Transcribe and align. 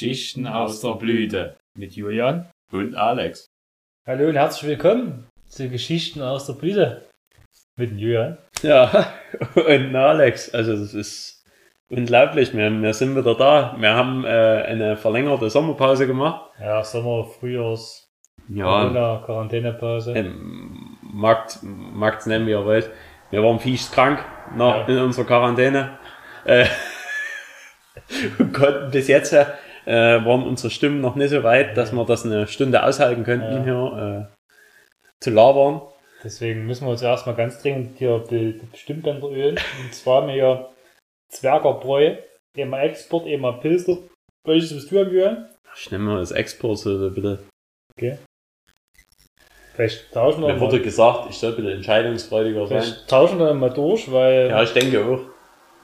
Geschichten 0.00 0.46
aus 0.46 0.80
der 0.80 0.94
Blüte 0.94 1.58
mit 1.76 1.92
Julian 1.92 2.48
und 2.72 2.94
Alex. 2.94 3.44
Hallo 4.06 4.30
und 4.30 4.34
herzlich 4.36 4.70
willkommen 4.70 5.26
zu 5.46 5.68
Geschichten 5.68 6.22
aus 6.22 6.46
der 6.46 6.54
Blüte 6.54 7.06
mit 7.76 7.92
Julian. 7.92 8.38
Ja, 8.62 9.12
und 9.56 9.94
Alex. 9.94 10.54
Also 10.54 10.72
das 10.74 10.94
ist 10.94 11.44
unglaublich. 11.90 12.54
Wir, 12.54 12.70
wir 12.70 12.94
sind 12.94 13.14
wieder 13.14 13.34
da. 13.34 13.76
Wir 13.78 13.90
haben 13.94 14.24
äh, 14.24 14.28
eine 14.28 14.96
verlängerte 14.96 15.50
Sommerpause 15.50 16.06
gemacht. 16.06 16.50
Ja, 16.58 16.82
Sommer, 16.82 17.26
Frühjahrs, 17.26 18.08
Ja, 18.48 18.64
Corona, 18.64 19.22
Quarantänepause. 19.26 20.14
ähm, 20.14 20.96
Markt, 21.02 21.58
Markt 21.62 22.26
nennen 22.26 22.46
wie 22.46 22.52
ihr 22.52 22.64
wollt. 22.64 22.88
Wir 23.30 23.42
waren 23.42 23.60
fies 23.60 23.90
krank 23.92 24.24
nach, 24.56 24.88
Ja. 24.88 24.94
in 24.94 24.98
unserer 25.02 25.26
Quarantäne. 25.26 25.98
Äh, 26.46 26.64
und 28.38 28.54
konnten 28.54 28.90
bis 28.92 29.06
jetzt 29.06 29.34
äh, 29.90 30.24
waren 30.24 30.44
unsere 30.44 30.70
Stimmen 30.70 31.00
noch 31.00 31.16
nicht 31.16 31.30
so 31.30 31.42
weit, 31.42 31.76
dass 31.76 31.92
wir 31.92 32.04
das 32.04 32.24
eine 32.24 32.46
Stunde 32.46 32.82
aushalten 32.84 33.24
könnten, 33.24 33.52
Ja. 33.52 33.64
hier 33.64 34.28
äh, 34.30 34.34
zu 35.20 35.30
labern. 35.30 35.82
Deswegen 36.22 36.66
müssen 36.66 36.86
wir 36.86 36.90
uns 36.92 37.02
erstmal 37.02 37.34
ganz 37.34 37.60
dringend 37.62 37.98
hier 37.98 38.18
be- 38.18 38.54
die 38.54 38.76
Stimmbänder 38.78 39.28
ölen. 39.28 39.58
Und 39.82 39.94
zwar 39.94 40.18
haben 40.22 40.26
wir 40.28 40.34
hier 40.34 40.68
Zwergerbräu, 41.30 42.16
einmal 42.56 42.80
Export, 42.88 43.26
einmal 43.26 43.54
Pilster. 43.60 43.96
Welches 44.46 44.72
bist 44.74 44.90
du 44.90 45.00
am 45.00 45.06
Julian? 45.08 45.48
Ich 45.76 45.90
nehme 45.90 46.04
mal 46.04 46.20
das 46.20 46.32
Export, 46.32 46.78
so 46.78 47.10
bitte. 47.10 47.38
Vielleicht 49.74 50.12
tauschen 50.12 50.42
wir 50.42 50.52
Mir 50.54 50.60
wurde 50.60 50.80
gesagt, 50.82 51.30
ich 51.30 51.36
soll 51.38 51.52
bitte 51.52 51.72
entscheidungsfreudiger 51.72 52.66
sein. 52.66 52.82
Vielleicht 52.82 53.08
tauschen 53.08 53.38
wir 53.38 53.54
mal 53.54 53.70
durch, 53.70 54.10
weil 54.10 54.48
Ja, 54.50 54.62
ich 54.62 54.72
denke 54.72 55.04
auch. 55.04 55.20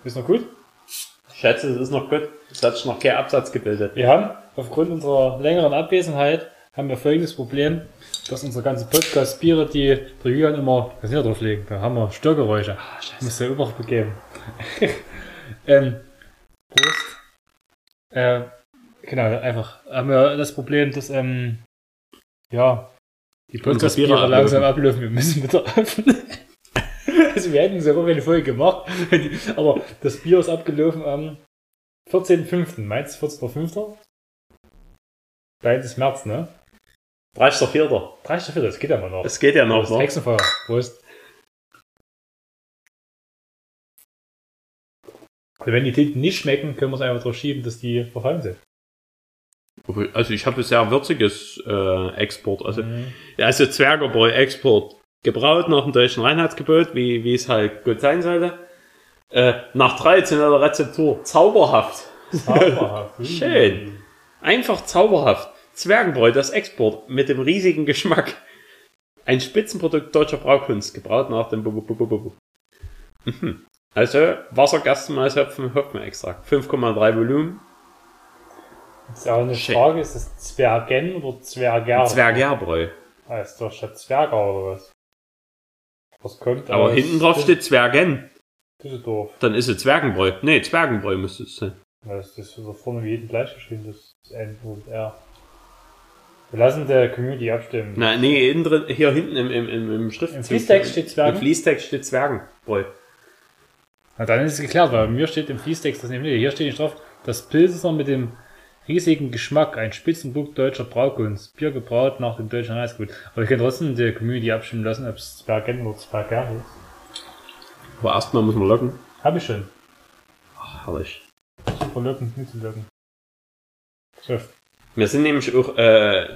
ist 0.05 0.17
noch 0.17 0.27
gut. 0.27 0.45
Ich 0.89 1.41
schätze, 1.41 1.69
es 1.71 1.81
ist 1.81 1.91
noch 1.91 2.09
gut. 2.11 2.29
Es 2.51 2.63
hat 2.63 2.77
sich 2.77 2.85
noch 2.85 2.99
kein 2.99 3.17
Absatz 3.17 3.53
gebildet. 3.53 3.97
Wir 3.97 4.09
haben 4.09 4.31
aufgrund 4.57 4.91
unserer 4.91 5.41
längeren 5.41 5.73
Abwesenheit 5.73 6.51
haben 6.73 6.89
wir 6.89 6.97
folgendes 6.97 7.35
Problem, 7.35 7.83
dass 8.29 8.45
unsere 8.45 8.63
ganze 8.63 8.87
Podcast-Biere, 8.87 9.67
die 9.67 9.99
der 10.23 10.31
Julian 10.31 10.55
immer, 10.55 10.93
das 11.01 11.11
hier 11.11 11.23
drauflegen, 11.23 11.65
da 11.69 11.81
haben 11.81 11.95
wir 11.95 12.11
Störgeräusche. 12.11 12.77
Ah, 12.79 13.01
Muss 13.21 13.39
ja 13.39 13.47
immer 13.47 13.67
begeben. 13.73 14.13
ähm, 15.67 15.97
Prost. 16.69 17.17
Äh, 18.11 18.43
genau, 19.03 19.39
einfach 19.41 19.85
haben 19.87 20.11
wir 20.11 20.37
das 20.37 20.55
Problem, 20.55 20.93
dass, 20.93 21.09
ähm, 21.09 21.59
ja, 22.53 22.91
die 23.53 23.59
Podcast-Biere 23.59 24.15
Biere 24.15 24.27
langsam 24.27 24.63
ablaufen. 24.63 25.01
Wir 25.01 25.11
müssen 25.11 25.43
wieder 25.43 25.65
öffnen. 25.77 26.17
also 27.35 27.53
wir 27.53 27.63
hätten 27.63 27.81
sogar 27.81 28.07
eine 28.07 28.21
Folge 28.21 28.53
gemacht, 28.53 28.91
aber 29.57 29.81
das 30.03 30.19
Bier 30.19 30.41
ist 30.41 30.49
abgelaufen 30.49 31.05
am 31.05 31.39
14.05. 32.11 32.81
Meinst 32.81 33.21
du 33.21 33.27
14.05.? 33.27 33.97
Deins 35.63 35.85
ist 35.85 35.99
März, 35.99 36.27
ne? 36.27 36.49
30.04. 37.37 38.23
30.04. 38.25 38.63
Das 38.63 38.79
geht 38.79 38.91
ja 38.91 38.99
mal 38.99 39.11
noch. 39.11 39.25
Es 39.25 39.39
geht 39.41 39.55
ja 39.55 39.65
noch. 39.67 39.81
Das 39.83 39.91
Ne? 39.91 39.99
Hexenfeuer. 39.99 40.39
Prost. 40.67 41.03
Also 45.59 45.73
wenn 45.73 45.85
die 45.85 45.93
Tinten 45.93 46.21
nicht 46.21 46.39
schmecken, 46.39 46.77
können 46.77 46.93
wir 46.93 46.97
es 46.97 47.01
einfach 47.03 47.23
drauf 47.23 47.37
schieben, 47.37 47.63
dass 47.63 47.79
die 47.79 48.05
verfallen 48.05 48.43
sind. 48.43 48.57
Also 50.15 50.33
ich 50.33 50.47
habe 50.47 50.63
sehr 50.63 50.91
würziges 50.91 51.63
äh, 51.67 52.09
Export. 52.17 52.65
Also, 52.65 52.83
Mhm. 52.83 53.13
ja, 53.37 53.47
also 53.47 53.67
Zwergerbräu 53.67 54.31
Export. 54.31 54.97
Gebraut 55.25 55.69
nach 55.69 55.83
dem 55.85 55.93
deutschen 55.93 56.23
Reinheitsgebot, 56.23 56.95
wie, 56.95 57.25
wie 57.25 57.35
es 57.35 57.49
halt 57.49 57.83
gut 57.85 58.01
sein 58.01 58.23
sollte. 58.23 58.66
Äh, 59.31 59.55
nach 59.75 59.99
traditioneller 59.99 60.61
Rezeptur. 60.61 61.23
Zauberhaft. 61.25 62.05
Zauberhaft. 62.33 63.15
Schön. 63.27 64.03
Einfach 64.41 64.85
zauberhaft. 64.85 65.51
Zwergenbräu, 65.75 66.33
das 66.33 66.51
Export 66.51 67.09
mit 67.09 67.29
dem 67.29 67.41
riesigen 67.41 67.87
Geschmack. 67.87 68.35
Ein 69.25 69.41
Spitzenprodukt 69.41 70.15
deutscher 70.15 70.37
Braukunst, 70.37 70.95
gebraut 70.95 71.29
nach 71.31 71.49
dem 71.49 71.65
Bu- 71.65 71.73
Bu- 71.73 71.83
Bu- 71.95 72.07
Bu- 72.07 72.19
Bu. 72.19 72.33
Mhm. 73.25 73.67
Also 73.95 74.35
Wasser, 74.53 74.81
Gerstenmalzhopfen, 74.81 75.75
Hopfenextrakt. 75.75 76.47
5,3 76.47 77.17
Volumen. 77.17 77.61
Das 79.09 79.21
ist 79.21 79.29
auch 79.29 79.39
eine 79.41 79.55
Schön. 79.55 79.75
Frage, 79.75 80.01
ist 80.01 80.15
das 80.15 80.39
Zwergen 80.39 81.23
oder 81.23 81.41
Zwerger? 81.41 82.05
Zwergerbräu. 82.07 82.89
Ah, 83.29 83.41
ist 83.41 83.57
doch 83.59 83.73
statt 83.73 83.99
Zwerger 83.99 84.37
oder 84.37 84.67
was? 84.75 84.93
Was 86.21 86.39
kommt 86.39 86.71
Aber 86.71 86.93
hinten 86.93 87.19
drauf 87.19 87.41
steht 87.41 87.63
Zwergen. 87.65 88.31
Düsseldorf. 88.87 89.33
Dann 89.41 89.55
ist 89.55 89.69
es 89.69 89.79
Zwergenbräu. 89.79 90.33
Nee, 90.43 90.61
Zwergenbräu 90.63 91.17
müsste 91.17 91.45
es 91.45 91.57
sein. 91.57 91.73
Ja, 92.07 92.17
Das 92.17 92.37
ist 92.39 92.55
so 92.55 92.73
vorne 92.73 93.03
wie 93.03 93.11
jeden 93.11 93.29
gleich 93.29 93.53
geschrieben, 93.55 93.85
das 93.87 94.15
N 94.33 94.57
und 94.63 94.87
R. 94.89 95.17
Wir 96.53 96.61
lassen 96.61 96.87
der 96.87 97.11
Community 97.11 97.51
abstimmen. 97.51 97.95
Na, 97.97 98.17
nee, 98.17 98.51
innen 98.51 98.63
drin, 98.63 98.85
hier 98.87 99.11
hinten 99.13 99.37
im, 99.37 99.51
im, 99.51 99.69
im, 99.69 99.93
im 99.95 100.11
Schrift. 100.13 100.35
Im 100.35 100.45
Fließtext 100.45 100.93
steht 100.93 101.11
Zwergen? 101.11 101.35
Im 101.35 101.41
Fließtext 101.41 101.87
steht 101.87 102.05
Zwergenbräu. 102.05 102.85
Na, 104.17 104.25
dann 104.25 104.45
ist 104.45 104.55
es 104.55 104.61
geklärt, 104.61 104.93
weil 104.93 105.07
bei 105.07 105.13
mir 105.13 105.27
steht 105.27 105.51
im 105.51 105.59
Fließtext 105.59 106.03
das 106.03 106.11
nämlich, 106.11 106.39
hier 106.39 106.51
steht 106.53 106.69
nicht 106.69 106.79
drauf, 106.79 106.97
das 107.25 107.43
Pilsner 107.49 107.93
mit 107.93 108.07
dem 108.07 108.33
riesigen 108.87 109.33
Geschmack, 109.33 109.77
ein 109.77 109.93
Spitzenpunkt 109.93 110.57
deutscher 110.57 110.85
Braukunst, 110.85 111.57
Bier 111.57 111.73
gebraut 111.73 112.21
nach 112.21 112.37
dem 112.37 112.49
deutschen 112.49 112.77
Heißgut. 112.77 113.09
Aber 113.35 113.43
ich 113.43 113.49
kann 113.49 113.59
trotzdem 113.59 113.97
der 113.97 114.15
Community 114.15 114.53
abstimmen 114.53 114.85
lassen, 114.85 115.09
ob 115.09 115.17
es 115.17 115.39
Zwergen 115.39 115.85
oder 115.85 115.99
Zwerger 115.99 116.49
ist. 116.57 116.86
Aber 118.01 118.15
erstmal 118.15 118.43
muss 118.43 118.55
man 118.55 118.69
locken. 118.69 118.93
Hab 119.23 119.37
ich 119.37 119.45
schon. 119.45 119.65
Herrlich. 120.85 121.23
Super 121.81 122.01
locken, 122.01 122.33
nicht 122.37 122.51
zu 122.51 122.59
locken. 122.59 122.87
So, 124.23 124.39
Wir 124.95 125.09
sind 125.09 125.23
nämlich 125.23 125.55
auch, 125.55 125.77
äh, 125.77 126.27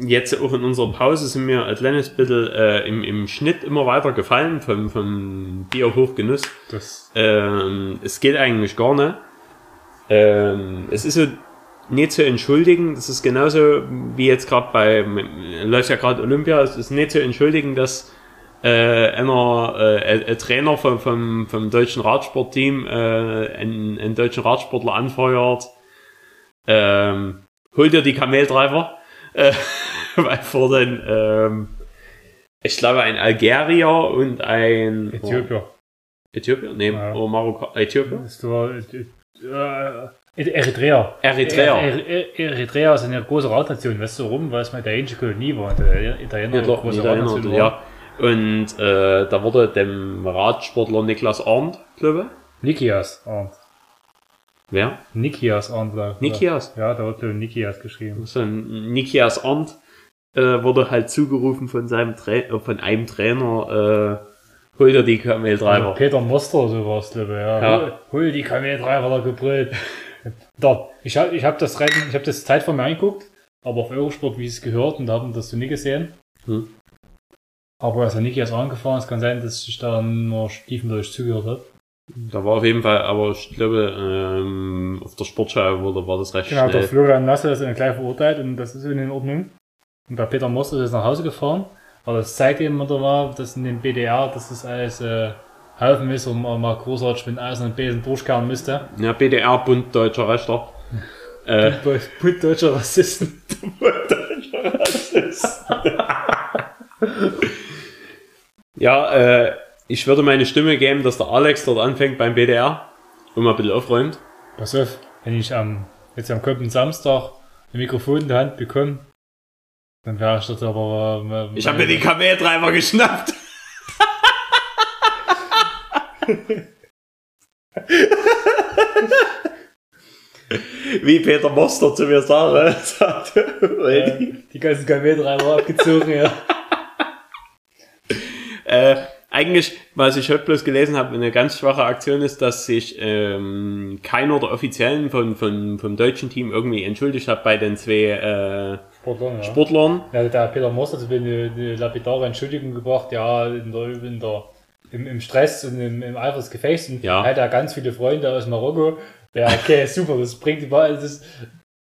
jetzt 0.00 0.40
auch 0.40 0.52
in 0.52 0.64
unserer 0.64 0.92
Pause 0.92 1.26
sind 1.28 1.46
wir 1.46 1.64
ein 1.66 1.74
kleines 1.76 2.10
bisschen 2.10 2.48
äh, 2.48 2.86
im, 2.86 3.02
im 3.02 3.28
Schnitt 3.28 3.64
immer 3.64 3.86
weiter 3.86 4.12
gefallen 4.12 4.60
vom, 4.60 4.90
vom 4.90 5.66
Bier 5.70 5.94
Hochgenuss. 5.94 6.42
das, 6.70 7.10
Ähm, 7.14 7.98
es 8.02 8.20
geht 8.20 8.36
eigentlich 8.36 8.76
gar 8.76 8.94
nicht. 8.94 9.14
Ähm, 10.08 10.86
es 10.90 11.04
ist 11.04 11.14
so 11.14 11.26
nicht 11.88 12.12
zu 12.12 12.24
entschuldigen, 12.24 12.94
das 12.94 13.08
ist 13.08 13.22
genauso 13.22 13.82
wie 14.16 14.26
jetzt 14.26 14.48
gerade 14.48 14.68
bei, 14.72 15.00
läuft 15.64 15.88
ja 15.90 15.96
gerade 15.96 16.22
Olympia, 16.22 16.60
es 16.62 16.76
ist 16.76 16.90
nicht 16.90 17.12
zu 17.12 17.22
entschuldigen, 17.22 17.74
dass 17.76 18.12
äh, 18.66 19.12
einer, 19.12 19.74
äh, 19.78 20.24
ein, 20.28 20.38
Trainer 20.38 20.76
vom, 20.76 20.98
vom, 20.98 21.46
vom 21.46 21.70
deutschen 21.70 22.02
Radsportteam 22.02 22.84
äh, 22.86 22.90
einen, 22.90 23.96
einen 23.98 24.14
deutschen 24.16 24.42
Radsportler 24.42 24.94
anfeuert, 24.94 25.68
ähm, 26.66 27.44
hol 27.76 27.90
dir 27.90 28.02
die 28.02 28.14
Kameldreifer, 28.14 28.98
äh, 29.34 29.52
weil 30.16 30.38
vor 30.38 30.76
den, 30.76 31.00
ähm, 31.06 31.68
ich 32.64 32.76
glaube 32.76 33.02
ein 33.02 33.16
Algerier 33.16 33.88
und 33.88 34.40
ein 34.40 35.12
Äthiopier. 35.12 35.70
Äthiopier? 36.32 36.72
Nee, 36.72 36.90
Ja. 36.90 37.14
oder 37.14 37.28
Marokko, 37.28 37.78
Äthiopier? 37.78 38.18
Das 38.24 38.42
war, 38.42 38.72
äh, 38.72 38.80
äh, 40.36 40.50
Eritrea. 40.50 41.14
Eritrea. 41.22 41.78
Er, 41.78 42.08
er, 42.08 42.38
Eritrea 42.38 42.94
ist 42.94 43.04
eine 43.04 43.22
große 43.22 43.48
Radnation, 43.48 44.00
weißt 44.00 44.18
du 44.18 44.24
warum? 44.24 44.50
Weil 44.50 44.62
es 44.62 44.72
mal 44.72 44.80
italienische 44.80 45.16
Kolonie 45.16 45.56
war. 45.56 45.72
Der 45.76 46.20
Italiener 46.20 46.56
Ja, 46.56 46.62
doch, 46.62 46.82
große 46.82 46.98
Italiener, 46.98 47.26
Radnation 47.26 47.54
ja. 47.54 47.82
Und 48.18 48.66
äh, 48.78 49.28
da 49.28 49.42
wurde 49.42 49.68
dem 49.68 50.26
Radsportler 50.26 51.02
Niklas 51.02 51.44
Arndt, 51.46 51.78
glaube 51.98 52.26
Nikias 52.62 53.22
Arndt. 53.26 53.52
ich. 53.52 53.58
Wer? 54.70 54.98
Nikias 55.14 55.70
Arndt. 55.70 55.94
war- 55.96 56.16
Nikias? 56.20 56.74
Ja, 56.76 56.94
da 56.94 57.04
wird 57.04 57.22
Nikias 57.22 57.80
geschrieben. 57.80 58.24
So 58.26 58.40
ein 58.40 58.92
Nikias 58.92 59.44
Arndt 59.44 59.76
äh, 60.34 60.62
wurde 60.62 60.90
halt 60.90 61.10
zugerufen 61.10 61.68
von 61.68 61.88
seinem 61.88 62.16
Tra 62.16 62.32
äh, 62.32 62.58
von 62.58 62.80
einem 62.80 63.06
Trainer, 63.06 64.20
äh, 64.24 64.78
hol 64.78 64.92
dir 64.92 65.02
die 65.02 65.18
Also 65.18 65.30
Kameldreiber. 65.30 65.94
Peter 65.94 66.20
Moster, 66.20 66.68
so 66.68 66.86
war 66.86 66.98
es, 66.98 67.10
glaube 67.10 67.32
ich. 67.34 67.38
Ja. 67.38 67.60
Ja. 67.60 67.80
Hol, 67.80 67.92
hol 68.12 68.32
die 68.32 68.42
Kameldreiber 68.42 69.08
da 69.10 69.18
gebrüllt. 69.18 69.72
da, 70.58 70.88
ich 71.02 71.16
habe 71.16 71.36
ich 71.36 71.44
hab 71.44 71.58
das 71.58 71.78
Rennen, 71.80 71.92
ich 72.08 72.14
habe 72.14 72.24
das 72.24 72.44
Zeit 72.44 72.62
von 72.62 72.76
mir 72.76 72.82
angeguckt, 72.84 73.24
aber 73.62 73.82
auf 73.82 73.90
Eurosport, 73.90 74.38
wie 74.38 74.46
es 74.46 74.60
gehört, 74.62 74.98
und 74.98 75.06
da 75.06 75.14
haben 75.14 75.28
wir 75.30 75.34
das 75.36 75.50
so 75.50 75.56
nie 75.56 75.68
gesehen. 75.68 76.12
Hm. 76.46 76.68
Aber 77.78 78.02
als 78.02 78.14
er 78.14 78.22
Nikias 78.22 78.52
angefahren 78.52 78.98
ist, 78.98 79.08
kann 79.08 79.20
sein, 79.20 79.40
dass 79.40 79.66
ich 79.68 79.78
da 79.78 80.00
nur 80.00 80.48
stiefmütterlich 80.48 81.12
zugehört 81.12 81.44
habe. 81.44 81.62
Da 82.14 82.44
war 82.44 82.58
auf 82.58 82.64
jeden 82.64 82.82
Fall, 82.82 83.02
aber 83.02 83.32
ich 83.32 83.50
glaube, 83.50 83.92
ähm, 83.98 85.00
auf 85.04 85.16
der 85.16 85.24
Sportschau 85.24 85.80
wurde, 85.80 86.06
war 86.06 86.18
das 86.18 86.34
recht 86.34 86.50
Genau, 86.50 86.66
der 86.66 86.70
schnell. 86.70 86.84
Florian 86.84 87.24
Nasse 87.24 87.50
ist 87.50 87.60
dann 87.60 87.74
gleich 87.74 87.96
verurteilt 87.96 88.38
und 88.38 88.56
das 88.56 88.76
ist 88.76 88.84
in 88.84 89.10
Ordnung. 89.10 89.50
Und 90.08 90.18
der 90.18 90.26
Peter 90.26 90.48
Moster 90.48 90.82
ist 90.82 90.92
nach 90.92 91.04
Hause 91.04 91.24
gefahren. 91.24 91.66
Aber 92.04 92.18
das 92.18 92.36
zeigt 92.36 92.60
eben 92.60 92.80
wieder 92.80 92.98
mal, 92.98 93.34
dass 93.36 93.56
in 93.56 93.64
dem 93.64 93.80
BDR, 93.80 94.30
dass 94.32 94.50
das 94.50 94.64
alles 94.64 95.00
äh, 95.00 95.32
Haufen 95.80 96.08
ist 96.10 96.28
und 96.28 96.40
man 96.40 96.60
mal 96.60 96.76
großartig 96.76 97.26
mit 97.26 97.38
Eisen 97.40 97.66
und 97.66 97.76
Besen 97.76 98.02
durchkehren 98.02 98.46
müsste. 98.46 98.88
Ja, 98.98 99.12
BDR, 99.12 99.58
Bund 99.58 99.92
Deutscher 99.92 100.28
Rechter. 100.28 100.68
äh, 101.46 101.72
Bund 102.20 102.42
deutscher 102.42 102.76
Rassisten. 102.76 103.42
Ja, 108.76 109.12
äh, 109.14 109.56
ich 109.88 110.06
würde 110.06 110.22
meine 110.22 110.46
Stimme 110.46 110.76
geben, 110.76 111.02
dass 111.02 111.16
der 111.18 111.28
Alex 111.28 111.64
dort 111.64 111.78
anfängt 111.78 112.18
beim 112.18 112.34
BDR 112.34 112.90
und 113.34 113.42
mal 113.44 113.50
ein 113.50 113.56
bisschen 113.56 113.72
aufräumt. 113.72 114.18
Pass 114.56 114.74
auf, 114.74 114.98
wenn 115.24 115.38
ich 115.38 115.54
am 115.54 115.86
jetzt 116.14 116.30
am 116.30 116.42
kommenden 116.42 116.70
Samstag 116.70 117.30
ein 117.72 117.78
Mikrofon 117.78 118.22
in 118.22 118.28
der 118.28 118.38
Hand 118.38 118.56
bekommen, 118.56 119.00
dann 120.04 120.20
wäre 120.20 120.38
ich 120.38 120.46
dort 120.46 120.62
aber. 120.62 121.50
Äh, 121.54 121.58
Ich 121.58 121.66
habe 121.66 121.78
mir 121.78 121.86
den 121.86 122.00
Kameltreiber 122.00 122.72
geschnappt. 122.72 123.32
Wie 131.02 131.20
Peter 131.20 131.48
Moster 131.50 131.94
zu 131.94 132.04
mir 132.06 132.22
sagt, 132.22 132.86
sagt 132.86 133.36
äh, 133.36 134.32
die 134.52 134.60
ganzen 134.60 134.86
Kameltreiber 134.86 135.56
abgezogen, 135.58 136.10
ja. 136.12 136.32
Äh, 138.92 138.96
eigentlich, 139.30 139.76
was 139.94 140.16
ich 140.16 140.30
heute 140.30 140.44
bloß 140.44 140.64
gelesen 140.64 140.96
habe, 140.96 141.14
eine 141.14 141.30
ganz 141.30 141.58
schwache 141.58 141.84
Aktion 141.84 142.22
ist, 142.22 142.40
dass 142.42 142.66
sich 142.66 142.96
ähm, 143.00 143.98
keiner 144.02 144.38
der 144.38 144.52
Offiziellen 144.52 145.10
von, 145.10 145.34
von, 145.36 145.78
vom 145.78 145.96
deutschen 145.96 146.30
Team 146.30 146.52
irgendwie 146.52 146.84
entschuldigt 146.84 147.28
hat 147.28 147.42
bei 147.44 147.56
den 147.56 147.76
zwei 147.76 148.10
äh, 148.12 148.78
Sportlern, 149.02 149.36
ja. 149.38 149.42
Sportlern. 149.42 150.04
Ja, 150.12 150.24
der 150.28 150.46
Peter 150.48 150.70
Moss 150.70 150.92
hat 150.92 151.00
eine, 151.10 151.50
eine 151.54 151.76
lapidare 151.76 152.26
Entschuldigung 152.26 152.72
gebracht, 152.74 153.12
ja, 153.12 153.46
in 153.46 153.72
der, 153.72 153.88
in 154.02 154.20
der, 154.20 154.44
im, 154.92 155.06
im 155.06 155.20
Stress 155.20 155.64
und 155.64 155.80
im, 155.80 156.02
im 156.02 156.16
Eifer 156.16 156.36
des 156.36 156.50
Gefechts. 156.50 156.88
Und 156.88 157.02
Ja. 157.02 157.22
er 157.22 157.30
hat 157.30 157.36
ja 157.36 157.48
ganz 157.48 157.74
viele 157.74 157.92
Freunde 157.92 158.30
aus 158.32 158.46
Marokko. 158.46 158.98
Ja, 159.34 159.48
okay, 159.48 159.86
super, 159.86 160.16
das 160.18 160.36
bringt. 160.36 160.70
Das 160.72 161.02
ist, 161.02 161.24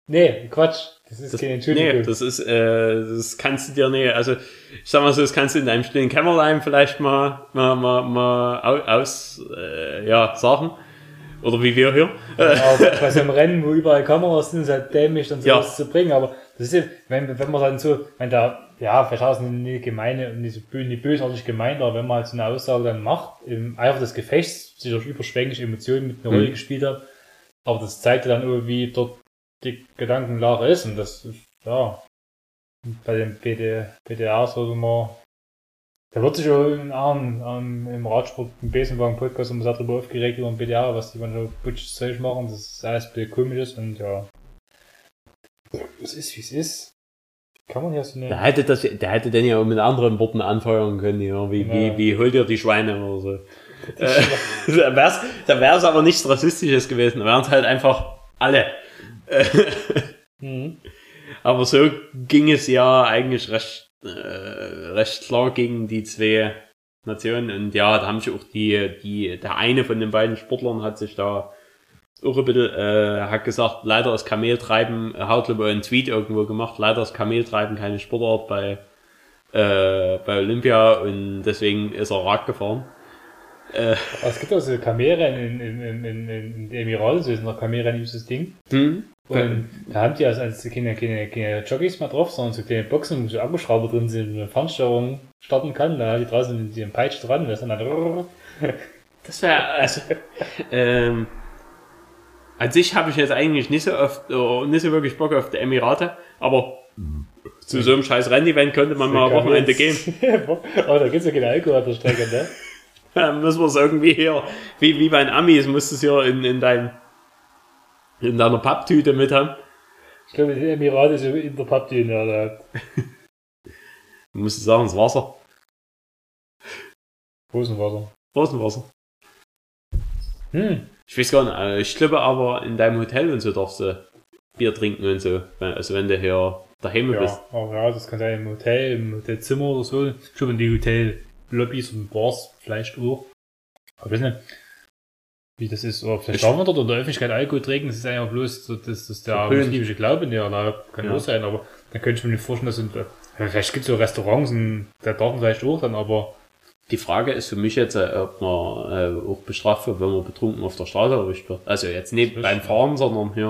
nee, 0.07 0.47
Quatsch. 0.50 0.94
Das 1.10 1.19
ist 1.19 1.34
Das, 1.34 1.42
keine 1.42 1.54
Entschuldigung. 1.54 1.98
nee, 2.00 2.02
das 2.02 2.22
ist, 2.22 2.40
äh, 2.40 3.02
das 3.02 3.38
kannst 3.38 3.69
du 3.69 3.74
dir 3.74 3.90
nicht, 3.90 4.13
also 4.13 4.34
ich 4.34 4.90
sag 4.90 5.02
mal 5.04 5.13
so, 5.13 5.22
das 5.22 5.34
kannst 5.34 5.54
du 5.56 5.60
in 5.60 5.66
deinem 5.68 5.84
stillen 5.84 6.10
Kämmerlein 6.10 6.62
vielleicht 6.62 7.00
mal, 7.00 7.46
mal, 7.54 7.75
mal, 7.75 8.02
mal 8.04 8.60
au- 8.63 8.81
aus, 9.00 9.40
äh, 9.56 10.07
ja, 10.07 10.36
sagen. 10.36 10.72
Oder 11.44 11.62
wie 11.62 11.75
wir 11.75 11.94
hier. 11.94 12.10
Aber 12.38 12.92
bei 13.00 13.12
so 13.12 13.19
einem 13.19 13.30
Rennen, 13.30 13.63
wo 13.63 13.72
überall 13.74 14.04
Kameras 14.04 14.50
sind, 14.52 14.62
ist 14.63 14.69
halt 14.69 14.94
dämlich, 14.96 15.28
dann 15.28 15.42
Ja. 15.44 15.62
sowas 15.62 15.75
zu 15.75 15.88
bringen. 15.88 16.12
Aber 16.12 16.34
das 16.57 16.68
ist 16.68 16.74
ja, 16.74 16.84
wenn, 17.07 17.38
wenn 17.38 17.52
man 17.52 17.62
dann 17.62 17.78
so, 17.78 18.07
wenn 18.18 18.31
da, 18.31 18.68
ja, 18.80 19.06
vielleicht 19.06 19.22
auch 19.22 19.40
nicht 19.42 19.84
gemeine 19.84 20.30
und 20.31 20.42
nicht 20.42 20.74
nicht 20.74 21.02
bösartig 21.04 21.46
gemeint, 21.46 21.81
aber 21.81 21.94
wenn 21.94 22.07
man 22.07 22.18
halt 22.18 22.28
so 22.28 22.34
eine 22.34 22.46
Aussage 22.48 22.86
dann 22.86 23.04
macht, 23.04 23.44
im 23.46 23.78
Eifer 23.78 24.00
des 24.00 24.16
Gefechts, 24.16 24.80
sich 24.80 24.92
durch 24.92 25.06
überschwängliche 25.06 25.63
Emotionen 25.63 26.07
mit 26.07 26.18
einer 26.24 26.31
Mhm. 26.31 26.38
Rolle 26.40 26.50
gespielt 26.50 26.84
hat, 26.84 27.04
aber 27.63 27.80
das 27.80 28.02
zeigt 28.02 28.25
ja 28.25 28.34
dann 28.34 28.42
irgendwie 28.44 28.92
dort 28.92 29.18
die 29.66 29.86
Gedankenlage 29.98 30.68
ist 30.68 30.86
und 30.86 30.96
das 30.96 31.26
ist, 31.26 31.44
ja, 31.66 32.02
bei 33.04 33.18
dem 33.18 33.36
BD, 33.40 33.86
BDR 34.08 34.46
sollte 34.48 34.76
man, 34.76 35.10
da 36.14 36.22
wird 36.22 36.36
sich 36.36 36.48
am, 36.50 36.92
am, 37.42 37.88
im 37.88 38.08
Radsport, 38.08 38.52
im 38.62 38.72
Besenwagen-Podcast 38.72 39.52
immer 39.52 39.64
sehr 39.64 39.74
darüber 39.74 39.96
aufgeregt 39.96 40.38
über 40.38 40.50
den 40.50 40.58
BDR, 40.58 40.94
was 40.96 41.12
die 41.12 41.18
manchmal 41.18 41.50
putsches 41.64 41.96
Zeug 41.96 42.20
machen, 42.20 42.48
das 42.48 42.60
ist 42.60 42.86
alles 42.86 43.08
ein 43.08 43.14
bisschen 43.14 43.32
komisch 43.32 43.58
ist 43.60 43.78
und 43.78 43.98
ja. 43.98 44.28
Es 46.02 46.14
ist 46.14 46.36
wie 46.38 46.42
es 46.42 46.52
ist. 46.52 46.92
Kann 47.68 47.82
man 47.84 47.94
ja 47.96 48.04
so 48.04 48.20
Der 48.20 48.30
eine. 48.38 48.42
hätte 48.46 48.64
das, 48.64 48.82
der 48.84 49.10
hätte 49.10 49.32
den 49.32 49.44
ja 49.46 49.58
auch 49.58 49.66
mit 49.66 49.80
anderen 49.80 50.20
Worten 50.20 50.40
anfeuern 50.40 51.00
können, 51.00 51.20
ja, 51.20 51.50
wie, 51.50 51.64
Ja. 51.64 51.74
wie, 51.74 51.98
wie 51.98 52.18
holt 52.18 52.36
ihr 52.36 52.46
die 52.46 52.60
Schweine 52.60 53.04
oder 53.04 53.20
so. 53.20 53.34
Äh, 53.98 54.22
da 54.68 54.96
wär's, 54.96 55.20
da 55.48 55.60
wär's 55.60 55.84
aber 55.84 56.04
nichts 56.04 56.30
Rassistisches 56.30 56.88
gewesen, 56.88 57.20
da 57.20 57.26
wären's 57.26 57.50
halt 57.50 57.66
einfach 57.66 58.20
alle. 58.38 58.66
Mhm. 60.39 60.77
Aber 61.44 61.66
so 61.66 61.89
ging 62.13 62.51
es 62.51 62.68
ja 62.68 63.04
eigentlich 63.04 63.50
recht, 63.50 63.92
äh, 64.04 64.07
recht 64.07 65.24
klar 65.27 65.51
gegen 65.51 65.88
die 65.88 66.04
zwei 66.04 66.56
Nationen. 67.06 67.51
Und 67.51 67.75
ja, 67.75 67.98
da 67.98 68.07
haben 68.07 68.19
sich 68.19 68.33
auch 68.33 68.44
die, 68.44 68.92
die, 69.01 69.39
der 69.39 69.57
eine 69.57 69.83
von 69.83 70.00
den 70.00 70.12
beiden 70.12 70.38
Sportlern 70.38 70.81
hat 70.81 70.98
sich 70.98 71.16
da 71.16 71.51
auch 72.24 72.38
ein 72.38 72.45
bisschen, 72.45 72.74
äh, 72.74 73.22
hat 73.30 73.44
gesagt, 73.44 73.83
leider 73.83 74.13
ist 74.13 74.25
Kameltreiben, 74.25 75.16
hat 75.18 75.50
ich 75.50 75.60
einen 75.60 75.81
Tweet 75.81 76.07
irgendwo 76.07 76.45
gemacht, 76.45 76.80
leider 76.80 77.01
ist 77.01 77.13
Kameltreiben 77.13 77.75
keine 77.75 78.00
Sportart 78.00 78.48
bei, 78.48 78.78
äh, 79.51 80.18
bei 80.25 80.39
Olympia 80.39 80.94
und 80.94 81.44
deswegen 81.44 81.92
ist 81.92 82.12
er 82.12 82.25
Rad 82.25 82.45
gefahren. 82.45 82.86
Aber 83.74 84.30
es 84.30 84.40
gibt 84.40 84.54
auch 84.54 84.60
so 84.60 84.78
Kamelrennen 84.78 85.60
in, 85.60 85.60
in, 85.60 85.82
in, 85.82 86.06
in, 86.06 86.30
in 86.30 86.70
den 86.70 86.82
Emiraten, 86.82 87.24
so 87.24 87.32
ist 87.32 87.44
noch 87.44 87.60
Kamelrennen 87.60 88.02
dieses 88.02 88.26
Ding. 88.26 88.54
Hm? 88.70 89.04
Und 89.28 89.70
da 89.88 90.02
haben 90.02 90.16
die 90.16 90.26
also, 90.26 90.70
keine, 90.70 90.94
keine, 90.96 91.28
keine 91.30 91.64
Jockeys 91.64 92.00
mehr 92.00 92.10
drauf, 92.10 92.32
sondern 92.32 92.54
so 92.54 92.62
kleine 92.62 92.84
Boxen, 92.84 93.24
wo 93.24 93.28
so 93.28 93.40
Akkuschrauber 93.40 93.88
drin 93.88 94.08
sind, 94.08 94.34
wo 94.34 94.40
eine 94.40 94.48
Fernsteuerung 94.48 95.20
starten 95.40 95.74
kann. 95.74 95.98
Da 95.98 96.20
die 96.20 96.26
draußen 96.26 96.68
mit 96.68 96.78
dem 96.78 96.92
Peitsch 96.92 97.24
dran, 97.24 97.48
das 97.48 97.62
ist 97.62 97.68
dann 97.68 98.26
Das 99.26 99.42
wäre, 99.42 99.64
also, 99.64 100.02
ähm, 100.72 101.26
an 102.60 102.72
sich 102.72 102.94
habe 102.94 103.10
ich 103.10 103.16
jetzt 103.16 103.32
eigentlich 103.32 103.72
nicht 103.72 103.84
so 103.84 103.98
oft, 103.98 104.30
äh, 104.30 104.68
nicht 104.68 104.84
so 104.84 104.92
wirklich 104.92 105.18
Bock 105.18 105.34
auf 105.34 105.50
die 105.50 105.58
Emirate, 105.58 106.16
aber 106.40 106.78
zu 107.62 107.82
so 107.82 107.94
einem 107.94 108.04
scheiß 108.04 108.30
Rennevent 108.30 108.74
könnte 108.74 108.96
man 108.96 109.12
mal 109.12 109.26
am 109.26 109.32
Wochenende 109.32 109.74
gehen. 109.74 109.98
Aber 110.78 111.00
da 111.00 111.08
gibt's 111.08 111.26
ja 111.26 111.32
keine 111.32 111.48
Alkohol 111.48 111.80
auf 111.80 111.86
der 111.86 111.94
Strecke, 111.94 112.28
ne? 112.28 112.48
Dann 113.22 113.40
müssen 113.42 113.62
wir 113.62 113.68
es 113.68 113.76
irgendwie 113.76 114.14
hier, 114.14 114.44
wie, 114.80 115.00
wie 115.00 115.08
bei 115.08 115.24
den 115.24 115.34
Amis, 115.34 115.68
musst 115.68 115.90
du 115.92 115.96
es 115.96 116.02
hier 116.02 116.22
in, 116.24 116.44
in 116.44 116.60
dein, 116.60 116.92
in 118.20 118.38
deiner 118.38 118.60
Papptüte 118.60 119.14
mit 119.14 119.32
haben. 119.32 119.56
Ich 120.28 120.34
glaube, 120.34 120.54
die 120.54 120.70
Emirate 120.70 121.14
ist 121.14 121.24
in 121.24 121.56
der 121.56 121.64
Pappdüne, 121.64 122.14
ja, 122.14 122.26
da. 122.26 122.60
Du 124.34 124.40
musst 124.40 124.62
sagen, 124.62 124.84
das 124.84 124.98
Wasser. 124.98 125.36
Hosenwasser. 127.54 128.12
Rosenwasser. 128.36 128.84
Hm. 130.52 130.90
Ich 131.08 131.18
weiß 131.18 131.32
gar 131.32 131.44
nicht, 131.46 131.58
äh, 131.58 131.80
ich 131.80 131.96
glaube 131.96 132.20
aber 132.20 132.64
in 132.64 132.76
deinem 132.76 133.00
Hotel 133.00 133.32
und 133.32 133.40
so 133.40 133.54
darfst 133.54 133.80
du 133.80 134.06
Bier 134.58 134.74
trinken 134.74 135.06
und 135.06 135.20
so. 135.20 135.42
Also 135.62 135.94
wenn 135.94 136.10
du 136.10 136.18
hier 136.18 136.66
daheim 136.82 137.12
bist. 137.18 137.42
Ja, 137.52 137.58
aber 137.58 137.76
ja, 137.76 137.92
das 137.92 138.08
kann 138.08 138.20
sein 138.20 138.42
im 138.42 138.50
Hotel, 138.50 139.00
im 139.00 139.16
Hotelzimmer 139.16 139.66
oder 139.66 139.84
so. 139.86 140.08
Ich 140.08 140.34
glaube, 140.34 140.52
in 140.52 140.58
die 140.58 140.70
Hotellobbys 141.47 141.92
und 141.92 142.09
Bars 142.09 142.51
vielleicht 142.59 142.97
auch. 142.97 143.25
Aber 143.97 144.07
ich 144.07 144.12
weiß 144.13 144.21
nicht, 144.21 144.38
wie 145.57 145.68
das 145.69 145.83
ist. 145.83 146.03
Oder 146.03 146.19
vielleicht 146.19 146.38
Ich- 146.38 146.42
darf 146.42 146.56
man 146.57 146.65
dort 146.65 146.77
in 146.77 146.88
der 146.88 146.97
Öffentlichkeit 146.97 147.31
Alkohol 147.31 147.62
trinken. 147.62 147.88
Das 147.88 147.97
ist 147.97 148.06
auch 148.06 148.30
bloß 148.30 148.65
so, 148.65 148.75
das, 148.75 149.07
das 149.07 149.24
der 149.24 149.50
muslimische 149.50 149.95
Glaube, 149.95 150.27
der 150.27 150.50
da 150.50 150.83
kann 150.92 151.06
Ja. 151.06 151.13
auch 151.15 151.19
sein. 151.19 151.44
Aber 151.44 151.65
dann 151.92 152.01
könnte 152.01 152.19
ich 152.19 152.24
mir 152.25 152.31
nicht 152.31 152.44
vorstellen, 152.44 152.68
dass 152.68 152.77
in, 152.80 152.89
ja, 152.94 153.47
vielleicht 153.47 153.74
gibt 153.74 153.83
es 153.83 153.88
so 153.88 153.95
Restaurants, 153.95 154.51
und 154.51 154.88
da 155.01 155.13
darf 155.13 155.31
man 155.31 155.39
vielleicht 155.39 155.63
auch 155.63 155.80
dann, 155.80 155.95
aber 155.95 156.33
Die 156.92 156.97
Frage 156.97 157.31
ist 157.31 157.47
für 157.50 157.56
mich 157.56 157.75
jetzt, 157.75 157.95
äh, 157.95 158.12
ob 158.15 158.39
man 158.42 158.92
äh, 158.92 159.27
auch 159.27 159.39
bestraft 159.44 159.88
wird, 159.88 160.00
wenn 160.00 160.12
man 160.12 160.24
betrunken 160.24 160.63
auf 160.63 160.75
der 160.75 160.86
Straße 160.86 161.15
erwischt 161.15 161.50
wird. 161.50 161.62
Also 161.65 161.88
jetzt 161.88 162.13
nicht 162.13 162.39
beim 162.39 162.59
ist- 162.59 162.65
Fahren, 162.68 162.95
sondern 162.95 163.33
hier 163.33 163.47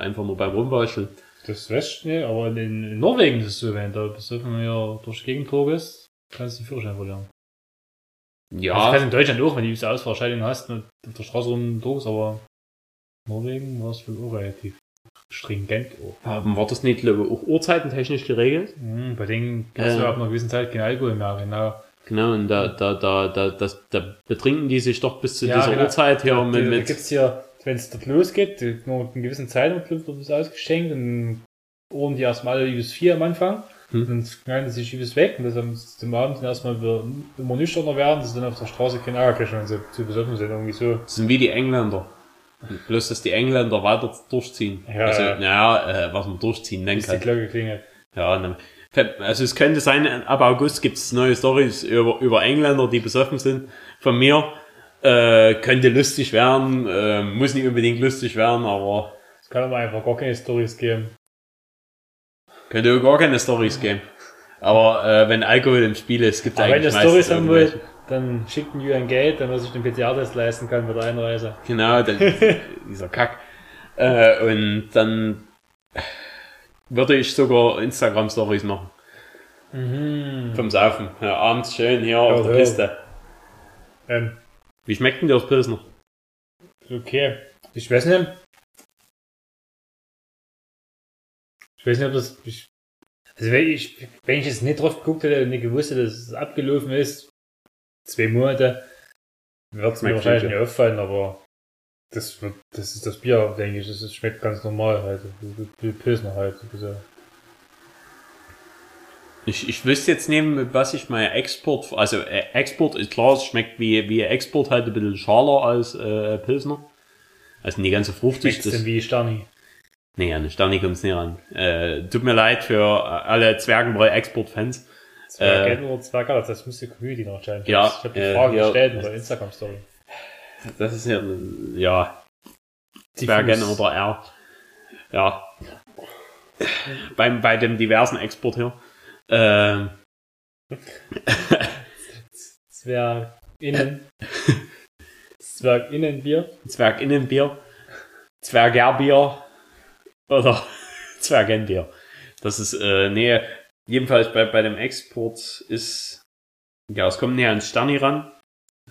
äh, 0.00 0.04
einfach 0.04 0.24
nur 0.24 0.36
beim 0.36 0.50
Rumbauscheln. 0.50 1.06
das 1.46 1.70
weiß 1.70 1.98
ich 1.98 2.04
nicht. 2.06 2.24
Aber 2.24 2.48
in, 2.48 2.56
in 2.56 2.98
Norwegen 2.98 3.38
ist 3.38 3.46
es 3.46 3.60
so, 3.60 3.72
wenn 3.72 3.92
du 3.92 4.12
besoffen 4.12 4.58
hier 4.58 4.98
durch 5.04 5.20
die 5.20 5.26
Gegend 5.26 5.48
bist, 5.66 6.08
kannst 6.36 6.58
du 6.58 6.62
den 6.64 6.66
Führerschein 6.66 6.96
verlieren. 6.96 7.26
Ja, 8.58 8.74
Also 8.74 8.92
weiß 8.96 9.02
in 9.02 9.10
Deutschland 9.10 9.40
auch, 9.40 9.56
wenn 9.56 9.64
du 9.64 9.70
diese 9.70 9.88
Ausfahrscheidung 9.90 10.42
hast 10.42 10.70
und 10.70 10.84
auf 11.06 11.14
der 11.14 11.22
Straße 11.22 11.48
rumdruckst, 11.48 12.06
aber 12.06 12.40
Norwegen 13.28 13.82
war 13.82 13.90
es 13.90 14.06
wohl 14.08 14.28
auch 14.28 14.34
relativ 14.34 14.76
stringent. 15.32 15.88
Auch. 16.02 16.26
haben 16.26 16.54
wir 16.56 16.66
das 16.66 16.82
nicht 16.82 17.00
glaube 17.00 17.24
ich, 17.24 17.30
auch 17.30 17.42
uhrzeitentechnisch 17.44 18.26
geregelt? 18.26 18.74
Mhm, 18.80 19.16
bei 19.16 19.26
denen 19.26 19.70
kannst 19.74 19.96
Äh. 19.96 20.00
du 20.00 20.06
ab 20.06 20.16
einer 20.16 20.26
gewissen 20.28 20.50
Zeit 20.50 20.72
kein 20.72 20.82
Alkohol 20.82 21.14
mehr, 21.14 21.38
genau. 21.42 21.74
Genau, 22.06 22.32
und 22.34 22.48
da, 22.48 22.66
da, 22.68 22.94
da, 22.94 23.28
da, 23.28 23.50
das, 23.50 23.80
da 23.90 24.16
betrinken 24.26 24.68
die 24.68 24.80
sich 24.80 24.98
doch 25.00 25.20
bis 25.20 25.38
zu 25.38 25.46
Ja, 25.46 25.56
dieser 25.56 25.70
genau. 25.70 25.82
Uhrzeit 25.84 26.22
hier 26.22 26.34
da, 26.34 26.44
mit, 26.44 26.66
da 26.72 26.80
gibt's 26.80 27.08
hier, 27.08 27.44
wenn 27.64 27.76
es 27.76 27.90
dort 27.90 28.06
losgeht, 28.06 28.60
nur 28.86 29.04
mit 29.04 29.14
einer 29.14 29.22
gewissen 29.22 29.48
Zeit 29.48 29.88
wird 29.90 30.08
das 30.08 30.30
ausgeschenkt 30.30 30.92
und 30.92 31.42
ohren 31.94 32.16
die 32.16 32.22
erstmal 32.22 32.58
alle 32.58 32.72
bis 32.72 32.92
vier 32.92 33.14
am 33.14 33.22
Anfang. 33.22 33.62
Hm. 33.92 34.06
Dann 34.08 34.26
knallen 34.44 34.68
sie 34.68 34.82
sich 34.82 34.94
übelst 34.94 35.16
weg 35.16 35.36
und 35.38 35.44
das 35.44 35.56
am, 35.56 35.76
zum 35.76 36.14
Abend 36.14 36.38
dann 36.38 36.44
erstmal 36.44 36.80
wieder 36.80 37.04
immer 37.38 37.56
nüchterner 37.56 37.94
werden, 37.96 38.20
dass 38.20 38.32
sie 38.32 38.40
dann 38.40 38.48
auf 38.48 38.58
der 38.58 38.66
Straße 38.66 38.98
keinen 38.98 39.16
Ärger 39.16 39.44
kriegen, 39.44 39.58
wenn 39.58 39.66
sie 39.66 39.78
zu 39.92 40.04
besoffen 40.04 40.36
sind, 40.36 40.50
irgendwie 40.50 40.72
so. 40.72 40.94
Das 40.96 41.14
sind 41.14 41.28
wie 41.28 41.38
die 41.38 41.50
Engländer. 41.50 42.06
Bloß, 42.88 43.08
dass 43.08 43.22
die 43.22 43.32
Engländer 43.32 43.82
weiter 43.82 44.14
durchziehen. 44.30 44.84
Ja, 44.88 45.06
also, 45.06 45.22
ja. 45.22 45.34
naja, 45.38 46.08
äh, 46.08 46.14
was 46.14 46.26
man 46.26 46.38
durchziehen 46.38 46.84
nennen 46.84 46.98
Bis 46.98 47.06
die 47.06 47.12
kann. 47.12 47.20
Glocke 47.20 47.48
klingelt. 47.48 47.82
Ja, 48.14 48.38
ne, 48.38 48.56
also 49.20 49.44
es 49.44 49.54
könnte 49.54 49.80
sein, 49.80 50.06
ab 50.26 50.40
August 50.42 50.82
gibt 50.82 50.96
es 50.96 51.12
neue 51.12 51.34
Stories 51.34 51.82
über, 51.82 52.20
über 52.20 52.42
Engländer, 52.42 52.88
die 52.88 53.00
besoffen 53.00 53.38
sind. 53.38 53.68
Von 54.00 54.18
mir 54.18 54.52
äh, 55.02 55.54
könnte 55.54 55.88
lustig 55.88 56.32
werden, 56.32 56.86
äh, 56.86 57.22
muss 57.22 57.54
nicht 57.54 57.66
unbedingt 57.66 58.00
lustig 58.00 58.36
werden, 58.36 58.66
aber 58.66 59.14
Es 59.40 59.48
kann 59.48 59.64
aber 59.64 59.76
einfach 59.76 60.04
gar 60.04 60.16
keine 60.16 60.34
Stories 60.34 60.76
geben. 60.76 61.08
Könnte 62.72 62.96
auch 62.96 63.02
gar 63.02 63.18
keine 63.18 63.38
Stories 63.38 63.78
geben. 63.78 64.00
Aber 64.60 65.04
äh, 65.04 65.28
wenn 65.28 65.42
Alkohol 65.42 65.82
im 65.82 65.94
Spiel 65.94 66.22
ist, 66.22 66.42
gibt 66.42 66.58
es 66.58 66.64
Aber 66.64 66.72
wenn 66.72 66.82
ihr 66.82 66.88
eigentlich 66.88 67.02
Stories 67.02 67.30
haben 67.30 67.48
wollt, 67.48 67.78
dann 68.08 68.46
schickt 68.48 68.74
mir 68.74 68.96
ein 68.96 69.08
Geld, 69.08 69.40
damit 69.40 69.62
ich 69.62 69.70
den 69.70 69.82
PCR-Test 69.82 70.34
leisten 70.34 70.68
kann 70.68 70.86
bei 70.86 70.94
der 70.94 71.04
Einreise. 71.04 71.54
Genau, 71.66 72.02
dann, 72.02 72.18
dieser 72.88 73.08
Kack. 73.08 73.38
Äh, 73.96 74.42
und 74.44 74.88
dann 74.94 75.48
würde 76.88 77.16
ich 77.16 77.34
sogar 77.34 77.82
Instagram-Stories 77.82 78.64
machen. 78.64 78.90
Mhm. 79.72 80.52
Vom 80.54 80.70
Saufen. 80.70 81.10
Ja, 81.20 81.36
abends 81.36 81.74
schön 81.74 82.02
hier 82.02 82.20
auf 82.20 82.42
der 82.42 82.52
ja. 82.52 82.58
Piste. 82.58 82.98
Ähm, 84.08 84.38
Wie 84.86 84.96
schmeckt 84.96 85.20
denn 85.20 85.28
dir 85.28 85.34
das 85.34 85.46
Pilsner? 85.46 85.78
okay. 86.90 87.36
Ich 87.74 87.90
weiß 87.90 88.06
nicht. 88.06 88.41
Ich 91.82 91.86
weiß 91.86 91.98
nicht, 91.98 92.06
ob 92.06 92.12
das. 92.12 92.38
Ich, 92.44 92.66
also 93.34 93.50
wenn 93.50 93.68
ich, 93.68 94.06
wenn 94.24 94.38
ich 94.38 94.46
jetzt 94.46 94.62
nicht 94.62 94.78
drauf 94.78 94.98
geguckt 95.00 95.24
hätte 95.24 95.42
und 95.42 95.48
nicht 95.50 95.62
gewusst 95.62 95.90
hätte, 95.90 96.04
dass 96.04 96.14
es 96.14 96.32
abgelaufen 96.32 96.92
ist, 96.92 97.28
zwei 98.06 98.28
Monate, 98.28 98.84
wird 99.74 99.96
es 99.96 100.02
mir 100.02 100.14
wahrscheinlich 100.14 100.44
nicht 100.44 100.54
auffallen, 100.54 101.00
aber 101.00 101.42
das, 102.12 102.40
wird- 102.40 102.54
das 102.72 102.94
ist 102.94 103.04
das 103.04 103.18
Bier, 103.20 103.54
denke 103.58 103.80
ich. 103.80 103.88
Das 103.88 104.00
ist, 104.00 104.14
schmeckt 104.14 104.40
ganz 104.42 104.62
normal 104.62 105.02
halt. 105.02 105.22
Wie 105.80 105.90
Pilsner 105.90 106.34
halt. 106.36 106.54
Bisschen. 106.70 106.96
Ich, 109.44 109.68
ich 109.68 109.84
wüsste 109.84 110.12
jetzt 110.12 110.28
nicht, 110.28 110.44
mit 110.44 110.72
was 110.72 110.94
ich 110.94 111.08
mal 111.08 111.24
Export, 111.24 111.92
also 111.94 112.18
äh, 112.20 112.44
Export 112.52 112.94
ist 112.94 113.10
klar, 113.10 113.32
es 113.34 113.44
schmeckt 113.44 113.80
wie, 113.80 114.08
wie 114.08 114.20
Export 114.20 114.70
halt 114.70 114.86
ein 114.86 114.92
bisschen 114.92 115.16
schaler 115.16 115.64
als 115.64 115.96
äh, 115.96 116.38
Pilsner. 116.38 116.84
Also 117.64 117.80
nicht 117.80 117.90
ganz 117.90 118.06
so 118.06 118.12
fruchtig. 118.12 118.54
Schmeckt's 118.54 118.70
denn 118.70 118.84
wie 118.84 119.02
Sterni? 119.02 119.44
Nee, 120.16 120.32
an 120.32 120.42
den 120.42 120.50
Sterni 120.50 120.80
kommt's 120.80 121.02
nicht 121.02 121.14
ran. 121.14 121.38
Äh, 121.54 122.08
tut 122.08 122.22
mir 122.22 122.34
leid 122.34 122.64
für 122.64 123.04
alle 123.04 123.56
Zwergenbräu-Export-Fans. 123.56 124.88
Zwergen 125.28 125.84
oder 125.84 126.02
Zwerger, 126.02 126.42
das 126.42 126.66
müsste 126.66 126.88
Community 126.88 127.24
noch 127.24 127.36
entscheiden. 127.36 127.64
Ja, 127.66 127.86
ich 127.86 128.04
habe 128.04 128.10
die 128.10 128.20
äh, 128.20 128.34
Frage 128.34 128.56
ja. 128.56 128.64
gestellt 128.64 128.94
in 128.94 129.00
der 129.00 129.14
Instagram-Story. 129.14 129.78
Das 130.78 130.92
ist 130.92 131.06
ja, 131.06 131.22
ja, 131.74 132.22
Zwergen 133.14 133.62
oder 133.62 133.92
R. 133.92 134.24
Ja. 135.10 135.44
Beim, 137.16 137.40
bei 137.40 137.56
dem 137.56 137.78
diversen 137.78 138.18
Export 138.18 138.54
hier. 138.54 138.72
Ähm, 139.28 139.90
Zwerginnen. 142.68 144.06
Zwerginnenbier. 145.38 146.50
Zwerginnenbier, 146.66 147.58
Zwergerbier 148.40 149.42
oder 150.38 150.62
Zwergenbier. 151.20 151.90
Das 152.40 152.58
ist, 152.58 152.74
äh, 152.74 153.10
nee, 153.10 153.40
jedenfalls 153.86 154.32
bei, 154.32 154.44
bei 154.44 154.62
dem 154.62 154.76
Export 154.76 155.38
ist, 155.68 156.22
ja, 156.92 157.06
es 157.06 157.18
kommt 157.18 157.36
näher 157.36 157.50
ans 157.50 157.68
Sterni 157.68 157.96
ran. 157.96 158.32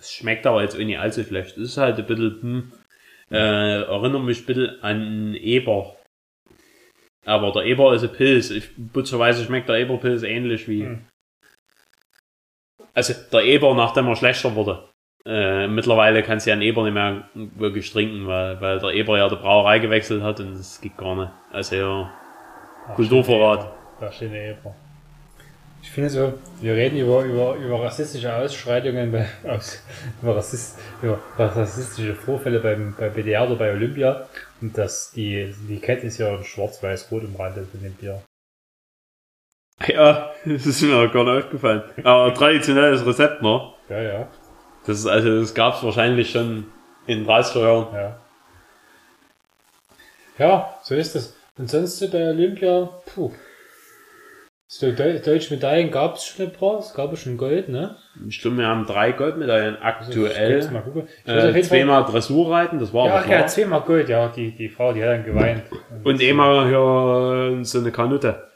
Es 0.00 0.12
schmeckt 0.12 0.46
aber 0.46 0.62
jetzt 0.62 0.76
nicht 0.78 0.98
allzu 0.98 1.22
schlecht. 1.22 1.56
Es 1.58 1.70
ist 1.70 1.76
halt 1.76 1.98
ein 1.98 2.06
bisschen, 2.06 2.40
hm, 2.40 2.72
äh, 3.30 3.82
erinnert 3.82 4.22
mich 4.22 4.40
ein 4.40 4.46
bisschen 4.46 4.82
an 4.82 5.34
Eber. 5.34 5.96
Aber 7.24 7.52
der 7.52 7.64
Eber 7.64 7.94
ist 7.94 8.02
ein 8.02 8.12
Pilz. 8.12 8.50
Ich, 8.50 8.70
putzerweise 8.92 9.44
schmeckt 9.44 9.68
der 9.68 9.76
Eberpilz 9.76 10.22
ähnlich 10.22 10.66
wie, 10.66 10.84
Hm. 10.84 11.06
also 12.94 13.14
der 13.30 13.44
Eber, 13.44 13.74
nachdem 13.74 14.08
er 14.08 14.16
schlechter 14.16 14.54
wurde. 14.54 14.88
Äh, 15.24 15.68
mittlerweile 15.68 16.22
kannst 16.22 16.46
du 16.46 16.50
ja 16.50 16.54
einen 16.54 16.62
Eber 16.62 16.82
nicht 16.82 16.94
mehr 16.94 17.28
wirklich 17.34 17.90
trinken, 17.92 18.26
weil, 18.26 18.60
weil 18.60 18.80
der 18.80 18.90
Eber 18.90 19.18
ja 19.18 19.28
die 19.28 19.36
Brauerei 19.36 19.78
gewechselt 19.78 20.22
hat 20.22 20.40
und 20.40 20.58
das 20.58 20.80
geht 20.80 20.96
gar 20.96 21.14
nicht. 21.14 21.30
Also 21.52 21.76
ja, 21.76 22.10
Ach, 22.88 22.94
Kulturvorrat. 22.96 23.72
Da 24.00 24.10
steht 24.10 24.30
eine 24.30 24.50
Eber. 24.50 24.74
Ich 25.82 25.90
finde 25.90 26.10
so, 26.10 26.34
wir 26.60 26.74
reden 26.74 26.96
über, 26.98 27.22
über, 27.24 27.56
über 27.56 27.82
rassistische 27.82 28.34
Ausschreitungen, 28.34 29.12
bei, 29.12 29.26
aus, 29.48 29.82
über, 30.22 30.36
Rassist, 30.36 30.78
über 31.02 31.18
rassistische 31.36 32.14
Vorfälle 32.14 32.60
beim, 32.60 32.94
bei 32.98 33.08
BDR 33.08 33.46
oder 33.46 33.56
bei 33.56 33.72
Olympia. 33.72 34.28
Und 34.60 34.76
dass 34.76 35.12
die, 35.12 35.52
die 35.68 35.80
Kette 35.80 36.06
ist 36.06 36.18
ja 36.18 36.42
schwarz-weiß-rot 36.42 37.24
umrandet 37.24 37.68
von 37.70 37.80
dem 37.80 37.94
Bier. 37.94 38.22
Ja, 39.86 40.32
das 40.44 40.66
ist 40.66 40.82
mir 40.82 40.96
auch 40.96 41.12
gar 41.12 41.24
nicht 41.24 41.44
aufgefallen. 41.44 41.82
Aber 42.04 42.34
traditionelles 42.34 43.04
Rezept, 43.04 43.42
ne? 43.42 43.72
Ja, 43.88 44.00
ja, 44.00 44.28
Das 44.86 44.98
ist 44.98 45.06
also, 45.06 45.40
das 45.40 45.54
gab's 45.54 45.82
wahrscheinlich 45.82 46.30
schon 46.30 46.66
in 47.06 47.26
30er 47.26 47.60
Jahren. 47.60 47.94
ja. 47.94 48.18
Ja, 50.38 50.74
so 50.82 50.94
ist 50.94 51.14
es. 51.14 51.36
Und 51.58 51.70
sonst 51.70 51.98
so 51.98 52.10
bei 52.10 52.30
Olympia, 52.30 52.88
puh. 53.14 53.30
So 54.66 54.90
Deu 54.90 55.18
deutsche 55.18 55.52
Medaillen 55.52 55.90
gab 55.90 56.14
es 56.16 56.24
schon 56.24 56.46
ein 56.46 56.52
paar, 56.52 56.78
es 56.78 56.94
gab 56.94 57.16
schon 57.18 57.36
Gold, 57.36 57.68
ne? 57.68 57.96
Ich 58.26 58.40
glaube, 58.40 58.56
wir 58.56 58.66
haben 58.66 58.86
drei 58.86 59.12
Goldmedaillen 59.12 59.76
Also, 59.76 60.10
Ich 60.26 60.36
aktuell. 60.36 60.60
auf 60.60 61.54
Äh, 61.54 61.62
zweimal 61.62 62.04
Dressurreiten, 62.06 62.78
das 62.78 62.94
war 62.94 63.06
Ja, 63.06 63.12
aber 63.16 63.28
ja, 63.28 63.36
klar. 63.36 63.46
zweimal 63.48 63.82
Gold, 63.82 64.08
ja, 64.08 64.28
die, 64.28 64.52
die 64.52 64.70
Frau, 64.70 64.94
die 64.94 65.02
hat 65.02 65.10
dann 65.10 65.24
geweint. 65.24 65.64
Und 66.02 66.22
einmal 66.22 66.68
hier 66.68 67.64
so 67.64 67.78
eine 67.80 67.92
Kanute. 67.92 68.48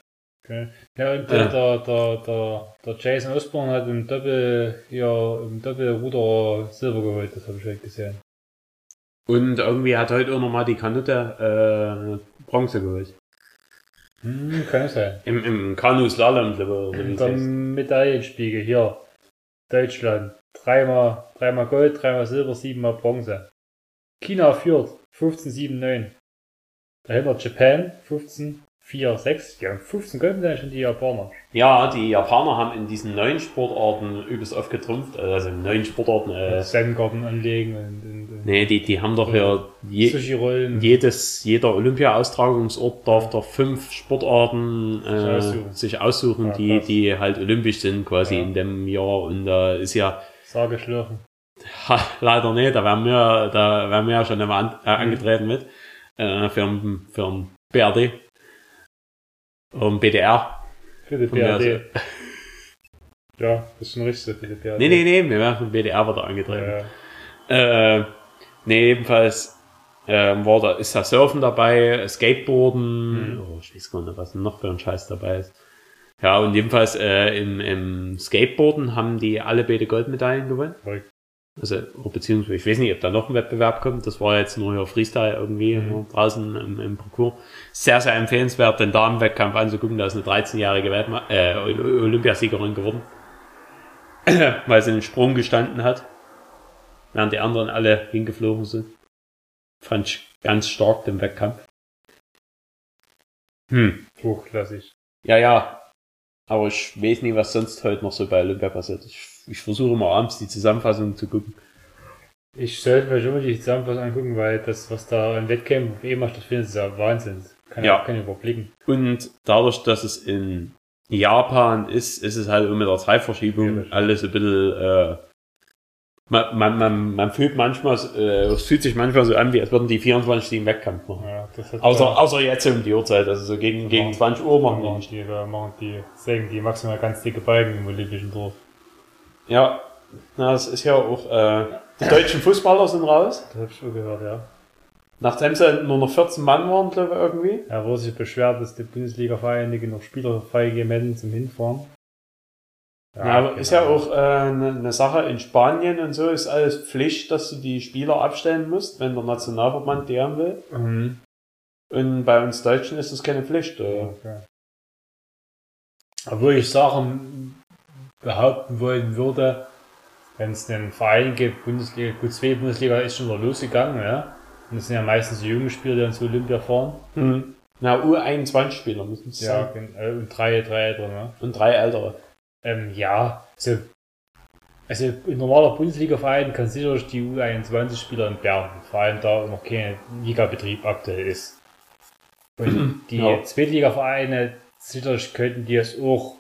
Okay. 0.43 0.69
Ja, 0.97 1.13
und 1.13 1.31
der, 1.31 1.49
der, 1.49 1.79
der, 1.79 2.75
der, 2.85 2.97
Jason 2.99 3.33
Osborne 3.33 3.73
hat 3.73 3.87
im 3.87 4.07
Doppel, 4.07 4.83
ja, 4.89 5.39
im 5.41 5.61
Doppelruder 5.61 6.73
Silber 6.73 7.03
geholt, 7.03 7.37
das 7.37 7.47
habe 7.47 7.59
ich 7.59 7.67
heute 7.67 7.81
gesehen. 7.81 8.17
Und 9.29 9.59
irgendwie 9.59 9.97
hat 9.97 10.11
heute 10.11 10.35
auch 10.35 10.41
nochmal 10.41 10.65
die 10.65 10.77
Kanute 10.77 12.19
äh, 12.19 12.45
Bronze 12.47 12.81
geholt. 12.81 13.15
Hm, 14.23 14.67
kann 14.71 14.83
es 14.83 14.95
sein. 14.95 15.21
Im, 15.25 15.45
im 15.45 15.77
Kanu-Slalom, 15.77 16.55
glaube 16.57 16.97
ich, 16.97 17.17
der. 17.17 17.29
Medaillenspiegel 17.29 18.63
hier. 18.63 18.97
Deutschland. 19.71 20.33
Dreimal, 20.55 21.25
dreimal 21.39 21.67
Gold, 21.67 22.01
dreimal 22.01 22.27
Silber, 22.27 22.55
siebenmal 22.55 22.95
Bronze. 22.95 23.49
China 24.23 24.53
führt. 24.53 24.91
15,79. 25.15 26.13
Dahinter 27.07 27.37
Japan. 27.37 27.93
15,46. 28.89 29.59
Die 29.61 29.67
haben 29.67 29.81
15 29.81 30.21
Goldmedaillen 30.21 30.59
schon 30.59 30.71
die 30.71 30.79
Japaner. 30.79 31.31
Ja, 31.53 31.91
die 31.91 32.11
Japaner 32.11 32.57
haben 32.57 32.79
in 32.79 32.87
diesen 32.87 33.15
neuen 33.17 33.41
Sportarten 33.41 34.25
übelst 34.29 34.53
oft 34.53 34.71
getrumpft. 34.71 35.19
Also 35.19 35.49
in 35.49 35.63
neuen 35.63 35.85
Sportarten. 35.85 36.31
Äh, 36.31 36.63
Zen-Garten 36.63 37.25
anlegen 37.25 37.75
und, 37.77 38.03
und, 38.05 38.39
und 38.39 38.47
nee, 38.47 38.65
die, 38.65 38.83
die 38.83 39.01
haben 39.01 39.17
doch 39.17 39.35
ja 39.35 39.65
je, 39.89 40.09
jedes, 40.81 41.43
jeder 41.45 41.75
Olympia-Austragungsort 41.75 43.07
darf 43.09 43.31
doch 43.31 43.45
fünf 43.45 43.91
Sportarten 43.91 45.03
äh, 45.05 45.19
Sich 45.19 45.29
aussuchen. 45.51 45.73
sich 45.73 46.01
aussuchen, 46.01 46.47
Ja, 46.49 46.53
die, 46.53 46.77
krass. 46.79 46.87
die 46.87 47.19
halt 47.19 47.39
olympisch 47.39 47.81
sind 47.81 48.05
quasi 48.07 48.37
Ja. 48.37 48.43
in 48.43 48.55
dem 48.55 48.87
Jahr. 48.89 49.23
Und 49.23 49.47
da 49.47 49.75
ist 49.75 49.95
ja 49.95 50.23
Sage 50.45 50.79
schlürfen. 50.79 51.19
Ha, 51.89 51.99
leider 52.21 52.53
nicht, 52.53 52.75
da 52.75 52.85
wären 52.85 53.05
wir, 53.07 53.49
da 53.51 53.89
wären 53.91 54.07
wir 54.07 54.15
ja 54.15 54.25
schon 54.27 54.39
immer 54.41 54.55
an, 54.57 54.67
Mhm. 54.67 54.73
äh, 54.85 54.91
angetreten 54.91 55.47
mit. 55.47 55.67
Äh, 56.19 56.49
für 56.51 56.81
für 57.13 57.47
BRD. 57.73 58.11
Und 59.81 60.01
BDR. 60.01 60.61
Für 61.09 61.19
die 61.19 61.27
BRD. 61.27 61.81
Ja, 63.39 63.65
das 63.79 63.89
ist 63.89 63.93
schon 63.95 64.05
richtig 64.05 64.23
so 64.25 64.33
für 64.33 64.47
die 64.47 64.55
BRD. 64.55 64.79
Nee, 64.79 64.89
nee, 64.89 65.05
nee, 65.05 65.23
wir 65.29 65.39
wären 65.39 65.57
für 65.59 65.67
BDR 65.67 66.09
wieder 66.09 66.25
angetreten. 66.25 66.85
Ja, 67.51 67.99
Äh, 67.99 68.05
nee, 68.65 68.87
jedenfalls 68.89 69.59
ähm, 70.09 70.47
war 70.47 70.61
da, 70.61 70.73
ist 70.79 70.95
da 70.95 71.05
Surfen 71.05 71.43
dabei, 71.43 72.09
Skateboarden, 72.09 73.35
Mhm. 73.35 73.41
oh, 73.43 73.59
ich 73.61 73.75
weiß 73.75 73.91
gar 73.91 74.01
nicht, 74.03 74.17
was 74.17 74.35
noch 74.35 74.61
für 74.61 74.69
ein 74.71 74.79
Scheiß 74.79 75.09
dabei 75.09 75.41
ist. 75.41 75.53
Ja, 76.23 76.39
und 76.39 76.55
jedenfalls 76.55 76.95
äh, 76.97 77.37
im, 77.37 77.61
im 77.61 78.19
Skateboarden 78.19 78.97
haben 78.97 79.19
die 79.19 79.39
alle 79.43 79.65
beide 79.65 79.87
Goldmedaillen 79.87 80.49
gewonnen. 80.49 80.75
verrückt. 80.83 81.11
Also, 81.59 81.81
beziehungsweise, 82.13 82.55
ich 82.57 82.67
weiß 82.67 82.79
nicht, 82.79 82.93
ob 82.93 83.01
da 83.01 83.11
noch 83.11 83.31
ein 83.31 83.35
Wettbewerb 83.35 83.81
kommt. 83.81 84.07
Das 84.07 84.21
war 84.21 84.39
jetzt 84.39 84.59
nur 84.59 84.75
hier 84.75 84.87
Freestyle 84.87 85.35
irgendwie 85.37 85.77
Mhm. 85.77 86.07
draußen 86.11 86.55
im, 86.57 86.81
im 86.81 86.97
Parcours. 86.99 87.33
Sehr, 87.73 88.01
sehr 88.03 88.15
empfehlenswert, 88.15 88.79
den 88.79 88.93
Damenwettkampf 88.93 89.55
anzugucken. 89.57 89.97
Da 89.97 90.05
ist 90.07 90.15
eine 90.17 90.23
13-jährige 90.25 90.91
Weltme 90.91 91.23
äh, 91.31 91.57
Ol- 91.57 92.03
Olympiasiegerin 92.03 92.75
geworden. 92.75 93.01
Weil 94.67 94.83
sie 94.83 94.91
einen 94.91 95.01
Sprung 95.03 95.35
gestanden 95.35 95.83
hat. 95.83 96.05
Während 97.15 97.33
die 97.33 97.39
anderen 97.39 97.71
alle 97.71 98.09
hingeflogen 98.11 98.67
sind. 98.67 98.87
Fand 99.83 100.07
ich 100.09 100.29
ganz 100.43 100.69
stark 100.69 101.05
den 101.07 101.21
Wettkampf. 101.23 101.65
Hm. 103.71 104.07
Hochklassig. 104.23 104.93
Ja, 105.27 105.39
ja. 105.39 105.83
Aber 106.49 106.67
ich 106.69 107.01
weiß 107.01 107.23
nicht, 107.23 107.35
was 107.35 107.53
sonst 107.53 107.83
heute 107.83 108.05
noch 108.05 108.13
so 108.13 108.29
bei 108.29 108.41
Olympia 108.43 108.69
passiert. 108.69 109.05
Ich, 109.07 109.36
ich 109.47 109.61
versuche 109.61 109.97
mal 109.97 110.13
abends 110.13 110.39
die 110.39 110.49
Zusammenfassung 110.49 111.17
zu 111.17 111.27
gucken. 111.29 111.55
Ich 112.59 112.81
sollte 112.81 113.09
mir 113.13 113.21
schon 113.21 113.33
mal 113.33 113.43
die 113.43 113.59
Zusammenfassung 113.59 114.03
angucken, 114.03 114.37
weil 114.37 114.59
das, 114.61 114.91
was 114.91 115.07
da 115.07 115.37
im 115.37 115.49
Wettkampf 115.49 116.03
immer 116.03 116.29
stattfindet, 116.29 116.69
ist 116.69 116.75
ja 116.75 116.97
Wahnsinn. 116.97 117.45
Kann 117.69 117.85
Ja. 117.85 117.99
ja. 117.99 118.05
Kann 118.05 118.17
ich 118.17 118.23
überblicken. 118.23 118.73
Und 118.87 119.31
dadurch, 119.45 119.83
dass 119.83 120.05
es 120.05 120.19
in 120.19 120.73
Japan 121.09 121.89
ist, 121.89 122.23
ist 122.23 122.37
es 122.37 122.49
halt 122.49 122.71
mit 122.71 122.89
der 122.89 122.97
Zeitverschiebung 122.97 123.69
Schwierig. 123.69 123.93
alles 123.93 124.25
ein 124.25 124.31
bisschen, 124.31 124.73
äh, 124.73 125.17
man, 126.29 126.59
man, 126.59 126.79
man, 126.79 127.15
man 127.15 127.31
fühlt 127.31 127.57
manchmal, 127.57 127.97
äh, 128.17 128.47
es 128.47 128.67
fühlt 128.67 128.83
sich 128.83 128.95
manchmal 128.97 129.25
so 129.25 129.37
an, 129.37 129.53
wie 129.53 129.61
als 129.61 129.71
würden 129.71 129.87
die 129.87 129.99
24 129.99 130.47
Stunden 130.47 130.67
Wettkampf 130.67 131.07
machen. 131.07 131.29
Ja, 131.29 131.49
Außer, 131.81 132.19
außer 132.19 132.41
jetzt 132.41 132.67
um 132.67 132.83
die 132.83 132.93
Uhrzeit, 132.93 133.29
also 133.29 133.45
so 133.45 133.59
gegen, 133.59 133.89
gegen 133.89 134.13
20 134.13 134.45
Uhr 134.45 134.61
machen 134.61 134.83
die 134.83 134.91
nicht. 134.91 135.11
die, 135.13 135.25
machen 135.25 135.75
die, 135.81 136.03
sägen 136.15 136.49
die 136.49 136.61
maximal 136.61 136.99
ganz 136.99 137.23
dicke 137.23 137.41
Balken 137.41 137.79
im 137.79 137.87
Olympischen 137.87 138.33
Dorf. 138.33 138.55
Ja, 139.49 139.81
na, 140.37 140.53
das 140.53 140.69
ist 140.69 140.85
ja 140.85 140.95
auch, 140.95 141.31
äh, 141.31 141.67
die 142.01 142.09
deutschen 142.09 142.41
Fußballer 142.41 142.89
sind 142.89 143.05
raus. 143.05 143.45
Das 143.53 143.63
hab 143.63 143.71
ich 143.71 143.77
schon 143.77 143.95
gehört, 143.95 144.23
ja. 144.23 144.41
Nachdem 145.19 145.55
sie 145.55 145.83
nur 145.83 145.99
noch 145.99 146.11
14 146.11 146.45
Mann 146.45 146.71
waren, 146.71 146.91
glaube 146.91 147.15
ich, 147.15 147.21
irgendwie. 147.21 147.65
Er 147.69 147.85
wurde 147.85 147.99
sich 147.99 148.15
beschwert, 148.15 148.61
dass 148.61 148.75
die 148.75 148.83
Bundesliga-Vereine 148.83 149.79
genug 149.79 150.03
Spieler 150.03 150.43
freigegeben 150.43 150.91
hätten 150.91 151.17
zum 151.17 151.31
Hinfahren. 151.31 151.87
Ja, 153.17 153.23
aber 153.23 153.49
genau. 153.49 153.61
ist 153.61 153.71
ja 153.71 153.87
auch 153.87 154.11
äh, 154.11 154.15
eine 154.15 154.75
ne 154.75 154.93
Sache 154.93 155.23
in 155.23 155.39
Spanien 155.39 156.01
und 156.01 156.13
so, 156.13 156.29
ist 156.29 156.47
alles 156.47 156.91
Pflicht, 156.91 157.31
dass 157.31 157.49
du 157.49 157.57
die 157.57 157.81
Spieler 157.81 158.21
abstellen 158.21 158.69
musst, 158.69 159.01
wenn 159.01 159.15
der 159.15 159.25
Nationalverband 159.25 160.09
die 160.11 160.21
haben 160.21 160.37
will. 160.37 160.63
Mhm. 160.71 161.21
Und 161.89 162.25
bei 162.25 162.43
uns 162.43 162.63
Deutschen 162.63 162.99
ist 162.99 163.13
das 163.13 163.23
keine 163.23 163.43
Pflicht. 163.43 163.81
Äh. 163.81 164.03
Okay. 164.03 164.37
Obwohl 166.31 166.57
ich 166.57 166.69
Sachen 166.69 167.63
behaupten 168.27 168.81
wollen 168.81 169.15
würde, 169.17 169.67
wenn 170.37 170.51
es 170.51 170.69
einen 170.69 170.91
Verein 170.93 171.35
gibt, 171.37 171.65
Bundesliga, 171.65 172.13
Q2 172.21 172.57
Bundesliga 172.57 172.99
ist 172.99 173.17
schon 173.17 173.27
wieder 173.29 173.39
losgegangen, 173.39 174.03
ja. 174.03 174.35
Und 174.69 174.79
das 174.79 174.89
sind 174.89 174.97
ja 174.97 175.03
meistens 175.03 175.41
die 175.41 175.49
jungen 175.49 175.71
Spieler, 175.71 175.95
die 175.95 176.01
dann 176.03 176.13
zu 176.13 176.25
Olympia 176.25 176.59
fahren. 176.59 176.95
Hm. 177.15 177.55
Na, 177.81 178.03
U21-Spieler 178.03 179.05
müssen 179.05 179.29
es 179.29 179.41
Ja, 179.43 179.65
sein. 179.73 179.75
gen- 179.75 179.95
äh, 179.97 180.11
und 180.11 180.29
drei, 180.29 180.61
drei 180.63 180.89
ältere, 180.89 181.09
ne? 181.09 181.33
Und 181.41 181.53
drei 181.57 181.73
ältere. 181.73 182.17
Ähm, 182.65 182.91
ja, 182.95 183.47
also, 183.55 183.79
also 184.89 185.05
ein 185.05 185.39
normaler 185.39 185.77
Bundesliga-Verein 185.77 186.53
kann 186.53 186.67
sicherlich 186.67 187.07
die 187.07 187.21
U21-Spieler 187.23 188.27
entbehren, 188.27 188.71
vor 188.91 189.01
allem 189.03 189.21
da 189.21 189.47
noch 189.47 189.63
kein 189.63 189.97
Ligabetrieb 190.25 190.85
aktuell 190.85 191.29
ist. 191.29 191.61
Und 192.59 193.03
die 193.11 193.19
Ja. 193.19 193.41
Zweitliga-Vereine 193.43 194.55
sicherlich 194.81 195.33
könnten 195.33 195.65
die 195.65 195.77
es 195.77 195.97
auch 196.01 196.35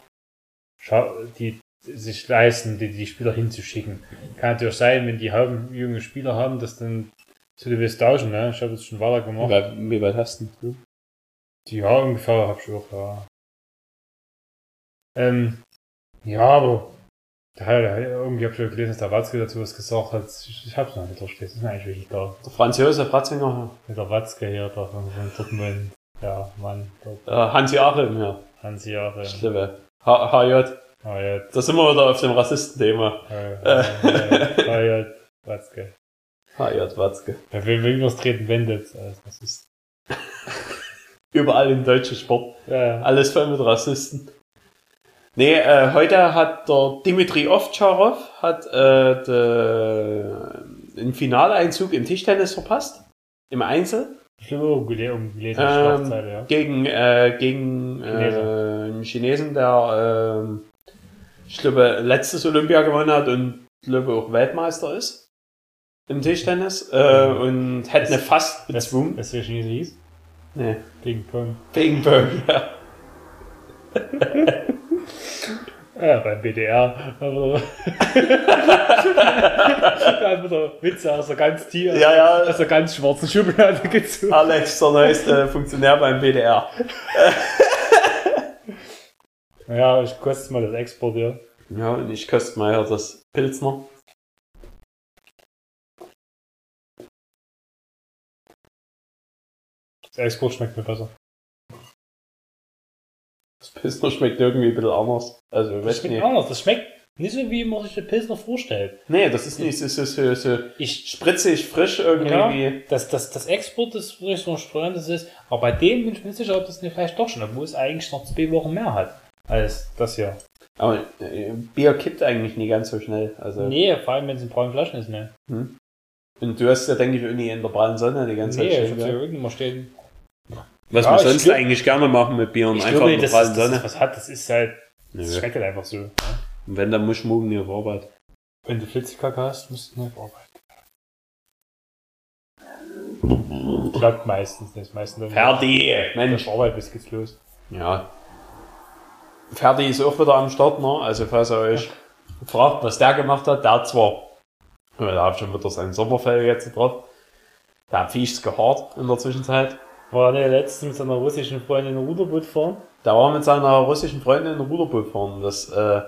die 1.38 1.60
sich 1.86 2.28
leisten, 2.28 2.78
die, 2.78 2.90
die 2.90 3.06
Spieler 3.06 3.32
hinzuschicken. 3.32 4.02
Kann 4.36 4.52
natürlich 4.52 4.76
sein, 4.76 5.06
wenn 5.06 5.18
die 5.18 5.32
haben, 5.32 5.72
junge 5.74 6.00
Spieler 6.00 6.34
haben, 6.34 6.58
dass 6.58 6.78
dann 6.78 7.12
zu 7.56 7.70
du 7.70 7.78
willst 7.78 8.00
tauschen, 8.00 8.30
ne? 8.30 8.50
Ich 8.50 8.60
habe 8.60 8.72
das 8.72 8.84
schon 8.84 9.00
weiter 9.00 9.26
Wie 9.26 9.30
gemacht. 9.32 9.50
weit, 9.50 9.72
wie 9.76 10.02
weit 10.02 10.14
hast 10.14 10.40
du? 10.40 10.48
denn? 10.62 10.82
Die 11.68 11.76
ja, 11.78 11.96
ungefähr 11.98 12.48
hab 12.48 12.60
ich 12.60 12.72
auch, 12.72 12.92
ja. 12.92 13.26
Ähm, 15.16 15.62
ja, 16.24 16.42
aber 16.42 16.90
da 17.56 17.64
da, 17.64 17.98
irgendwie 17.98 18.44
hab 18.44 18.52
ich 18.52 18.58
schon 18.58 18.68
gelesen, 18.70 18.90
dass 18.90 18.98
der 18.98 19.10
Watzke 19.10 19.38
dazu 19.38 19.60
was 19.60 19.74
gesagt 19.74 20.12
hat. 20.12 20.24
Ich, 20.46 20.66
ich 20.66 20.76
hab's 20.76 20.94
noch 20.94 21.08
nicht 21.08 21.20
durchgelesen, 21.20 21.56
ist 21.56 21.62
mir 21.62 21.70
eigentlich 21.70 21.86
wirklich 21.86 22.06
egal. 22.10 22.34
Der 22.44 22.52
Franz 22.52 22.76
Josef 22.76 23.12
Ratzinger, 23.12 23.70
der 23.88 24.10
Watzke 24.10 24.46
hier, 24.48 24.68
da 24.68 24.84
von, 24.84 25.10
Dortmund, 25.36 25.92
ja, 26.20 26.52
Mann, 26.58 26.90
dort, 27.02 27.26
äh, 27.26 27.52
Hansi 27.52 27.78
Achim, 27.78 28.20
ja. 28.20 28.38
Hansi 28.62 28.92
Jahre. 28.92 29.24
Schlimme. 29.24 29.78
H 30.04 30.32
HJ. 30.32 30.85
Ah, 31.06 31.20
ja, 31.20 31.38
Da 31.52 31.62
sind 31.62 31.76
wir 31.76 31.92
wieder 31.92 32.10
auf 32.10 32.20
dem 32.20 32.32
Rassistenthema. 32.32 33.20
äh, 33.30 33.66
ah, 34.68 34.80
ja, 34.80 35.06
Watzke. 35.44 35.92
HJ 36.58 36.96
Watzke. 36.96 37.36
Ja, 37.52 37.64
wen, 37.64 37.84
wen 37.84 38.02
was 38.02 38.16
treten 38.16 38.48
wendet, 38.48 38.86
also, 38.96 39.20
das 39.24 39.38
ist, 39.40 39.68
Überall 41.32 41.70
im 41.70 41.84
deutschen 41.84 42.16
Sport. 42.16 42.56
ja, 42.66 43.02
Alles 43.02 43.30
voll 43.32 43.46
mit 43.48 43.60
Rassisten. 43.60 44.30
Nee, 45.36 45.54
äh, 45.54 45.92
heute 45.92 46.32
hat 46.34 46.66
der 46.68 47.02
Dimitri 47.04 47.46
Ovtcharov 47.46 48.16
hat 48.40 48.66
äh, 48.66 49.22
de, 49.22 50.24
den 50.96 51.12
Finaleinzug 51.12 51.92
im 51.92 52.04
Tischtennis 52.06 52.54
verpasst. 52.54 53.04
Im 53.50 53.60
Einzel. 53.60 54.16
ich 54.40 54.50
habe 54.52 54.64
auch 54.64 54.86
gele- 54.88 55.12
umgelesen, 55.12 55.62
Ähm, 55.62 56.10
ja. 56.10 56.42
Gegen, 56.44 56.86
äh, 56.86 57.36
gegen 57.38 58.02
äh, 58.02 58.06
einen 58.06 59.02
Chinesen, 59.04 59.52
der 59.52 60.40
ähm, 60.42 60.64
ich 61.48 61.58
glaube 61.58 62.00
letztes 62.02 62.44
Olympia 62.46 62.82
gewonnen 62.82 63.10
hat 63.10 63.28
und 63.28 63.66
ich 63.82 63.88
glaube 63.88 64.12
auch 64.12 64.32
Weltmeister 64.32 64.96
ist 64.96 65.30
im 66.08 66.20
Tischtennis 66.22 66.90
äh, 66.92 67.26
und 67.26 67.84
hätte 67.92 68.12
eine 68.12 68.18
fast 68.18 68.68
bezwungen. 68.68 69.16
Weißt 69.16 69.32
du, 69.32 69.38
wie 69.38 69.42
Chinese 69.42 69.68
hieß? 69.68 69.98
Nee, 70.54 70.76
Ping 71.02 71.24
Pong. 71.30 71.56
Ping 71.72 72.02
Pong, 72.02 72.42
ja. 72.48 72.70
Ja, 76.00 76.18
beim 76.18 76.42
BDR. 76.42 76.94
Aber 77.20 77.54
einfach 79.94 80.50
der 80.50 80.72
Witze 80.82 81.10
aus 81.10 81.26
der 81.28 81.36
ganz 81.36 81.66
tief, 81.68 81.94
Ja, 81.94 82.14
ja. 82.14 82.42
aus 82.42 82.58
der 82.58 82.66
ganz 82.66 82.96
schwarzen 82.96 83.26
Schublade 83.26 83.88
gezogen. 83.88 84.30
Alex, 84.32 84.78
der 84.78 84.90
neueste 84.90 85.48
Funktionär 85.48 85.96
beim 85.96 86.20
BDR. 86.20 86.68
Ja, 89.68 90.02
ich 90.02 90.18
koste 90.20 90.52
mal 90.52 90.62
das 90.62 90.74
Export 90.74 91.14
hier. 91.14 91.40
Ja, 91.70 91.94
und 91.94 92.10
ich 92.10 92.28
koste 92.28 92.58
mal 92.58 92.84
das 92.86 93.22
Pilzner. 93.32 93.84
Das 100.02 100.18
Export 100.18 100.54
schmeckt 100.54 100.76
mir 100.76 100.82
besser. 100.82 101.08
Das 103.60 103.70
Pilzner 103.70 104.10
schmeckt 104.10 104.40
irgendwie 104.40 104.68
ein 104.68 104.74
bisschen 104.74 104.90
anders. 104.90 105.40
Also, 105.50 105.80
Das 105.80 105.98
schmeckt 105.98 106.14
nicht. 106.14 106.22
anders. 106.22 106.48
Das 106.48 106.60
schmeckt 106.60 106.86
nicht 107.18 107.32
so, 107.32 107.50
wie 107.50 107.64
man 107.64 107.82
sich 107.82 107.94
den 107.94 108.06
Pilsner 108.06 108.36
vorstellt. 108.36 109.00
Nee, 109.08 109.28
das 109.30 109.46
ist 109.46 109.58
nicht 109.58 109.78
so, 109.78 109.88
so, 109.88 110.04
so, 110.04 110.34
so 110.34 110.58
Ich, 110.78 111.10
spritzig, 111.10 111.66
frisch 111.66 111.98
irgendwie. 111.98 112.62
ja, 112.62 112.70
das, 112.88 113.08
das, 113.08 113.30
das 113.30 113.46
Export 113.46 113.94
ist 113.94 114.20
wirklich 114.20 114.42
so 114.42 114.52
ein 114.52 114.58
spannendes 114.58 115.08
ist, 115.08 115.28
aber 115.48 115.62
bei 115.62 115.72
dem 115.72 116.04
bin 116.04 116.12
ich 116.12 116.20
mir 116.20 116.26
nicht 116.28 116.36
sicher, 116.36 116.56
ob 116.56 116.66
das 116.66 116.82
nicht 116.82 116.92
vielleicht 116.92 117.18
doch 117.18 117.28
schon, 117.28 117.42
obwohl 117.42 117.64
es 117.64 117.74
eigentlich 117.74 118.12
noch 118.12 118.24
zwei 118.26 118.50
Wochen 118.50 118.72
mehr 118.72 118.92
hat 118.94 119.20
als 119.48 119.90
das 119.96 120.16
hier. 120.16 120.36
Aber 120.78 121.04
äh, 121.20 121.52
Bier 121.74 121.94
kippt 121.96 122.22
eigentlich 122.22 122.56
nie 122.56 122.68
ganz 122.68 122.90
so 122.90 123.00
schnell. 123.00 123.34
Also, 123.38 123.62
Nee, 123.68 123.96
vor 124.04 124.14
allem 124.14 124.28
wenn 124.28 124.36
es 124.36 124.42
in 124.42 124.48
braunen 124.48 124.72
Flaschen 124.72 125.00
ist, 125.00 125.08
ne? 125.08 125.32
Und 126.40 126.60
du 126.60 126.68
hast 126.68 126.86
ja, 126.88 126.94
denke 126.96 127.16
ich, 127.16 127.22
irgendwie 127.22 127.48
in 127.48 127.62
der 127.62 127.68
prallen 127.70 127.96
Sonne 127.96 128.26
die 128.26 128.36
ganze 128.36 128.60
Nee, 128.60 128.68
Zeit 128.70 128.78
ich 128.80 128.84
stehen. 128.88 128.98
hab's 129.00 129.02
ja 129.10 129.18
irgendwo 129.20 129.48
stehen. 129.50 129.94
Was 130.90 131.04
Ja, 131.06 131.12
wir 131.12 131.16
ich 131.16 131.22
sonst 131.22 131.44
glaub- 131.44 131.56
eigentlich 131.56 131.82
gerne 131.84 132.08
machen 132.08 132.36
mit 132.36 132.52
Bier 132.52 132.68
und 132.68 132.76
Ich 132.76 132.84
einfach 132.84 132.98
glaube, 132.98 133.14
in 133.14 133.20
der 133.20 133.30
das 133.30 133.54
Sonne. 133.56 133.76
ist, 133.76 133.84
was 133.84 133.98
hat, 133.98 134.16
das 134.16 134.28
ist 134.28 134.48
halt, 134.50 134.74
das 135.14 135.26
Nö. 135.32 135.38
schmeckt 135.38 135.54
halt 135.56 135.64
einfach 135.64 135.84
so. 135.84 135.96
Ne? 135.96 136.10
Und 136.66 136.76
wenn, 136.76 136.90
dann 136.90 137.06
muss 137.06 137.18
ich 137.20 137.24
morgen 137.24 137.48
nicht 137.48 137.58
auf 137.60 137.70
Arbeit. 137.70 138.08
Wenn 138.66 138.78
du 138.78 138.86
Flitzekacke 138.86 139.40
hast, 139.40 139.70
musst 139.70 139.96
du 139.96 140.02
nicht 140.02 140.16
arbeiten. 140.16 140.36
Klappt 143.98 144.26
meistens 144.26 144.74
nicht. 144.74 144.92
Meistens! 144.94 145.32
Wenn 145.34 146.14
Mensch! 146.16 146.44
du 146.44 146.50
Arbeit 146.50 146.74
bist, 146.74 146.92
geht's 146.92 147.10
los. 147.10 147.38
Ja. 147.70 148.10
Ferdi 149.52 149.86
ist 149.88 150.00
auch 150.02 150.18
wieder 150.18 150.34
am 150.34 150.50
Start, 150.50 150.80
ne? 150.80 150.98
Also, 151.02 151.26
falls 151.26 151.50
ihr 151.50 151.58
euch 151.58 151.90
fragt, 152.46 152.82
was 152.84 152.98
der 152.98 153.14
gemacht 153.14 153.46
hat, 153.46 153.64
der 153.64 153.72
hat 153.72 153.88
zwar, 153.88 154.22
der 154.98 155.22
hat 155.22 155.38
schon 155.38 155.52
wieder 155.54 155.70
sein 155.70 155.92
Sommerfell 155.92 156.44
jetzt 156.44 156.74
drauf. 156.74 157.04
Der 157.90 158.00
hat 158.00 158.10
Viechs 158.12 158.42
gehaart 158.42 158.96
in 158.96 159.06
der 159.06 159.18
Zwischenzeit. 159.18 159.78
War 160.10 160.32
der 160.32 160.48
letzte 160.48 160.86
mit 160.86 160.94
seiner 160.96 161.14
russischen 161.14 161.60
Freundin 161.60 161.96
Ruderboot 161.96 162.44
fahren? 162.44 162.76
Der 163.04 163.14
war 163.14 163.32
mit 163.32 163.44
seiner 163.44 163.70
russischen 163.78 164.20
Freundin 164.20 164.54
in 164.54 164.60
Ruderboot 164.60 165.12
fahren. 165.12 165.40
Das 165.42 165.68
äh, 165.70 166.00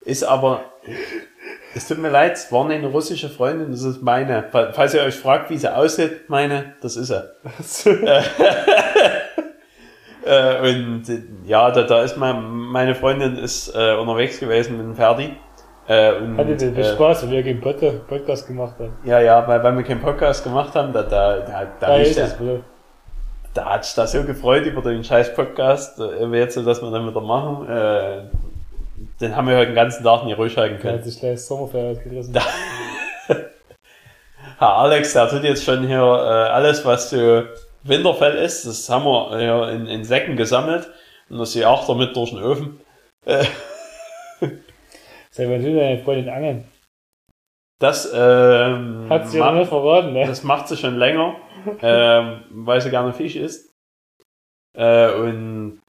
ist 0.00 0.24
aber. 0.24 0.62
Es 1.74 1.86
tut 1.86 1.98
mir 1.98 2.08
leid, 2.10 2.32
es 2.32 2.50
war 2.50 2.68
eine 2.68 2.86
russische 2.88 3.28
Freundin, 3.28 3.70
das 3.70 3.82
ist 3.82 4.02
meine. 4.02 4.44
Fall- 4.50 4.72
Falls 4.72 4.94
ihr 4.94 5.02
euch 5.02 5.14
fragt, 5.14 5.50
wie 5.50 5.58
sie 5.58 5.72
aussieht, 5.72 6.28
meine, 6.28 6.74
das 6.80 6.96
ist 6.96 7.08
sie. 7.08 7.90
äh, 10.28 10.70
und 10.70 11.04
ja, 11.46 11.70
da, 11.70 11.82
da 11.82 12.02
ist 12.02 12.16
mein, 12.16 12.42
meine 12.48 12.94
Freundin 12.94 13.36
ist 13.36 13.74
äh, 13.74 13.94
unterwegs 13.94 14.38
gewesen 14.38 14.76
mit 14.76 14.86
dem 14.86 14.94
Ferdi. 14.94 15.34
Äh, 15.88 16.12
und, 16.16 16.36
Hatte 16.36 16.54
den 16.56 16.76
äh, 16.76 16.84
Spaß, 16.84 17.22
weil 17.24 17.30
wir 17.30 17.42
gegen 17.42 17.60
Podcast, 17.60 18.06
Podcast 18.06 18.46
gemacht 18.46 18.74
haben. 18.78 18.92
ja, 19.04 19.20
ja, 19.20 19.46
weil, 19.48 19.62
weil 19.62 19.74
wir 19.76 19.82
keinen 19.84 20.02
Podcast 20.02 20.44
gemacht 20.44 20.74
haben, 20.74 20.92
da, 20.92 21.02
da, 21.02 21.38
da, 21.38 21.66
da, 21.80 21.86
Da 21.86 21.96
ist 21.96 22.18
es, 22.18 22.34
bitte. 22.34 22.60
da 23.54 23.64
hat 23.64 23.84
sich 23.86 23.94
da 23.94 24.06
so 24.06 24.22
gefreut 24.24 24.66
über 24.66 24.82
den 24.82 25.02
scheiß 25.02 25.34
Podcast, 25.34 25.98
äh, 25.98 26.26
jetzt, 26.36 26.56
dass 26.58 26.82
wir 26.82 26.90
dann 26.90 27.08
wieder 27.08 27.20
machen. 27.22 27.68
Äh, 27.70 28.22
den 29.20 29.34
haben 29.34 29.48
wir 29.48 29.56
heute 29.56 29.66
den 29.68 29.74
ganzen 29.76 30.04
Tag 30.04 30.24
nicht 30.24 30.36
ruhig 30.36 30.56
halten 30.56 30.74
Der 30.82 30.92
hat 30.92 30.98
können. 30.98 31.04
sich 31.10 31.18
gleich 31.20 31.32
das 31.34 31.46
Sommerfeld 31.46 31.96
ausgerissen. 31.98 32.34
Da- 32.34 32.42
Herr 34.58 34.74
Alex, 34.76 35.12
der 35.12 35.28
tut 35.28 35.44
jetzt 35.44 35.64
schon 35.64 35.86
hier 35.86 35.98
äh, 36.00 36.50
alles, 36.50 36.84
was 36.84 37.10
so 37.10 37.42
Winterfell 37.88 38.36
ist, 38.36 38.66
das 38.66 38.88
haben 38.88 39.04
wir 39.04 39.38
hier 39.38 39.68
in, 39.68 39.86
in 39.86 40.04
Säcken 40.04 40.36
gesammelt 40.36 40.90
und 41.28 41.38
das 41.38 41.52
hier 41.52 41.70
auch 41.70 41.86
damit 41.86 42.14
durch 42.16 42.30
den 42.30 42.42
Ofen. 42.42 42.80
Äh, 43.24 43.44
Seit 45.30 45.48
wann 45.48 45.62
will 45.62 45.76
deine 45.76 46.02
Freundin 46.02 46.28
angeln? 46.28 46.64
das, 47.80 48.10
ähm, 48.12 49.06
Hat 49.08 49.28
sie 49.28 49.38
ja 49.38 49.52
nicht 49.52 49.68
verraten, 49.68 50.12
ne? 50.12 50.26
das 50.26 50.42
macht 50.42 50.66
sie 50.68 50.76
schon 50.76 50.96
länger, 50.96 51.36
ähm, 51.80 52.42
weil 52.50 52.80
sie 52.80 52.90
gerne 52.90 53.12
Fisch 53.12 53.36
isst. 53.36 53.70
Äh, 54.76 55.12
und 55.12 55.80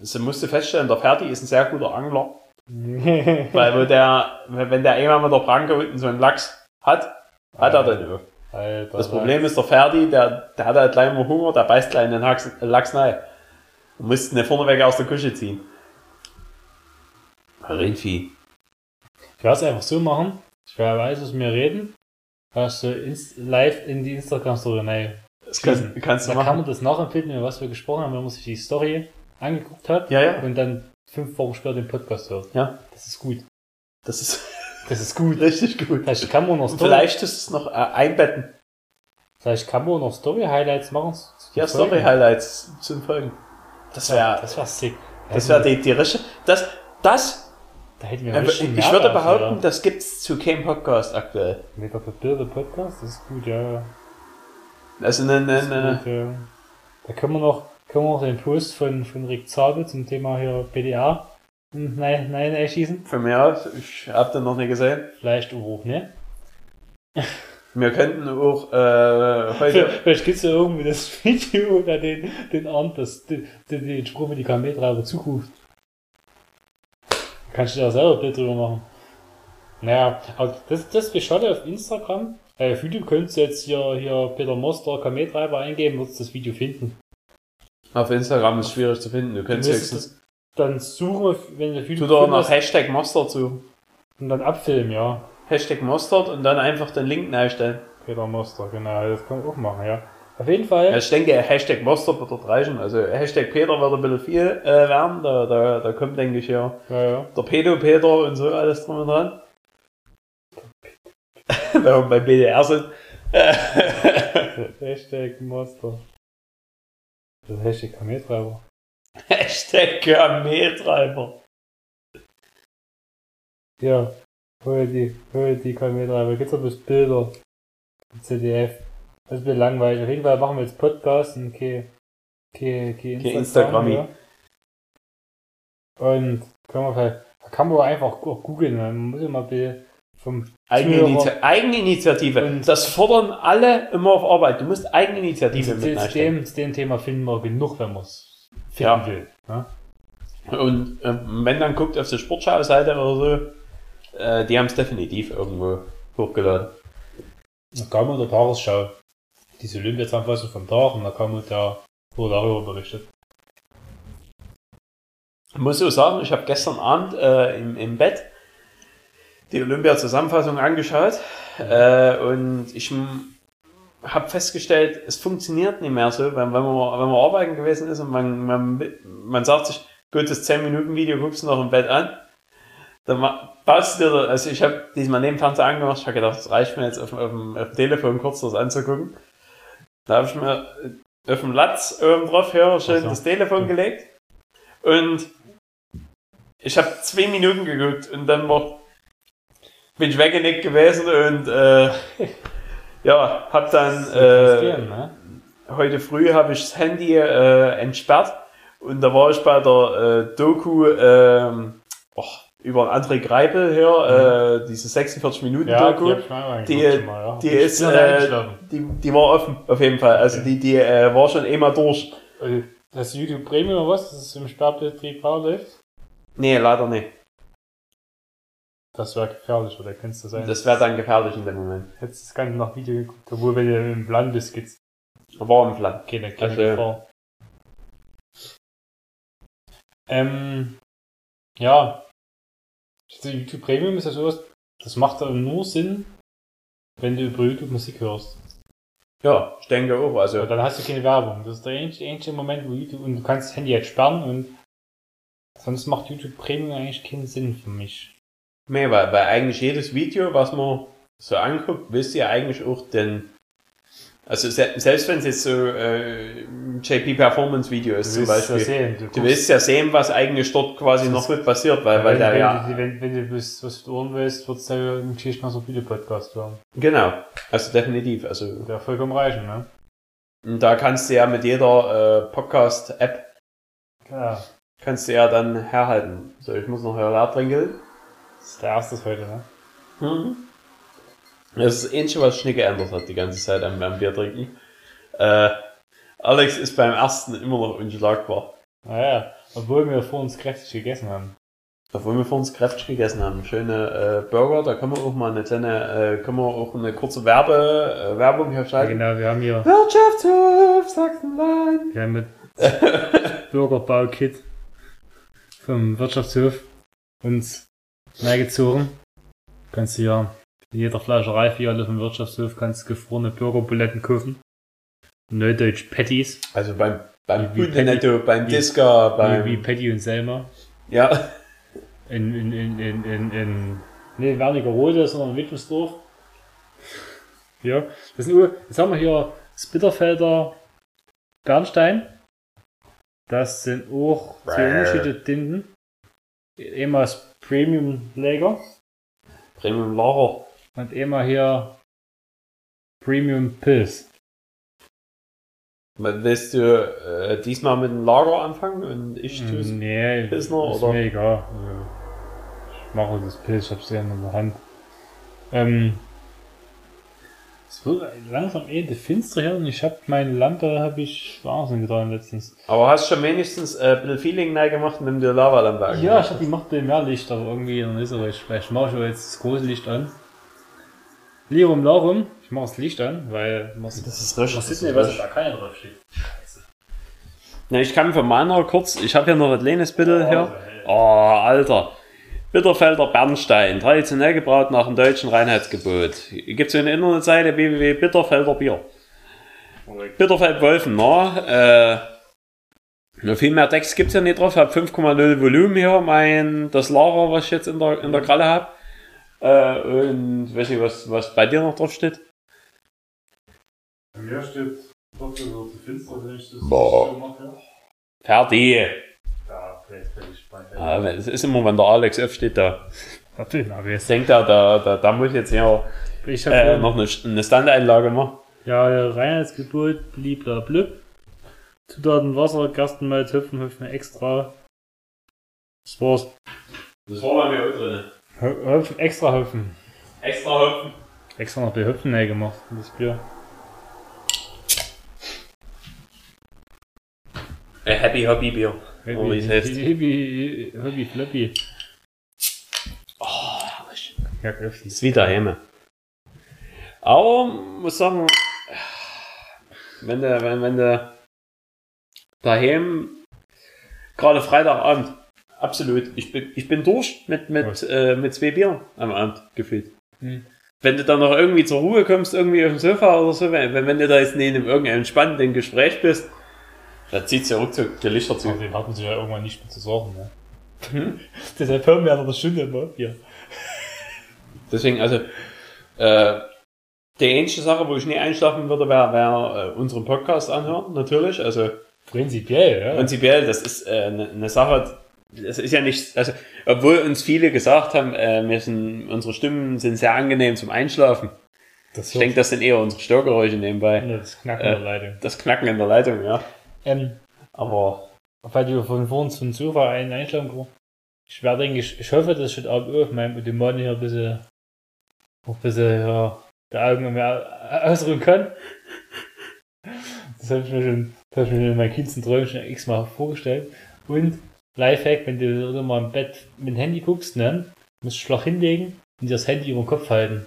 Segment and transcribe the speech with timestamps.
[0.00, 2.34] sie musste feststellen, der Ferdi ist ein sehr guter Angler.
[2.70, 7.14] Weil der, wenn der einmal mit der Pranke unten so einen Lachs hat,
[7.56, 8.20] hat er den auch.
[8.52, 11.90] Alter, Das Problem ist, der Ferdi, der, der hat halt gleich mal Hunger, der beißt
[11.90, 13.18] gleich in den Lachs, Lachs rein.
[13.98, 15.60] Und musste ihn vorneweg aus der Küche ziehen.
[17.68, 18.30] Rindvieh.
[19.36, 20.38] Ich werde es einfach so machen.
[20.68, 21.94] Ich werde weiß, was wir reden.
[22.54, 25.14] Hast du live in die Instagram-Story rein.
[25.44, 26.56] Das kannst, kannst Da du kann machen.
[26.58, 29.08] man das nachempfinden, was wir gesprochen haben, wenn man sich die Story
[29.40, 30.40] angeguckt hat Ja, ja.
[30.42, 32.52] und dann fünf Wochen später den Podcast hört.
[32.54, 32.78] Ja.
[32.92, 33.44] Das ist gut.
[34.06, 34.40] Das ist
[34.88, 35.40] Das ist gut.
[35.40, 36.02] richtig gut.
[36.02, 38.54] Vielleicht kann man noch Und vielleicht ist es noch äh, einbetten.
[39.40, 41.14] Vielleicht kann man noch Story-Highlights machen.
[41.54, 41.88] Ja, Folgen.
[41.88, 43.32] Story-Highlights zum Folgen.
[43.94, 44.94] Das wäre Das wäre sick.
[45.32, 46.24] das wär die, die richtige.
[46.44, 46.66] Das,
[47.02, 47.52] das,
[48.00, 49.60] Da hätten wir äh, richtig ich würde Mehrwert, behaupten, ja.
[49.60, 51.64] das gibt's zu keinem Podcast aktuell.
[51.76, 53.82] Mit der Bilder Podcast, das ist gut, ja.
[55.00, 56.26] Also ne, ne, ne, gut, ja.
[57.06, 60.38] Da können wir noch, können wir noch den Post von, von Rick Zabel zum Thema
[60.38, 61.28] hier PDA
[61.72, 63.04] nein, nein, einschießen.
[63.04, 65.04] von mir aus, ich hab den noch nicht gesehen.
[65.20, 66.12] Vielleicht auch, ne?
[67.74, 69.88] Wir könnten auch äh, heute.
[70.02, 74.38] Vielleicht gibt's ja irgendwie das Video oder den, den Arndt, das, den, den, Spruch mit
[74.38, 75.50] die Kameltreiber zuruft.
[77.52, 78.82] Kannst du da selber ein Bild drüber machen.
[79.80, 82.38] Naja, aber das, das ist schade auf Instagram.
[82.58, 86.52] Äh, auf YouTube könntest du jetzt hier, hier Peter Moster Kameltreiber eingeben, würdest das Video
[86.52, 86.98] finden.
[87.94, 89.34] Auf Instagram ist schwierig zu finden.
[89.34, 90.20] Du könntest höchstens.
[90.58, 93.62] Dann suchen, wenn du auf Tu da noch findest, Hashtag Mustard zu.
[94.20, 95.20] und dann abfilmen, ja.
[95.48, 97.78] Hashtag Mustard und dann einfach den Link einstellen.
[98.04, 100.02] Peter Moster, genau, das kann man auch machen, ja.
[100.38, 100.90] Auf jeden Fall.
[100.92, 102.78] Ja, ich denke, Hashtag Mustard wird dort reichen.
[102.78, 105.22] Also Hashtag Peter wird ein bisschen viel äh, werden.
[105.22, 107.26] Da, da, da kommt, denke ich, hier Ja, ja.
[107.36, 109.40] der Pedo-Peter und so alles drum und dran.
[111.72, 112.84] Wenn wir bei BDR sind.
[114.80, 115.98] Hashtag Monster.
[117.48, 118.60] Das Hashtag Kameltreiber.
[119.28, 121.42] Hashtag Kameltreiber.
[123.82, 124.12] Ja,
[124.64, 126.36] hol die, hol die Kameltreiber.
[126.36, 127.32] Gibt's doch bloß Bilder.
[128.22, 128.78] CDF.
[129.28, 130.02] Das ist ein bisschen langweilig.
[130.02, 131.90] Auf jeden Fall machen wir jetzt Podcast und kein,
[132.56, 133.94] kein, kein Kein Instagrammi.
[133.94, 134.08] ja.
[136.00, 138.76] Und können wir vielleicht, da kann man einfach auch googeln.
[138.76, 139.84] Man muss ein bisschen
[140.16, 142.44] vom Eigeniniti Zuhörer- Eigeninitiative.
[142.44, 144.60] Und- das fordern alle immer auf Arbeit.
[144.60, 148.02] Du musst Eigeninitiative zu, mit zu, dem, zu dem Thema finden wir genug, wenn man
[148.02, 148.27] es
[148.78, 149.06] Ja.
[149.06, 149.26] will.
[149.46, 149.66] Ne?
[150.50, 155.30] Und ähm, wenn dann guckt auf die Sportschau-Seite oder so, äh, die haben es definitiv
[155.30, 155.80] irgendwo
[156.16, 156.68] hochgeladen.
[157.72, 158.90] Da kam man der Tagesschau.
[159.60, 161.78] Diese Olympia-Zusammenfassung vom Tag und da kam da,
[162.16, 163.08] wurde darüber berichtet.
[165.52, 168.22] Ich muss so sagen, ich habe gestern Abend äh, im, im Bett
[169.50, 171.18] die Olympia-Zusammenfassung angeschaut
[171.58, 172.92] äh, und ich
[174.02, 178.00] habe festgestellt, es funktioniert nicht mehr so, wenn, wenn, man, wenn man arbeiten gewesen ist
[178.00, 182.16] und man, man, man sagt sich, gut, das 10-Minuten-Video guckst du noch im Bett an,
[183.04, 183.20] dann
[183.64, 186.50] baust du dir, da- also ich habe diesmal neben Fernseher angemacht, ich habe gedacht, es
[186.50, 189.16] reicht mir jetzt auf, dem- auf, dem, auf dem Telefon kurz das anzugucken.
[190.06, 190.66] Da habe ich mir
[191.26, 193.08] auf dem Latz oben drauf hier schön so.
[193.10, 194.06] das Telefon gelegt
[194.82, 195.26] und
[196.60, 198.80] ich habe zwei Minuten geguckt und dann war,
[199.98, 201.90] bin ich weggenickt gewesen und äh,
[203.04, 205.10] ja, hab dann äh, ne?
[205.68, 208.32] heute früh habe ich das Handy äh, entsperrt
[208.80, 211.80] und da war ich bei der äh, Doku ähm,
[212.14, 212.24] oh,
[212.62, 216.14] über André Greipel hier, äh, diese 46 Minuten Ja, Doku.
[216.66, 217.38] die, Die, ja.
[217.40, 218.28] die ist, äh,
[218.70, 220.16] die, die war offen, auf jeden Fall.
[220.16, 220.48] Also Okay.
[220.50, 222.12] die, die äh, war schon immer durch.
[222.92, 224.10] Das YouTube Premium oder was?
[224.10, 225.80] Das ist im Sperrbetrieb läuft?
[226.36, 227.06] Nee, leider nicht.
[228.98, 230.44] Das wäre gefährlich, oder kennst du sein?
[230.44, 231.92] Das wäre dann gefährlich in dem Moment.
[232.00, 234.76] Hättest das Ganze nach Video geguckt, obwohl wenn du im Plan bist, gibt's
[235.38, 236.04] War im Plan.
[236.04, 237.06] keine, keine Also- Gefahr.
[240.08, 240.78] Ähm,
[241.60, 242.04] ja.
[243.22, 244.42] YouTube Premium ist ja sowas,
[244.82, 246.04] das macht aber nur Sinn,
[247.00, 248.36] wenn du über YouTube Musik hörst.
[249.22, 250.18] Ja, ich denke auch.
[250.18, 251.44] Also Aber dann hast du keine Werbung.
[251.44, 254.24] Das ist der einzige, einzige Moment, wo YouTube, und du kannst das Handy jetzt sperren
[254.24, 254.58] und
[255.56, 258.17] sonst macht YouTube Premium eigentlich keinen Sinn für mich.
[258.68, 260.86] Nee, weil, weil eigentlich jedes Video, was man
[261.18, 263.30] so anguckt, wisst ihr eigentlich auch den.
[264.26, 266.42] Also se selbst wenn es jetzt so äh,
[266.82, 268.96] JP Performance Video ist zum Beispiel, ja sehen.
[268.98, 272.18] Du, du willst ja sehen, was eigentlich dort quasi noch mit passiert, weil, weil wenn,
[272.18, 272.68] der wenn, ja.
[272.68, 275.60] du, wenn, wenn du was, was hören willst, würdest du ja im Geschichten noch so
[275.62, 276.58] viele Podcast hören.
[276.76, 277.14] Genau,
[277.50, 278.26] also definitiv.
[278.26, 279.64] Also Der vollkommen reichen, ne?
[280.44, 283.34] und da kannst du ja mit jeder äh, Podcast-App
[284.10, 284.44] Ja.
[284.82, 286.34] kannst du ja dann herhalten.
[286.40, 287.80] So, ich muss noch leer trinken.
[288.48, 289.44] Das ist der erste heute, ne?
[290.00, 290.36] Mhm.
[291.54, 294.56] Das ist das Einzige, was nicht geändert hat die ganze Zeit am, am Bier trinken.
[295.18, 295.50] Äh,
[296.18, 298.54] Alex ist beim ersten immer noch unschlagbar.
[298.86, 301.36] Naja, obwohl wir vor uns kräftig gegessen haben.
[301.92, 303.44] Obwohl wir vor uns kräftig gegessen haben.
[303.44, 306.94] Schöne äh, Burger, da können wir auch mal eine kleine, äh, können wir auch eine
[306.94, 311.94] kurze Werbe, äh, Werbung hier Ja, genau, wir haben hier, Wirtschaftshof Sachsenland.
[311.94, 312.26] wir haben mit
[313.52, 314.42] Bürgerbaukit
[315.66, 316.62] vom Wirtschaftshof
[317.22, 317.67] uns
[318.22, 318.88] reingezogen.
[319.72, 320.34] Kannst du ja
[320.72, 324.40] in jeder Fleischerei Filiale vom Wirtschaftshof kannst gefrorene Burgerbuletten kaufen.
[325.30, 328.82] Neudeutsch Patties, Also beim, beim Wie- wie Hundenetto, beim wie- Disco,
[329.16, 330.48] beim, wie, wie Patty und Selma.
[330.88, 331.30] ja,
[332.08, 333.80] In, in, in, in, in, in
[334.16, 335.94] nee, Wernigerode, sondern in Wittmesdorf.
[337.62, 337.84] Ja,
[338.16, 340.56] das sind, jetzt haben wir hier das Bitterfelder
[341.44, 342.06] Bernstein.
[343.28, 345.74] Das sind auch zwei unterschiedliche Tinten.
[346.58, 348.60] Einmal das Premium Lager
[349.56, 350.44] Premium Lager.
[350.76, 351.76] und einmal hier
[353.02, 354.10] Premium Pilz.
[355.98, 359.68] Willst du äh, diesmal mit dem Lager anfangen und ich tue es?
[359.70, 360.92] Nee, Pilsner, ist oder?
[360.92, 361.42] mir egal.
[362.88, 364.54] Ich mache das Pilz, ich hab's gerne in der Hand.
[365.50, 365.94] Ähm,
[367.68, 372.10] es wird langsam eh finster hier und ich habe meine Lampe habe ich Wahnsinn getan
[372.10, 372.56] letztens.
[372.66, 376.02] Aber hast schon wenigstens äh, ein bisschen Feeling rein gemacht, nimm dir Lavalampe an.
[376.02, 378.42] Ja, ich hab die macht mehr Licht, aber irgendwie noch nicht so richtig.
[378.46, 380.10] Vielleicht mache ich aber jetzt das große Licht an.
[381.50, 384.62] Lirum Larum, ich mache das Licht an, weil Das ist richtig.
[384.64, 385.96] sieht ist nicht, was da keiner drauf steht.
[387.70, 390.38] Na, ich kann von meiner kurz, ich habe hier noch ein kleines Bittel Oh, hier.
[390.64, 390.80] hey.
[390.86, 390.92] Oh,
[391.44, 391.92] Alter.
[392.50, 396.30] Bitterfelder Bernstein, traditionell gebraut nach dem deutschen Reinheitsgebot.
[396.30, 398.84] Gibt es eine Internetseite www.bitterfelder Bier.
[400.16, 401.98] Bitterfeld Wolfen, na, äh,
[403.22, 404.56] nur viel mehr Text gibt's ja nicht drauf.
[404.56, 408.44] Hab 5,0 Volumen hier, mein, das Lager, was ich jetzt in der, in der Kralle
[408.44, 408.78] hab.
[409.40, 412.20] Äh, und weiß nicht, was, was bei dir noch drauf steht.
[414.14, 414.78] Bei mir steht
[416.38, 417.10] ich Boah.
[417.10, 417.56] so mache.
[418.22, 418.76] Fertig.
[419.48, 420.26] Ja, vielleicht ich bei
[420.74, 422.16] Ja, es ist immer, wenn der Alex
[422.54, 422.86] da
[423.36, 424.10] Natürlich, aber jetzt.
[424.10, 425.84] denkt er, da, da, da muss ich jetzt hier
[426.26, 428.38] Ich äh, noch eine, eine Standeinlage machen.
[428.64, 430.88] ja, ja, Reinheitsgebot, bliblablub.
[431.86, 434.52] Zutaten Wasser, Gerstenmalz, Hüpfen, Hüpfen extra.
[435.84, 436.26] Das war's.
[437.08, 438.04] Das war bei mir auch drin.
[438.40, 439.76] Hüpfen, extra Hüpfen.
[440.20, 440.92] Extra Hopfen.
[441.38, 443.18] Extra noch die Hüpfen gemacht, das Bier.
[447.84, 448.74] Äh, Happy Hobby Bier.
[449.16, 449.70] Oh, wie es heißt.
[449.70, 451.54] Hobby, Hobby Floppy.
[453.20, 453.58] Oh.
[454.42, 454.50] Ja.
[454.50, 455.56] Ist wieder Häme.
[457.00, 458.26] Aber muss sagen,
[460.02, 461.12] wenn du, wenn, wenn du
[462.42, 463.08] daheim,
[464.16, 465.14] gerade Freitagabend,
[465.58, 469.90] absolut, ich bin, ich bin durch mit, mit, äh, mit zwei Bier am Abend gefühlt.
[470.20, 470.46] Hm.
[470.80, 473.74] Wenn du dann noch irgendwie zur Ruhe kommst, irgendwie auf dem Sofa oder so, wenn,
[473.74, 476.30] wenn du da jetzt neben irgendeinem spannenden Gespräch bist,
[477.10, 478.52] da zieht ja ruckzuck die Lichter zu.
[478.52, 480.30] Den hat man sich ja irgendwann nicht mehr zu sagen, ne?
[481.58, 483.16] Deshalb hören wir ja noch eine Stunde immer Bier.
[484.70, 485.20] Deswegen, also,
[485.96, 486.40] äh,
[487.20, 491.40] die einzige Sache, wo ich nie einschlafen würde, wäre wär, äh, unseren Podcast anhören, natürlich.
[491.40, 491.70] Also,
[492.10, 492.94] Prinzipiell, ja.
[492.94, 494.98] prinzipiell, das ist äh, eine ne Sache,
[495.30, 496.32] das ist ja nicht, also,
[496.64, 501.28] obwohl uns viele gesagt haben, äh, wir sind, unsere Stimmen sind sehr angenehm zum Einschlafen.
[501.94, 504.00] das Ich denke, das sind eher unsere Störgeräusche nebenbei.
[504.00, 504.70] das Knacken Äh.
[504.70, 505.16] der Leitung.
[505.20, 506.42] Das Knacken in der Leitung, ja.
[506.84, 507.18] Ähm,
[507.52, 508.10] Aber,
[508.42, 510.70] weil du von vorn zum Sofa einen Einschlagen gemacht
[511.28, 514.40] Ich werde eigentlich, ich hoffe, dass ich heute Abend auf meinem Automaten hier ein bisschen,
[515.46, 518.52] ein bisschen, ja, die Augen mehr ausruhen kann.
[520.38, 523.04] Das habe ich mir schon, das habe ich mir in meinen kindsten Träumen schon x-mal
[523.04, 523.72] vorgestellt.
[524.06, 524.38] Und
[524.76, 527.64] Lifehack, wenn du irgendwann mal im Bett mit dem Handy guckst, ne,
[528.02, 530.46] musst du Schlag hinlegen und dir das Handy über den Kopf halten.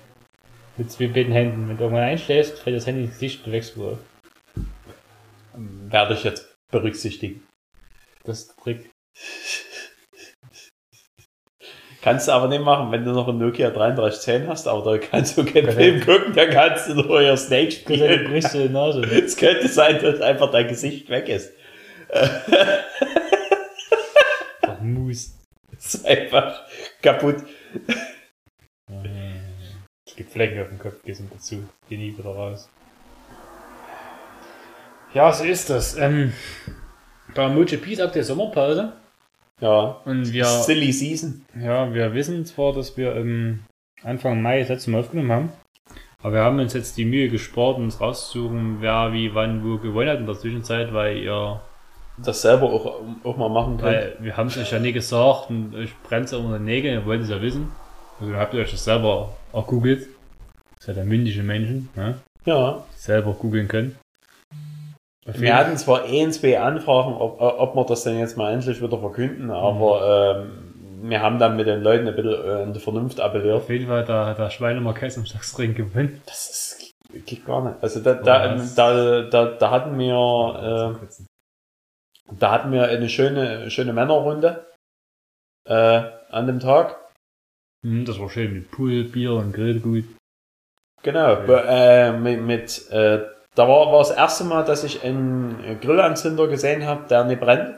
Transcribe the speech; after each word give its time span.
Mit 0.78 0.90
zwei 0.90 1.08
beiden 1.08 1.34
Händen. 1.34 1.68
Wenn 1.68 1.78
du 1.78 1.84
irgendwann 1.84 2.06
einschläfst, 2.06 2.60
fällt 2.60 2.78
das 2.78 2.88
Handy 2.88 3.04
ins 3.04 3.14
Gesicht 3.14 3.46
und 3.46 3.52
wächst 3.52 3.78
wohl. 3.78 4.00
Werde 5.54 6.14
ich 6.14 6.24
jetzt 6.24 6.56
berücksichtigen. 6.72 7.48
Das 8.24 8.40
ist 8.40 8.50
der 8.50 8.64
Trick. 8.64 8.90
Kannst 12.02 12.28
du 12.28 12.32
aber 12.32 12.48
nicht 12.48 12.64
machen, 12.64 12.92
wenn 12.92 13.06
du 13.06 13.12
noch 13.12 13.28
ein 13.28 13.38
Nokia 13.38 13.70
3310 13.70 14.48
hast, 14.48 14.68
aber 14.68 14.98
da 14.98 14.98
kannst 14.98 15.38
du 15.38 15.46
keinen 15.46 15.72
Film 15.72 16.02
gucken, 16.02 16.34
da 16.34 16.48
kannst 16.48 16.90
du 16.90 16.96
nur 16.96 17.22
ihr 17.22 17.38
Snake 17.38 17.72
spielen. 17.72 18.28
brichst 18.28 18.56
du 18.56 18.68
die 18.68 18.70
Nase. 18.70 19.02
Es 19.02 19.38
könnte 19.38 19.68
sein, 19.68 20.02
dass 20.02 20.20
einfach 20.20 20.50
dein 20.50 20.68
Gesicht 20.68 21.10
weg 21.10 21.30
ist. 21.30 21.54
Mus. 24.82 25.38
Ist 25.78 26.06
einfach 26.06 26.64
kaputt. 27.02 27.44
Es 30.08 30.16
gibt 30.16 30.32
Flecken 30.32 30.62
auf 30.62 30.70
dem 30.70 30.80
Kopf, 30.80 31.02
die 31.06 31.14
sind 31.14 31.32
dazu. 31.34 31.64
Geh 31.88 31.98
nie 31.98 32.18
wieder 32.18 32.30
raus. 32.30 32.70
Ja, 35.14 35.32
so 35.34 35.44
ist 35.44 35.70
das. 35.70 35.98
Ähm, 35.98 36.34
bei 37.36 37.48
MotoGP 37.50 37.88
ist 37.92 38.02
aktuell 38.02 38.24
Sommerpause. 38.24 38.94
Ja. 39.60 39.98
Und 40.06 40.32
wir, 40.34 40.46
Silly 40.46 40.92
Season. 40.92 41.46
ja, 41.60 41.94
wir 41.94 42.14
wissen 42.14 42.46
zwar, 42.46 42.74
dass 42.74 42.98
wir 42.98 43.16
im 43.16 43.60
Anfang 44.04 44.42
Mai 44.42 44.60
das 44.60 44.70
letzte 44.70 44.92
Mal 44.92 45.02
aufgenommen 45.02 45.32
haben. 45.32 45.50
Aber 46.24 46.34
wir 46.34 46.42
haben 46.44 46.60
uns 46.60 46.74
jetzt 46.74 46.98
die 46.98 47.06
Mühe 47.06 47.30
gespart, 47.30 47.78
uns 47.78 48.00
rauszusuchen, 48.00 48.78
wer 48.82 49.12
wie 49.14 49.34
wann 49.34 49.64
wo 49.64 49.78
gewonnen 49.78 50.10
hat 50.10 50.20
in 50.20 50.26
der 50.26 50.38
Zwischenzeit, 50.38 50.94
weil 50.94 51.18
ihr, 51.18 51.62
Das 52.18 52.42
selber 52.42 52.72
auch, 52.72 53.02
auch 53.24 53.38
mal 53.38 53.50
machen 53.50 53.78
könnt. 53.78 53.84
weil 53.84 54.16
wir 54.20 54.38
haben 54.38 54.48
es 54.48 54.58
euch 54.58 54.72
ja 54.72 54.80
nie 54.80 54.92
gesagt 54.94 55.50
und 55.50 55.76
euch 55.76 55.92
brennt 56.04 56.26
es 56.28 56.34
unter 56.34 56.58
den 56.60 56.66
Nägeln, 56.66 57.00
ihr 57.00 57.06
wollt 57.06 57.22
es 57.22 57.30
ja 57.30 57.42
wissen. 57.42 57.72
Also 58.20 58.36
habt 58.36 58.54
ihr 58.54 58.62
euch 58.62 58.72
das 58.72 58.84
selber 58.84 59.36
auch 59.52 59.68
googelt. 59.68 60.08
Sind 60.80 60.98
ja 60.98 61.04
mündige 61.04 61.44
Menschen, 61.44 61.90
ne? 61.96 62.20
Ja. 62.46 62.84
selber 62.96 63.34
googeln 63.34 63.68
können. 63.68 63.96
Wir 65.26 65.56
hatten 65.56 65.78
zwar 65.78 66.06
ein, 66.06 66.32
zwei 66.32 66.60
Anfragen, 66.60 67.14
ob, 67.14 67.40
ob 67.40 67.76
wir 67.76 67.86
das 67.86 68.04
denn 68.04 68.18
jetzt 68.18 68.38
mal 68.38 68.52
endlich 68.54 68.82
wieder 68.82 68.98
verkünden, 68.98 69.52
aber 69.52 70.46
ähm, 70.48 71.10
wir 71.10 71.22
haben 71.22 71.38
dann 71.38 71.56
mit 71.56 71.68
den 71.68 71.82
Leuten 71.84 72.08
ein 72.08 72.16
bisschen 72.16 72.44
äh, 72.44 72.64
in 72.64 72.74
die 72.74 72.80
Vernunft 72.80 73.20
appelliert. 73.20 73.56
Auf 73.56 73.70
jeden 73.70 73.88
Fall 73.88 74.04
da 74.04 74.26
hat 74.28 74.40
der 74.40 74.50
Schweinemarquez 74.50 75.18
am 75.18 75.26
Sachsring 75.28 75.76
gewonnen. 75.76 76.22
Das 76.26 76.50
ist, 76.50 76.94
geht 77.26 77.46
gar 77.46 77.64
nicht. 77.64 77.84
Also 77.84 78.00
da, 78.00 78.16
da, 78.16 78.56
da, 78.76 79.22
da, 79.24 79.46
da 79.46 79.72
hatten 79.72 79.98
wir, 80.00 80.98
äh, 81.00 82.34
da 82.40 82.52
hatten 82.52 82.72
wir 82.72 82.88
eine 82.88 83.10
schöne, 83.10 83.70
schöne 83.70 83.94
Männerrunde 83.94 84.66
äh, 85.68 86.02
an 86.32 86.48
dem 86.48 86.60
Tag. 86.60 86.98
Hm, 87.86 88.06
das 88.06 88.20
war 88.20 88.30
schön 88.30 88.54
mit 88.54 88.72
Pool, 88.72 89.04
Bier 89.04 89.34
und 89.34 89.54
Grillgut. 89.54 90.06
Genau, 91.04 91.34
Okay. 91.34 91.62
äh, 91.68 92.12
mit, 92.12 92.42
mit 92.42 92.92
äh, 92.92 93.22
da 93.56 93.68
war, 93.68 93.92
war 93.92 94.00
das 94.00 94.12
erste 94.12 94.44
Mal, 94.46 94.64
dass 94.64 94.84
ich 94.84 95.04
einen 95.04 95.80
Grillanzünder 95.82 96.48
gesehen 96.48 96.86
habe, 96.86 97.08
der 97.10 97.24
nicht 97.26 97.42
brennt. 97.42 97.76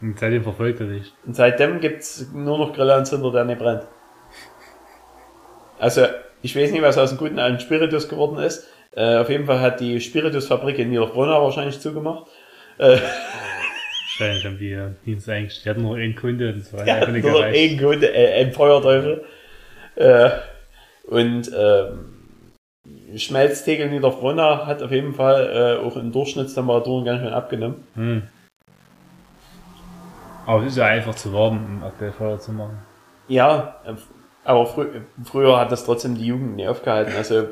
Und 0.00 0.18
seitdem 0.18 0.42
verfolgt 0.42 0.80
er 0.80 0.86
dich. 0.88 1.12
Und 1.24 1.36
seitdem 1.36 1.80
gibt's 1.80 2.26
nur 2.34 2.58
noch 2.58 2.72
Grillanzünder, 2.74 3.30
der 3.30 3.44
nicht 3.44 3.58
brennt. 3.60 3.82
Also, 5.78 6.06
Ich 6.44 6.56
weiß 6.56 6.72
nicht, 6.72 6.82
was 6.82 6.98
aus 6.98 7.10
dem 7.10 7.18
guten 7.18 7.38
alten 7.38 7.60
Spiritus 7.60 8.08
geworden 8.08 8.38
ist. 8.42 8.66
Äh, 8.96 9.16
auf 9.18 9.30
jeden 9.30 9.46
Fall 9.46 9.60
hat 9.60 9.78
die 9.78 10.00
Spiritusfabrik 10.00 10.76
in 10.78 10.90
Niederbrunna 10.90 11.40
wahrscheinlich 11.40 11.78
zugemacht. 11.78 12.26
Äh, 12.78 12.98
Wahrscheinlich 14.18 14.44
haben 14.44 14.58
die 14.58 14.76
Dienst 15.06 15.28
eingestellt. 15.28 15.64
Die 15.64 15.70
hatten 15.70 15.82
nur 15.82 15.96
einen 15.96 16.16
Kunde, 16.16 16.52
das 16.52 16.72
war 16.72 16.86
ja, 16.86 17.06
nur 17.06 17.16
noch 17.16 17.22
gereicht. 17.22 17.72
ein, 17.72 17.78
Kunde, 17.78 18.12
äh, 18.12 18.40
ein 18.42 18.52
Feuerteufel. 18.52 19.24
Äh, 19.94 20.30
und 21.04 21.50
ähm, 21.56 22.11
Schmelztegel 23.18 23.90
Niederbrunna 23.90 24.66
hat 24.66 24.82
auf 24.82 24.90
jeden 24.90 25.14
Fall 25.14 25.78
äh, 25.82 25.86
auch 25.86 25.96
in 25.96 26.12
Durchschnittstemperaturen 26.12 27.04
ganz 27.04 27.22
schön 27.22 27.32
abgenommen. 27.32 27.84
Hm. 27.94 28.22
Aber 30.46 30.62
es 30.62 30.72
ist 30.72 30.78
ja 30.78 30.86
einfach 30.86 31.14
zu 31.14 31.32
warm, 31.32 31.64
um 31.64 31.84
aktuell 31.84 32.12
Feuer 32.12 32.38
zu 32.38 32.52
machen. 32.52 32.78
Ja, 33.28 33.76
äh, 33.84 33.94
aber 34.44 34.66
frü 34.66 34.86
früher 35.24 35.58
hat 35.58 35.70
das 35.70 35.84
trotzdem 35.84 36.16
die 36.16 36.26
Jugend 36.26 36.56
nie 36.56 36.66
aufgehalten. 36.66 37.14
Also 37.16 37.44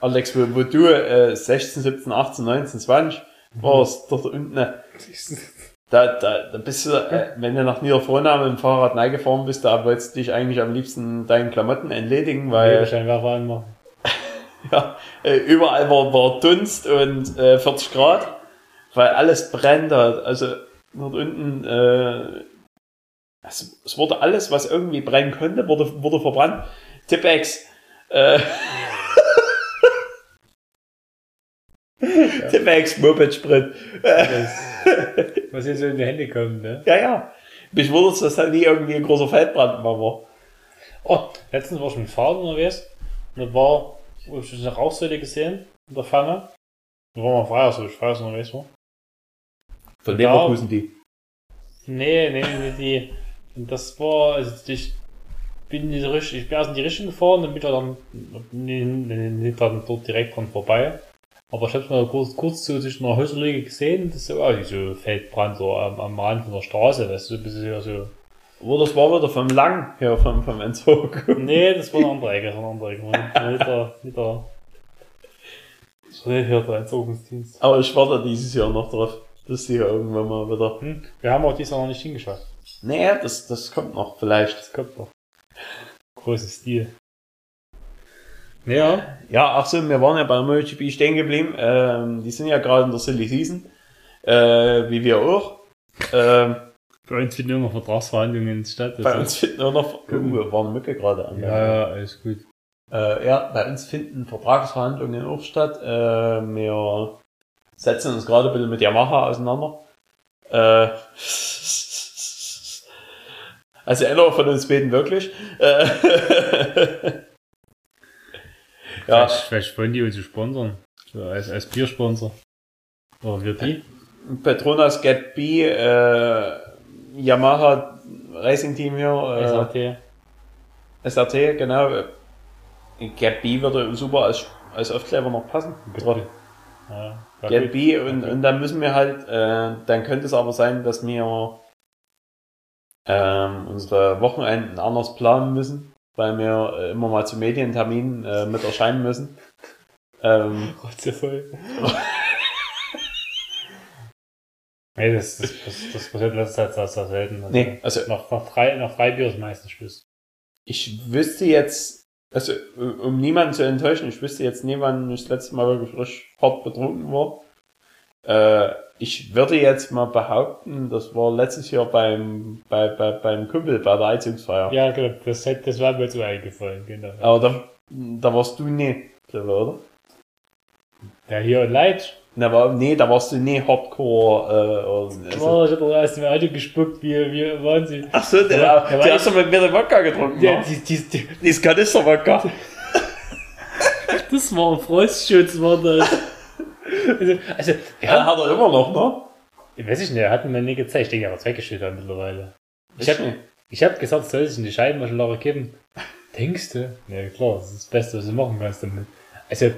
Alex, 0.00 0.36
wo, 0.36 0.54
wo 0.54 0.62
du 0.62 0.86
äh, 0.86 1.34
16, 1.34 1.82
17, 1.82 2.12
18, 2.12 2.44
19, 2.44 2.80
20 2.80 3.22
warst, 3.54 4.12
dort 4.12 4.26
unten, 4.26 4.56
äh, 4.56 4.72
da, 5.88 6.18
da, 6.18 6.50
da 6.52 6.58
bist 6.58 6.86
du, 6.86 6.90
äh, 6.90 7.30
wenn 7.36 7.54
du 7.54 7.64
nach 7.64 7.80
Niederfrohnau 7.80 8.38
mit 8.38 8.48
dem 8.48 8.58
Fahrrad 8.58 8.94
neigefahren 8.94 9.46
bist, 9.46 9.64
da 9.64 9.84
wolltest 9.84 10.14
du 10.14 10.20
dich 10.20 10.32
eigentlich 10.32 10.60
am 10.60 10.74
liebsten 10.74 11.26
deinen 11.26 11.50
Klamotten 11.50 11.90
entledigen, 11.90 12.50
Weil 12.50 12.72
weil 12.72 12.78
wahrscheinlich 12.80 13.08
Werfer 13.08 13.28
anmachen. 13.28 13.75
ja, 14.72 14.96
äh, 15.22 15.36
überall 15.36 15.88
war, 15.90 16.12
war 16.12 16.40
Dunst 16.40 16.86
und 16.86 17.38
äh, 17.38 17.58
40 17.58 17.92
Grad, 17.92 18.26
weil 18.94 19.08
alles 19.08 19.50
brennt 19.50 19.92
hat. 19.92 20.24
Also 20.24 20.54
dort 20.94 21.14
unten, 21.14 21.64
äh, 21.64 22.44
es, 23.46 23.80
es 23.84 23.98
wurde 23.98 24.20
alles, 24.20 24.50
was 24.50 24.70
irgendwie 24.70 25.00
brennen 25.00 25.32
konnte, 25.32 25.68
wurde, 25.68 26.02
wurde 26.02 26.20
verbrannt. 26.20 26.64
Tippex, 27.06 27.66
äh, 28.10 28.38
Tippex, 32.50 32.98
Moped-Sprit. 32.98 33.74
Was 35.52 35.66
jetzt 35.66 35.80
so 35.80 35.86
in 35.86 35.96
die 35.96 36.04
Hände 36.04 36.28
kommt, 36.28 36.62
ne? 36.62 36.82
ja, 36.86 36.96
ja. 36.96 37.32
Mich 37.72 37.90
wundert 37.90 38.22
dass 38.22 38.36
da 38.36 38.48
nie 38.48 38.62
irgendwie 38.62 38.94
ein 38.94 39.02
großer 39.02 39.28
Feldbrand 39.28 39.82
war. 39.84 40.26
Oh, 41.04 41.28
letztens 41.52 41.80
war 41.80 41.88
ich 41.88 41.96
mit 41.96 42.06
dem 42.06 42.10
Fahrrad 42.10 42.38
unterwegs 42.38 42.88
und 43.34 43.46
da 43.46 43.54
war, 43.54 43.95
ich 44.26 44.52
eine 44.54 44.68
Rauchsäule 44.74 45.18
gesehen, 45.18 45.66
in 45.88 45.94
der 45.94 46.04
Pfanne. 46.04 46.48
Da 47.14 47.22
war 47.22 47.42
mal 47.42 47.46
Freier, 47.46 47.72
so 47.72 47.86
ich 47.86 48.00
weiß 48.00 48.20
unterwegs 48.20 48.52
war. 48.52 48.66
Von 50.02 50.18
Ja. 50.18 50.32
Leverkusen 50.32 50.68
die. 50.68 50.90
Nee, 51.86 52.30
nee, 52.30 52.42
nee, 52.42 52.72
die. 52.78 53.14
Das 53.54 53.98
war, 53.98 54.34
also 54.34 54.70
ich 54.70 54.92
bin 55.68 55.84
in 55.84 55.92
die 55.92 56.04
Richtung, 56.04 56.38
ich 56.38 56.48
bin 56.48 56.58
erst 56.58 56.70
in 56.70 56.76
die 56.76 56.82
Richtung 56.82 57.06
gefahren 57.06 57.44
und 57.44 57.52
bin 57.54 57.62
da 57.62 57.70
dann 57.70 57.96
nee, 58.52 58.84
nee, 58.84 59.14
nee, 59.16 59.30
nicht 59.30 59.60
dann 59.60 59.82
dort 59.86 60.06
direkt 60.06 60.36
dran 60.36 60.48
vorbei. 60.48 61.00
Aber 61.52 61.68
ich 61.68 61.74
hab's 61.74 61.88
mal 61.88 62.06
kurz, 62.06 62.36
kurz 62.36 62.64
so 62.64 62.78
zwischen 62.80 63.06
einer 63.06 63.16
Häuserlege 63.16 63.62
gesehen, 63.62 64.08
das 64.08 64.16
ist 64.16 64.26
so, 64.26 64.42
ah, 64.42 64.62
so 64.64 64.94
Feldbrand 64.94 65.56
so 65.56 65.76
am, 65.76 66.00
am 66.00 66.18
Rand 66.18 66.44
von 66.44 66.52
der 66.52 66.62
Straße, 66.62 67.08
weißt 67.08 67.30
du, 67.30 67.34
so 67.34 67.40
ein 67.40 67.44
bisschen 67.44 67.80
so. 67.80 68.08
Wo 68.60 68.78
das 68.78 68.96
war 68.96 69.10
wieder 69.16 69.28
vom 69.28 69.48
Lang, 69.48 69.94
hier 69.98 70.16
vom, 70.16 70.42
vom 70.42 70.60
Entzug. 70.60 71.28
Nee, 71.38 71.74
das 71.74 71.92
war 71.92 72.00
eine 72.00 72.10
andere 72.10 72.32
Ecke, 72.32 72.52
eine 72.52 72.66
andere 72.66 72.92
Ecke. 72.92 73.02
Mit 73.04 73.60
der, 73.60 73.94
mit 74.02 74.16
der, 74.16 74.44
so 76.10 76.30
hier 76.30 76.60
der 76.60 76.76
Entsorgungsdienst. 76.76 77.62
Aber 77.62 77.78
ich 77.78 77.94
warte 77.94 78.24
dieses 78.26 78.54
Jahr 78.54 78.70
noch 78.70 78.90
drauf, 78.90 79.18
dass 79.46 79.66
die 79.66 79.74
hier 79.74 79.86
irgendwann 79.86 80.28
mal 80.28 80.48
wieder. 80.48 80.80
Hm? 80.80 81.04
Wir 81.20 81.32
haben 81.32 81.44
auch 81.44 81.54
dieses 81.54 81.70
Jahr 81.70 81.80
noch 81.80 81.88
nicht 81.88 82.00
hingeschaut. 82.00 82.40
Nee, 82.82 83.10
das, 83.22 83.46
das 83.46 83.70
kommt 83.70 83.94
noch, 83.94 84.18
vielleicht. 84.18 84.58
Das 84.58 84.72
kommt 84.72 84.98
noch. 84.98 85.08
Großes 86.16 86.56
Stil. 86.56 86.94
Ja, 88.64 89.18
Ja, 89.28 89.54
ach 89.56 89.66
so, 89.66 89.88
wir 89.88 90.00
waren 90.00 90.16
ja 90.16 90.24
bei 90.24 90.40
MotoGP 90.42 90.90
stehen 90.90 91.14
geblieben. 91.14 91.54
Ähm, 91.56 92.22
die 92.24 92.30
sind 92.30 92.48
ja 92.48 92.58
gerade 92.58 92.84
in 92.84 92.90
der 92.90 92.98
Silly 92.98 93.28
Season. 93.28 93.66
Äh, 94.22 94.90
wie 94.90 95.04
wir 95.04 95.18
auch. 95.18 95.60
Ähm, 96.12 96.56
bei 97.08 97.22
uns 97.22 97.36
finden 97.36 97.52
immer 97.52 97.70
Vertragsverhandlungen 97.70 98.64
statt. 98.64 98.96
bei 98.98 99.04
also- 99.10 99.20
uns 99.20 99.36
finden 99.36 99.62
auch 99.62 99.72
noch. 99.72 100.02
Oh, 100.08 100.52
war 100.52 100.64
eine 100.64 100.70
Mücke 100.70 100.94
gerade 100.94 101.26
an. 101.26 101.40
Ja, 101.40 101.66
ja, 101.66 101.84
alles 101.86 102.22
gut. 102.22 102.38
Äh, 102.90 103.26
ja, 103.26 103.50
bei 103.52 103.68
uns 103.68 103.86
finden 103.86 104.26
Vertragsverhandlungen 104.26 105.24
auch 105.24 105.42
statt. 105.42 105.80
Äh, 105.82 105.86
wir 106.54 107.18
setzen 107.76 108.14
uns 108.14 108.26
gerade 108.26 108.48
ein 108.48 108.54
bisschen 108.54 108.70
mit 108.70 108.80
Yamaha 108.80 109.28
auseinander. 109.28 109.80
Äh, 110.50 110.88
also 113.84 114.06
einer 114.06 114.32
von 114.32 114.48
uns 114.48 114.66
beten 114.68 114.92
wirklich. 114.92 115.32
Äh, 115.58 115.86
ja, 119.06 119.26
Vielleicht, 119.28 119.40
vielleicht 119.48 119.78
wollen 119.78 119.92
die 119.92 120.02
uns 120.02 120.16
sponsern. 120.16 120.76
So 121.12 121.24
als, 121.24 121.50
als 121.50 121.66
Biersponsor. 121.66 122.32
Oder 123.22 123.42
wir 123.44 123.54
die? 123.54 123.82
Petronas 124.42 125.00
Get 125.00 125.34
B, 125.34 125.62
äh, 125.64 126.58
Yamaha 127.16 127.98
Racing 128.34 128.74
Team 128.74 128.96
hier, 128.96 129.12
äh, 129.38 129.48
SAT. 129.48 129.96
SRT, 131.04 131.58
genau. 131.58 131.88
Get 133.16 133.42
B 133.42 133.60
würde 133.60 133.94
super 133.94 134.24
als, 134.24 134.46
als 134.74 134.90
Aufkleber 134.90 135.30
noch 135.30 135.46
passen. 135.48 135.74
Ja, 136.90 137.18
ja 137.42 137.60
gut. 137.60 137.72
B 137.72 137.98
und, 137.98 138.24
und 138.24 138.42
dann 138.42 138.60
müssen 138.60 138.80
wir 138.80 138.94
halt, 138.94 139.28
äh, 139.28 139.74
dann 139.86 140.04
könnte 140.04 140.26
es 140.26 140.34
aber 140.34 140.52
sein, 140.52 140.84
dass 140.84 141.06
wir 141.06 141.60
ähm, 143.06 143.68
unsere 143.68 144.20
Wochenenden 144.20 144.78
anders 144.78 145.14
planen 145.16 145.52
müssen, 145.54 145.92
weil 146.16 146.38
wir 146.38 146.74
äh, 146.78 146.90
immer 146.90 147.08
mal 147.08 147.26
zu 147.26 147.36
Medienterminen 147.36 148.24
äh, 148.24 148.46
mit 148.46 148.64
erscheinen 148.64 149.02
müssen. 149.02 149.38
Ähm, 150.22 150.74
Rotze 150.82 151.12
voll. 151.12 151.52
Nee, 154.96 155.12
das, 155.14 155.38
das, 155.38 155.52
das, 155.64 155.76
das 155.92 156.08
passiert 156.10 156.34
letzter 156.34 156.70
Zeit 156.72 156.90
sehr 156.90 157.06
selten. 157.06 157.36
Also 157.44 157.56
nee, 157.56 157.78
also 157.82 158.00
Nach, 158.08 158.30
nach, 158.30 158.44
Frei, 158.46 158.74
nach 158.76 158.90
Freibier 158.94 159.28
ist 159.28 159.38
meistens 159.38 159.70
Schluss. 159.70 160.02
ich 160.64 161.00
wüsste 161.12 161.44
jetzt, 161.44 162.04
also 162.34 162.52
um 162.76 163.20
niemanden 163.20 163.54
zu 163.54 163.62
enttäuschen, 163.64 164.08
ich 164.08 164.20
wüsste 164.22 164.44
jetzt 164.44 164.64
nie, 164.64 164.78
wann 164.80 165.10
ich 165.10 165.22
das 165.22 165.30
letzte 165.30 165.54
Mal 165.56 165.66
wirklich 165.66 165.90
frisch 165.94 166.34
hart 166.40 166.64
betrunken 166.64 167.12
war. 167.12 167.40
Äh, 168.24 168.74
ich 168.98 169.34
würde 169.34 169.60
jetzt 169.60 169.92
mal 169.92 170.06
behaupten, 170.06 170.88
das 170.90 171.14
war 171.14 171.30
letztes 171.30 171.70
Jahr 171.70 171.84
beim, 171.86 172.62
bei, 172.68 172.88
bei, 172.88 173.12
beim 173.12 173.46
Kumpel 173.46 173.78
bei 173.78 173.96
der 173.96 174.06
Einzugsfeier. 174.06 174.72
Ja, 174.72 174.90
genau, 174.90 175.14
das, 175.24 175.44
hätte- 175.46 175.64
das 175.66 175.78
war 175.80 175.92
mir 175.98 176.08
so 176.10 176.22
eingefallen, 176.22 176.84
genau. 176.86 177.12
Aber 177.20 177.40
da, 177.40 177.64
da 177.90 178.34
warst 178.34 178.58
du 178.58 178.64
nie, 178.64 179.10
glaube 179.28 179.46
ich, 179.46 179.52
oder? 179.52 179.78
Ja, 181.28 181.38
hier 181.38 181.60
und 181.60 181.72
Leid. 181.72 182.16
Na, 182.38 182.46
aber, 182.46 182.72
nee, 182.74 182.94
da 182.94 183.08
warst 183.08 183.32
du 183.32 183.36
nie 183.36 183.62
Hardcore. 183.62 184.52
Äh, 184.52 184.86
oder, 184.86 185.32
also. 185.32 185.46
Oh, 185.48 185.64
ich 185.64 185.70
hab 185.72 185.78
doch 185.78 185.94
aus 185.94 186.14
dem 186.14 186.24
Auto 186.24 186.48
gespuckt, 186.48 187.02
wie, 187.02 187.14
wie 187.32 187.64
Wahnsinn. 187.64 188.06
Ach 188.12 188.22
so, 188.22 188.46
der, 188.46 188.58
Ja, 188.58 188.80
der, 188.80 189.00
aber 189.00 189.12
hast 189.14 189.26
du 189.26 189.30
mit 189.30 189.50
mir 189.50 189.60
den 189.60 189.72
Wodka 189.72 190.02
getrunken. 190.02 190.40
Ja, 190.42 190.52
Ja, 190.52 190.62
die, 190.62 190.76
die, 190.84 190.98
die, 191.08 191.28
Dieses 191.42 191.62
Kanister-Wodka. 191.62 192.44
das 194.30 194.54
war 194.56 194.72
ein 194.74 194.80
Frostschutz, 194.80 195.58
war 195.60 195.76
das. 195.78 196.08
Also, 197.18 197.38
also 197.56 197.72
Ja, 198.02 198.24
hat 198.26 198.38
er 198.38 198.50
immer 198.52 198.68
noch, 198.68 198.92
ne? 198.94 199.22
ich 199.76 199.86
weiß 199.86 200.00
ich 200.00 200.10
nicht, 200.10 200.20
er 200.20 200.30
hat 200.30 200.44
mir 200.44 200.60
nie 200.62 200.74
gezeigt, 200.74 201.04
ich 201.06 201.10
denke, 201.10 201.26
er 201.26 201.32
hat 201.32 201.38
es 201.38 201.44
weggeschüttet 201.44 201.94
mittlerweile. 201.94 202.52
Ich 202.98 203.08
Echt 203.08 203.18
hab, 203.18 203.26
nicht? 203.26 203.38
ich 203.70 203.82
hab 203.84 203.98
gesagt, 203.98 204.26
soll 204.30 204.42
ich 204.42 204.56
in 204.58 204.64
die 204.64 204.72
Scheibenwaschlager 204.72 205.36
kippen? 205.38 205.74
Denkst 206.38 206.70
du? 206.72 206.90
Ja, 207.08 207.28
klar, 207.30 207.54
das 207.56 207.70
ist 207.72 207.76
das 207.84 207.86
Beste, 207.86 208.18
was 208.18 208.26
du 208.26 208.32
machen 208.32 208.56
kannst 208.60 208.82
damit. 208.82 209.06
Also, 209.48 209.70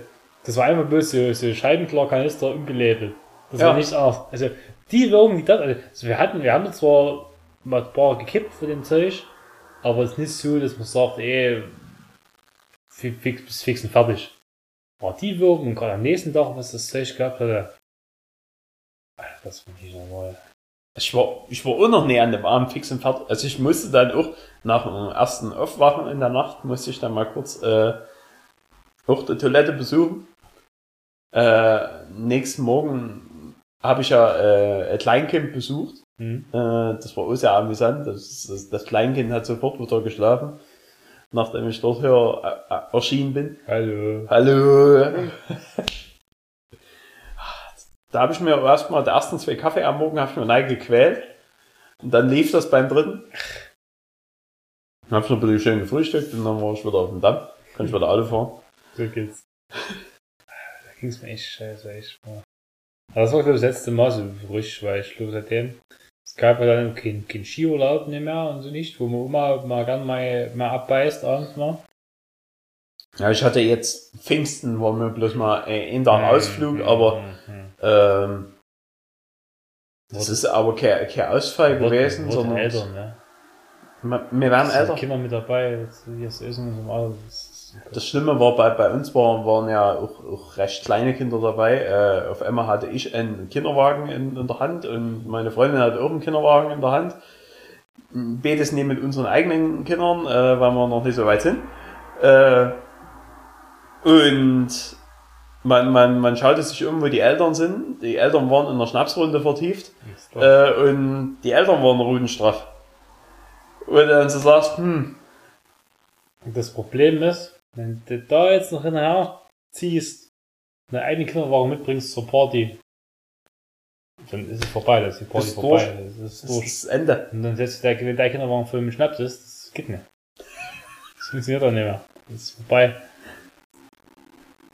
das 0.48 0.56
war 0.56 0.64
einfach 0.64 0.86
bloß 0.88 1.10
so, 1.10 1.32
so 1.34 1.52
Scheibenklarkanister 1.54 2.50
umgelabelt. 2.54 3.14
Das 3.50 3.60
Ja. 3.60 3.66
war 3.68 3.74
nichts 3.76 3.92
anderes. 3.92 4.20
Also, 4.32 4.50
die 4.90 5.10
Wirkung, 5.10 5.36
die 5.36 5.44
das, 5.44 5.60
also, 5.60 5.80
also 5.90 6.06
wir 6.06 6.18
hatten, 6.18 6.42
wir 6.42 6.52
haben 6.54 6.72
zwar 6.72 7.30
mal 7.64 7.82
ein 7.84 7.92
paar 7.92 8.16
gekippt 8.16 8.54
für 8.54 8.66
den 8.66 8.82
Zeug, 8.82 9.24
aber 9.82 10.02
es 10.04 10.12
ist 10.12 10.18
nicht 10.18 10.32
so, 10.32 10.58
dass 10.58 10.76
man 10.78 10.86
sagt, 10.86 11.18
ey, 11.18 11.62
fi- 12.88 13.12
fix, 13.12 13.44
bis 13.44 13.62
fix 13.62 13.84
und 13.84 13.90
fertig. 13.90 14.34
War 15.00 15.14
die 15.20 15.38
Wirkung, 15.38 15.74
gerade 15.74 15.92
am 15.94 16.02
nächsten 16.02 16.32
Tag, 16.32 16.56
was 16.56 16.72
das 16.72 16.86
Zeug 16.88 17.14
gehabt 17.16 17.40
hatte, 17.40 17.74
Alter, 19.18 19.40
das 19.44 19.66
war 19.66 19.74
nicht 19.82 19.94
normal. 19.94 20.36
Ich 20.96 21.12
war, 21.14 21.44
ich 21.50 21.64
war 21.64 21.72
auch 21.72 21.88
noch 21.88 22.06
nie 22.06 22.18
an 22.20 22.32
dem 22.32 22.46
Abend 22.46 22.72
fix 22.72 22.90
und 22.90 23.02
fertig. 23.02 23.28
Also 23.28 23.46
ich 23.46 23.58
musste 23.58 23.90
dann 23.90 24.12
auch 24.12 24.30
nach 24.64 24.84
dem 24.84 25.12
ersten 25.14 25.52
Aufwachen 25.52 26.08
in 26.08 26.20
der 26.20 26.28
Nacht, 26.30 26.64
musste 26.64 26.90
ich 26.90 27.00
dann 27.00 27.12
mal 27.12 27.26
kurz 27.26 27.62
äh, 27.62 27.92
auch 29.06 29.24
die 29.26 29.36
Toilette 29.36 29.72
besuchen. 29.72 30.26
Äh, 31.32 32.10
nächsten 32.10 32.62
Morgen 32.62 33.54
habe 33.82 34.00
ich 34.00 34.10
ja 34.10 34.36
äh, 34.36 34.92
ein 34.92 34.98
Kleinkind 34.98 35.52
besucht. 35.52 36.02
Hm? 36.18 36.46
Äh, 36.52 36.52
das 36.52 37.16
war 37.16 37.24
auch 37.24 37.34
sehr 37.34 37.52
amüsant. 37.52 38.06
Das, 38.06 38.46
das, 38.48 38.68
das 38.70 38.84
Kleinkind 38.84 39.32
hat 39.32 39.46
sofort 39.46 39.78
wieder 39.78 40.00
geschlafen, 40.00 40.58
nachdem 41.32 41.68
ich 41.68 41.80
dort 41.80 42.00
hier 42.00 42.42
äh, 42.42 42.74
äh, 42.74 42.80
erschienen 42.92 43.34
bin. 43.34 43.56
Hallo. 43.66 44.26
Hallo. 44.28 45.28
Da 48.10 48.20
habe 48.20 48.32
ich 48.32 48.40
mir 48.40 48.56
erstmal 48.64 49.04
die 49.04 49.10
ersten 49.10 49.38
zwei 49.38 49.54
Kaffee 49.54 49.84
am 49.84 49.98
Morgen 49.98 50.18
habe 50.18 50.30
ich 50.30 50.36
mir 50.38 50.48
rein 50.48 50.66
gequält. 50.66 51.22
Und 52.02 52.12
dann 52.12 52.30
lief 52.30 52.52
das 52.52 52.70
beim 52.70 52.88
dritten. 52.88 53.24
Dann 55.08 55.16
habe 55.16 55.24
ich 55.24 55.30
noch 55.30 55.36
ein 55.36 55.40
bisschen 55.40 55.60
schön 55.60 55.80
gefrühstückt 55.80 56.32
und 56.32 56.44
dann 56.44 56.60
war 56.60 56.72
ich 56.72 56.84
wieder 56.84 56.94
auf 56.94 57.10
dem 57.10 57.20
Damm. 57.20 57.46
Kann 57.76 57.86
ich 57.86 57.92
wieder 57.92 58.08
Auto 58.08 58.24
fahren. 58.24 58.62
So 58.94 59.06
geht's. 59.08 59.44
Da 60.98 61.02
ging's 61.02 61.22
mir 61.22 61.28
echt 61.28 61.46
scheiße, 61.46 61.92
echt 61.92 62.18
mal. 62.26 62.42
Aber 63.12 63.20
das 63.22 63.32
war, 63.32 63.42
glaube 63.44 63.56
ich, 63.56 63.62
das 63.62 63.76
letzte 63.76 63.92
Mal 63.92 64.10
so 64.10 64.28
frisch, 64.48 64.82
weil 64.82 65.00
ich 65.00 65.14
glaube, 65.14 65.30
seitdem, 65.30 65.78
es 66.26 66.34
gab 66.34 66.58
ja 66.58 66.66
dann 66.66 66.94
kein, 66.96 67.26
kein 67.28 67.44
Skiurlaub 67.44 68.08
nicht 68.08 68.20
mehr 68.20 68.50
und 68.50 68.62
so 68.62 68.70
nicht, 68.70 68.98
wo 68.98 69.06
man 69.06 69.26
immer 69.26 69.64
mal 69.64 69.84
gern 69.84 70.04
mal, 70.04 70.50
mal 70.56 70.70
abbeißt 70.70 71.24
abends 71.24 71.56
mal. 71.56 71.78
Ja, 73.16 73.30
ich 73.30 73.42
hatte 73.44 73.60
jetzt 73.60 74.12
Pfingsten, 74.20 74.80
war 74.80 74.92
mir 74.92 75.10
bloß 75.10 75.36
mal 75.36 75.68
äh, 75.68 75.88
in 75.88 76.02
der 76.02 76.14
Ausflug, 76.14 76.80
aber 76.80 77.22
Mhm. 77.46 77.72
ähm, 77.80 78.54
das 80.10 80.28
ist 80.28 80.44
aber 80.46 80.74
kein, 80.74 81.06
kein 81.08 81.28
Ausfall 81.28 81.78
gewesen, 81.78 82.26
Wurden 82.26 82.32
sondern 82.34 82.58
älter, 82.58 82.86
ne? 82.86 83.16
wir 84.02 84.28
wir 84.30 84.50
werden 84.50 84.68
Es 84.68 84.74
älter. 84.74 84.94
Kinder 84.94 85.16
mit 85.16 85.30
dabei, 85.32 85.78
jetzt 85.80 86.04
hier 86.06 86.28
ist 86.28 86.40
Essen 86.40 86.68
und 86.78 86.86
so 86.86 86.92
Alter, 86.92 87.16
das 87.92 88.06
Schlimme 88.06 88.38
war, 88.40 88.56
bei, 88.56 88.70
bei 88.70 88.90
uns 88.90 89.14
waren, 89.14 89.44
waren 89.44 89.68
ja 89.68 89.92
auch, 89.92 90.24
auch 90.24 90.56
recht 90.56 90.84
kleine 90.84 91.14
Kinder 91.14 91.38
dabei. 91.40 91.78
Äh, 91.82 92.28
auf 92.28 92.42
einmal 92.42 92.66
hatte 92.66 92.86
ich 92.86 93.14
einen 93.14 93.48
Kinderwagen 93.50 94.08
in, 94.08 94.36
in 94.36 94.46
der 94.46 94.58
Hand 94.58 94.86
und 94.86 95.26
meine 95.26 95.50
Freundin 95.50 95.80
hatte 95.80 96.00
auch 96.00 96.10
einen 96.10 96.20
Kinderwagen 96.20 96.70
in 96.70 96.80
der 96.80 96.90
Hand. 96.90 97.14
Beides 98.10 98.72
neben 98.72 98.88
mit 98.88 99.02
unseren 99.02 99.26
eigenen 99.26 99.84
Kindern, 99.84 100.26
äh, 100.26 100.60
weil 100.60 100.72
wir 100.72 100.88
noch 100.88 101.04
nicht 101.04 101.14
so 101.14 101.26
weit 101.26 101.42
sind. 101.42 101.58
Äh, 102.22 102.70
und 104.04 104.68
man, 105.62 105.92
man, 105.92 106.20
man 106.20 106.36
schaute 106.36 106.62
sich 106.62 106.86
um, 106.86 107.02
wo 107.02 107.08
die 107.08 107.20
Eltern 107.20 107.54
sind. 107.54 108.02
Die 108.02 108.16
Eltern 108.16 108.50
waren 108.50 108.72
in 108.72 108.78
der 108.78 108.86
Schnapsrunde 108.86 109.40
vertieft 109.40 109.92
äh, 110.34 110.72
und 110.72 111.38
die 111.44 111.52
Eltern 111.52 111.82
waren 111.82 112.00
rudenstraff. 112.00 112.66
Und 113.86 114.08
dann 114.08 114.30
so 114.30 114.38
sagst, 114.38 114.78
hm, 114.78 115.16
das 116.44 116.72
Problem 116.72 117.22
ist, 117.22 117.57
wenn 117.76 118.02
du 118.06 118.18
da 118.20 118.50
jetzt 118.52 118.72
noch 118.72 118.82
hinterher 118.82 119.42
ziehst, 119.72 120.30
eine 120.90 121.02
eigene 121.02 121.26
Kinderwagen 121.26 121.70
mitbringst 121.70 122.12
zur 122.12 122.26
Party, 122.26 122.78
dann 124.30 124.50
ist 124.50 124.64
es 124.64 124.70
vorbei, 124.70 125.00
dann 125.00 125.10
ist 125.10 125.20
die 125.20 125.24
Party 125.24 125.48
Ist 125.48 125.54
vorbei. 125.54 125.84
durch. 125.84 126.06
Das 126.06 126.32
ist 126.32 126.42
das 126.42 126.50
durch. 126.50 126.66
ist 126.66 126.84
das 126.84 126.90
Ende. 126.90 127.28
Und 127.32 127.42
dann 127.42 127.56
setzt 127.56 127.84
der, 127.84 128.00
wenn 128.00 128.16
der 128.16 128.30
Kinderwagen 128.30 128.66
voll 128.66 128.80
mit 128.80 128.94
Schnaps 128.94 129.20
ist, 129.20 129.42
das 129.66 129.72
geht 129.74 129.88
nicht. 129.88 130.02
Das 130.36 131.26
funktioniert 131.30 131.62
doch 131.62 131.70
nicht 131.70 131.84
mehr. 131.84 132.00
Das 132.28 132.36
ist 132.42 132.50
vorbei. 132.52 132.96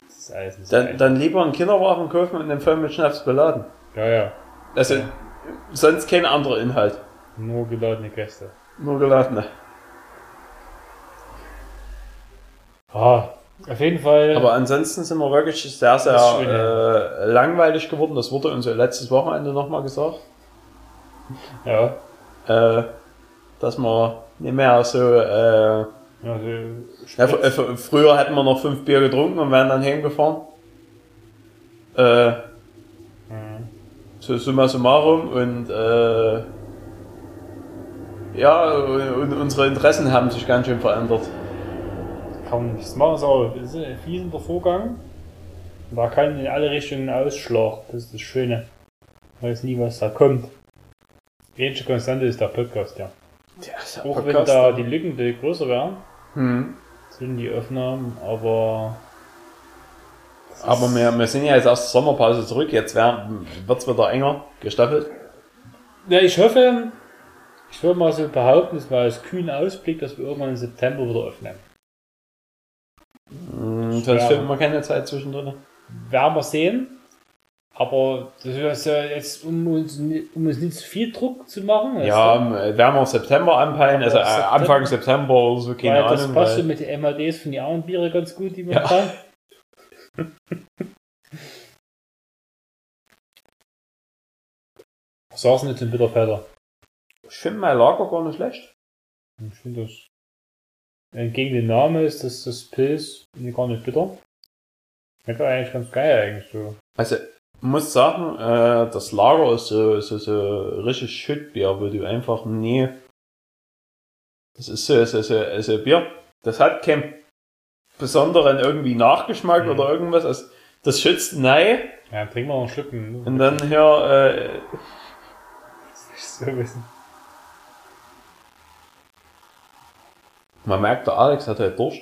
Das 0.07 0.17
ist 0.19 0.31
alles 0.33 0.59
nicht 0.59 0.69
so 0.69 0.77
Dann, 0.77 0.97
dann 0.97 1.17
lieber 1.17 1.43
einen 1.43 1.53
Kinderwagen 1.53 2.09
kaufen 2.09 2.37
und 2.37 2.49
den 2.49 2.61
voll 2.61 2.77
mit 2.77 2.93
Schnaps 2.95 3.25
beladen. 3.25 3.65
Ja, 3.95 4.07
ja. 4.07 4.33
Also, 4.75 5.03
sonst 5.73 6.09
kein 6.09 6.25
anderer 6.25 6.61
Inhalt. 6.61 6.99
Nur 7.37 7.69
geladene 7.69 8.09
Gäste. 8.11 8.51
Nur 8.79 8.99
geladene. 8.99 9.45
Ah, 12.95 13.25
auf 13.69 13.81
jeden 13.81 13.99
Fall. 13.99 14.37
Aber 14.37 14.53
ansonsten 14.53 15.05
sind 15.05 15.19
wir 15.19 15.31
wirklich 15.31 15.63
sehr, 15.77 15.99
sehr 15.99 16.19
schön, 16.19 16.49
äh, 16.49 17.25
langweilig 17.27 17.89
geworden. 17.91 18.15
Das 18.15 18.31
wurde 18.33 18.49
uns 18.53 18.67
ja 18.67 18.73
letztes 18.73 19.11
Wochenende 19.11 19.53
nochmal 19.53 19.83
gesagt. 19.83 20.19
ja. 21.65 21.95
Äh, 22.47 22.85
dass 23.61 23.79
wir 23.79 24.23
nicht 24.39 24.55
mehr 24.55 24.85
so... 24.85 24.99
Äh, 25.15 25.79
ja 25.81 26.39
so 26.39 27.19
ja, 27.19 27.25
fr- 27.27 27.51
fr- 27.51 27.77
früher 27.77 28.17
hätten 28.19 28.35
wir 28.35 28.43
noch 28.45 28.61
fünf 28.61 28.85
Bier 28.85 29.01
getrunken 29.01 29.39
und 29.39 29.51
wären 29.51 29.69
dann 29.69 29.83
heimgefahren. 29.83 30.37
Äh, 31.97 32.33
Mhm. 33.31 33.69
so 34.21 34.37
summa 34.37 34.69
summarum 34.69 35.29
und 35.29 35.71
äh, 35.71 36.43
ja, 38.39 38.71
und 38.75 39.33
unsere 39.33 39.67
Interessen 39.69 40.13
haben 40.13 40.31
sich 40.31 40.47
ganz 40.47 40.67
schön 40.67 40.79
verändert. 40.81 41.23
Kann 42.55 42.67
man 42.67 42.77
nichts 42.77 42.97
machen, 42.97 43.15
ist 43.17 43.23
aber 43.25 43.57
ist 43.57 43.75
ein 43.75 43.99
fließender 43.99 44.39
Vorgang. 44.39 44.97
Da 45.91 46.09
kann 46.09 46.39
in 46.39 46.47
alle 46.47 46.71
Richtungen 46.71 47.11
Ausschlag. 47.11 47.79
Das 47.89 48.05
ist 48.05 48.15
das 48.15 48.21
Schöne. 48.21 48.67
Man 49.41 49.51
weiß 49.51 49.65
nie, 49.65 49.79
was 49.79 49.99
da 49.99 50.09
kommt. 50.09 50.47
Die 51.57 51.67
einzige 51.67 51.93
Konstante 51.93 52.27
ist 52.27 52.41
der 52.41 52.49
Podcast, 52.49 52.99
ja. 52.99 53.11
Ja, 53.61 54.03
Auch 54.05 54.25
wenn 54.25 54.45
da 54.45 54.73
die 54.73 54.83
Lücken 54.83 55.17
viel 55.17 55.35
größer 55.35 55.69
werden, 55.69 55.97
hm. 56.35 56.75
sind 57.11 57.37
die 57.37 57.53
Aufnahmen, 57.53 58.17
aber 58.21 58.97
Aber 60.65 60.93
wir, 60.95 61.17
wir 61.17 61.27
sind 61.29 61.45
ja 61.45 61.55
jetzt 61.55 61.69
aus 61.69 61.83
der 61.83 62.01
Sommerpause 62.01 62.45
zurück, 62.45 62.73
jetzt 62.73 62.97
wird 62.97 63.79
es 63.79 63.87
wieder 63.87 64.11
enger 64.11 64.45
gestaffelt. 64.61 65.09
Ja, 66.09 66.19
ich 66.19 66.37
hoffe, 66.39 66.89
ich 67.71 67.83
würde 67.83 67.99
mal 67.99 68.13
so 68.13 68.27
behaupten, 68.27 68.77
es 68.77 68.91
war 68.91 69.03
als 69.03 69.23
kühnen 69.23 69.51
Ausblick, 69.51 70.01
dass 70.01 70.19
wir 70.19 70.27
irgendwann 70.27 70.51
im 70.51 70.57
September 70.57 71.09
wieder 71.09 71.29
öffnen. 71.29 71.55
Hm, 73.99 74.05
Sonst 74.05 74.25
finden 74.25 74.49
wir 74.49 74.57
keine 74.57 74.83
Zeit 74.83 75.09
zwischendrin. 75.09 75.55
Werden 76.11 76.35
wir 76.35 76.43
sehen. 76.43 77.01
Aber 77.77 78.33
das 78.37 78.47
ist 78.79 78.87
ja 78.87 79.05
jetzt, 79.05 79.43
um 79.45 79.67
uns, 79.67 79.99
um 79.99 80.47
uns 80.47 80.59
nicht 80.59 80.77
zu 80.77 80.85
viel 80.85 81.11
Druck 81.13 81.49
zu 81.49 81.63
machen. 81.65 82.01
Ja, 82.05 82.37
ähm, 82.37 82.53
werden 82.53 82.95
wir 82.95 83.05
September 83.05 83.57
anpeilen, 83.59 84.01
also 84.03 84.19
September. 84.19 84.53
Anfang 84.53 84.87
September 84.87 85.35
oder 85.35 85.61
so, 85.61 85.75
keine 85.75 86.03
weil 86.05 86.11
das 86.11 86.23
Ahnung. 86.23 86.35
passt 86.35 86.57
Weil, 86.59 86.65
mit 86.65 86.79
den 86.79 87.01
MADs 87.01 87.39
von 87.41 87.51
den 87.51 87.61
anderen 87.61 87.83
Biere 87.83 88.11
ganz 88.13 88.35
gut, 88.37 88.57
die 88.57 88.65
wir 88.67 88.75
Ja. 88.75 88.89
haben. 88.91 89.11
Was 95.31 95.43
sagst 95.43 95.65
du 95.65 95.69
denn 95.69 95.77
zum 95.77 95.91
Bitterfelder? 95.91 96.47
ich 97.27 97.35
finde 97.35 97.59
mein 97.59 97.77
Lager 97.79 98.09
gar 98.09 98.23
nicht 98.25 98.37
schlecht. 98.37 98.75
Ich 99.45 99.55
finde 99.55 99.83
das. 99.83 100.07
Entgegen 101.15 101.55
dem 101.55 101.67
Namen 101.69 102.05
ist 102.05 102.25
das, 102.25 102.45
das 102.45 102.65
Pilz 102.65 103.25
gar 103.55 103.69
nicht 103.69 103.85
bitter. 103.85 104.19
Schmeckt 105.25 105.41
eigentlich 105.41 105.73
ganz 105.73 105.91
geil 105.91 106.21
eigentlich 106.23 106.51
so. 106.53 106.75
Also, 106.99 107.17
muss 107.61 107.93
sagen, 107.93 108.35
äh, 108.37 108.91
das 108.91 109.13
Lager 109.13 109.53
ist 109.55 109.69
so, 109.69 110.01
so, 110.01 110.19
so 110.19 110.81
richtig 110.83 111.17
Schüttbier, 111.17 111.81
wo 111.81 111.89
du 111.89 112.05
einfach 112.05 112.45
nie. 112.45 112.89
Das 114.57 114.69
ist 114.69 114.87
so, 114.87 115.05
so, 115.05 115.23
so, 115.23 115.61
so 115.63 115.83
Bier. 115.83 116.07
Das 116.43 116.61
hat 116.61 116.83
keinen 116.83 117.15
besonderen 117.99 118.59
irgendwie 118.59 118.95
Nachgeschmack 118.95 119.65
Mhm. 119.65 119.71
oder 119.71 119.89
irgendwas. 119.91 120.25
Also, 120.25 120.47
das 120.83 121.01
schützt 121.01 121.35
nein. 121.39 121.79
Ja, 122.13 122.27
trinken 122.27 122.51
wir 122.51 122.55
noch 122.55 122.61
einen 122.63 122.69
Schluck. 122.71 122.93
ne? 122.93 123.23
Und 123.25 123.39
dann 123.39 123.67
hier, 123.67 123.81
äh, 123.81 124.77
so 126.17 126.47
wissen. 126.47 126.85
Man 130.65 130.81
merkt, 130.81 131.07
der 131.07 131.15
Alex 131.15 131.47
hat 131.47 131.61
halt 131.61 131.79
Durst. 131.79 132.01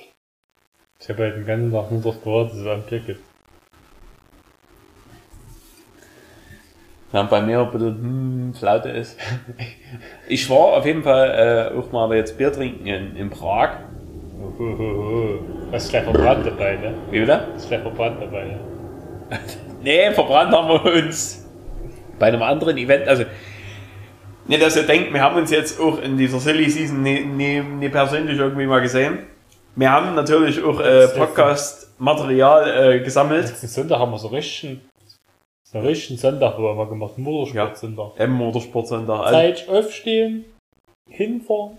Ich 0.99 1.09
habe 1.09 1.23
halt 1.23 1.35
den 1.35 1.45
ganzen 1.45 1.71
Tag 1.71 1.91
nur 1.91 2.01
drauf 2.01 2.23
gewartet, 2.23 2.53
dass 2.53 2.59
es 2.61 2.67
am 2.67 2.81
Bier 2.83 2.99
gibt. 2.99 3.21
Während 7.11 7.29
bei 7.29 7.41
mir 7.41 7.59
ein 7.59 7.71
bisschen 7.71 7.95
hm, 7.95 8.53
Flaute 8.55 8.89
ist. 8.89 9.19
Ich 10.27 10.49
war 10.49 10.77
auf 10.77 10.85
jeden 10.85 11.03
Fall 11.03 11.71
äh, 11.73 11.77
auch 11.77 11.91
mal 11.91 12.15
jetzt 12.15 12.37
Bier 12.37 12.51
trinken 12.51 12.87
in, 12.87 13.15
in 13.15 13.29
Prag. 13.29 13.77
Oh, 14.41 14.51
oh, 14.59 14.63
oh. 14.63 15.39
Was 15.69 15.83
ist 15.83 15.89
gleich 15.91 16.03
verbrannt 16.03 16.45
dabei, 16.45 16.75
ne? 16.77 16.93
Wie 17.11 17.21
wieder? 17.21 17.47
Was 17.53 17.63
ist 17.63 17.69
gleich 17.69 17.81
verbrannt 17.81 18.21
dabei, 18.21 18.45
ne? 18.45 18.59
Nee, 19.83 20.11
verbrannt 20.11 20.53
haben 20.53 20.69
wir 20.69 21.03
uns 21.03 21.45
bei 22.17 22.27
einem 22.27 22.41
anderen 22.41 22.77
Event. 22.77 23.07
Also, 23.07 23.25
nicht, 24.47 24.61
dass 24.61 24.75
ihr 24.75 24.83
denkt, 24.83 25.13
wir 25.13 25.21
haben 25.21 25.37
uns 25.37 25.51
jetzt 25.51 25.79
auch 25.79 25.99
in 25.99 26.17
dieser 26.17 26.39
Silly 26.39 26.69
Season 26.69 27.01
nie, 27.01 27.21
nie, 27.23 27.61
nie 27.61 27.89
persönlich 27.89 28.37
irgendwie 28.37 28.65
mal 28.65 28.81
gesehen. 28.81 29.27
Wir 29.75 29.91
haben 29.91 30.13
natürlich 30.15 30.63
auch 30.63 30.79
äh, 30.79 31.07
Podcast-Material 31.07 32.95
äh, 32.95 32.99
gesammelt. 32.99 33.47
Letzten 33.47 33.67
Sonntag 33.67 33.99
haben 33.99 34.11
wir 34.11 34.19
so 34.19 34.27
richtig, 34.27 34.79
so 35.63 35.77
einen 35.77 35.87
richtigen 35.87 36.19
Sonntag 36.19 36.57
wo 36.57 36.75
wir 36.75 36.87
gemacht, 36.87 37.17
Motorsport-Sonntag. 37.17 38.19
Im 38.19 38.31
Motorsportcenter. 38.33 39.19
Also, 39.25 39.31
Zeit 39.31 39.69
aufstehen, 39.69 40.45
hinfahren. 41.09 41.77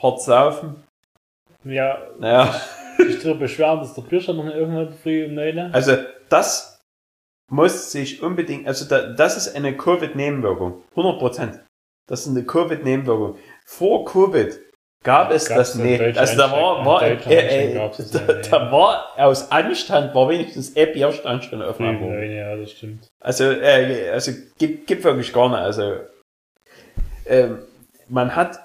hart 0.00 0.22
saufen. 0.22 0.84
Ja, 1.64 1.98
Naja, 2.18 2.54
sich 2.98 3.22
darüber 3.22 3.40
beschweren, 3.40 3.80
dass 3.80 3.94
der 3.94 4.02
Bierstand 4.02 4.38
noch 4.38 4.54
irgendwann 4.54 4.92
früh 4.92 5.24
um 5.24 5.34
9 5.34 5.56
Uhr. 5.56 5.70
also 5.72 5.96
das 6.28 6.78
muss 7.50 7.90
sich 7.90 8.22
unbedingt, 8.22 8.66
also 8.66 8.86
da, 8.88 9.12
das 9.12 9.36
ist 9.36 9.56
eine 9.56 9.76
Covid-Nebenwirkung. 9.76 10.82
100 10.90 11.18
Prozent. 11.18 11.60
Das 12.06 12.20
ist 12.26 12.28
eine 12.28 12.44
Covid-Nebenwirkung. 12.44 13.36
Vor 13.66 14.04
Covid 14.04 14.58
gab 15.02 15.30
es 15.30 15.46
Gab's 15.48 15.72
das 15.72 15.74
nicht. 15.76 16.00
Also 16.18 16.36
da 16.36 16.50
war, 16.52 16.84
war, 16.84 17.02
äh, 17.02 17.14
äh, 17.14 17.74
da, 17.74 18.32
da 18.50 18.72
war 18.72 19.06
aus 19.16 19.50
Anstand 19.50 20.14
war 20.14 20.28
wenigstens 20.28 20.76
ein 20.76 20.92
Bierstand 20.92 21.44
schon 21.44 21.62
öffnen 21.62 22.00
worden. 22.00 22.14
9 22.20 22.30
ja, 22.30 22.56
das 22.56 22.70
stimmt. 22.72 23.08
Also, 23.20 23.44
äh, 23.44 24.10
also 24.10 24.32
gibt, 24.58 24.86
gibt 24.86 25.04
wirklich 25.04 25.32
gar 25.32 25.48
nicht. 25.48 25.58
Also 25.58 25.96
ähm, 27.26 27.58
man 28.08 28.36
hat 28.36 28.60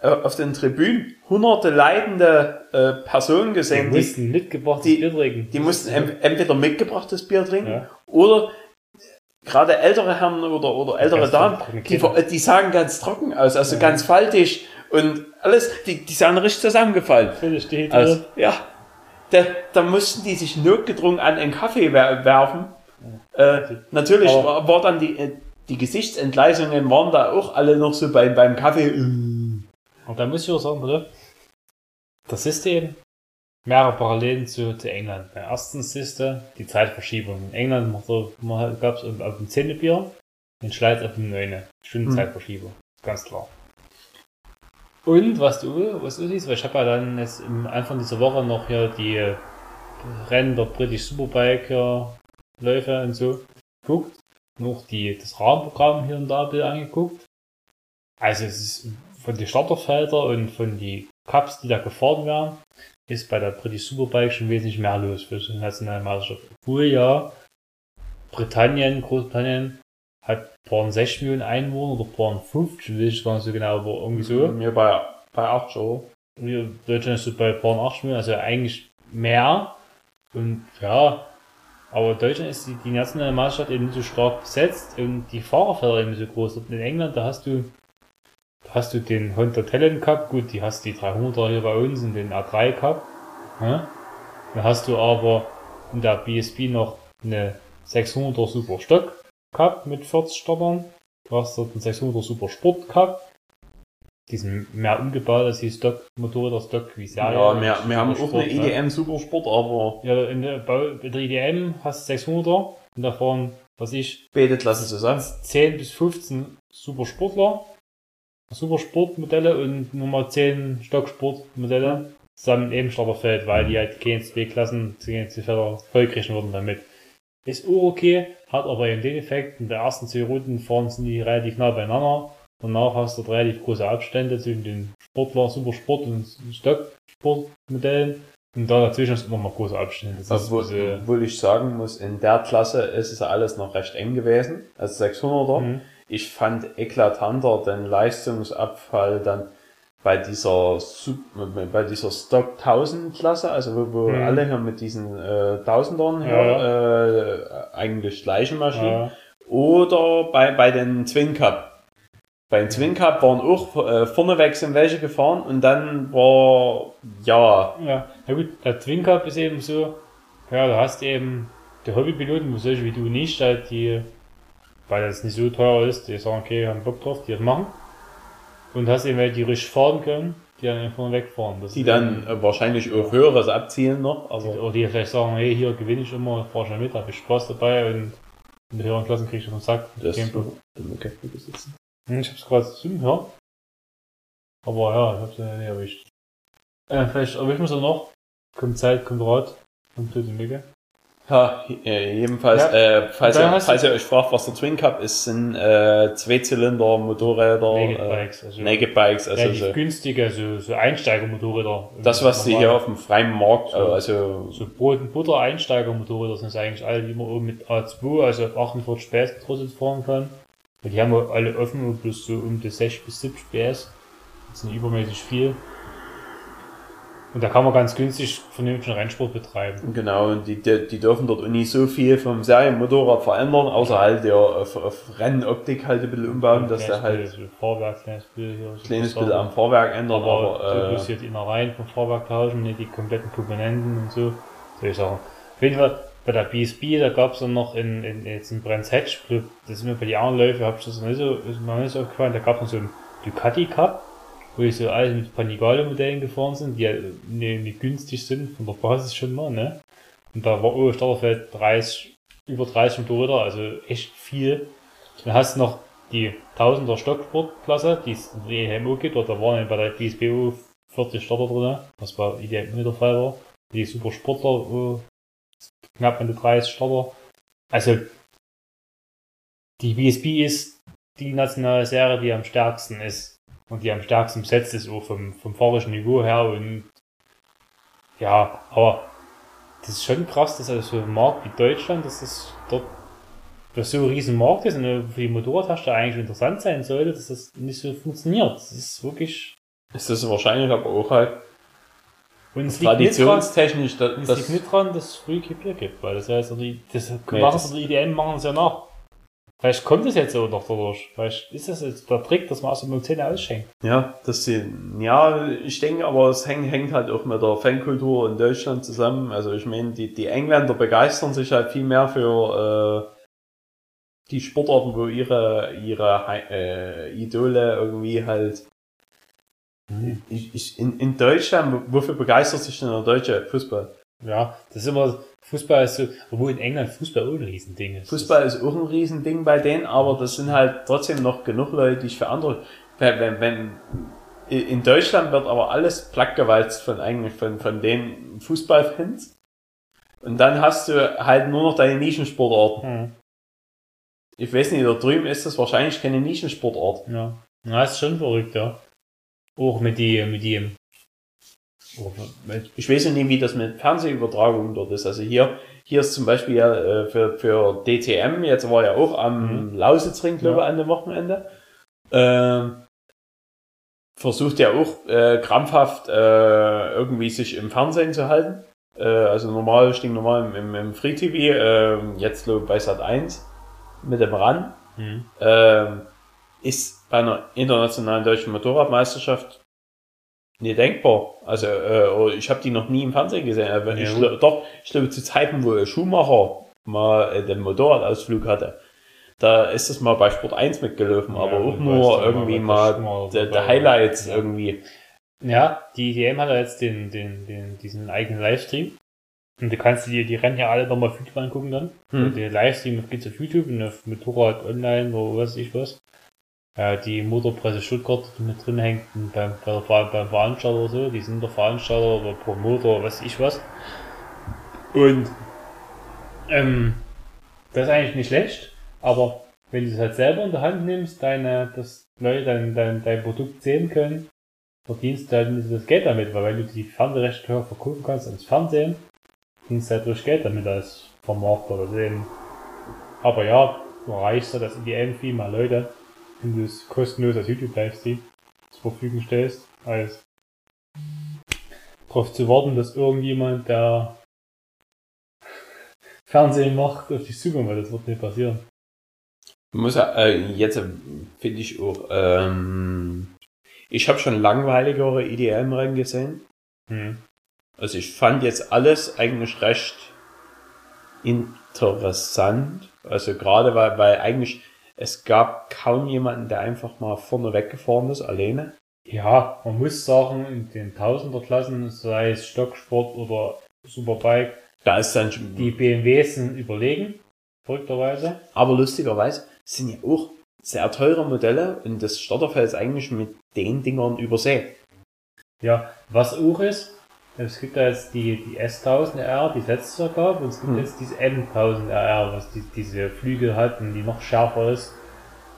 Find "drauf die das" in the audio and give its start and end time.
177.02-177.40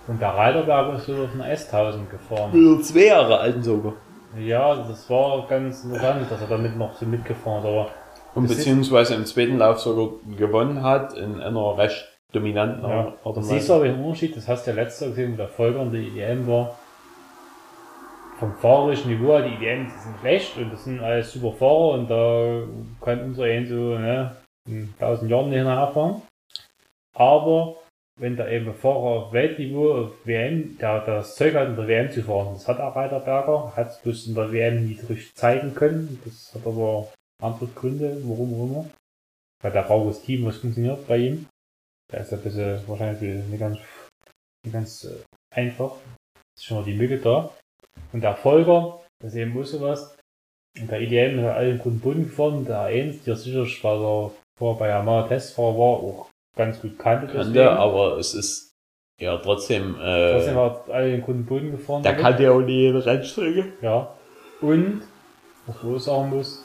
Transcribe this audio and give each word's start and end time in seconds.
Und 0.06 0.20
der 0.20 0.30
Reiterberg 0.30 0.94
ist 0.98 1.06
so 1.06 1.14
auf 1.14 1.30
einer 1.34 1.46
S1000 1.52 2.08
gefahren. 2.10 2.50
Nur 2.52 2.82
zwei 2.82 3.06
Jahre 3.06 3.38
alten 3.38 3.62
sogar. 3.62 3.94
Ja, 4.38 4.74
das 4.74 5.08
war 5.08 5.46
ganz 5.48 5.84
interessant, 5.84 6.30
dass 6.30 6.40
er 6.40 6.48
damit 6.48 6.76
noch 6.76 6.94
so 6.94 7.06
mitgefahren 7.06 7.60
ist, 7.62 7.68
aber 7.68 7.88
Und 8.34 8.48
beziehungsweise 8.48 9.14
im 9.14 9.24
zweiten 9.26 9.58
Lauf 9.58 9.78
sogar 9.78 10.08
gewonnen 10.36 10.82
hat 10.82 11.14
in 11.14 11.40
einer 11.40 11.78
recht 11.78 12.06
dominanten 12.32 12.82
Ja, 12.82 12.90
Art 12.90 13.14
und 13.22 13.36
da 13.36 13.40
Weise. 13.40 13.48
siehst 13.54 13.68
du 13.68 13.74
aber 13.74 13.84
den 13.84 14.02
Unterschied, 14.02 14.36
das 14.36 14.48
hast 14.48 14.66
du 14.66 14.72
ja 14.72 14.76
letztes 14.76 15.00
Jahr 15.02 15.10
gesehen, 15.10 15.32
wo 15.34 15.36
der 15.36 15.48
Folger 15.48 15.80
und 15.80 15.92
die 15.92 16.08
IDM 16.08 16.46
war. 16.48 16.76
Vom 18.38 18.52
fahrerischen 18.56 19.10
Niveau, 19.10 19.38
die 19.40 19.54
IDM 19.54 19.88
sind 19.88 20.18
schlecht 20.20 20.56
und 20.56 20.72
das 20.72 20.84
sind 20.84 21.00
alles 21.00 21.32
super 21.32 21.52
Fahrer 21.52 21.90
und 21.90 22.08
da 22.08 22.66
kann 23.00 23.20
unser 23.20 23.44
einen 23.44 23.66
so 23.66 23.96
ne, 23.96 24.36
in 24.68 24.92
1000 24.98 25.30
Jahren 25.30 25.50
nicht 25.50 25.62
nachfahren. 25.62 26.22
Aber 27.14 27.76
wenn 28.18 28.36
da 28.36 28.48
eben 28.48 28.74
Fahrer 28.74 29.26
auf 29.26 29.32
Weltniveau 29.32 30.04
auf 30.04 30.26
WM, 30.26 30.76
der 30.78 31.00
das 31.04 31.36
Zeug 31.36 31.54
hat 31.54 31.68
in 31.68 31.76
der 31.76 31.86
WM 31.86 32.10
zu 32.10 32.22
fahren, 32.22 32.54
das 32.54 32.66
hat 32.66 32.80
auch 32.80 32.96
Reiterberger, 32.96 33.72
hat 33.76 33.90
es 33.90 33.98
bloß 33.98 34.26
in 34.26 34.34
der 34.34 34.52
WM 34.52 34.86
richtig 35.08 35.34
zeigen 35.34 35.74
können, 35.74 36.20
das 36.24 36.54
hat 36.54 36.66
aber 36.66 37.12
andere 37.42 37.66
Gründe, 37.68 38.20
warum 38.24 38.54
auch 38.54 38.64
immer. 38.64 38.90
Weil 39.62 39.72
der 39.72 39.86
rauches 39.86 40.22
Team, 40.22 40.44
was 40.44 40.58
funktioniert 40.58 41.06
bei 41.06 41.18
ihm. 41.18 41.46
Da 42.10 42.18
ist 42.18 42.32
ein 42.32 42.42
bisschen, 42.42 42.86
wahrscheinlich 42.86 43.46
nicht 43.46 43.60
ganz, 43.60 43.78
nicht 44.64 44.72
ganz 44.72 45.04
äh, 45.04 45.22
einfach. 45.54 45.96
Ist 46.56 46.66
schon 46.66 46.78
mal 46.78 46.84
die 46.84 46.94
Mücke 46.94 47.18
da. 47.18 47.50
Und 48.14 48.22
der 48.22 48.36
Folger, 48.36 49.00
das 49.18 49.32
ist 49.32 49.38
eben 49.38 49.64
sowas. 49.64 50.16
Und 50.80 50.88
der 50.88 51.00
IDM 51.00 51.42
hat 51.42 51.56
allen 51.56 51.78
guten 51.78 51.98
Boden 51.98 52.24
gefahren. 52.24 52.64
Der 52.64 52.86
A1, 52.86 53.24
der 53.24 53.34
sicherlich, 53.34 53.82
weil 53.82 54.00
er 54.00 54.30
vorher 54.56 54.78
bei 54.78 54.88
Yamaha 54.88 55.26
Testfahrer 55.26 55.76
war, 55.76 55.98
auch 55.98 56.30
ganz 56.56 56.80
gut 56.80 56.96
kannte. 56.96 57.26
Kannte, 57.26 57.70
aber 57.72 58.16
es 58.18 58.34
ist 58.34 58.72
ja 59.20 59.36
trotzdem, 59.38 59.96
Trotzdem 59.96 60.56
äh, 60.56 60.60
hat 60.60 60.88
er 60.88 60.94
allen 60.94 61.22
guten 61.22 61.44
Boden 61.44 61.72
gefahren. 61.72 62.04
der 62.04 62.12
damit. 62.12 62.24
kann 62.24 62.42
ja 62.42 62.52
auch 62.52 62.60
nicht 62.60 62.76
jede 62.76 63.04
Rennstrecke. 63.04 63.72
Ja. 63.82 64.14
Und, 64.60 65.02
was 65.66 65.76
auch 65.84 65.98
sagen 65.98 66.30
muss, 66.30 66.64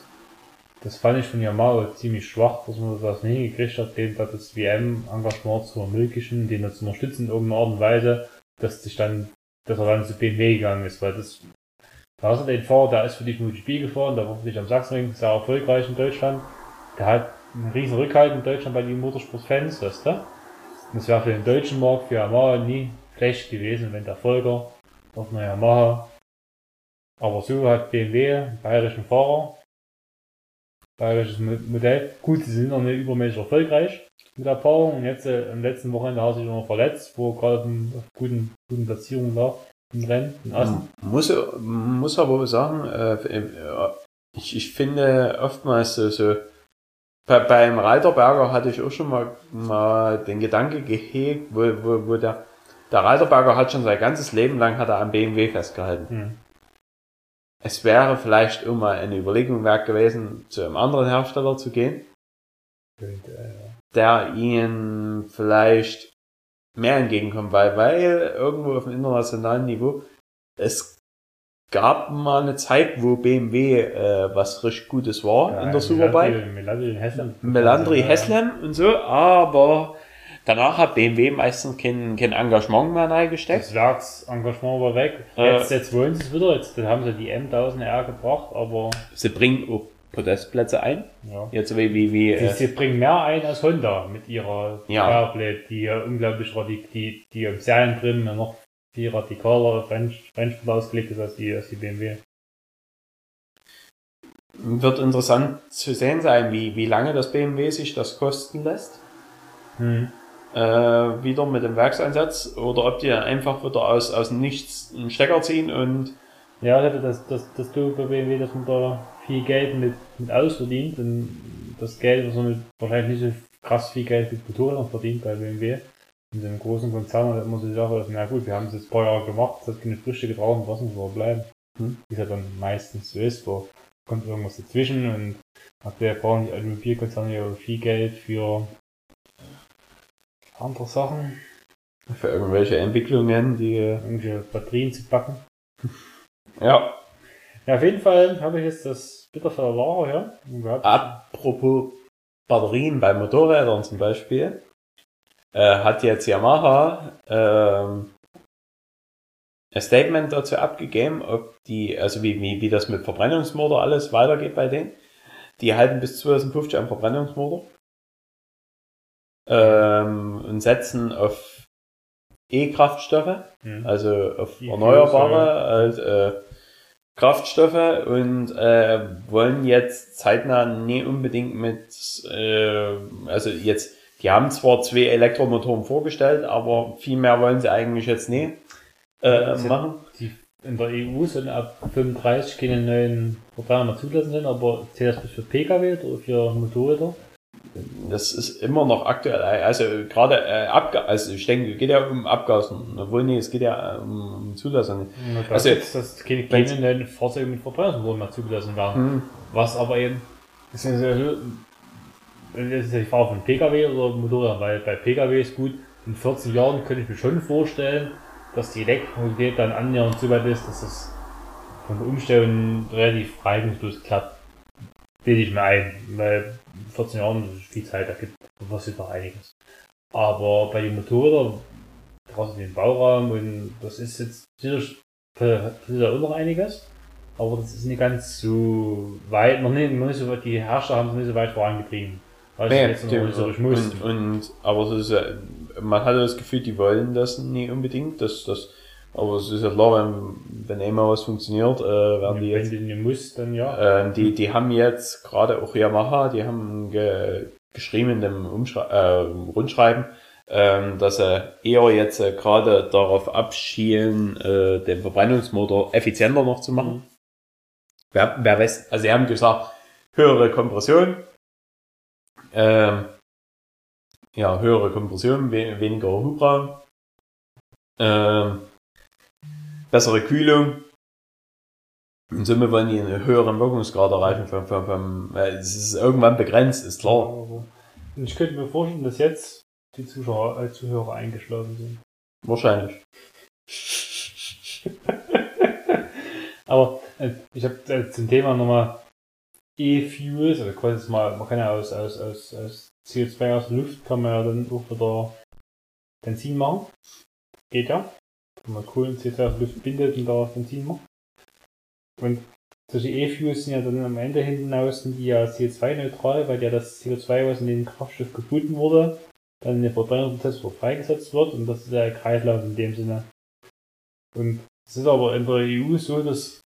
das 0.81 0.97
fand 0.97 1.19
ich 1.19 1.25
von 1.25 1.41
Yamaha 1.41 1.95
ziemlich 1.95 2.27
schwach, 2.27 2.65
dass 2.67 2.77
man 2.77 3.01
das 3.01 3.23
nicht 3.23 3.35
hingekriegt 3.35 3.77
hat, 3.79 3.97
den 3.97 4.15
da 4.15 4.25
das 4.25 4.55
WM-Engagement 4.55 5.65
zu 5.65 5.81
ermöglichen, 5.81 6.47
den 6.47 6.61
da 6.61 6.71
zu 6.71 6.85
unterstützen 6.85 7.25
in 7.25 7.31
irgendeiner 7.31 7.61
Art 7.61 7.71
und 7.73 7.79
Weise, 7.79 8.29
dass 8.59 8.83
sich 8.83 8.95
dann, 8.95 9.29
dass 9.69 9.79
er 9.79 9.85
dann 9.85 10.03
zu 10.03 10.17
BMW 10.17 10.55
gegangen 10.55 10.85
ist, 10.85 11.01
weil 11.01 11.13
das, 11.13 11.41
da 12.21 12.29
hast 12.29 12.41
du 12.41 12.45
den 12.47 12.63
Fahrer, 12.63 12.89
der 12.89 13.05
ist 13.05 13.15
für 13.15 13.23
dich 13.23 13.39
MotoGP 13.39 13.81
gefahren, 13.81 14.15
der 14.15 14.27
war 14.27 14.35
für 14.35 14.45
dich 14.49 14.57
am 14.57 14.67
Sachsenring 14.67 15.13
sehr 15.13 15.29
erfolgreich 15.29 15.87
in 15.87 15.95
Deutschland, 15.95 16.41
der 16.97 17.05
hat 17.05 17.29
einen 17.53 17.71
riesen 17.71 17.97
Rückhalt 17.97 18.33
in 18.33 18.43
Deutschland 18.43 18.73
bei 18.73 18.81
den 18.81 18.99
Motorsport-Fans, 18.99 19.81
weißt 19.81 20.05
du? 20.07 20.09
Und 20.11 20.95
das 20.95 21.07
wäre 21.07 21.21
für 21.21 21.31
den 21.31 21.45
deutschen 21.45 21.79
Markt, 21.79 22.07
für 22.07 22.15
Yamaha 22.15 22.57
nie 22.57 22.89
schlecht 23.15 23.51
gewesen, 23.51 23.93
wenn 23.93 24.05
der 24.05 24.15
Folger 24.15 24.71
auf 25.15 25.31
einer 25.31 25.45
Yamaha 25.45 26.09
aber 27.21 27.41
so 27.41 27.67
hat 27.69 27.91
BMW 27.91 28.33
einen 28.33 28.59
bayerischen 28.63 29.03
Fahrer 29.03 29.57
bayerisches 30.97 31.39
Mo- 31.39 31.59
Modell. 31.67 32.15
Gut, 32.21 32.43
sie 32.43 32.51
sind 32.51 32.69
noch 32.69 32.81
nicht 32.81 33.01
übermäßig 33.01 33.37
erfolgreich 33.37 34.07
mit 34.39 34.45
der 34.45 34.55
Paarung 34.55 34.95
und 34.95 35.03
jetzt 35.03 35.25
äh, 35.25 35.51
am 35.51 35.61
letzten 35.61 35.91
Wochenende 35.91 36.21
hat 36.21 36.35
sich 36.35 36.45
noch 36.45 36.65
verletzt, 36.65 37.17
wo 37.17 37.31
er 37.31 37.39
gerade 37.41 37.63
auf 37.97 38.03
guten, 38.17 38.53
guten 38.69 38.85
Platzierung 38.85 39.35
lag 39.35 39.55
im 39.93 40.05
Rennen 40.05 40.33
in 40.45 40.55
Assen. 40.55 40.87
Muss, 41.01 41.33
muss 41.59 42.17
aber 42.17 42.47
sagen, 42.47 42.87
äh, 42.87 43.15
äh, 43.15 43.89
ich, 44.37 44.55
ich 44.55 44.73
finde 44.73 45.39
oftmals 45.41 45.95
so, 45.95 46.09
so 46.09 46.35
bei, 47.27 47.39
beim 47.39 47.79
Reiterberger 47.79 48.53
hatte 48.53 48.69
ich 48.69 48.81
auch 48.81 48.91
schon 48.91 49.09
mal, 49.09 49.35
mal 49.51 50.23
den 50.23 50.39
Gedanke 50.39 50.83
gehegt, 50.83 51.47
wo, 51.49 51.63
wo, 51.83 52.07
wo 52.07 52.15
der, 52.15 52.45
der 52.93 53.03
Reiterberger 53.03 53.57
hat 53.57 53.73
schon 53.73 53.83
sein 53.83 53.99
ganzes 53.99 54.31
Leben 54.31 54.57
lang 54.57 54.77
hat 54.77 54.87
er 54.87 54.99
am 54.99 55.11
BMW 55.11 55.49
festgehalten. 55.49 56.07
Hm. 56.09 56.37
Es 57.61 57.83
wäre 57.83 58.15
vielleicht 58.15 58.65
auch 58.65 58.73
mal 58.73 58.97
eine 58.97 59.17
Überlegung 59.17 59.65
wert 59.65 59.85
gewesen, 59.85 60.45
zu 60.47 60.63
einem 60.63 60.77
anderen 60.77 61.09
Hersteller 61.09 61.57
zu 61.57 61.71
gehen, 61.71 62.05
Könnte, 62.97 63.31
äh, 63.31 63.58
der 63.95 64.33
ihnen 64.35 65.27
vielleicht 65.29 66.13
mehr 66.75 66.97
entgegenkommt, 66.97 67.51
weil, 67.51 67.75
weil 67.75 68.33
irgendwo 68.35 68.73
auf 68.73 68.83
dem 68.83 68.93
internationalen 68.93 69.65
Niveau 69.65 70.03
es 70.57 70.99
gab 71.71 72.09
mal 72.11 72.41
eine 72.41 72.55
Zeit, 72.55 73.01
wo 73.01 73.15
BMW 73.15 73.81
äh, 73.81 74.35
was 74.35 74.63
richtig 74.63 74.87
Gutes 74.87 75.23
war 75.23 75.51
ja, 75.51 75.61
in 75.61 75.71
der 75.71 75.81
Superbike. 75.81 76.47
Melandri, 76.53 76.95
Hessen. 76.95 77.35
Melandri 77.41 78.01
Heslem 78.01 78.51
und 78.63 78.73
so, 78.73 78.95
aber 78.97 79.95
danach 80.45 80.77
hat 80.77 80.95
BMW 80.95 81.31
meistens 81.31 81.77
kein, 81.77 82.15
kein 82.15 82.33
Engagement 82.33 82.93
mehr 82.93 83.09
reingesteckt. 83.09 83.65
Das 83.65 83.73
Werksengagement 83.73 84.81
war 84.81 84.95
weg. 84.95 85.25
Äh. 85.37 85.57
Jetzt, 85.57 85.71
jetzt 85.71 85.93
wollen 85.93 86.15
sie 86.15 86.23
es 86.23 86.33
wieder. 86.33 86.55
Jetzt 86.55 86.77
haben 86.77 87.03
sie 87.03 87.13
die 87.13 87.31
M1000R 87.31 88.05
gebracht, 88.05 88.49
aber 88.53 88.89
Sie 89.13 89.29
bringen 89.29 89.69
auch 89.71 89.87
Podestplätze 90.11 90.81
ein. 90.81 91.03
ja. 91.23 91.47
Jetzt 91.51 91.75
wie, 91.77 91.93
wie, 91.93 92.11
wie 92.11 92.35
Die, 92.35 92.45
äh, 92.45 92.53
sie 92.53 92.67
bringen 92.67 92.99
mehr 92.99 93.21
ein 93.23 93.45
als 93.45 93.61
Honda 93.63 94.07
mit 94.07 94.27
ihrer 94.27 94.81
Ja. 94.87 95.05
Powerplate, 95.05 95.63
die 95.69 95.81
ja 95.81 96.01
unglaublich 96.03 96.55
radik, 96.55 96.91
die, 96.91 97.23
die 97.33 97.43
im 97.45 97.59
Serienbrillen 97.59 98.25
ja 98.25 98.33
noch 98.33 98.55
viel 98.95 99.09
radikaler 99.09 99.83
auf 99.83 99.91
Rennsport 99.91 100.67
ausgelegt 100.67 101.11
ist 101.11 101.19
als 101.19 101.35
die, 101.35 101.53
als 101.53 101.69
die 101.69 101.75
BMW. 101.75 102.17
wird 104.61 104.99
interessant 104.99 105.59
zu 105.71 105.93
sehen 105.93 106.21
sein, 106.21 106.51
wie, 106.51 106.75
wie 106.75 106.85
lange 106.85 107.13
das 107.13 107.31
BMW 107.31 107.69
sich 107.69 107.93
das 107.93 108.19
kosten 108.19 108.63
lässt. 108.63 108.99
Hm. 109.77 110.11
Äh, 110.53 110.59
wieder 110.59 111.45
mit 111.45 111.63
dem 111.63 111.75
Werkseinsatz 111.75 112.57
oder 112.57 112.83
ob 112.85 112.99
die 112.99 113.11
einfach 113.11 113.63
wieder 113.63 113.87
aus, 113.87 114.11
aus 114.11 114.31
nichts 114.31 114.93
einen 114.95 115.11
Stecker 115.11 115.41
ziehen 115.41 115.71
und 115.71 116.13
Ja, 116.61 116.79
ich 116.79 116.91
hatte 116.91 117.01
das, 117.01 117.25
das, 117.27 117.47
das 117.55 117.71
du 117.71 117.95
bei 117.95 118.03
BMW, 118.05 118.39
dass 118.39 118.53
man 118.53 118.65
da 118.65 119.07
viel 119.29 119.43
Geld 119.43 119.75
mit, 119.75 119.93
mit 120.17 120.31
ausverdient 120.31 120.97
und 120.97 121.75
das 121.79 121.99
Geld, 121.99 122.27
was 122.27 122.33
man 122.33 122.49
mit 122.49 122.59
wahrscheinlich 122.79 123.21
nicht 123.21 123.35
so 123.35 123.41
krass 123.61 123.91
viel 123.91 124.03
Geld 124.03 124.31
mit 124.31 124.49
Motorrädern 124.49 124.89
verdient 124.89 125.23
bei 125.23 125.35
BMW. 125.35 125.79
In 126.35 126.45
einem 126.45 126.59
großen 126.59 126.91
Konzern 126.91 127.35
hat 127.35 127.45
immer 127.45 127.59
so 127.59 127.67
die 127.67 127.73
Sache, 127.73 127.99
dass, 127.99 128.09
na 128.09 128.25
gut, 128.25 128.47
wir 128.47 128.55
haben 128.55 128.67
es 128.67 128.73
jetzt 128.73 128.87
ein 128.87 128.89
paar 128.89 129.05
Jahre 129.05 129.27
gemacht, 129.27 129.61
es 129.61 129.67
hat 129.67 129.81
keine 129.83 129.97
Früchte 129.97 130.27
getragen, 130.27 130.65
lassen 130.67 130.95
wir 130.95 131.09
bleiben. 131.09 131.43
Hm. 131.77 131.97
Wie 132.07 132.15
es 132.15 132.19
ja 132.19 132.25
dann 132.25 132.43
meistens 132.59 133.11
so 133.11 133.19
ist, 133.19 133.45
wo 133.45 133.69
kommt 134.07 134.27
irgendwas 134.27 134.57
dazwischen 134.57 135.13
und 135.13 135.35
aktuell 135.83 136.15
brauchen 136.15 136.47
die 136.47 136.53
Automobilkonzerne 136.53 137.35
ja 137.35 137.53
viel 137.53 137.79
Geld 137.79 138.13
für 138.13 138.67
andere 140.57 140.87
Sachen, 140.87 141.39
für 142.15 142.29
irgendwelche 142.29 142.77
Entwicklungen, 142.77 143.55
die 143.57 143.75
äh, 143.75 143.95
irgendwelche 143.95 144.39
Batterien 144.51 144.91
zu 144.91 145.03
backen. 145.03 145.35
ja. 146.59 146.95
Ja, 147.67 147.75
auf 147.75 147.83
jeden 147.83 148.01
Fall 148.01 148.41
habe 148.41 148.57
ich 148.57 148.65
jetzt 148.65 148.87
das 148.87 149.18
Lager 149.35 150.05
hier. 150.05 150.39
Und 150.47 150.63
wir 150.63 150.71
haben- 150.71 150.83
Apropos 150.83 151.93
Batterien 152.47 152.99
bei 152.99 153.13
Motorrädern 153.13 153.83
zum 153.83 153.97
Beispiel, 153.99 154.63
äh, 155.53 155.79
hat 155.79 156.03
jetzt 156.03 156.25
Yamaha 156.25 157.19
ähm, 157.27 158.11
ein 159.73 159.81
Statement 159.81 160.31
dazu 160.33 160.57
abgegeben, 160.57 161.21
ob 161.21 161.55
die, 161.67 161.97
also 161.99 162.23
wie, 162.23 162.41
wie, 162.41 162.59
wie 162.61 162.69
das 162.69 162.89
mit 162.89 163.03
Verbrennungsmotor 163.03 163.81
alles 163.81 164.11
weitergeht 164.11 164.55
bei 164.55 164.67
denen. 164.67 164.93
Die 165.61 165.75
halten 165.75 165.99
bis 165.99 166.19
2050 166.21 166.79
am 166.79 166.87
Verbrennungsmotor 166.87 167.67
ähm, 169.47 170.43
und 170.45 170.61
setzen 170.61 171.11
auf 171.11 171.65
E-Kraftstoffe, 172.51 173.43
Hm. 173.61 173.85
also 173.85 174.33
auf 174.37 174.57
Die 174.57 174.69
erneuerbare 174.69 175.93
äh, 175.95 176.01
äh, 176.29 176.41
Kraftstoffe 177.19 178.07
und 178.07 178.51
äh, 178.55 178.99
wollen 179.29 179.65
jetzt 179.65 180.17
zeitnah 180.17 180.65
nie 180.65 181.03
unbedingt 181.03 181.53
mit, 181.53 181.85
äh, 182.31 182.95
also 183.27 183.49
jetzt, 183.49 183.93
die 184.21 184.31
haben 184.31 184.49
zwar 184.51 184.81
zwei 184.81 185.05
Elektromotoren 185.07 185.83
vorgestellt, 185.83 186.45
aber 186.45 186.95
viel 186.99 187.17
mehr 187.17 187.39
wollen 187.41 187.59
sie 187.59 187.69
eigentlich 187.69 188.05
jetzt 188.05 188.29
nie 188.29 188.53
äh, 189.21 189.27
Also- 189.29 189.67
machen. 189.67 189.93
Die 190.19 190.31
in 190.63 190.77
der 190.77 190.87
EU 190.87 191.25
sollen 191.25 191.47
ab 191.47 191.77
35 191.93 192.57
keine 192.57 192.81
neuen 192.81 193.37
Verbrenner 193.55 193.85
mehr 193.85 193.97
zugelassen 193.97 194.31
sind, 194.31 194.45
aber 194.45 194.87
zählt 194.93 195.15
das 195.15 195.21
bis 195.21 195.31
für 195.31 195.41
Pkw 195.41 195.97
oder 196.03 196.17
für 196.17 196.51
Motorräder? 196.51 197.15
Das 198.09 198.31
ist 198.31 198.61
immer 198.63 198.85
noch 198.85 199.05
aktuell, 199.05 199.41
also 199.41 199.83
gerade 200.09 200.43
äh, 200.43 200.67
Abga 200.67 201.01
also 201.01 201.33
ich 201.33 201.45
denke, 201.45 201.73
es 201.73 201.77
geht 201.77 201.91
ja 201.91 202.03
um 202.07 202.25
Abgasen, 202.25 202.97
obwohl 202.97 203.23
nee, 203.23 203.37
es 203.37 203.51
geht 203.51 203.61
ja 203.61 203.95
äh, 203.95 203.99
um, 203.99 204.33
um 204.49 204.55
Zulassung. 204.55 205.07
Also, 205.35 205.53
Also- 205.53 205.75
dass, 205.75 205.93
dass 205.93 206.23
keine, 206.23 206.47
keine 206.47 207.05
Fahrzeuge 207.05 207.45
mit 207.45 207.61
Verbrennungsmotoren 207.61 208.19
mehr 208.19 208.31
zugelassen 208.31 208.75
werden. 208.75 208.95
Hm. 208.95 209.21
Was 209.53 209.77
aber 209.77 209.97
eben, 209.97 210.21
das 210.71 210.85
ist 210.85 211.01
das 212.53 212.83
ist 212.83 212.93
ja 212.93 212.99
die 212.99 213.05
Frage 213.05 213.29
von 213.29 213.41
Pkw 213.41 213.85
oder 213.85 214.15
Motorrad, 214.15 214.59
weil 214.59 214.79
bei 214.79 214.95
Pkw 214.95 215.39
ist 215.39 215.55
gut, 215.55 215.73
in 216.05 216.15
14 216.15 216.55
Jahren 216.55 216.83
könnte 216.85 217.03
ich 217.03 217.09
mir 217.09 217.15
schon 217.15 217.41
vorstellen, 217.41 218.11
dass 218.55 218.73
die 218.73 218.81
Elektromobilität 218.81 219.59
dann 219.59 219.71
annähernd 219.71 220.19
so 220.19 220.29
weit 220.29 220.45
ist, 220.45 220.67
dass 220.67 220.81
es 220.81 221.13
von 221.85 221.99
der 221.99 222.07
Umstellung 222.07 222.87
relativ 222.91 223.45
reibungslos 223.45 224.03
klappt. 224.03 224.35
Bilde 225.23 225.41
ich 225.41 225.53
mir 225.53 225.61
ein, 225.61 225.95
weil 226.15 226.58
14 226.89 227.19
Jahren 227.19 227.49
viel 227.69 227.85
Zeit, 227.85 228.09
da 228.09 228.13
gibt 228.13 228.33
passiert 228.69 228.97
noch 228.99 229.09
einiges. 229.09 229.51
Aber 230.13 230.69
bei 230.71 230.81
den 230.81 230.95
Motorrädern, 230.95 231.59
draußen 232.33 232.57
den 232.57 232.73
Bauraum 232.73 233.31
und 233.31 233.73
das 233.81 233.99
ist 233.99 234.19
jetzt 234.19 234.43
sicher 234.59 234.81
passiert 235.35 236.05
auch 236.05 236.19
noch 236.19 236.31
einiges. 236.31 236.87
Aber 237.37 237.57
das 237.57 237.73
ist 237.73 237.85
nicht 237.85 237.99
ganz 237.99 238.41
so 238.41 239.17
weit, 239.29 239.61
noch 239.61 239.69
nicht, 239.69 239.93
noch 239.93 240.07
nicht 240.07 240.17
so 240.19 240.27
weit, 240.27 240.43
die 240.43 240.59
Herrscher 240.59 240.95
haben 240.95 241.09
es 241.09 241.15
nicht 241.15 241.27
so 241.27 241.35
weit 241.35 241.51
vorangetrieben. 241.51 242.19
Weil 242.57 242.69
Nee, 242.69 242.87
jetzt 242.87 243.05
noch 243.05 243.31
so 243.31 243.45
und, 243.45 244.01
und, 244.01 244.51
aber 244.63 244.83
es 244.91 245.07
ist, 245.07 245.11
ja- 245.11 245.23
man 245.79 246.03
hatte 246.03 246.19
das 246.19 246.35
Gefühl, 246.35 246.61
die 246.61 246.77
wollen 246.77 247.13
das 247.13 247.37
nie 247.37 247.69
unbedingt. 247.69 248.19
Das, 248.19 248.43
das, 248.43 248.69
aber 249.13 249.35
es 249.37 249.51
ist 249.51 249.63
ja 249.63 249.69
klar, 249.69 249.93
wenn, 249.95 250.35
wenn 250.67 250.81
einmal 250.81 251.09
was 251.09 251.23
funktioniert, 251.23 251.79
äh, 251.81 251.83
werden 251.83 252.41
die 252.41 252.53
Wenn 252.53 252.61
jetzt. 252.61 252.71
du 252.71 252.79
nicht 252.79 253.01
musst, 253.01 253.39
dann 253.39 253.53
ja. 253.53 254.01
Ähm, 254.01 254.13
die, 254.13 254.33
die 254.33 254.53
haben 254.53 254.71
jetzt 254.71 255.23
gerade 255.23 255.61
auch 255.61 255.75
Yamaha, 255.75 256.29
die 256.29 256.43
haben 256.43 256.91
ge, 256.91 257.47
geschrieben 257.73 258.11
in 258.11 258.21
dem 258.21 258.45
Umschrei 258.45 258.83
äh, 258.83 259.19
Rundschreiben, 259.55 260.05
ähm, 260.47 260.97
dass 260.99 261.17
sie 261.17 261.43
eher 261.63 261.89
jetzt 261.91 262.19
äh, 262.19 262.33
gerade 262.33 262.89
darauf 262.89 263.33
abschielen, 263.33 264.37
äh, 264.37 264.79
den 264.79 265.01
Verbrennungsmotor 265.01 265.93
effizienter 265.93 266.43
noch 266.43 266.61
zu 266.61 266.71
machen. 266.71 267.03
Wer, 268.11 268.37
wer 268.39 268.59
weiß, 268.59 268.91
also 268.91 269.03
sie 269.03 269.11
haben 269.11 269.27
gesagt, 269.27 269.71
höhere 270.13 270.49
Kompression, 270.51 271.17
ähm, 272.53 273.05
ja, 274.33 274.59
höhere 274.59 274.91
Kompression, 274.91 275.51
we 275.51 275.79
weniger 275.79 276.07
Hubraum, 276.07 276.75
ähm, 277.99 278.61
bessere 279.91 280.21
Kühlung. 280.21 280.83
In 282.31 282.45
Summe 282.45 282.71
wollen 282.71 282.89
die 282.89 282.99
einen 282.99 283.25
höheren 283.25 283.59
Wirkungsgrad 283.59 284.11
erreichen 284.11 284.47
vom, 284.47 284.67
vom, 284.67 284.85
vom 284.85 285.35
es 285.35 285.75
ist 285.75 285.95
irgendwann 285.95 286.37
begrenzt, 286.37 286.85
ist 286.85 287.01
klar. 287.01 287.65
Ich 288.15 288.35
könnte 288.35 288.53
mir 288.53 288.67
vorstellen, 288.67 289.03
dass 289.03 289.17
jetzt 289.17 289.63
die 289.97 290.05
Zuschauer, 290.05 290.61
äh, 290.61 290.71
Zuhörer 290.71 291.13
eingeschlafen 291.13 291.75
sind. 291.77 291.99
Wahrscheinlich. 292.45 293.01
Aber 296.67 297.01
äh, 297.17 297.31
ich 297.53 297.65
habe 297.65 297.79
äh, 297.87 298.11
zum 298.11 298.29
Thema 298.29 298.53
nochmal 298.53 298.99
E-Fuels, 299.79 300.59
also 300.61 300.73
quasi 300.73 301.11
mal, 301.11 301.35
man 301.35 301.47
kann 301.47 301.57
ja 301.57 301.71
aus, 301.71 301.91
aus, 301.91 302.19
aus, 302.19 302.53
aus 302.53 302.89
CO2 303.07 303.55
aus 303.55 303.69
der 303.69 303.77
Luft 303.77 304.05
kann 304.05 304.21
man 304.21 304.31
ja 304.31 304.43
dann 304.43 304.69
auch 304.69 304.87
wieder 304.89 305.33
Benzin 306.23 306.57
machen. 306.57 306.85
Geht 307.71 307.89
ja. 307.89 308.13
Wenn 308.69 308.75
man 308.75 308.85
Kohlen 308.85 309.17
CO2 309.17 309.47
aus 309.47 309.53
der 309.57 309.59
Luft 309.59 309.81
bindet 309.81 310.15
und 310.15 310.25
daraus 310.25 310.53
Benzin 310.53 310.85
macht. 310.85 311.01
Und 312.21 312.39
solche 312.91 313.09
E-Fuels 313.09 313.65
sind 313.65 313.73
ja 313.73 313.81
dann 313.81 314.05
am 314.05 314.17
Ende 314.19 314.43
hinten 314.43 314.91
sind 314.91 315.17
die 315.17 315.25
ja 315.25 315.45
CO2-neutral, 315.45 316.47
weil 316.47 316.61
ja 316.61 316.69
das 316.69 317.01
CO2, 317.01 317.49
was 317.49 317.61
in 317.61 317.67
den 317.67 317.85
Kraftstoff 317.85 318.31
gebunden 318.31 318.75
wurde, 318.75 319.17
dann 319.61 319.77
in 319.77 319.81
den 319.81 319.93
Verbrennungsprozess 319.93 320.61
freigesetzt 320.79 321.33
wird 321.33 321.53
und 321.53 321.65
das 321.65 321.79
ist 321.79 321.91
der 321.91 322.13
Kreislauf 322.13 322.63
in 322.63 322.75
dem 322.75 322.95
Sinne. 322.95 323.23
Und 324.35 324.59
es 324.87 324.97
ist 324.97 325.07
aber 325.07 325.35
in 325.35 325.47
der 325.47 325.55
EU 325.55 325.97
so, 325.97 326.21
dass 326.21 326.61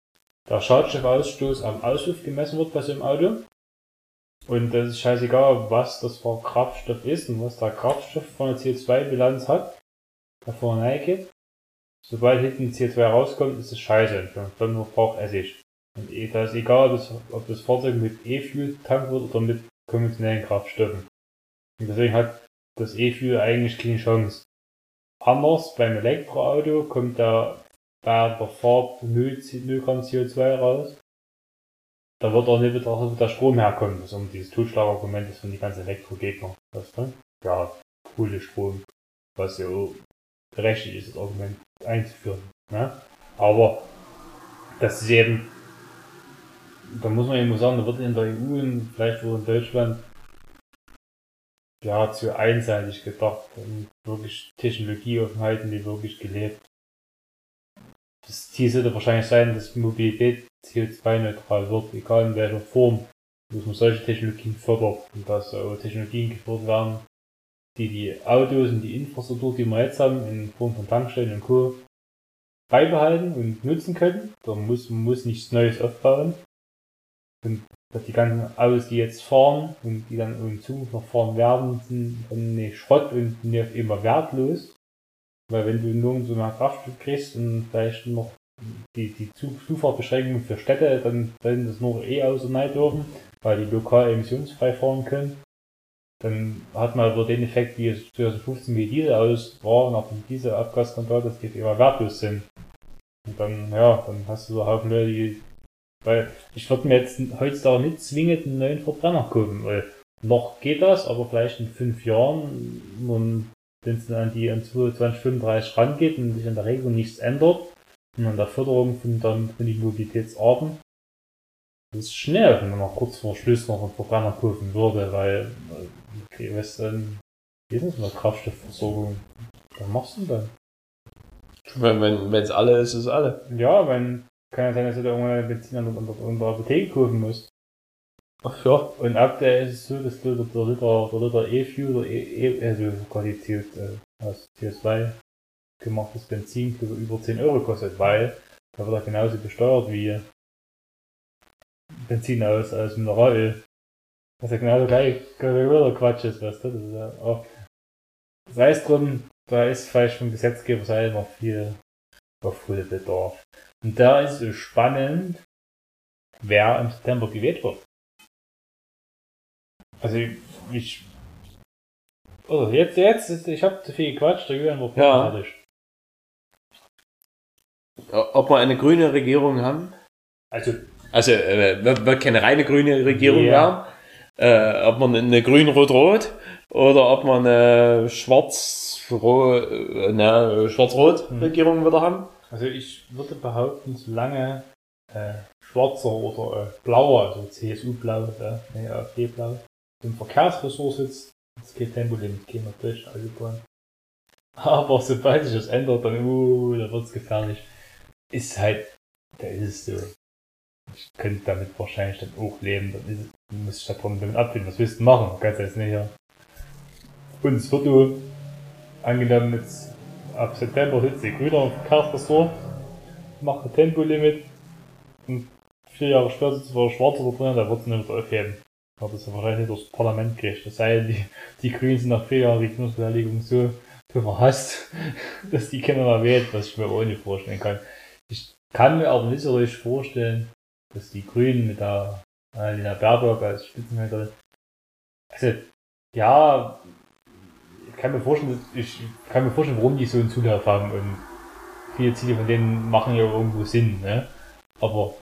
der 0.49 0.61
Schadstoffausstoß 0.61 1.62
am 1.64 1.82
Auspuff 1.82 2.22
gemessen 2.22 2.59
wird 2.59 2.72
bei 2.72 2.80
so 2.80 2.92
einem 2.92 3.03
Auto. 3.03 3.42
Und 4.46 4.70
das 4.70 4.90
ist 4.90 5.01
scheißegal, 5.01 5.68
was 5.68 6.01
das 6.01 6.18
für 6.18 6.40
Kraftstoff 6.42 7.05
ist 7.05 7.28
und 7.28 7.42
was 7.42 7.59
der 7.59 7.72
Kraftstoff 7.72 8.24
von 8.24 8.55
der 8.55 8.59
CO2-Bilanz 8.59 9.49
hat, 9.49 9.76
der 10.46 10.55
vorne 10.55 10.99
geht. 11.05 11.28
Sobald 12.05 12.40
hinten 12.40 12.72
CO2 12.72 13.05
rauskommt, 13.05 13.59
ist 13.59 13.72
es 13.72 13.78
scheiße. 13.78 14.51
Dann 14.59 14.72
nur 14.72 14.86
braucht 14.86 15.18
Essig. 15.18 15.61
Und 15.96 16.12
eh, 16.12 16.28
da 16.28 16.44
ist 16.44 16.55
egal, 16.55 16.90
ob 16.90 16.99
das, 16.99 17.46
das 17.49 17.61
Fahrzeug 17.61 17.96
mit 17.96 18.24
E-Fuel 18.24 18.76
tankt 18.84 19.11
wird 19.11 19.22
oder 19.22 19.40
mit 19.40 19.62
konventionellen 19.88 20.44
Kraftstoffen. 20.44 21.07
Und 21.80 21.88
deswegen 21.88 22.14
hat 22.14 22.46
das 22.76 22.94
E-Fuel 22.94 23.40
eigentlich 23.40 23.78
keine 23.78 23.96
Chance. 23.96 24.44
Anders 25.20 25.74
beim 25.74 25.96
Elektroauto 25.96 26.84
kommt 26.84 27.18
da 27.18 27.62
bei 28.05 28.28
der 28.38 28.49
Fahrt 28.49 29.03
0, 29.03 29.42
0 29.64 29.80
Gramm 29.80 30.01
CO2 30.01 30.57
raus. 30.57 30.96
Da 32.20 32.32
wird 32.32 32.49
auch 32.49 32.59
nicht 32.59 32.74
wieder 32.74 32.86
wo 32.86 33.14
der 33.14 33.28
Strom 33.28 33.59
herkommen. 33.59 34.01
Das 34.01 34.11
ist 34.11 34.12
um 34.12 34.30
dieses 34.30 34.51
Totschlagargument 34.51 35.30
ist 35.30 35.40
von 35.40 35.51
die 35.51 35.59
ganzen 35.59 35.82
Elektrogegner. 35.82 36.55
Das, 36.72 36.96
ne? 36.96 37.12
Ja, 37.44 37.72
coole 38.16 38.40
Strom. 38.40 38.82
Was 39.36 39.59
ja 39.59 39.68
berechtigt 40.55 40.96
ist, 40.96 41.09
das 41.11 41.16
Argument 41.16 41.57
einzuführen. 41.84 42.42
Ne? 42.70 42.92
Aber 43.36 43.82
das 44.80 45.03
ist 45.03 45.11
eben, 45.11 45.49
da 47.03 47.09
muss 47.09 47.26
man 47.26 47.38
eben 47.38 47.57
sagen, 47.59 47.78
da 47.78 47.86
wird 47.86 48.01
in 48.01 48.14
der 48.14 48.24
EU 48.24 48.61
und 48.61 48.92
vielleicht 48.94 49.24
auch 49.24 49.36
in 49.36 49.44
Deutschland 49.44 50.03
ja 51.84 52.11
zu 52.11 52.36
einseitig 52.36 53.05
gedacht 53.05 53.49
und 53.57 53.88
wirklich 54.05 54.51
Technologieoffenheiten, 54.57 55.70
die 55.70 55.84
wirklich 55.84 56.18
gelebt. 56.18 56.61
Das 58.26 58.51
Ziel 58.51 58.70
sollte 58.70 58.92
wahrscheinlich 58.92 59.26
sein, 59.26 59.55
dass 59.55 59.76
Mobilität 59.76 60.46
CO2-neutral 60.66 61.70
wird, 61.70 61.94
egal 61.94 62.26
in 62.26 62.34
welcher 62.34 62.61
Form, 62.61 63.07
dass 63.55 63.64
man 63.64 63.74
solche 63.74 64.05
Technologien 64.05 64.55
fördert 64.55 65.09
und 65.14 65.28
dass 65.28 65.55
auch 65.55 65.76
Technologien 65.76 66.30
gefördert 66.30 66.66
werden, 66.66 66.99
die 67.79 67.89
die 67.89 68.26
Autos 68.26 68.70
und 68.70 68.83
die 68.83 68.97
Infrastruktur, 68.97 69.55
die 69.55 69.64
wir 69.64 69.85
jetzt 69.85 70.01
haben, 70.01 70.26
in 70.29 70.53
Form 70.53 70.74
von 70.74 70.89
Tankstellen 70.89 71.35
und 71.35 71.41
Co. 71.41 71.74
beibehalten 72.68 73.33
und 73.35 73.64
nutzen 73.64 73.95
können. 73.95 74.35
Da 74.45 74.55
muss, 74.55 74.91
man 74.91 75.05
muss 75.05 75.24
nichts 75.24 75.53
Neues 75.53 75.81
aufbauen. 75.81 76.35
Und 77.45 77.62
dass 77.95 78.05
die 78.05 78.12
ganzen 78.12 78.59
Autos, 78.59 78.89
die 78.89 78.97
jetzt 78.97 79.22
fahren 79.22 79.76
und 79.83 80.05
die 80.11 80.16
dann 80.16 80.39
in 80.47 80.61
Zukunft 80.61 80.93
noch 80.93 81.05
fahren 81.05 81.37
werden, 81.37 81.81
sind 81.89 82.24
dann 82.29 82.57
nicht 82.57 82.76
Schrott 82.76 83.12
und 83.12 83.43
nicht 83.45 83.74
immer 83.74 84.03
wertlos. 84.03 84.74
Weil 85.51 85.66
wenn 85.66 85.83
du 85.83 85.89
nur 85.89 86.22
so 86.24 86.35
eine 86.35 86.53
Kraftstoff 86.53 86.99
kriegst 86.99 87.37
und 87.37 87.68
vielleicht 87.70 88.07
noch 88.07 88.33
die, 88.97 89.12
die 89.12 89.31
Zufahrtbeschränkungen 89.33 90.45
für 90.45 90.59
Städte, 90.59 91.01
dann 91.03 91.33
sollen 91.43 91.66
das 91.66 91.81
nur 91.81 92.05
E-Autos 92.05 92.53
rein 92.53 92.72
dürfen, 92.72 93.07
weil 93.41 93.64
die 93.64 93.70
lokal 93.70 94.12
emissionsfrei 94.12 94.72
fahren 94.74 95.05
können. 95.05 95.41
Dann 96.20 96.62
hat 96.74 96.96
man 96.96 97.12
über 97.12 97.24
den 97.24 97.44
Effekt, 97.44 97.78
wie 97.78 97.88
es 97.88 98.12
2015 98.12 98.74
wie 98.74 98.86
Diesel-Autos 98.86 99.58
war, 99.62 99.90
nach 99.92 100.08
dem 100.08 100.24
Diesel-Abgasskandal, 100.28 101.22
dass 101.22 101.38
die 101.38 101.46
immer 101.46 101.78
wertlos 101.78 102.20
sind. 102.20 102.42
Und 103.26 103.38
dann, 103.38 103.70
ja, 103.70 104.02
dann 104.06 104.24
hast 104.26 104.48
du 104.48 104.54
so 104.54 104.66
Haufen 104.66 104.90
Leute, 104.90 105.12
die 105.12 105.40
weil 106.04 106.30
ich 106.54 106.68
würde 106.70 106.88
mir 106.88 107.00
jetzt 107.00 107.20
heutzutage 107.40 107.82
nicht 107.82 108.00
zwingend 108.00 108.46
einen 108.46 108.58
neuen 108.58 108.78
Verbrenner 108.80 109.28
kaufen, 109.30 109.64
weil 109.64 109.84
noch 110.22 110.60
geht 110.60 110.82
das, 110.82 111.06
aber 111.06 111.26
vielleicht 111.26 111.60
in 111.60 111.68
fünf 111.68 112.04
Jahren, 112.04 112.82
wenn 113.84 113.96
es 113.96 114.06
dann 114.06 114.28
an 114.28 114.34
die 114.34 114.50
an 114.50 114.64
2035 114.64 115.76
rangeht 115.76 116.18
und 116.18 116.34
sich 116.34 116.46
an 116.46 116.54
der 116.54 116.64
Regelung 116.64 116.94
nichts 116.94 117.18
ändert 117.18 117.60
und 118.16 118.26
an 118.26 118.36
der 118.36 118.46
Förderung 118.46 118.98
von, 119.00 119.20
dann, 119.20 119.50
von 119.50 119.66
den 119.66 119.80
Mobilitätsarten, 119.80 120.78
das 121.93 122.05
ist 122.05 122.14
schnell, 122.14 122.61
wenn 122.61 122.70
man 122.70 122.80
noch 122.80 122.97
kurz 122.97 123.18
vor 123.18 123.34
Schluss 123.34 123.68
noch 123.68 123.82
einen 123.82 123.93
Verbrenner 123.93 124.32
kaufen 124.32 124.72
würde, 124.74 125.11
weil, 125.12 125.51
okay, 126.26 126.49
du, 126.49 126.55
wie 126.55 127.76
ist 127.76 127.86
das 127.86 127.99
mit 127.99 128.03
der 128.03 128.20
Kraftstoffversorgung? 128.20 129.16
Was 129.78 129.89
machst 129.89 130.16
du 130.16 130.20
denn 130.20 130.28
dann? 130.28 130.51
Wenn 132.01 132.03
es 132.03 132.49
wenn, 132.49 132.51
alle 132.57 132.80
ist, 132.80 132.95
ist 132.95 133.09
alle. 133.09 133.47
Ja, 133.57 133.86
wenn, 133.89 134.24
kann 134.55 134.66
ja 134.66 134.72
sein, 134.72 134.86
dass 134.86 134.97
du 134.97 135.03
da 135.03 135.11
irgendwann 135.11 135.49
Benzin 135.49 135.78
an 135.78 135.95
der, 135.95 136.26
an 136.26 136.39
der 136.39 136.49
Apotheke 136.49 136.93
kaufen 136.93 137.20
musst. 137.20 137.49
Ach 138.43 138.64
ja. 138.64 138.72
Und 138.72 139.16
aktuell 139.16 139.66
ist 139.66 139.74
es 139.74 139.89
so, 139.89 140.03
dass 140.03 140.20
du 140.22 140.34
der 140.34 140.64
Liter, 140.64 141.09
der 141.12 141.20
Liter 141.20 141.49
E-Fuel 141.49 141.97
oder 141.97 142.07
E, 142.07 142.66
also 142.66 142.93
quasi 143.11 143.34
CO, 143.34 143.80
äh, 143.80 144.24
aus 144.24 144.47
CO2 144.61 145.12
gemachtes 145.82 146.24
Benzin 146.24 146.76
über 146.80 147.20
10 147.20 147.41
Euro 147.41 147.61
kostet, 147.61 147.99
weil 147.99 148.36
da 148.76 148.86
wird 148.86 148.97
er 148.97 149.05
genauso 149.05 149.39
besteuert 149.39 149.91
wie 149.91 150.20
Benzin 152.09 152.42
aus, 152.42 152.72
aus 152.72 152.96
Mineralöl. 152.96 153.62
Was 154.40 154.50
ja 154.50 154.56
genauso 154.59 154.86
gleich 154.86 155.22
wieder 155.38 155.94
Quatsch 155.94 156.24
ist, 156.24 156.40
weißt 156.40 156.64
du? 156.64 156.70
Das 156.70 156.82
ist 156.82 156.92
ja 156.92 157.09
auch, 157.24 157.46
sei 158.52 158.70
es 158.70 158.84
drum, 158.84 159.28
da 159.48 159.64
ist 159.64 159.88
vielleicht 159.88 160.18
vom 160.18 160.30
Gesetzgeber 160.30 160.84
selber 160.84 161.24
viel 161.24 161.74
Aufholbedarf. 162.44 163.42
Und 163.84 163.98
da 163.98 164.20
ist 164.20 164.40
es 164.40 164.56
spannend, 164.56 165.42
wer 166.40 166.80
im 166.80 166.90
September 166.90 167.28
gewählt 167.28 167.62
wird. 167.64 167.84
Also 170.00 170.16
ich. 170.72 171.04
Oh, 172.46 172.68
jetzt, 172.68 172.96
jetzt, 172.96 173.48
ich 173.48 173.62
habe 173.62 173.82
zu 173.82 173.92
viel 173.92 174.12
gequatscht, 174.14 174.48
der 174.48 174.56
Julian 174.56 174.80
wird 174.80 174.96
Ja. 174.96 175.30
fertig. 175.30 175.54
Ob 178.12 178.48
wir 178.48 178.56
eine 178.59 178.78
grüne 178.78 179.12
Regierung 179.12 179.61
haben? 179.61 179.92
Also, 180.50 180.72
Also, 181.12 181.32
äh, 181.32 181.84
wird 182.06 182.20
keine 182.22 182.42
reine 182.42 182.64
grüne 182.64 183.04
Regierung 183.04 183.44
Ja. 183.44 183.52
werden. 183.52 183.84
Äh, 184.40 184.86
ob 184.86 184.98
man 185.00 185.16
eine 185.16 185.42
grün-rot-rot 185.42 186.30
oder 186.70 187.09
ob 187.11 187.24
man 187.24 187.44
eine 187.46 188.09
schwarz-rot, 188.09 189.70
äh, 189.72 190.06
eine 190.09 190.68
schwarz-rot 190.70 191.28
Hm. 191.30 191.40
Regierung 191.42 191.84
wieder 191.84 192.00
haben. 192.00 192.28
also 192.50 192.66
ich 192.66 193.04
würde 193.11 193.34
behaupten, 193.34 193.96
solange 193.96 194.62
äh, 195.12 195.32
schwarzer 195.61 196.11
oder 196.11 196.62
äh, 196.62 196.66
blauer, 196.84 197.28
also 197.34 197.48
CSU-blau, 197.48 198.24
äh, 198.40 198.59
nee, 198.74 198.88
AfD-blau, 198.88 199.59
im 200.04 200.14
Verkehrsressort 200.16 200.94
sitzt, 200.96 201.30
es 201.62 201.74
geht 201.74 201.94
Tempolimit 201.94 202.46
gehen 202.46 202.64
natürlich 202.64 203.06
Autobahn. 203.09 203.61
Aber 204.56 205.00
sobald 205.00 205.44
sich 205.44 205.54
das 205.54 205.66
ändert, 205.68 206.04
dann, 206.04 206.24
uh, 206.24 206.76
da 206.76 206.90
wird's 206.92 207.12
gefährlich. 207.12 207.59
Ist 208.32 208.59
halt, 208.59 208.86
da 209.38 209.46
ist 209.46 209.62
es 209.62 209.86
so. 209.86 210.06
Ich 210.99 211.12
könnte 211.16 211.42
damit 211.46 211.78
wahrscheinlich 211.78 212.18
dann 212.18 212.32
auch 212.38 212.61
leben, 212.61 212.92
dann 212.92 213.14
ist 213.14 213.30
muss 213.51 213.80
ich 213.80 213.86
da 213.86 213.94
damit 214.03 214.36
abfinden. 214.36 214.68
Was 214.68 214.78
willst 214.78 215.01
du 215.01 215.05
machen? 215.05 215.30
Du 215.30 215.40
kannst 215.40 215.61
jetzt 215.61 215.76
nicht 215.76 215.88
hier. 215.88 216.09
Wird 217.40 217.72
du, 217.72 218.20
angenommen 219.03 219.55
jetzt, 219.55 219.94
ab 220.34 220.57
September 220.57 221.01
sitzt 221.01 221.22
die 221.22 221.34
Grüner 221.34 221.64
im 221.64 221.70
Verkehrsressort, 221.70 222.51
macht 223.40 223.64
ein 223.64 223.74
Tempolimit 223.74 224.44
und 225.28 225.49
vier 225.90 226.09
Jahre 226.09 226.30
später 226.30 226.57
sitzt 226.57 226.74
der 226.74 226.90
Schwarze 226.90 227.22
da 227.22 227.36
drin, 227.36 227.57
da 227.57 227.70
wird 227.70 227.80
es 227.80 227.86
nicht 227.86 228.05
wieder 228.05 228.18
aufheben. 228.18 228.57
Aber 229.01 229.12
das 229.12 229.22
ist 229.22 229.32
wahrscheinlich 229.32 229.59
nicht 229.61 229.70
durchs 229.70 229.90
Parlament 229.90 230.36
kriegt. 230.36 230.66
Es 230.66 230.76
sei 230.76 231.01
die, 231.01 231.24
die 231.62 231.70
Grünen 231.70 231.99
sind 231.99 232.09
nach 232.09 232.26
vier 232.26 232.40
Jahren 232.40 232.59
Regierungsbeteiligung 232.59 233.40
so, 233.40 233.70
so 234.12 234.20
verhasst, 234.20 234.90
dass 235.51 235.70
die 235.70 235.80
keiner 235.80 236.05
mehr 236.05 236.22
wählt, 236.24 236.53
was 236.53 236.66
ich 236.66 236.76
mir 236.76 236.86
auch 236.86 237.05
nicht 237.05 237.22
vorstellen 237.22 237.61
kann. 237.61 237.78
Ich 238.28 238.53
kann 238.74 238.99
mir 238.99 239.09
aber 239.09 239.30
nicht 239.30 239.42
so 239.42 239.57
richtig 239.57 239.78
vorstellen, 239.78 240.51
dass 240.95 241.11
die 241.11 241.26
Grünen 241.26 241.66
mit 241.66 241.80
der 241.80 242.22
Annalena 242.55 242.95
Baerbock 242.95 243.43
als 243.43 243.66
Spitzenkandidatin, 243.66 244.32
also, 245.30 245.53
ja, 246.16 246.80
ich 247.89 247.97
kann 247.97 248.12
mir 248.12 248.20
vorstellen, 248.20 248.59
ich 248.74 249.01
kann 249.30 249.45
mir 249.45 249.51
vorstellen, 249.51 249.78
warum 249.78 249.99
die 249.99 250.07
so 250.07 250.18
einen 250.18 250.30
Zulauf 250.30 250.64
haben 250.66 250.91
und 250.93 251.16
viele 251.97 252.14
Ziele 252.14 252.36
von 252.36 252.47
denen 252.47 252.91
machen 252.91 253.14
ja 253.16 253.24
irgendwo 253.24 253.64
Sinn, 253.64 254.01
ne? 254.01 254.26
Aber 254.80 255.14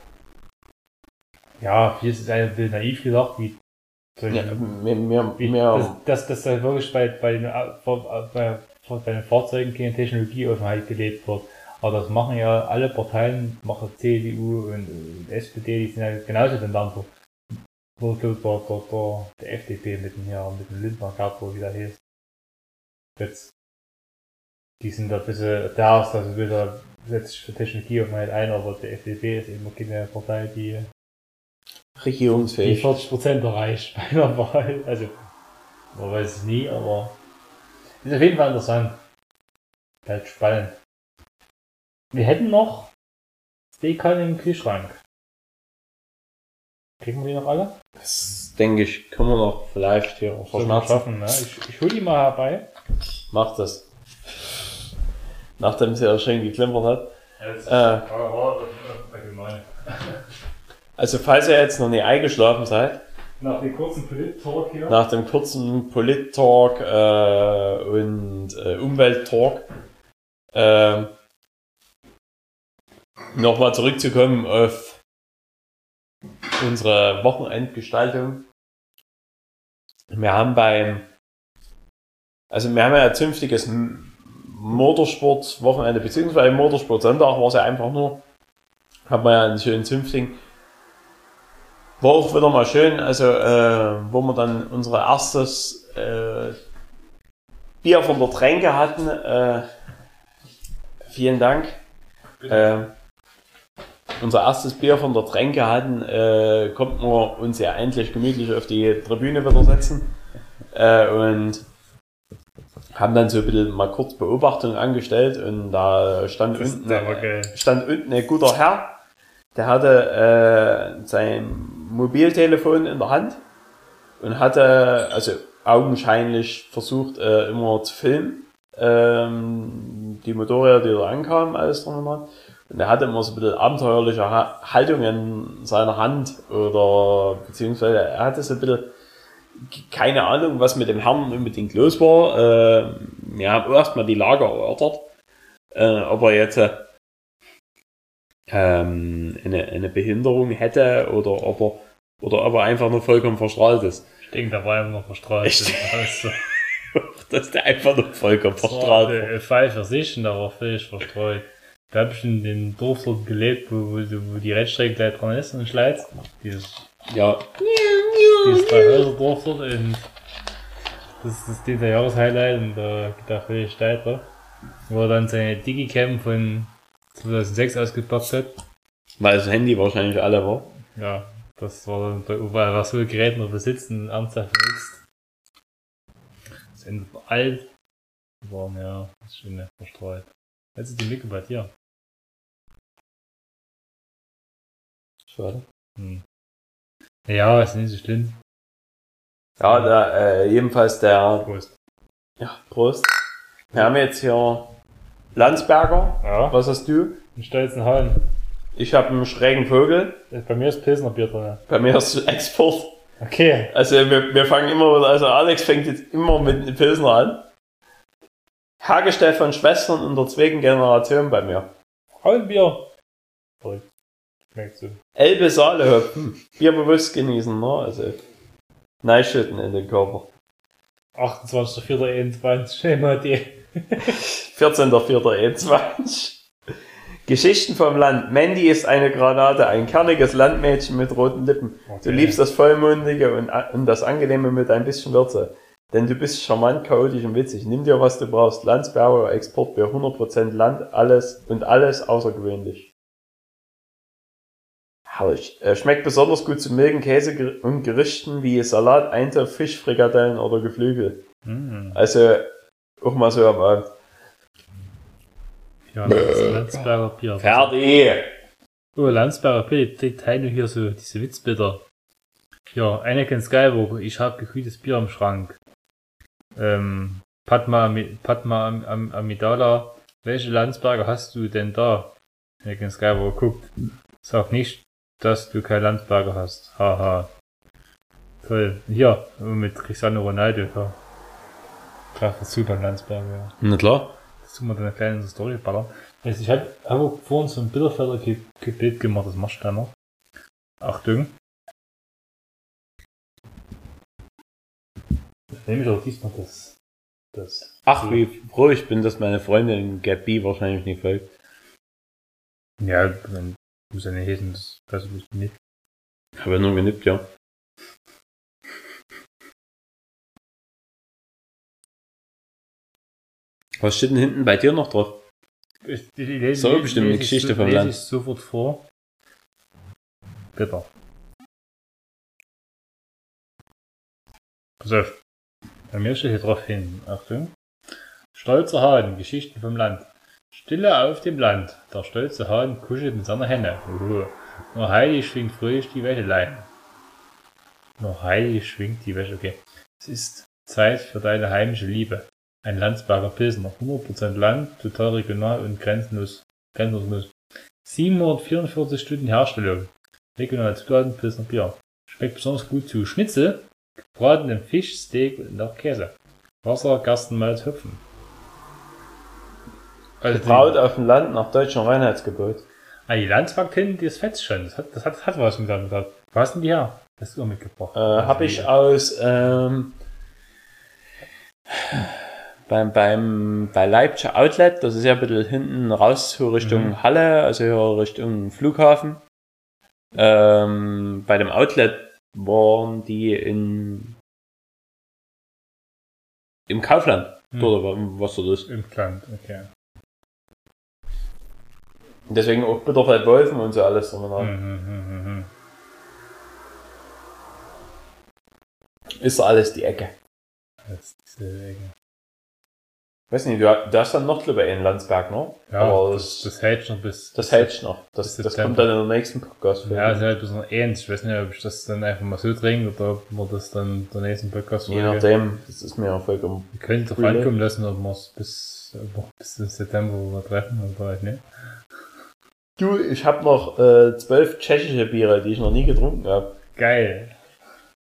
ja, 1.60 1.96
hier 2.00 2.10
ist 2.10 2.20
es 2.20 2.30
ein 2.30 2.50
bisschen 2.50 2.70
naiv 2.70 3.02
gesagt, 3.02 3.38
wie 3.38 3.56
solche, 4.18 4.36
Ja, 4.36 4.54
mehr, 4.54 4.94
mehr, 4.94 5.34
wie, 5.38 5.48
mehr 5.48 5.74
dass, 6.04 6.04
dass, 6.04 6.26
dass 6.28 6.42
da 6.42 6.62
wirklich 6.62 6.92
bei, 6.92 7.08
bei, 7.08 7.32
den, 7.32 7.46
Au- 7.46 7.74
vor- 7.82 8.30
bei, 8.32 8.58
bei 8.88 9.12
den 9.12 9.22
Fahrzeugen 9.22 9.74
keine 9.74 9.94
Technologieoffenheit 9.94 10.86
gelebt 10.86 11.26
wird. 11.26 11.42
Aber 11.86 12.00
das 12.00 12.08
machen 12.08 12.36
ja 12.36 12.66
alle 12.66 12.88
Parteien, 12.88 13.58
machen 13.62 13.92
CDU 13.96 14.72
und, 14.72 15.30
SPD, 15.30 15.86
die 15.86 15.92
sind 15.92 16.02
ja 16.02 16.18
genauso 16.18 16.56
den 16.56 16.72
Dampfer. 16.72 17.04
Wo 18.00 18.14
der, 18.14 18.34
der, 18.34 18.60
der, 18.68 18.82
der, 18.90 19.26
der 19.40 19.52
FDP 19.52 19.98
mit 19.98 20.16
dem 20.16 20.24
hier, 20.24 20.52
mit 20.58 20.68
dem 20.68 20.82
Lindner 20.82 21.12
gehabt, 21.16 21.40
wo 21.40 21.54
wieder 21.54 21.72
hieß. 21.72 21.96
Jetzt, 23.20 23.50
die 24.82 24.90
sind 24.90 25.10
da 25.10 25.20
ein 25.20 25.26
bisschen, 25.26 25.74
der 25.76 26.02
ist 26.02 26.14
also 26.14 26.36
wieder, 26.36 26.82
setzt 27.06 27.30
sich 27.30 27.42
für 27.42 27.54
Technologieoffenheit 27.54 28.30
ein, 28.30 28.50
aber 28.50 28.76
die 28.82 28.88
FDP 28.88 29.38
ist 29.38 29.48
immer 29.48 29.70
keine 29.70 30.08
Partei, 30.08 30.48
die 30.48 30.72
die 30.72 32.00
regierungsfähig. 32.00 32.84
40% 32.84 33.44
erreicht 33.44 33.94
bei 33.94 34.02
einer 34.02 34.36
Wahl. 34.36 34.82
Also, 34.86 35.08
man 35.94 36.10
weiß 36.10 36.38
es 36.38 36.42
nie, 36.42 36.68
aber 36.68 37.16
ist 38.02 38.12
auf 38.12 38.20
jeden 38.20 38.36
Fall 38.36 38.48
interessant. 38.48 38.98
Halt 40.04 40.26
spannend. 40.26 40.72
Wir 42.16 42.24
hätten 42.24 42.48
noch 42.48 42.88
Steakhallen 43.74 44.30
im 44.30 44.38
Kühlschrank. 44.38 44.88
Kriegen 47.02 47.20
wir 47.20 47.28
die 47.28 47.34
noch 47.34 47.46
alle? 47.46 47.72
Das 47.92 48.54
denke 48.58 48.84
ich, 48.84 49.10
können 49.10 49.28
wir 49.28 49.36
noch 49.36 49.68
vielleicht 49.74 50.18
hier 50.18 50.34
auch 50.34 50.48
schaffen, 50.86 51.18
ne? 51.18 51.26
Ich, 51.26 51.68
ich 51.68 51.78
hol 51.78 51.90
die 51.90 52.00
mal 52.00 52.16
herbei. 52.16 52.68
Macht 53.32 53.58
das. 53.58 53.86
Nachdem 55.58 55.94
sie 55.94 56.06
ja 56.06 56.18
schön 56.18 56.42
geklimpert 56.42 56.84
hat. 56.84 57.10
Äh, 57.66 58.10
allgemein. 59.12 59.60
also 60.96 61.18
falls 61.18 61.48
ihr 61.48 61.60
jetzt 61.60 61.78
noch 61.80 61.90
nicht 61.90 62.02
eingeschlafen 62.02 62.64
seid, 62.64 63.02
Nach 63.42 63.60
dem 63.60 63.76
kurzen 63.76 64.08
Polit-Talk 64.08 64.72
hier. 64.72 64.88
nach 64.88 65.10
dem 65.10 65.26
kurzen 65.26 65.90
Polit-Talk 65.90 66.80
äh, 66.80 67.84
und 67.84 68.56
äh, 68.56 68.78
Umwelt-Talk, 68.78 69.64
äh, 70.54 71.04
nochmal 73.36 73.74
zurückzukommen 73.74 74.46
auf 74.46 75.04
unsere 76.62 77.22
Wochenendgestaltung. 77.22 78.44
Wir 80.08 80.32
haben 80.32 80.54
beim, 80.54 81.02
also 82.48 82.74
wir 82.74 82.84
haben 82.84 82.94
ja 82.94 83.06
ein 83.06 83.14
zünftiges 83.14 83.68
Motorsport-Wochenende, 84.46 86.00
beziehungsweise 86.00 86.50
Motorsport-Sonntag 86.52 87.38
war 87.38 87.46
es 87.48 87.54
ja 87.54 87.62
einfach 87.62 87.92
nur, 87.92 88.22
haben 89.08 89.24
wir 89.24 89.32
ja 89.32 89.44
einen 89.44 89.58
schönen 89.58 89.84
zünftigen. 89.84 90.38
War 92.00 92.12
auch 92.12 92.34
wieder 92.34 92.50
mal 92.50 92.66
schön, 92.66 93.00
also 93.00 93.24
äh, 93.24 94.12
wo 94.12 94.20
wir 94.22 94.34
dann 94.34 94.66
unser 94.68 94.98
erstes 94.98 95.88
äh, 95.94 96.52
Bier 97.82 98.02
von 98.02 98.18
der 98.18 98.30
Tränke 98.30 98.74
hatten. 98.74 99.08
Äh, 99.08 99.62
vielen 101.08 101.38
Dank. 101.38 101.66
Äh, 102.42 102.84
unser 104.22 104.42
erstes 104.42 104.74
Bier 104.74 104.98
von 104.98 105.14
der 105.14 105.24
Tränke 105.24 105.66
hatten, 105.66 106.02
äh, 106.02 106.70
konnten 106.74 107.02
wir 107.02 107.38
uns 107.38 107.58
ja 107.58 107.72
endlich 107.72 108.12
gemütlich 108.12 108.52
auf 108.54 108.66
die 108.66 109.00
Tribüne 109.00 109.44
wieder 109.44 109.64
setzen. 109.64 110.02
Äh, 110.74 111.08
und 111.08 111.64
haben 112.94 113.14
dann 113.14 113.28
so 113.28 113.38
ein 113.38 113.46
bisschen 113.46 113.70
mal 113.70 113.90
kurz 113.90 114.14
Beobachtung 114.14 114.76
angestellt 114.76 115.36
und 115.36 115.70
da 115.70 116.28
stand 116.28 116.58
Das 116.58 116.74
unten, 116.74 116.88
stand 117.54 117.88
unten 117.88 118.12
ein 118.12 118.26
guter 118.26 118.56
Herr, 118.56 118.90
der 119.56 119.66
hatte 119.66 121.00
äh, 121.02 121.06
sein 121.06 121.68
Mobiltelefon 121.90 122.86
in 122.86 122.98
der 122.98 123.10
Hand 123.10 123.36
und 124.22 124.38
hatte 124.38 125.08
also 125.12 125.32
augenscheinlich 125.64 126.68
versucht 126.70 127.18
äh, 127.18 127.48
immer 127.48 127.82
zu 127.82 127.94
filmen. 127.94 128.42
Ähm, 128.78 130.20
die 130.24 130.34
Motorräder, 130.34 130.80
die 130.80 130.92
da 130.92 131.06
ankamen, 131.06 131.56
alles 131.56 131.84
drum 131.84 131.98
und 131.98 132.04
dran. 132.04 132.28
Und 132.68 132.80
er 132.80 132.88
hatte 132.88 133.04
immer 133.04 133.22
so 133.22 133.32
ein 133.32 133.34
bisschen 133.36 133.58
abenteuerliche 133.58 134.28
ha 134.28 134.60
Haltung 134.62 135.02
in 135.02 135.64
seiner 135.64 135.96
Hand 135.96 136.34
oder 136.50 137.38
beziehungsweise 137.46 137.98
er 137.98 138.18
hatte 138.18 138.42
so 138.42 138.54
ein 138.54 138.60
bisschen 138.60 138.84
keine 139.90 140.24
Ahnung, 140.24 140.60
was 140.60 140.76
mit 140.76 140.88
dem 140.88 140.98
Herrn 140.98 141.32
unbedingt 141.32 141.74
los 141.74 142.00
war. 142.00 142.38
Äh, 142.38 142.94
wir 143.22 143.50
haben 143.50 143.72
erstmal 143.72 144.04
die 144.04 144.14
Lage 144.14 144.44
erörtert, 144.44 145.00
äh, 145.74 146.00
ob 146.00 146.22
er 146.22 146.34
jetzt 146.34 146.58
äh, 146.58 146.70
ähm, 148.48 149.38
eine, 149.44 149.68
eine 149.68 149.88
Behinderung 149.88 150.50
hätte 150.50 151.08
oder 151.12 151.30
ob 151.30 151.60
er 151.60 151.72
oder 152.22 152.44
ob 152.46 152.54
er 152.54 152.62
einfach 152.62 152.90
nur 152.90 153.02
vollkommen 153.02 153.36
verstrahlt 153.36 153.82
ist. 153.82 154.06
Ich 154.22 154.30
denke, 154.30 154.50
da 154.50 154.64
war 154.64 154.78
er 154.78 154.84
noch 154.84 155.04
verstrahlt. 155.04 155.46
Echt? 155.46 155.72
Also, 155.92 156.30
Dass 157.30 157.50
der 157.50 157.64
einfach 157.64 157.96
nur 157.96 158.12
vollkommen 158.14 158.54
das 158.54 158.60
verstrahlt 158.60 159.30
war. 159.30 159.40
Fall 159.40 159.70
für 159.70 159.84
sich 159.84 160.16
und 160.16 160.24
da 160.24 160.30
war 160.30 160.50
völlig 160.50 160.86
verstreut. 160.88 161.42
Da 161.92 162.00
habe 162.00 162.12
ich 162.12 162.24
in 162.24 162.42
dem 162.42 162.76
Dorf 162.76 163.04
dort 163.04 163.26
gelebt, 163.26 163.70
wo, 163.70 163.76
wo, 163.92 163.98
wo 164.34 164.38
die 164.38 164.52
Rennstrecke 164.52 164.94
gleich 164.94 165.14
dran 165.18 165.36
ist 165.38 165.54
in 165.54 165.66
Schleiz. 165.66 166.06
Dieses, 166.42 166.88
Ja, 167.14 167.38
dieses 168.46 168.66
Drei-Häuser-Dorf 168.66 169.44
dort 169.44 169.60
und 169.60 169.96
das 171.22 171.48
ist 171.48 171.66
dieser 171.66 171.88
Jahreshighlight 171.88 172.58
und 172.60 172.74
da 172.74 173.10
geht 173.16 173.30
er 173.30 173.40
völlig 173.42 173.72
steil 173.72 174.02
drauf. 174.02 174.20
Wo 174.88 175.02
er 175.02 175.08
dann 175.08 175.28
seine 175.28 175.56
Digicam 175.56 176.18
von 176.20 176.66
2006 177.14 177.76
ausgepackt 177.76 178.32
hat. 178.32 178.46
weil 179.18 179.36
das 179.38 179.48
Handy 179.48 179.78
wahrscheinlich 179.78 180.20
alle 180.20 180.44
war. 180.44 180.66
Ja, 180.96 181.26
das 181.56 181.86
war 181.86 182.10
dann, 182.10 182.24
bei- 182.24 182.52
weil 182.52 182.74
er 182.74 182.84
so 182.84 182.98
Gerät 183.06 183.38
noch 183.38 183.50
besitzt 183.50 183.90
und 183.90 184.08
ernsthaft 184.08 184.52
benutzt. 184.52 185.04
Das 186.72 186.84
Ende 186.84 187.06
war 187.12 187.22
alt. 187.28 187.68
War, 188.50 188.70
ja, 188.76 189.08
das 189.20 189.30
ist 189.30 189.38
schon 189.38 189.66
verstreut. 189.78 190.24
Jetzt 190.76 190.90
ist 190.90 191.00
die 191.00 191.06
Micke 191.06 191.26
bei 191.26 191.40
dir. 191.40 191.70
Schade. 195.26 195.62
Hm. 195.98 196.22
Ja, 197.26 197.62
ist 197.62 197.74
nicht 197.74 197.90
so 197.90 197.96
schlimm. 197.96 198.32
Ja, 199.60 199.80
da, 199.80 200.10
äh, 200.16 200.48
jedenfalls 200.48 201.00
der, 201.00 201.38
Prost. 201.44 201.74
ja, 202.38 202.58
Prost. 202.68 203.06
Wir 203.72 203.84
haben 203.84 203.96
jetzt 203.96 204.20
hier 204.20 204.68
Landsberger. 205.34 206.20
Ja, 206.22 206.52
Was 206.52 206.68
hast 206.68 206.86
du? 206.86 207.16
einen 207.34 207.44
stolzen 207.44 207.84
Hahn. 207.84 208.14
Ich 208.76 208.94
habe 208.94 209.08
einen 209.08 209.26
schrägen 209.26 209.66
Vogel. 209.66 210.14
Bei 210.46 210.54
mir 210.54 210.68
ist 210.68 210.82
Pilsner 210.84 211.10
Bier 211.10 211.26
drin. 211.28 211.58
Bei 211.68 211.78
mir 211.78 211.96
ist 211.96 212.16
Export. 212.28 212.84
Okay. 213.20 213.70
Also 213.74 213.96
wir, 213.96 214.34
wir 214.34 214.44
fangen 214.44 214.68
immer, 214.68 215.02
also 215.06 215.26
Alex 215.26 215.62
fängt 215.62 215.86
jetzt 215.86 216.12
immer 216.12 216.38
mit 216.38 216.56
einem 216.56 216.74
Pilsner 216.74 217.08
an. 217.08 217.44
Hergestellt 218.86 219.36
von 219.36 219.52
Schwestern 219.52 220.06
in 220.06 220.14
der 220.14 220.26
zweiten 220.26 220.60
Generation 220.60 221.28
bei 221.30 221.42
mir. 221.42 221.70
Hauenbier. 222.22 222.86
Verrückt. 223.60 223.88
Schmeckt 224.52 224.78
so. 224.78 224.88
Elbe 225.14 225.50
Saale 225.50 225.90
Hopfen. 225.90 226.40
Bier 226.58 226.72
bewusst 226.72 227.12
genießen, 227.14 227.58
ne? 227.58 227.66
Also 227.66 228.14
Neischütten 229.02 229.58
in 229.58 229.72
den 229.72 229.88
Körper. 229.88 230.28
28.04.21. 231.16 232.78
Stell 232.78 232.98
mal 232.98 233.18
die. 233.18 233.38
14.04.21. 234.56 236.36
Geschichten 237.26 237.74
vom 237.74 237.96
Land. 237.96 238.32
Mandy 238.32 238.68
ist 238.68 238.86
eine 238.86 239.10
Granate, 239.10 239.66
ein 239.66 239.86
kerniges 239.86 240.32
Landmädchen 240.32 240.96
mit 240.96 241.16
roten 241.16 241.44
Lippen. 241.44 241.80
Du 242.04 242.10
liebst 242.10 242.38
das 242.38 242.52
Vollmundige 242.52 243.36
und, 243.36 243.50
und 243.72 243.86
das 243.86 244.04
Angenehme 244.04 244.52
mit 244.52 244.70
ein 244.70 244.84
bisschen 244.84 245.12
Würze. 245.12 245.56
Denn 245.92 246.06
du 246.06 246.14
bist 246.14 246.42
charmant, 246.42 246.84
chaotisch 246.84 247.24
und 247.24 247.34
witzig. 247.34 247.64
Nimm 247.64 247.84
dir, 247.84 248.00
was 248.00 248.18
du 248.18 248.26
brauchst. 248.26 248.64
Landsberger 248.64 249.32
Exportbier, 249.32 249.86
100% 249.86 250.50
Land, 250.50 250.92
alles 250.92 251.44
und 251.48 251.62
alles 251.62 252.08
außergewöhnlich. 252.08 252.92
Herrlich. 255.06 255.62
Äh, 255.62 255.76
schmeckt 255.76 256.04
besonders 256.04 256.44
gut 256.44 256.60
zu 256.60 256.74
milden 256.74 257.00
Käse 257.00 257.60
und 257.62 257.84
Gerichten 257.84 258.42
wie 258.42 258.62
Salat, 258.62 259.12
Eintopf, 259.12 259.54
Fisch, 259.56 259.78
Frikadellen 259.78 260.38
oder 260.38 260.60
Geflügel. 260.60 261.24
Hm. 261.44 261.92
Also 261.94 262.36
auch 263.00 263.14
mal 263.14 263.30
so 263.30 263.46
am 263.46 263.60
Abend. 263.60 263.86
Ja, 265.94 266.08
das 266.08 266.20
ist 266.20 266.50
Landsberger 266.52 267.08
Bier. 267.18 267.38
Fertig! 267.38 268.24
Oh, 268.96 269.06
Landsberger 269.06 269.68
Bier, 269.68 269.94
die 269.94 270.16
teilen 270.16 270.48
hier 270.48 270.68
so 270.68 270.90
diese 270.90 271.22
Witzbitter. 271.22 271.80
Ja, 272.74 272.98
Anakin 272.98 273.40
Skywalker, 273.40 274.00
ich 274.00 274.20
hab 274.20 274.38
gekühltes 274.38 274.78
Bier 274.78 274.98
im 274.98 275.08
Schrank. 275.08 275.56
Ähm, 276.58 277.20
Padma, 277.46 277.94
Padma 278.22 278.66
Am- 278.68 278.84
Am- 278.84 279.12
Amidala, 279.12 279.94
welche 280.24 280.50
Landsberger 280.50 281.06
hast 281.06 281.34
du 281.34 281.48
denn 281.48 281.72
da? 281.72 282.12
Anakin 282.64 282.90
Skywalker 282.90 283.36
guckt. 283.38 283.70
Sag 284.22 284.50
nicht, 284.52 284.82
dass 285.20 285.50
du 285.50 285.62
kein 285.62 285.82
Landsberger 285.82 286.34
hast. 286.34 286.76
Haha. 286.78 287.28
Toll. 288.46 288.80
Hier, 288.88 289.26
mit 289.38 289.74
Cristiano 289.74 290.22
Ronaldo, 290.22 290.62
ja. 290.74 290.92
Treffer 292.16 292.44
zu 292.44 292.64
beim 292.64 292.82
Landsberger, 292.82 293.36
ja. 293.36 293.52
Na 293.60 293.76
klar. 293.76 294.14
Jetzt 294.42 294.58
tun 294.58 294.68
wir 294.68 294.74
da 294.74 294.80
eine 294.82 294.92
kleine 294.92 295.22
Story 295.22 295.56
ballern. 295.58 295.86
Also 296.24 296.40
ich 296.42 296.50
habe 296.50 296.66
hab 296.84 297.20
vorhin 297.24 297.48
so 297.48 297.60
ein 297.60 297.68
Bitterfelder 297.70 298.18
ge 298.18 298.38
ge 298.60 298.72
Bild 298.72 299.00
gemacht, 299.00 299.26
das 299.26 299.34
machst 299.34 299.58
du 299.60 299.64
dann 299.64 299.74
noch. 299.76 299.92
Achtung. 300.80 301.26
Nehme 305.66 305.82
ich 305.82 305.88
auch 305.88 306.02
diesmal 306.02 306.32
das. 306.36 306.76
das. 307.34 307.80
Ach, 307.84 308.10
wie 308.10 308.26
froh 308.50 308.70
ich 308.70 308.86
bin, 308.88 309.02
dass 309.02 309.18
meine 309.18 309.40
Freundin 309.40 310.00
Gabi 310.02 310.42
wahrscheinlich 310.44 310.84
nicht 310.84 311.02
folgt. 311.02 311.28
Ja, 312.82 313.08
dann 313.08 313.54
muss 313.92 314.04
ja 314.04 314.12
nicht 314.12 314.26
lesen, 314.26 314.52
das 314.52 314.78
weiß 314.90 315.04
ich 315.06 315.26
nicht. 315.32 315.54
Habe 316.38 316.54
ja 316.54 316.58
nur 316.58 316.74
genippt, 316.74 317.04
ja. 317.04 317.26
Was 323.80 323.96
steht 323.96 324.10
denn 324.10 324.18
hinten 324.18 324.44
bei 324.44 324.56
dir 324.56 324.72
noch 324.72 324.88
drauf? 324.88 325.22
Ich, 325.84 326.08
ich, 326.16 326.18
ich 326.18 326.40
lese, 326.40 326.60
So, 326.62 326.70
lese- 326.70 326.82
bestimmt 326.82 327.06
eine 327.08 327.18
Geschichte 327.18 327.54
vom 327.54 327.68
Land. 327.70 327.90
Ich 327.90 327.96
sofort 327.96 328.38
vor. 328.38 328.88
Bitter. 330.54 330.88
Pass 334.78 334.92
auf. 334.92 335.22
Mir 335.98 336.14
steht 336.14 336.30
hier 336.30 336.40
drauf 336.40 336.64
hin. 336.64 337.00
Achtung. 337.06 337.52
Stolzer 338.34 338.82
Hahn, 338.82 339.16
Geschichten 339.16 339.60
vom 339.60 339.76
Land. 339.76 340.04
Stille 340.54 341.02
auf 341.04 341.22
dem 341.22 341.38
Land. 341.38 341.74
Der 341.92 342.04
stolze 342.04 342.48
Hahn 342.48 342.80
kuschelt 342.82 343.16
mit 343.16 343.24
seiner 343.24 343.46
Henne. 343.46 343.78
Uhu. 343.88 344.24
Nur 344.74 344.88
heilig 344.88 345.28
schwingt 345.28 345.52
fröhlich 345.52 345.88
die 345.94 346.02
Wetelein. 346.04 346.58
Noch 348.00 348.22
heilig 348.22 348.68
schwingt 348.68 349.06
die 349.06 349.14
Wäsche. 349.14 349.34
Okay. 349.34 349.54
Es 350.00 350.08
ist 350.08 350.44
Zeit 350.66 351.00
für 351.00 351.20
deine 351.20 351.48
heimische 351.50 351.86
Liebe. 351.86 352.26
Ein 352.62 352.78
Landsberger 352.78 353.30
Pilsner. 353.30 353.72
100% 353.80 354.36
Land, 354.36 354.78
total 354.80 355.14
regional 355.14 355.60
und 355.60 355.80
grenzenlos. 355.80 356.42
Grenzenlos. 356.74 357.30
744 357.88 359.00
Stunden 359.00 359.28
Herstellung. 359.28 359.88
Regionale 360.38 360.74
Zutaten, 360.74 361.16
Pilsner 361.16 361.44
Bier. 361.44 361.74
Schmeckt 362.06 362.34
besonders 362.34 362.68
gut 362.68 362.88
zu 362.88 363.06
Schnitzel, 363.06 363.62
gebratenem 363.96 364.62
Fisch, 364.62 364.96
Steak 364.96 365.38
und 365.38 365.60
auch 365.60 365.76
Käse. 365.76 366.14
Wasser, 366.64 367.00
Gerstenmalz, 367.04 367.64
Hopfen. 367.66 367.98
Also 370.20 370.38
die, 370.38 370.46
Braut 370.46 370.76
auf 370.76 370.94
dem 370.96 371.06
Land 371.06 371.34
nach 371.34 371.50
deutschem 371.50 371.82
Reinheitsgebot. 371.82 372.56
ah, 373.06 373.14
die 373.14 373.26
Landsberg 373.26 373.70
kennen 373.70 373.98
das 374.00 374.18
Fett 374.18 374.40
schon. 374.40 374.64
Das 374.64 374.78
hat, 374.78 374.86
das 374.94 375.04
hat, 375.04 375.14
das 375.14 375.26
hat 375.26 375.38
was 375.38 375.58
mit 375.58 375.68
damit. 375.68 375.90
Wo 375.90 376.40
hast 376.40 376.54
denn 376.54 376.62
die 376.62 376.68
her? 376.68 376.98
Du 377.18 377.42
auch 377.42 377.46
mitgebracht? 377.46 377.96
Äh, 377.96 377.98
habe 378.00 378.44
ich 378.44 378.66
aus 378.66 379.18
ähm, 379.22 379.94
beim, 382.68 382.92
beim 382.92 383.70
bei 383.72 383.86
Leipzig 383.86 384.34
Outlet, 384.34 384.82
das 384.82 384.96
ist 384.96 385.04
ja 385.04 385.12
ein 385.12 385.20
bisschen 385.20 385.46
hinten 385.46 385.92
raus 385.92 386.32
so 386.32 386.50
Richtung 386.50 386.88
Mhm. 386.88 387.02
Halle, 387.02 387.42
also 387.42 387.94
Richtung 387.94 388.50
Flughafen. 388.50 389.16
Ähm, 390.16 391.24
bei 391.26 391.38
dem 391.38 391.48
Outlet 391.48 392.05
waren 392.36 393.04
die 393.04 393.34
in 393.34 394.14
im 396.68 396.80
Kaufland, 396.80 397.28
Hm. 397.52 397.60
dort, 397.60 397.96
was 398.20 398.34
dort 398.36 398.48
ist. 398.58 398.68
Im 398.68 398.84
Land, 398.94 399.24
okay. 399.32 399.66
Deswegen 402.28 402.64
auch 402.64 402.80
Bitterfeld 402.80 403.24
Wolfen 403.24 403.60
und 403.60 403.72
so 403.72 403.84
alles 403.84 404.10
drum 404.10 404.24
und 404.24 404.30
dran. 404.30 404.46
Mhm, 404.46 404.74
mhm, 404.84 405.34
mhm. 405.36 405.44
Ist 409.20 409.40
alles 409.40 409.72
die 409.72 409.84
Ecke. 409.84 410.10
Das 410.88 410.98
ist 410.98 411.16
diese 411.38 411.68
Ecke. 411.70 411.95
Weiß 413.28 413.44
nicht, 413.46 413.60
du, 413.60 413.68
hast- 413.68 413.92
du 413.92 413.98
hast 413.98 414.14
dann 414.14 414.24
noch 414.24 414.46
lieber 414.46 414.64
in 414.64 414.84
Landsberg, 414.84 415.32
ne? 415.32 415.52
Ja, 415.72 415.80
Aber 415.80 416.12
das, 416.12 416.42
das 416.42 416.62
hält 416.62 416.86
schon 416.86 417.02
bis. 417.02 417.32
Das 417.32 417.50
hält 417.50 417.82
noch. 417.82 417.98
Das, 418.14 418.36
das 418.36 418.54
kommt 418.56 418.78
dann 418.78 418.88
in 418.88 419.08
der 419.08 419.16
nächsten 419.16 419.40
Podcast. 419.40 419.86
Ja, 419.90 420.08
das 420.10 420.18
ist 420.18 420.22
halt 420.22 420.36
ein 420.36 420.40
bisschen 420.40 420.64
ähnlich. 420.70 421.00
Ich 421.00 421.10
weiß 421.10 421.24
nicht, 421.24 421.36
ob 421.36 421.50
ich 421.52 421.60
das 421.60 421.84
dann 421.86 422.04
einfach 422.04 422.22
mal 422.24 422.38
so 422.38 422.54
trinke 422.54 422.94
oder 422.94 423.12
ob 423.14 423.22
wir 423.30 423.48
das 423.50 423.72
dann 423.72 423.86
in 423.88 424.08
der 424.12 424.20
nächsten 424.22 424.52
podcast 424.52 424.86
Je 424.88 425.02
nachdem, 425.02 425.58
das 425.66 425.82
ist 425.82 425.98
mir 425.98 426.14
auch 426.14 426.24
vollkommen. 426.24 426.68
Wir 426.70 426.78
können 426.80 427.02
es 427.02 427.18
Relay. 427.18 427.38
ankommen 427.38 427.58
lassen, 427.58 427.84
ob 427.84 427.98
wir 427.98 428.10
es 428.12 428.32
bis, 428.36 428.96
bis 429.38 429.54
zum 429.56 429.66
September 429.66 430.44
treffen 430.46 430.94
oder 430.96 431.08
halt 431.08 431.22
nicht. 431.24 431.38
Du, 432.78 432.96
ich 432.98 433.24
habe 433.24 433.42
noch 433.42 433.76
äh, 433.80 434.16
zwölf 434.18 434.58
tschechische 434.60 435.06
Biere, 435.06 435.42
die 435.42 435.50
ich 435.52 435.58
noch 435.58 435.72
nie 435.72 435.84
getrunken 435.84 436.28
habe. 436.28 436.54
Geil. 436.76 437.30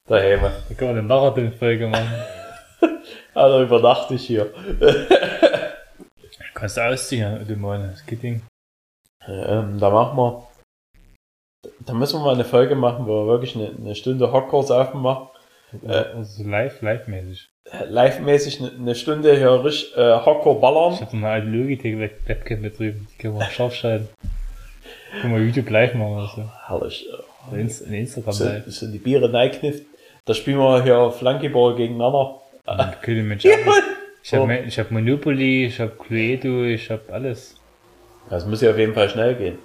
Daheim. 0.06 0.38
Da 0.40 0.74
können 0.76 0.90
wir 0.94 0.98
eine 1.00 1.02
Marathon-Folge 1.02 1.88
machen. 1.88 2.12
Also 3.36 3.62
überdachte 3.62 4.14
ich 4.14 4.26
hier. 4.26 4.50
Kannst 6.54 6.78
du 6.78 6.80
ausziehen, 6.80 7.46
du 7.46 7.56
Mann. 7.56 7.90
Das 7.90 8.06
geht 8.06 8.22
Ding. 8.22 8.40
Ähm, 9.28 9.78
da 9.78 9.90
machen 9.90 10.16
wir. 10.16 10.48
Da 11.80 11.92
müssen 11.92 12.18
wir 12.18 12.24
mal 12.24 12.34
eine 12.34 12.44
Folge 12.46 12.74
machen, 12.74 13.06
wo 13.06 13.24
wir 13.24 13.26
wirklich 13.26 13.54
eine, 13.56 13.72
eine 13.78 13.94
Stunde 13.94 14.32
Hogwarts 14.32 14.70
aufmachen. 14.70 15.28
Äh. 15.86 15.92
Also 15.92 16.44
live, 16.44 16.80
live-mäßig. 16.80 17.48
Äh, 17.70 17.84
Live-mäßig 17.84 18.62
eine, 18.80 18.94
Stunde 18.94 19.36
hier 19.36 19.62
richtig 19.64 19.94
äh, 19.98 20.16
Ich 20.16 20.24
ballern. 20.24 20.98
habe 20.98 21.12
eine 21.12 21.28
alte 21.28 21.46
Logitech-Webcam 21.48 22.60
mit 22.62 22.78
drüben. 22.78 23.06
Die 23.12 23.18
können 23.18 23.38
wir 23.38 23.44
scharf 23.50 23.74
schalten. 23.74 24.08
Können 25.20 25.34
wir 25.34 25.42
YouTube 25.42 25.68
live 25.68 25.92
machen 25.94 26.14
oder 26.16 26.28
so. 26.34 26.50
Herrlich. 26.68 27.06
Oder 27.50 27.58
Inst 27.58 27.82
in 27.82 27.92
Instagram 27.92 28.32
So, 28.32 28.44
live. 28.44 28.64
so 28.68 28.90
die 28.90 28.98
Biere 28.98 29.28
neiknift. 29.28 29.84
Da 30.24 30.32
spielen 30.32 30.58
wir 30.58 30.82
hier 30.82 31.10
Flankyball 31.10 31.74
gegeneinander. 31.74 32.40
Und 32.66 32.96
können 33.02 33.28
Mensch 33.28 33.44
Ich 33.44 34.34
habe 34.34 34.58
ich 34.66 34.78
hab 34.78 34.90
Monopoly, 34.90 35.66
ich 35.66 35.80
habe 35.80 35.92
Cluedo, 35.92 36.64
ich 36.64 36.90
habe 36.90 37.12
alles. 37.12 37.54
Das 38.28 38.44
muss 38.46 38.60
ja 38.60 38.70
auf 38.70 38.78
jeden 38.78 38.94
Fall 38.94 39.08
schnell 39.08 39.34
gehen. 39.36 39.58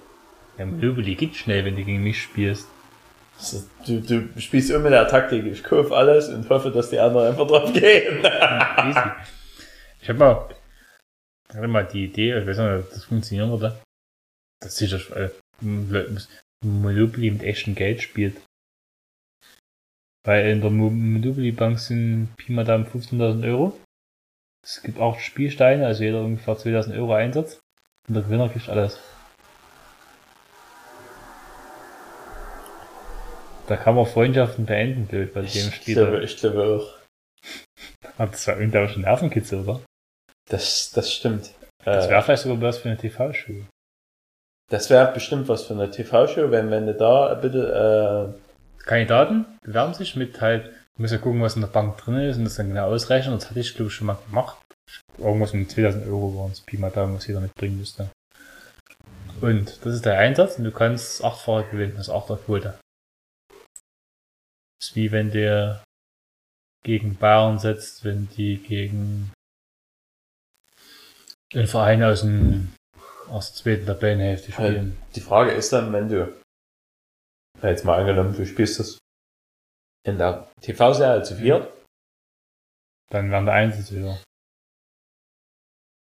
Ja, 0.58 0.66
Monopoly 0.66 1.14
geht 1.14 1.34
schnell, 1.34 1.64
wenn 1.64 1.76
du 1.76 1.84
gegen 1.84 2.02
mich 2.02 2.22
spielst. 2.22 2.68
Du, 3.86 4.00
du 4.00 4.40
spielst 4.40 4.70
immer 4.70 4.80
mit 4.80 4.92
der 4.92 5.08
Taktik, 5.08 5.44
ich 5.46 5.64
kaufe 5.64 5.96
alles 5.96 6.28
und 6.28 6.48
hoffe, 6.48 6.70
dass 6.70 6.90
die 6.90 7.00
anderen 7.00 7.28
einfach 7.28 7.46
drauf 7.46 7.72
gehen. 7.72 8.18
Ich 10.00 10.08
habe 10.08 10.18
mal, 10.18 10.48
ich 11.48 11.56
hatte 11.56 11.68
mal 11.68 11.84
die 11.84 12.04
Idee, 12.04 12.38
ich 12.38 12.46
weiß 12.46 12.58
nicht, 12.58 12.84
ob 12.84 12.90
das 12.90 13.04
funktionieren 13.04 13.50
würde, 13.50 13.80
dass 14.60 14.76
sich 14.76 14.90
das 14.90 15.10
äh, 15.10 15.30
Monopoly 16.64 17.30
mit 17.32 17.42
echtem 17.42 17.74
Geld 17.74 18.02
spielt. 18.02 18.36
Weil 20.24 20.46
in 20.50 20.60
der 20.60 20.70
Mo- 20.70 20.90
Monopoly 20.90 21.52
Bank 21.52 21.78
sind 21.80 22.34
Pi 22.36 22.52
mal 22.52 22.64
Daumen 22.64 22.86
15.000 22.86 23.44
Euro. 23.48 23.78
Es 24.64 24.80
gibt 24.82 25.00
auch 25.00 25.18
Spielsteine, 25.18 25.86
also 25.86 26.04
jeder 26.04 26.20
ungefähr 26.22 26.54
2.000 26.56 26.94
Euro 26.96 27.14
Einsatz. 27.14 27.58
Und 28.08 28.14
der 28.14 28.22
Gewinner 28.22 28.48
kriegt 28.48 28.68
alles. 28.68 29.00
Da 33.68 33.76
kann 33.76 33.94
man 33.94 34.06
Freundschaften 34.06 34.66
beenden, 34.66 35.06
blöd, 35.06 35.32
bei 35.34 35.40
dem 35.40 35.46
Ich 35.48 35.74
Spiel. 35.74 35.94
glaube, 35.94 36.22
ich 36.24 36.36
glaube 36.36 36.62
auch. 36.64 36.98
Aber 38.18 38.30
das 38.30 38.46
war 38.46 38.56
unglaublich 38.56 38.96
ein 38.96 39.02
Nervenkitzel, 39.02 39.60
oder? 39.60 39.80
Das, 40.48 40.90
das 40.90 41.12
stimmt. 41.12 41.52
Das 41.84 42.06
Äh, 42.06 42.10
wäre 42.10 42.22
vielleicht 42.22 42.42
sogar 42.42 42.60
was 42.60 42.78
für 42.78 42.88
eine 42.88 42.98
TV-Show. 42.98 43.64
das 44.70 44.90
wäre 44.90 45.12
bestimmt 45.12 45.48
was 45.48 45.64
für 45.64 45.74
eine 45.74 45.90
TV-Show, 45.90 46.50
wenn, 46.50 46.70
wenn 46.70 46.86
du 46.86 46.94
da 46.94 47.34
bitte, 47.34 48.34
Kandidaten 48.84 49.46
bewerben 49.62 49.94
sich 49.94 50.16
mit 50.16 50.40
halt, 50.40 50.66
du 50.66 51.02
musst 51.02 51.12
ja 51.12 51.18
gucken, 51.18 51.42
was 51.42 51.54
in 51.54 51.62
der 51.62 51.68
Bank 51.68 51.96
drin 51.98 52.16
ist 52.16 52.36
und 52.36 52.44
das 52.44 52.56
dann 52.56 52.68
genau 52.68 52.88
ausrechnen. 52.88 53.34
Das 53.34 53.48
hatte 53.48 53.60
ich, 53.60 53.74
glaube 53.74 53.88
ich, 53.88 53.94
schon 53.94 54.06
mal 54.06 54.18
gemacht. 54.28 54.58
Irgendwas 55.18 55.52
mit 55.52 55.70
2000 55.70 56.06
Euro 56.06 56.38
waren 56.38 56.52
es 56.52 56.60
Pi 56.60 56.78
mal 56.78 56.90
Daumen, 56.90 57.16
was 57.16 57.26
jeder 57.26 57.40
mitbringen 57.40 57.78
müsste. 57.78 58.10
Und 59.40 59.84
das 59.84 59.94
ist 59.94 60.04
der 60.04 60.18
Einsatz 60.18 60.58
und 60.58 60.64
du 60.64 60.70
kannst 60.70 61.24
achtfach 61.24 61.68
gewinnen, 61.70 61.94
das 61.96 62.08
ist 62.08 62.14
Achterquote. 62.14 62.78
Das 64.78 64.88
ist 64.88 64.96
wie 64.96 65.10
wenn 65.10 65.30
der 65.30 65.82
gegen 66.84 67.16
Bayern 67.16 67.58
setzt, 67.58 68.04
wenn 68.04 68.28
die 68.36 68.58
gegen 68.58 69.32
den 71.54 71.66
Verein 71.66 72.02
aus 72.02 72.22
dem 72.22 72.72
aus 73.28 73.52
der 73.52 73.62
zweiten 73.62 73.86
Tabellenhälfte 73.86 74.50
äh, 74.50 74.52
spielen. 74.52 74.98
die 75.14 75.20
Frage 75.20 75.52
ist 75.52 75.72
dann, 75.72 75.92
wenn 75.92 76.08
du, 76.08 76.32
ja, 77.62 77.68
jetzt 77.70 77.84
mal 77.84 77.98
angenommen, 78.00 78.34
du 78.36 78.44
spielst 78.46 78.78
das 78.80 78.98
in 80.04 80.18
der 80.18 80.50
TV-Serie 80.60 81.22
zu 81.22 81.36
viert, 81.36 81.72
Dann 83.10 83.30
werden 83.30 83.46
der 83.46 83.54
Einsätze 83.54 83.94
höher. 83.94 84.18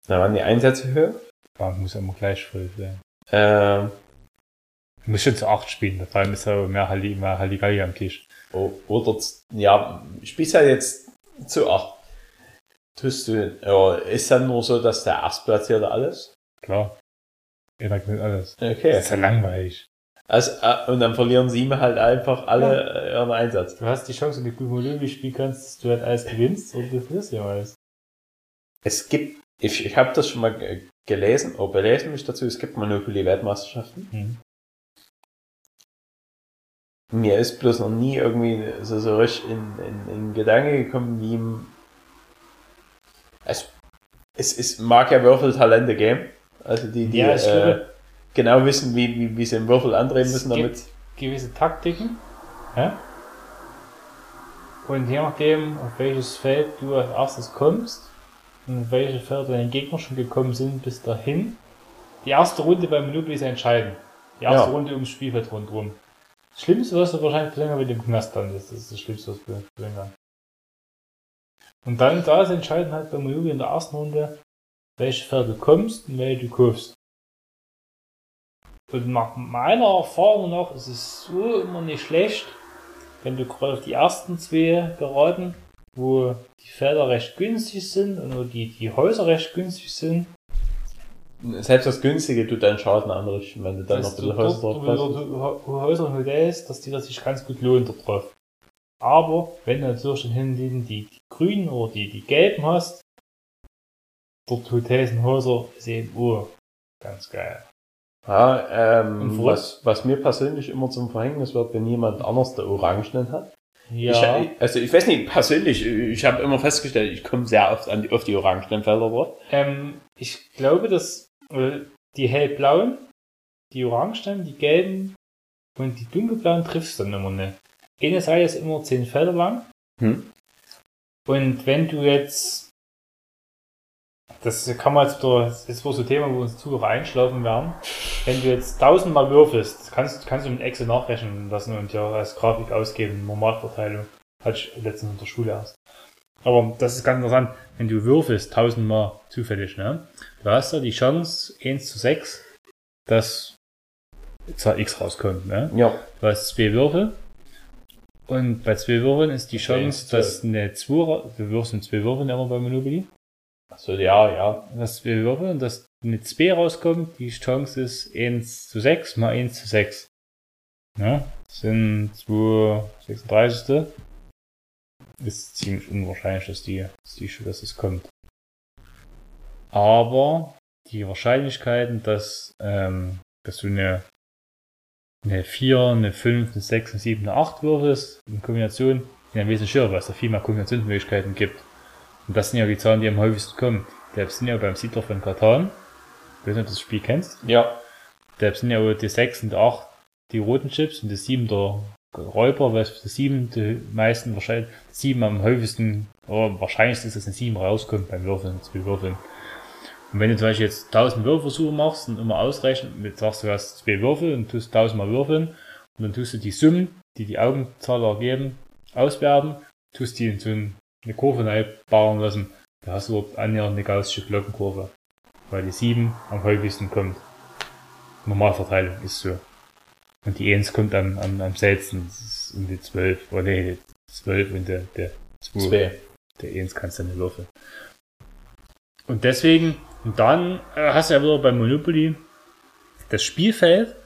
dann 0.06 0.20
waren 0.20 0.34
die 0.34 0.42
Einsätze 0.42 0.88
höher. 0.92 1.12
Die 1.12 1.58
Bank 1.58 1.78
muss 1.78 1.94
ja 1.94 2.00
immer 2.00 2.14
gleich 2.14 2.44
voll 2.46 2.68
sein. 2.76 3.00
Ähm, 3.30 3.90
Du 5.04 5.12
musst 5.12 5.24
schon 5.24 5.36
zu 5.36 5.48
acht 5.48 5.70
spielen, 5.70 6.06
vor 6.06 6.20
allem 6.20 6.34
ist 6.34 6.44
ja 6.44 6.54
mehr 6.66 6.88
Halli, 6.90 7.14
mehr 7.14 7.38
Halligalli 7.38 7.80
am 7.80 7.94
Tisch. 7.94 8.26
O- 8.52 8.72
Oder, 8.88 9.18
ja, 9.54 10.06
spielst 10.22 10.52
ja 10.52 10.60
jetzt 10.62 11.10
zu 11.46 11.70
acht. 11.70 11.94
Tust 12.94 13.26
du, 13.28 13.58
ja, 13.62 13.94
ist 13.94 14.30
dann 14.30 14.48
nur 14.48 14.62
so, 14.62 14.82
dass 14.82 15.04
der 15.04 15.14
Erstplatzierte 15.14 15.90
alles? 15.90 16.34
Klar. 16.60 16.98
Jeder 17.80 18.00
gewinnt 18.00 18.20
alles. 18.20 18.54
Das 18.58 18.76
Okay. 18.76 18.98
ist 18.98 19.08
ja 19.10 19.16
langweilig. 19.16 19.86
Also, 20.30 20.50
äh, 20.60 20.90
und 20.92 21.00
dann 21.00 21.14
verlieren 21.14 21.48
sie 21.48 21.68
halt 21.70 21.96
einfach 21.96 22.46
alle 22.46 23.06
äh, 23.08 23.12
ihren 23.12 23.32
Einsatz. 23.32 23.76
Du 23.76 23.86
hast 23.86 24.06
die 24.08 24.12
Chance, 24.12 24.38
wenn 24.44 24.50
du 24.50 24.56
gut 24.56 24.68
Monopoly 24.68 25.08
spielen 25.08 25.32
kannst, 25.32 25.64
dass 25.66 25.78
du 25.78 25.88
halt 25.88 26.02
alles 26.02 26.26
gewinnst 26.26 26.74
und 26.74 26.90
du 26.92 27.00
verlierst 27.00 27.32
ja 27.32 27.44
alles. 27.46 27.74
Es 28.84 29.08
gibt, 29.08 29.42
ich, 29.60 29.86
ich 29.86 29.96
habe 29.96 30.12
das 30.14 30.28
schon 30.28 30.42
mal 30.42 30.56
ge- 30.56 30.82
gelesen, 31.06 31.54
oder 31.56 31.72
belesen 31.72 32.12
mich 32.12 32.24
dazu, 32.24 32.44
es 32.44 32.58
gibt 32.58 32.76
Monopoly-Weltmeisterschaften. 32.76 34.08
Mhm. 34.12 34.36
Mir 37.10 37.38
ist 37.38 37.58
bloß 37.58 37.78
noch 37.80 37.88
nie 37.88 38.16
irgendwie 38.16 38.62
so, 38.82 39.00
so 39.00 39.16
richtig 39.16 39.50
in, 39.50 39.78
in, 39.78 40.14
in 40.14 40.34
Gedanke 40.34 40.84
gekommen, 40.84 41.20
wie 41.22 41.32
ihm- 41.34 41.66
es, 43.46 43.66
es, 44.36 44.58
es 44.58 44.78
mag 44.78 45.10
ja 45.10 45.22
Würfeltalente 45.22 45.96
geben. 45.96 46.28
Also 46.62 46.86
die, 46.88 47.06
die 47.06 47.16
Ja, 47.16 47.34
ich 47.34 47.46
äh, 47.46 47.50
glaube- 47.50 47.94
genau 48.34 48.64
wissen, 48.64 48.94
wie, 48.94 49.14
wie, 49.18 49.36
wie 49.36 49.46
sie 49.46 49.56
den 49.58 49.68
Würfel 49.68 49.94
andrehen 49.94 50.30
müssen, 50.30 50.50
Es 50.52 50.56
damit. 50.56 50.74
gibt 50.74 50.86
gewisse 51.16 51.52
Taktiken. 51.54 52.16
Ja? 52.76 52.98
Und 54.86 55.10
je 55.10 55.16
nachdem, 55.20 55.78
auf 55.78 55.98
welches 55.98 56.36
Feld 56.36 56.68
du 56.80 56.94
als 56.96 57.10
erstes 57.10 57.52
kommst 57.52 58.08
und 58.66 58.82
auf 58.82 58.90
welche 58.90 59.20
Felder 59.20 59.52
deine 59.52 59.68
Gegner 59.68 59.98
schon 59.98 60.16
gekommen 60.16 60.54
sind 60.54 60.82
bis 60.82 61.02
dahin. 61.02 61.56
Die 62.24 62.30
erste 62.30 62.62
Runde 62.62 62.88
beim 62.88 63.06
Monopoly 63.08 63.34
ist 63.34 63.42
entscheidend. 63.42 63.96
Die 64.40 64.44
erste 64.44 64.68
Ja. 64.68 64.74
Runde 64.74 64.92
ums 64.94 65.08
Spielfeld 65.10 65.50
rundherum. 65.52 65.92
Das 66.52 66.62
Schlimmste, 66.62 66.96
was 66.96 67.12
du 67.12 67.22
wahrscheinlich 67.22 67.54
länger 67.56 67.76
mit 67.76 67.88
dem 67.90 68.02
Knast 68.02 68.34
dann 68.34 68.54
ist, 68.54 68.72
das 68.72 68.78
ist 68.78 68.92
das 68.92 69.00
Schlimmste, 69.00 69.32
was 69.32 69.38
du 69.44 69.82
länger. 69.82 70.10
Und 71.84 72.00
dann, 72.00 72.24
da 72.24 72.42
ist 72.42 72.50
entscheidend 72.50 72.92
halt 72.92 73.10
beim 73.10 73.22
Monopoly 73.24 73.50
in 73.50 73.58
der 73.58 73.68
ersten 73.68 73.96
Runde, 73.96 74.38
welche 74.96 75.24
Felder 75.24 75.52
du 75.52 75.58
kommst 75.58 76.08
und 76.08 76.18
welche 76.18 76.46
du 76.46 76.50
kaufst. 76.54 76.94
Und 78.92 79.08
nach 79.08 79.36
meiner 79.36 79.98
Erfahrung 79.98 80.50
nach 80.50 80.74
ist 80.74 80.88
es 80.88 81.24
so 81.24 81.60
immer 81.60 81.82
nicht 81.82 82.02
schlecht, 82.02 82.46
wenn 83.22 83.36
du 83.36 83.44
gerade 83.44 83.74
auf 83.74 83.84
die 83.84 83.92
ersten 83.92 84.38
zwei 84.38 84.94
geraten, 84.98 85.54
wo 85.94 86.34
die 86.60 86.68
Felder 86.68 87.08
recht 87.08 87.36
günstig 87.36 87.90
sind 87.90 88.18
und 88.18 88.36
wo 88.36 88.44
die, 88.44 88.68
die 88.68 88.90
Häuser 88.90 89.26
recht 89.26 89.52
günstig 89.52 89.92
sind, 89.92 90.26
Selbst 91.60 91.86
das 91.86 92.00
Günstige 92.00 92.48
tut 92.48 92.62
deinen 92.62 92.78
Schaden 92.78 93.10
anrichten, 93.10 93.62
wenn 93.62 93.76
du 93.76 93.84
dann 93.84 94.00
noch 94.00 94.10
ein 94.10 94.16
bisschen 94.16 94.30
du 94.30 94.36
Häuser 94.36 94.60
dort, 94.60 94.86
drauf 94.86 95.60
hast. 95.60 95.66
wo 95.68 95.80
Häuser 95.80 96.06
und 96.06 96.14
Hotels, 96.18 96.66
dass 96.66 96.80
die 96.80 96.90
das 96.90 97.06
sich 97.06 97.22
ganz 97.22 97.46
gut 97.46 97.60
lohnt 97.60 97.88
dort 97.88 98.06
drauf. 98.06 98.34
Aber 99.00 99.52
wenn 99.64 99.80
du 99.80 99.88
natürlich 99.88 100.22
dann 100.22 100.32
hinten 100.32 100.86
die, 100.86 101.04
die 101.04 101.18
grünen 101.30 101.68
oder 101.68 101.92
die, 101.92 102.08
die 102.08 102.22
gelben 102.22 102.64
hast, 102.64 103.02
dort 104.48 104.70
Hotels 104.72 105.12
und 105.12 105.22
Häuser 105.22 105.66
ist 105.76 105.86
eben, 105.86 106.10
oh, 106.16 106.48
ganz 107.00 107.28
geil. 107.30 107.67
Ja, 108.26 109.00
ähm, 109.00 109.42
was, 109.42 109.80
was 109.84 110.04
mir 110.04 110.16
persönlich 110.20 110.68
immer 110.68 110.90
zum 110.90 111.10
Verhängnis 111.10 111.54
wird, 111.54 111.72
wenn 111.72 111.86
jemand 111.86 112.22
anders 112.22 112.54
der 112.54 112.66
Orangenen 112.66 113.32
hat. 113.32 113.54
Ja, 113.90 114.40
Ich, 114.40 114.50
also 114.60 114.78
ich 114.80 114.92
weiß 114.92 115.06
nicht, 115.06 115.30
persönlich, 115.30 115.86
ich 115.86 116.24
habe 116.26 116.42
immer 116.42 116.58
festgestellt, 116.58 117.12
ich 117.12 117.24
komme 117.24 117.46
sehr 117.46 117.72
oft 117.72 117.88
an 117.88 118.02
die, 118.02 118.10
auf 118.10 118.24
die 118.24 118.36
orangenen 118.36 118.82
Felder 118.82 119.08
drauf. 119.08 119.38
ähm, 119.50 120.00
ich 120.18 120.50
glaube, 120.52 120.88
dass 120.88 121.30
äh, 121.50 121.80
die 122.16 122.28
hellblauen, 122.28 122.98
die 123.72 123.84
orangen, 123.84 124.44
die 124.44 124.52
gelben 124.52 125.14
und 125.78 125.98
die 125.98 126.06
dunkelblauen 126.06 126.64
triffst 126.64 126.98
du 126.98 127.04
dann 127.04 127.14
immer 127.14 127.30
nicht. 127.30 127.54
Eine 128.00 128.20
Seite 128.20 128.44
ist 128.44 128.56
immer 128.56 128.82
10 128.82 129.06
Felder 129.06 129.32
lang. 129.32 129.62
Hm. 130.00 130.30
Und 131.26 131.66
wenn 131.66 131.88
du 131.88 132.02
jetzt, 132.02 132.67
das 134.42 134.72
kann 134.78 134.94
man 134.94 135.06
jetzt 135.08 135.22
das 135.22 135.68
ist 135.68 135.84
wohl 135.84 135.92
so 135.92 136.02
ein 136.02 136.08
Thema, 136.08 136.28
wo 136.28 136.34
wir 136.34 136.40
uns 136.42 136.56
Zuhörer 136.58 136.86
einschlafen 136.88 137.42
werden. 137.44 137.72
Wenn 138.24 138.40
du 138.40 138.48
jetzt 138.48 138.78
tausendmal 138.80 139.30
würfelst, 139.30 139.90
kannst, 139.92 140.26
kannst 140.26 140.46
du 140.46 140.50
mit 140.50 140.60
Excel 140.60 140.86
nachrechnen 140.86 141.50
lassen 141.50 141.76
und 141.76 141.92
ja 141.92 142.10
als 142.12 142.36
Grafik 142.36 142.70
ausgeben, 142.72 143.26
Normalverteilung. 143.26 144.06
Hatte 144.44 144.56
ich 144.58 144.72
letztens 144.82 145.12
in 145.12 145.18
der 145.18 145.26
Schule 145.26 145.50
erst. 145.52 145.74
Aber 146.44 146.76
das 146.78 146.94
ist 146.96 147.02
ganz 147.04 147.16
interessant, 147.16 147.50
wenn 147.78 147.88
du 147.88 148.04
würfelst, 148.04 148.52
tausendmal 148.52 149.12
zufällig, 149.28 149.76
ne? 149.76 150.06
Du 150.44 150.50
hast 150.50 150.72
da 150.72 150.78
die 150.78 150.90
Chance, 150.90 151.54
1 151.64 151.90
zu 151.90 151.98
6, 151.98 152.44
dass 153.08 153.56
Zahl 154.54 154.78
X 154.78 155.00
rauskommt, 155.00 155.46
ne? 155.48 155.68
Ja. 155.74 155.98
Du 156.20 156.26
hast 156.28 156.48
zwei 156.50 156.72
Würfel. 156.72 157.12
Und 158.28 158.62
bei 158.62 158.74
zwei 158.76 159.00
Würfeln 159.00 159.30
ist 159.30 159.50
die 159.52 159.58
Chance, 159.58 160.08
dass 160.14 160.44
eine 160.44 160.72
2, 160.74 160.94
ra- 161.02 161.24
du 161.36 161.50
wirfst 161.50 161.72
mit 161.72 161.82
zwei 161.82 162.02
Würfeln 162.04 162.28
immer 162.28 162.46
bei 162.46 162.58
Monopoly. 162.58 163.06
Also 163.70 163.92
ja, 163.92 164.30
ja. 164.30 164.68
Du 164.72 164.80
hast 164.80 164.96
zwei 164.96 165.16
Würfel 165.16 165.50
und 165.50 165.60
dass 165.60 165.86
eine 166.04 166.20
2 166.20 166.52
rauskommt, 166.52 167.18
die 167.18 167.28
Chance 167.28 167.82
ist 167.82 168.14
1 168.14 168.68
zu 168.68 168.80
6 168.80 169.16
mal 169.16 169.30
1 169.30 169.60
zu 169.60 169.66
6. 169.66 170.06
Ja, 170.98 171.26
sind 171.50 172.14
2 172.14 172.84
36. 173.06 173.86
Ist 175.24 175.56
ziemlich 175.56 175.90
unwahrscheinlich, 175.90 176.46
dass 176.46 176.62
die, 176.62 176.86
dass 177.04 177.14
die, 177.16 177.30
dass 177.44 177.62
es 177.62 177.76
kommt. 177.76 178.08
Aber 179.70 180.56
die 180.90 181.06
Wahrscheinlichkeiten, 181.06 182.02
dass, 182.02 182.52
ähm, 182.62 183.18
dass 183.44 183.58
du 183.58 183.66
eine, 183.66 184.02
eine 185.26 185.44
4, 185.44 185.78
eine 185.78 186.12
5, 186.12 186.52
eine 186.52 186.60
6, 186.60 186.92
eine 186.92 187.00
7, 187.00 187.28
eine 187.28 187.36
8 187.36 187.62
würfelst, 187.62 188.20
in 188.28 188.40
Kombination, 188.40 189.00
sind 189.32 189.40
ja 189.40 189.48
wesentlich 189.48 189.74
höher, 189.74 189.90
weil 189.90 189.98
es 189.98 190.06
da 190.06 190.12
viel 190.12 190.30
mehr 190.30 190.40
Kombinationsmöglichkeiten 190.40 191.34
gibt. 191.34 191.60
Und 192.28 192.36
das 192.36 192.50
sind 192.50 192.60
ja 192.60 192.66
die 192.66 192.78
Zahlen, 192.78 193.00
die 193.00 193.08
am 193.08 193.16
häufigsten 193.16 193.56
kommen. 193.56 193.86
Der 194.14 194.28
sind 194.28 194.48
ja 194.48 194.56
beim 194.56 194.76
Siedler 194.76 195.02
von 195.02 195.20
Katan. 195.20 195.70
Ich 196.42 196.46
weiß 196.46 196.54
nicht, 196.54 196.62
ob 196.62 196.66
du 196.66 196.72
das 196.72 196.80
Spiel 196.80 197.00
kennst. 197.00 197.38
Ja. 197.46 197.78
Da 198.38 198.54
sind 198.54 198.70
ja 198.70 198.94
die 198.94 199.08
6 199.08 199.42
und 199.44 199.54
8 199.54 199.86
die 200.32 200.38
roten 200.38 200.68
Chips 200.68 201.02
und 201.02 201.08
die 201.08 201.16
7 201.16 201.48
der 201.48 201.80
Räuber, 202.16 202.72
weil 202.72 202.82
es 202.82 203.02
die 203.02 203.08
7 203.08 203.50
die 203.50 203.80
meisten 203.92 204.34
wahrscheinlich, 204.34 204.68
7 204.90 205.22
am 205.22 205.42
häufigsten, 205.42 206.06
oder 206.26 206.60
wahrscheinlich 206.60 207.04
ist 207.04 207.16
es 207.16 207.26
eine 207.26 207.34
7 207.34 207.56
rauskommt 207.56 208.10
beim 208.10 208.24
Würfeln, 208.24 208.62
zwei 208.62 208.84
Würfeln. 208.84 209.16
Und 210.12 210.20
wenn 210.20 210.30
du 210.30 210.36
zum 210.36 210.48
Beispiel 210.48 210.66
jetzt 210.66 210.86
1000 210.86 211.24
Würfelversuche 211.24 211.72
machst 211.72 212.08
und 212.08 212.18
immer 212.18 212.38
ausrechnest, 212.38 212.96
mit 212.96 213.18
sagst 213.18 213.42
du 213.42 213.50
hast 213.50 213.78
zwei 213.78 214.00
Würfel 214.00 214.34
und 214.34 214.50
tust 214.50 214.74
1000 214.74 214.98
mal 214.98 215.08
würfeln 215.08 215.48
und 215.98 216.02
dann 216.02 216.12
tust 216.12 216.34
du 216.34 216.38
die 216.38 216.50
Summen, 216.50 216.88
die 217.18 217.26
die 217.26 217.38
Augenzahl 217.38 218.02
ergeben, 218.02 218.58
auswerten, 218.94 219.56
tust 219.94 220.18
die 220.18 220.28
in 220.28 220.38
so 220.38 220.50
ein- 220.50 220.74
eine 221.04 221.14
Kurve 221.14 221.44
neu 221.44 221.64
bauen 221.90 222.20
lassen, 222.20 222.50
da 222.84 222.92
hast 222.92 223.08
du 223.08 223.14
dort 223.14 223.38
annähernd 223.38 223.72
eine 223.72 223.84
gaussische 223.84 224.26
Glockenkurve. 224.26 224.90
Weil 225.50 225.62
die 225.62 225.72
7 225.72 226.14
am 226.30 226.42
häufigsten 226.42 226.90
kommt. 226.90 227.16
Normalverteilung 228.26 229.02
ist 229.02 229.20
so. 229.20 229.38
Und 230.26 230.38
die 230.38 230.52
1 230.52 230.72
kommt 230.72 230.94
am, 230.94 231.18
am, 231.18 231.40
am 231.40 231.56
seltensten. 231.56 232.06
Das 232.06 232.20
ist 232.20 232.54
um 232.54 232.68
die 232.68 232.80
12. 232.80 233.32
Oder 233.32 233.42
nee, 233.42 233.72
die 233.72 233.78
12 234.12 234.52
und 234.52 234.68
der, 234.68 234.80
der 234.96 235.10
2. 235.40 235.60
Zwei. 235.60 235.98
Der 236.42 236.50
1 236.50 236.74
kannst 236.74 236.98
du 236.98 237.04
nicht 237.04 237.16
würfeln. 237.16 237.48
Und 239.06 239.24
deswegen, 239.24 239.76
und 240.04 240.18
dann 240.18 240.60
äh, 240.76 240.92
hast 240.92 241.08
du 241.08 241.14
ja 241.14 241.22
wieder 241.22 241.38
beim 241.38 241.58
Monopoly 241.58 242.14
das 243.08 243.22
Spielfeld 243.22 243.96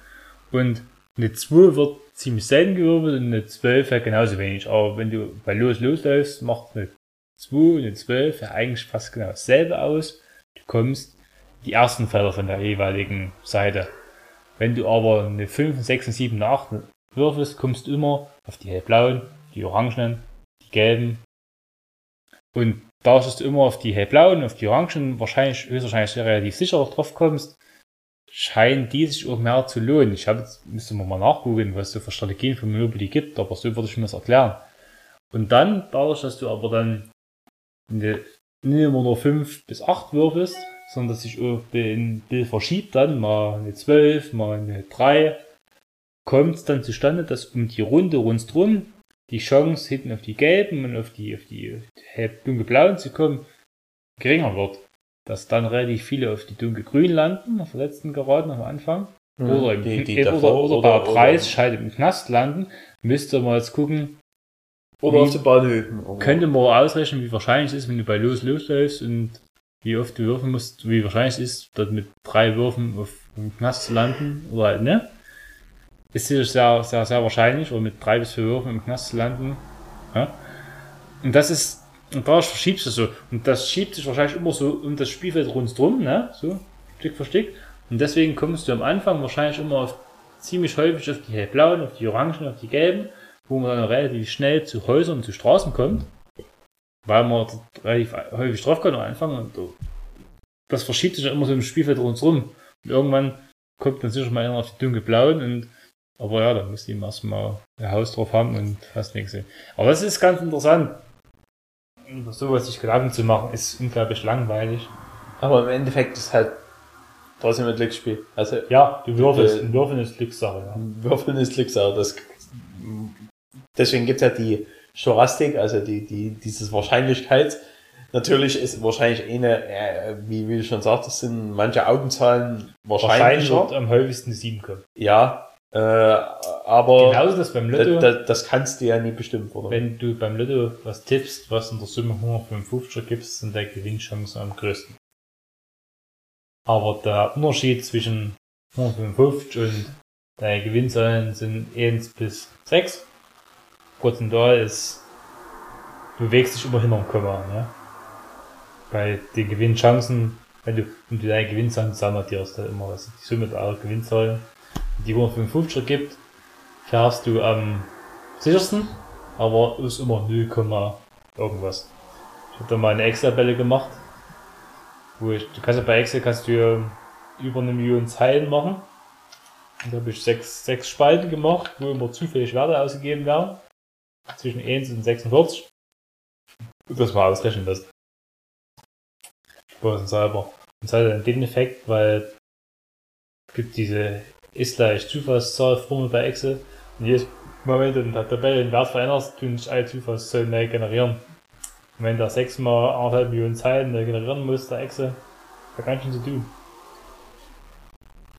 und 0.52 0.82
eine 1.16 1.32
2 1.32 1.74
wird 1.74 2.01
ziemlich 2.22 2.46
selten 2.46 2.76
gewürfelt 2.76 3.20
und 3.20 3.26
eine 3.26 3.44
12 3.44 3.90
ja 3.90 3.98
genauso 3.98 4.38
wenig. 4.38 4.68
Aber 4.68 4.96
wenn 4.96 5.10
du 5.10 5.34
bei 5.44 5.54
Los 5.54 5.80
losläufst, 5.80 6.42
macht 6.42 6.76
eine 6.76 6.88
2 7.38 7.56
und 7.56 7.78
eine 7.78 7.94
12 7.94 8.40
ja 8.42 8.50
eigentlich 8.52 8.84
fast 8.84 9.12
genau 9.12 9.26
dasselbe 9.26 9.80
aus. 9.80 10.22
Du 10.56 10.62
kommst 10.66 11.18
die 11.64 11.72
ersten 11.72 12.08
Felder 12.08 12.32
von 12.32 12.46
der 12.46 12.60
jeweiligen 12.60 13.32
Seite. 13.42 13.88
Wenn 14.58 14.74
du 14.74 14.88
aber 14.88 15.26
eine 15.26 15.48
5, 15.48 15.80
6, 15.80 16.06
7, 16.06 16.42
8 16.42 16.82
würfelst, 17.14 17.58
kommst 17.58 17.86
du 17.86 17.94
immer 17.94 18.30
auf 18.46 18.58
die 18.58 18.70
hellblauen, 18.70 19.22
die 19.54 19.64
orangenen, 19.64 20.22
die 20.62 20.70
gelben. 20.70 21.18
Und 22.54 22.82
da 23.02 23.18
du 23.18 23.44
immer 23.44 23.62
auf 23.62 23.78
die 23.78 23.92
hellblauen, 23.92 24.44
auf 24.44 24.54
die 24.54 24.68
orangen, 24.68 25.18
wahrscheinlich, 25.18 25.68
höchstwahrscheinlich 25.68 26.16
relativ 26.18 26.54
sicher 26.54 26.84
drauf 26.84 27.14
kommst, 27.14 27.56
scheinen 28.34 28.88
die 28.88 29.06
sich 29.06 29.28
auch 29.28 29.38
mehr 29.38 29.66
zu 29.66 29.78
lohnen. 29.78 30.14
Ich 30.14 30.26
habe 30.26 30.40
jetzt, 30.40 30.66
müsste 30.66 30.94
man 30.94 31.06
mal 31.06 31.18
nachgucken, 31.18 31.74
was 31.74 31.88
es 31.88 31.92
so 31.92 32.00
für 32.00 32.10
Strategien 32.10 32.56
für 32.56 32.64
Monopoly 32.64 33.08
gibt, 33.08 33.38
aber 33.38 33.54
so 33.54 33.76
würde 33.76 33.88
ich 33.88 33.96
mir 33.98 34.04
das 34.04 34.14
erklären. 34.14 34.56
Und 35.32 35.52
dann, 35.52 35.88
dadurch, 35.92 36.22
dass 36.22 36.38
du 36.38 36.48
aber 36.48 36.70
dann 36.70 37.10
eine, 37.90 38.20
nicht 38.64 38.84
immer 38.84 39.02
nur 39.02 39.16
5 39.16 39.66
bis 39.66 39.82
8 39.82 40.14
würfelst, 40.14 40.56
sondern 40.94 41.10
dass 41.10 41.22
sich 41.22 41.38
auch 41.40 41.62
ein 41.74 42.22
Bild 42.28 42.48
verschiebt, 42.48 42.94
dann 42.94 43.20
mal 43.20 43.60
eine 43.60 43.74
12, 43.74 44.32
mal 44.32 44.58
eine 44.58 44.84
3, 44.84 45.38
kommt 46.24 46.54
es 46.54 46.64
dann 46.64 46.82
zustande, 46.82 47.24
dass 47.24 47.46
um 47.46 47.68
die 47.68 47.82
Runde 47.82 48.16
rundherum 48.16 48.92
die 49.30 49.38
Chance 49.38 49.88
hinten 49.88 50.12
auf 50.12 50.22
die 50.22 50.34
gelben 50.34 50.84
und 50.84 50.96
auf 50.96 51.10
die, 51.10 51.34
auf 51.34 51.44
die 51.44 51.82
dunkelblauen 52.44 52.96
zu 52.96 53.10
kommen 53.10 53.44
geringer 54.20 54.54
wird. 54.56 54.78
Dass 55.24 55.48
dann 55.48 55.66
relativ 55.66 56.04
viele 56.04 56.32
auf 56.32 56.46
die 56.46 56.56
dunkelgrün 56.56 57.12
landen, 57.12 57.60
auf 57.60 57.72
der 57.72 57.80
letzten 57.80 58.12
Geraden 58.12 58.50
am 58.50 58.62
Anfang. 58.62 59.08
Oder, 59.40 59.74
im, 59.74 59.82
die, 59.82 60.04
die 60.04 60.20
oder, 60.20 60.32
davor, 60.32 60.64
oder, 60.64 60.82
bei 60.82 60.98
der 60.98 61.12
Preisscheide 61.12 61.76
im 61.76 61.90
Knast 61.90 62.28
landen. 62.28 62.66
Müsste 63.02 63.40
man 63.40 63.54
jetzt 63.54 63.72
gucken, 63.72 64.18
oder 65.00 65.18
Wie- 65.18 65.22
auf 65.22 65.32
den 65.32 65.42
Bahnhöfen. 65.42 66.04
Oder- 66.04 66.18
könnte 66.24 66.46
man 66.46 66.62
ausrechnen, 66.62 67.22
wie 67.22 67.32
wahrscheinlich 67.32 67.72
es 67.72 67.78
ist, 67.78 67.88
wenn 67.88 67.98
du 67.98 68.04
bei 68.04 68.16
Los 68.18 68.42
losläufst 68.42 69.02
und 69.02 69.30
wie 69.82 69.96
oft 69.96 70.16
du 70.16 70.22
würfeln 70.22 70.52
musst, 70.52 70.88
wie 70.88 71.02
wahrscheinlich 71.02 71.34
es 71.34 71.40
ist, 71.40 71.70
dort 71.74 71.90
mit 71.90 72.06
drei 72.22 72.54
Würfen 72.54 72.96
auf 72.96 73.10
dem 73.36 73.56
Knast 73.56 73.86
zu 73.86 73.94
landen 73.94 74.46
oder 74.52 74.64
halt, 74.68 74.82
ne? 74.82 75.08
Ist 76.12 76.28
sicher 76.28 76.44
sehr, 76.44 76.84
sehr, 76.84 77.04
sehr 77.04 77.22
wahrscheinlich, 77.22 77.72
oder 77.72 77.80
mit 77.80 77.94
drei 78.04 78.20
bis 78.20 78.34
vier 78.34 78.44
Würfen 78.44 78.70
im 78.70 78.84
Knast 78.84 79.08
zu 79.08 79.16
landen. 79.16 79.56
Ja? 80.14 80.32
Und 81.24 81.34
das 81.34 81.50
ist, 81.50 81.81
und 82.14 82.26
da 82.26 82.40
verschiebst 82.40 82.86
du 82.86 82.90
so. 82.90 83.08
Und 83.30 83.46
das 83.46 83.70
schiebt 83.70 83.94
sich 83.94 84.06
wahrscheinlich 84.06 84.36
immer 84.36 84.52
so 84.52 84.70
um 84.70 84.96
das 84.96 85.08
Spielfeld 85.08 85.48
rundherum, 85.54 86.02
ne? 86.02 86.30
So, 86.40 86.58
Stück 86.98 87.16
für 87.16 87.24
Stück. 87.24 87.48
Und 87.90 88.00
deswegen 88.00 88.34
kommst 88.34 88.68
du 88.68 88.72
am 88.72 88.82
Anfang 88.82 89.20
wahrscheinlich 89.22 89.58
immer 89.58 89.78
auf, 89.78 89.98
ziemlich 90.38 90.76
häufig 90.76 91.10
auf 91.10 91.18
die 91.26 91.32
hellblauen, 91.32 91.82
auf 91.82 91.96
die 91.98 92.08
orangen, 92.08 92.48
auf 92.48 92.60
die 92.60 92.68
gelben, 92.68 93.08
wo 93.48 93.58
man 93.58 93.76
dann 93.76 93.84
relativ 93.84 94.30
schnell 94.30 94.64
zu 94.64 94.86
Häusern 94.86 95.18
und 95.18 95.24
zu 95.24 95.32
Straßen 95.32 95.72
kommt 95.72 96.04
weil 97.06 97.24
man 97.24 97.46
relativ 97.84 98.14
häufig 98.32 98.62
drauf 98.62 98.80
kann 98.80 98.94
am 98.94 99.00
Anfang 99.00 99.36
und 99.36 99.74
das 100.68 100.84
verschiebt 100.84 101.16
sich 101.16 101.26
immer 101.26 101.46
so 101.46 101.52
im 101.52 101.62
Spielfeld 101.62 101.98
rundherum. 101.98 102.50
Und 102.84 102.90
irgendwann 102.90 103.38
kommt 103.80 104.02
dann 104.02 104.10
sicher 104.10 104.30
mal 104.30 104.44
einer 104.44 104.58
auf 104.58 104.72
die 104.72 104.84
dunkelblauen 104.84 105.42
und 105.42 105.68
aber 106.18 106.40
ja, 106.40 106.54
dann 106.54 106.70
musst 106.70 106.86
du 106.86 106.92
ihm 106.92 107.02
erstmal 107.02 107.58
ein 107.80 107.90
Haus 107.90 108.14
drauf 108.14 108.32
haben 108.32 108.54
und 108.56 108.76
hast 108.94 109.14
nichts. 109.14 109.36
Aber 109.76 109.88
das 109.88 110.02
ist 110.02 110.20
ganz 110.20 110.40
interessant. 110.40 110.94
Über 112.08 112.32
sowas 112.32 112.66
sich 112.66 112.80
Gedanken 112.80 113.10
zu 113.12 113.24
machen, 113.24 113.52
ist 113.52 113.80
unglaublich 113.80 114.22
langweilig. 114.24 114.88
Aber 115.40 115.62
im 115.62 115.68
Endeffekt 115.68 116.16
ist 116.16 116.32
halt 116.32 116.52
trotzdem 117.40 117.66
ein 117.66 117.76
Glücksspiel. 117.76 118.24
Also 118.36 118.56
Ja, 118.68 119.02
du 119.06 119.16
würfelst, 119.18 119.58
Äh, 119.58 119.60
ein 119.62 119.72
Würfeln 119.72 119.98
ist 120.00 120.16
Glückssache, 120.18 120.58
ja. 120.66 120.74
Würfeln 121.02 121.36
ist 121.36 121.54
Glückssache. 121.54 121.94
Das, 121.94 122.14
deswegen 123.76 124.06
gibt 124.06 124.22
es 124.22 124.28
ja 124.28 124.34
die 124.34 124.66
Storastik, 124.94 125.56
also 125.56 125.80
die, 125.80 126.06
die, 126.06 126.30
dieses 126.30 126.72
Wahrscheinlichkeit. 126.72 127.56
Natürlich 128.12 128.60
ist 128.60 128.82
wahrscheinlich 128.82 129.24
eine, 129.28 129.64
äh, 129.66 130.16
wie, 130.28 130.46
wie 130.48 130.58
du 130.58 130.64
schon 130.64 130.82
sagtest, 130.82 131.20
sind 131.20 131.52
manche 131.52 131.86
Augenzahlen 131.88 132.74
Wahrscheinlich 132.84 133.50
wahrscheinlicher. 133.50 133.54
wird 133.54 133.72
am 133.72 133.88
häufigsten 133.88 134.30
die 134.30 134.36
7 134.36 134.60
kommen. 134.62 134.84
Ja, 134.94 135.48
Äh, 135.72 135.78
aber 135.78 137.12
Genauso 137.12 137.36
das 137.38 137.54
beim 137.54 137.70
Lotto, 137.70 137.98
da, 137.98 138.12
das 138.12 138.44
kannst 138.44 138.80
du 138.80 138.84
ja 138.84 138.98
nie 138.98 139.10
bestimmen, 139.10 139.50
oder? 139.52 139.70
wenn 139.70 139.98
du 139.98 140.14
beim 140.14 140.36
Lotto 140.36 140.72
was 140.84 141.04
tippst, 141.04 141.50
was 141.50 141.72
in 141.72 141.78
der 141.78 141.86
Summe 141.86 142.12
155 142.14 143.06
gibst, 143.06 143.38
sind 143.38 143.56
deine 143.56 143.70
Gewinnchancen 143.70 144.42
am 144.42 144.54
größten. 144.54 144.96
Aber 146.68 147.00
der 147.02 147.34
Unterschied 147.36 147.84
zwischen 147.86 148.36
155 148.76 149.62
und 149.62 149.86
deine 150.38 150.62
Gewinnzahlen 150.62 151.34
sind 151.34 151.74
1 151.74 152.12
bis 152.14 152.50
6. 152.66 153.06
Prozentual 153.98 154.58
ist, 154.60 155.02
du 156.18 156.26
bewegst 156.26 156.56
dich 156.56 156.66
immer 156.66 156.82
hinter 156.82 156.96
dem 156.96 157.08
Komma, 157.08 157.46
ne? 157.46 157.66
Bei 158.90 159.18
den 159.34 159.48
Gewinnchancen, 159.48 160.36
wenn 160.64 160.76
du, 160.76 160.86
wenn 161.08 161.18
du 161.18 161.28
deine 161.28 161.48
Gewinnzahlen 161.48 161.94
zusammenadierst, 161.94 162.58
dann 162.58 162.68
immer, 162.68 162.88
also 162.88 163.10
die 163.18 163.24
Summe 163.24 163.56
aller 163.56 163.76
Gewinnzahlen, 163.76 164.38
die 165.06 165.14
155 165.14 165.86
gibt, 165.86 166.16
fährst 166.86 167.26
du 167.26 167.42
am 167.42 167.82
sichersten, 168.38 168.88
aber 169.38 169.78
ist 169.80 169.98
immer 169.98 170.28
0, 170.28 170.94
irgendwas. 171.36 171.90
Ich 172.52 172.60
habe 172.60 172.68
da 172.68 172.76
mal 172.76 172.94
eine 172.94 173.04
Excel-Tabelle 173.04 173.56
gemacht, 173.56 173.90
wo 175.18 175.32
ich, 175.32 175.48
du 175.52 175.60
kannst 175.60 175.78
ja 175.78 175.84
bei 175.84 176.00
Excel 176.00 176.20
kannst 176.20 176.46
du 176.48 176.84
über 177.40 177.60
eine 177.60 177.72
Million 177.72 178.06
Zeilen 178.06 178.50
machen. 178.50 178.82
Und 179.84 179.92
da 179.92 179.98
habe 179.98 180.10
ich 180.10 180.22
sechs, 180.22 180.64
sechs 180.64 180.88
Spalten 180.88 181.30
gemacht, 181.30 181.72
wo 181.78 181.90
immer 181.90 182.12
zufällig 182.12 182.54
Werte 182.54 182.80
ausgegeben 182.80 183.24
werden. 183.24 183.58
Zwischen 184.36 184.60
1 184.60 184.90
und 184.90 185.02
46. 185.02 185.68
Und 186.88 187.00
das 187.00 187.14
mal 187.14 187.30
ausrechnen 187.30 187.64
lassen. 187.64 187.90
Spaß 189.70 190.08
selber. 190.08 190.44
Und 190.46 190.84
es 190.84 190.92
hat 190.92 191.06
dann 191.06 191.24
den 191.24 191.42
Effekt, 191.42 191.88
weil 191.88 192.32
es 193.48 193.54
gibt 193.54 193.76
diese 193.76 194.22
ist 194.54 194.76
gleich 194.76 195.08
Zufallszahlformel 195.08 196.08
bei 196.08 196.26
Excel. 196.26 196.60
Und 196.98 197.06
jedes 197.06 197.26
Mal, 197.64 197.80
wenn 197.80 197.94
du 197.94 198.00
in 198.00 198.12
der 198.12 198.28
Tabelle 198.28 198.62
den 198.64 198.72
Wert 198.72 198.88
veränderst, 198.88 199.38
tun 199.38 199.56
sich 199.56 199.70
alle 199.70 199.86
Zufallszahlen 199.86 200.50
neu 200.50 200.68
generieren. 200.68 201.16
Und 201.98 202.04
wenn 202.04 202.18
der 202.18 202.30
sechsmal 202.30 202.94
anderthalb 202.94 203.30
Millionen 203.30 203.54
Zeilen 203.54 203.92
neu 203.92 204.04
generieren 204.04 204.44
muss, 204.44 204.68
der 204.68 204.80
Excel, 204.80 205.12
da 205.76 205.82
ganz 205.82 206.02
schön 206.02 206.12
zu 206.12 206.18
tun. 206.18 206.44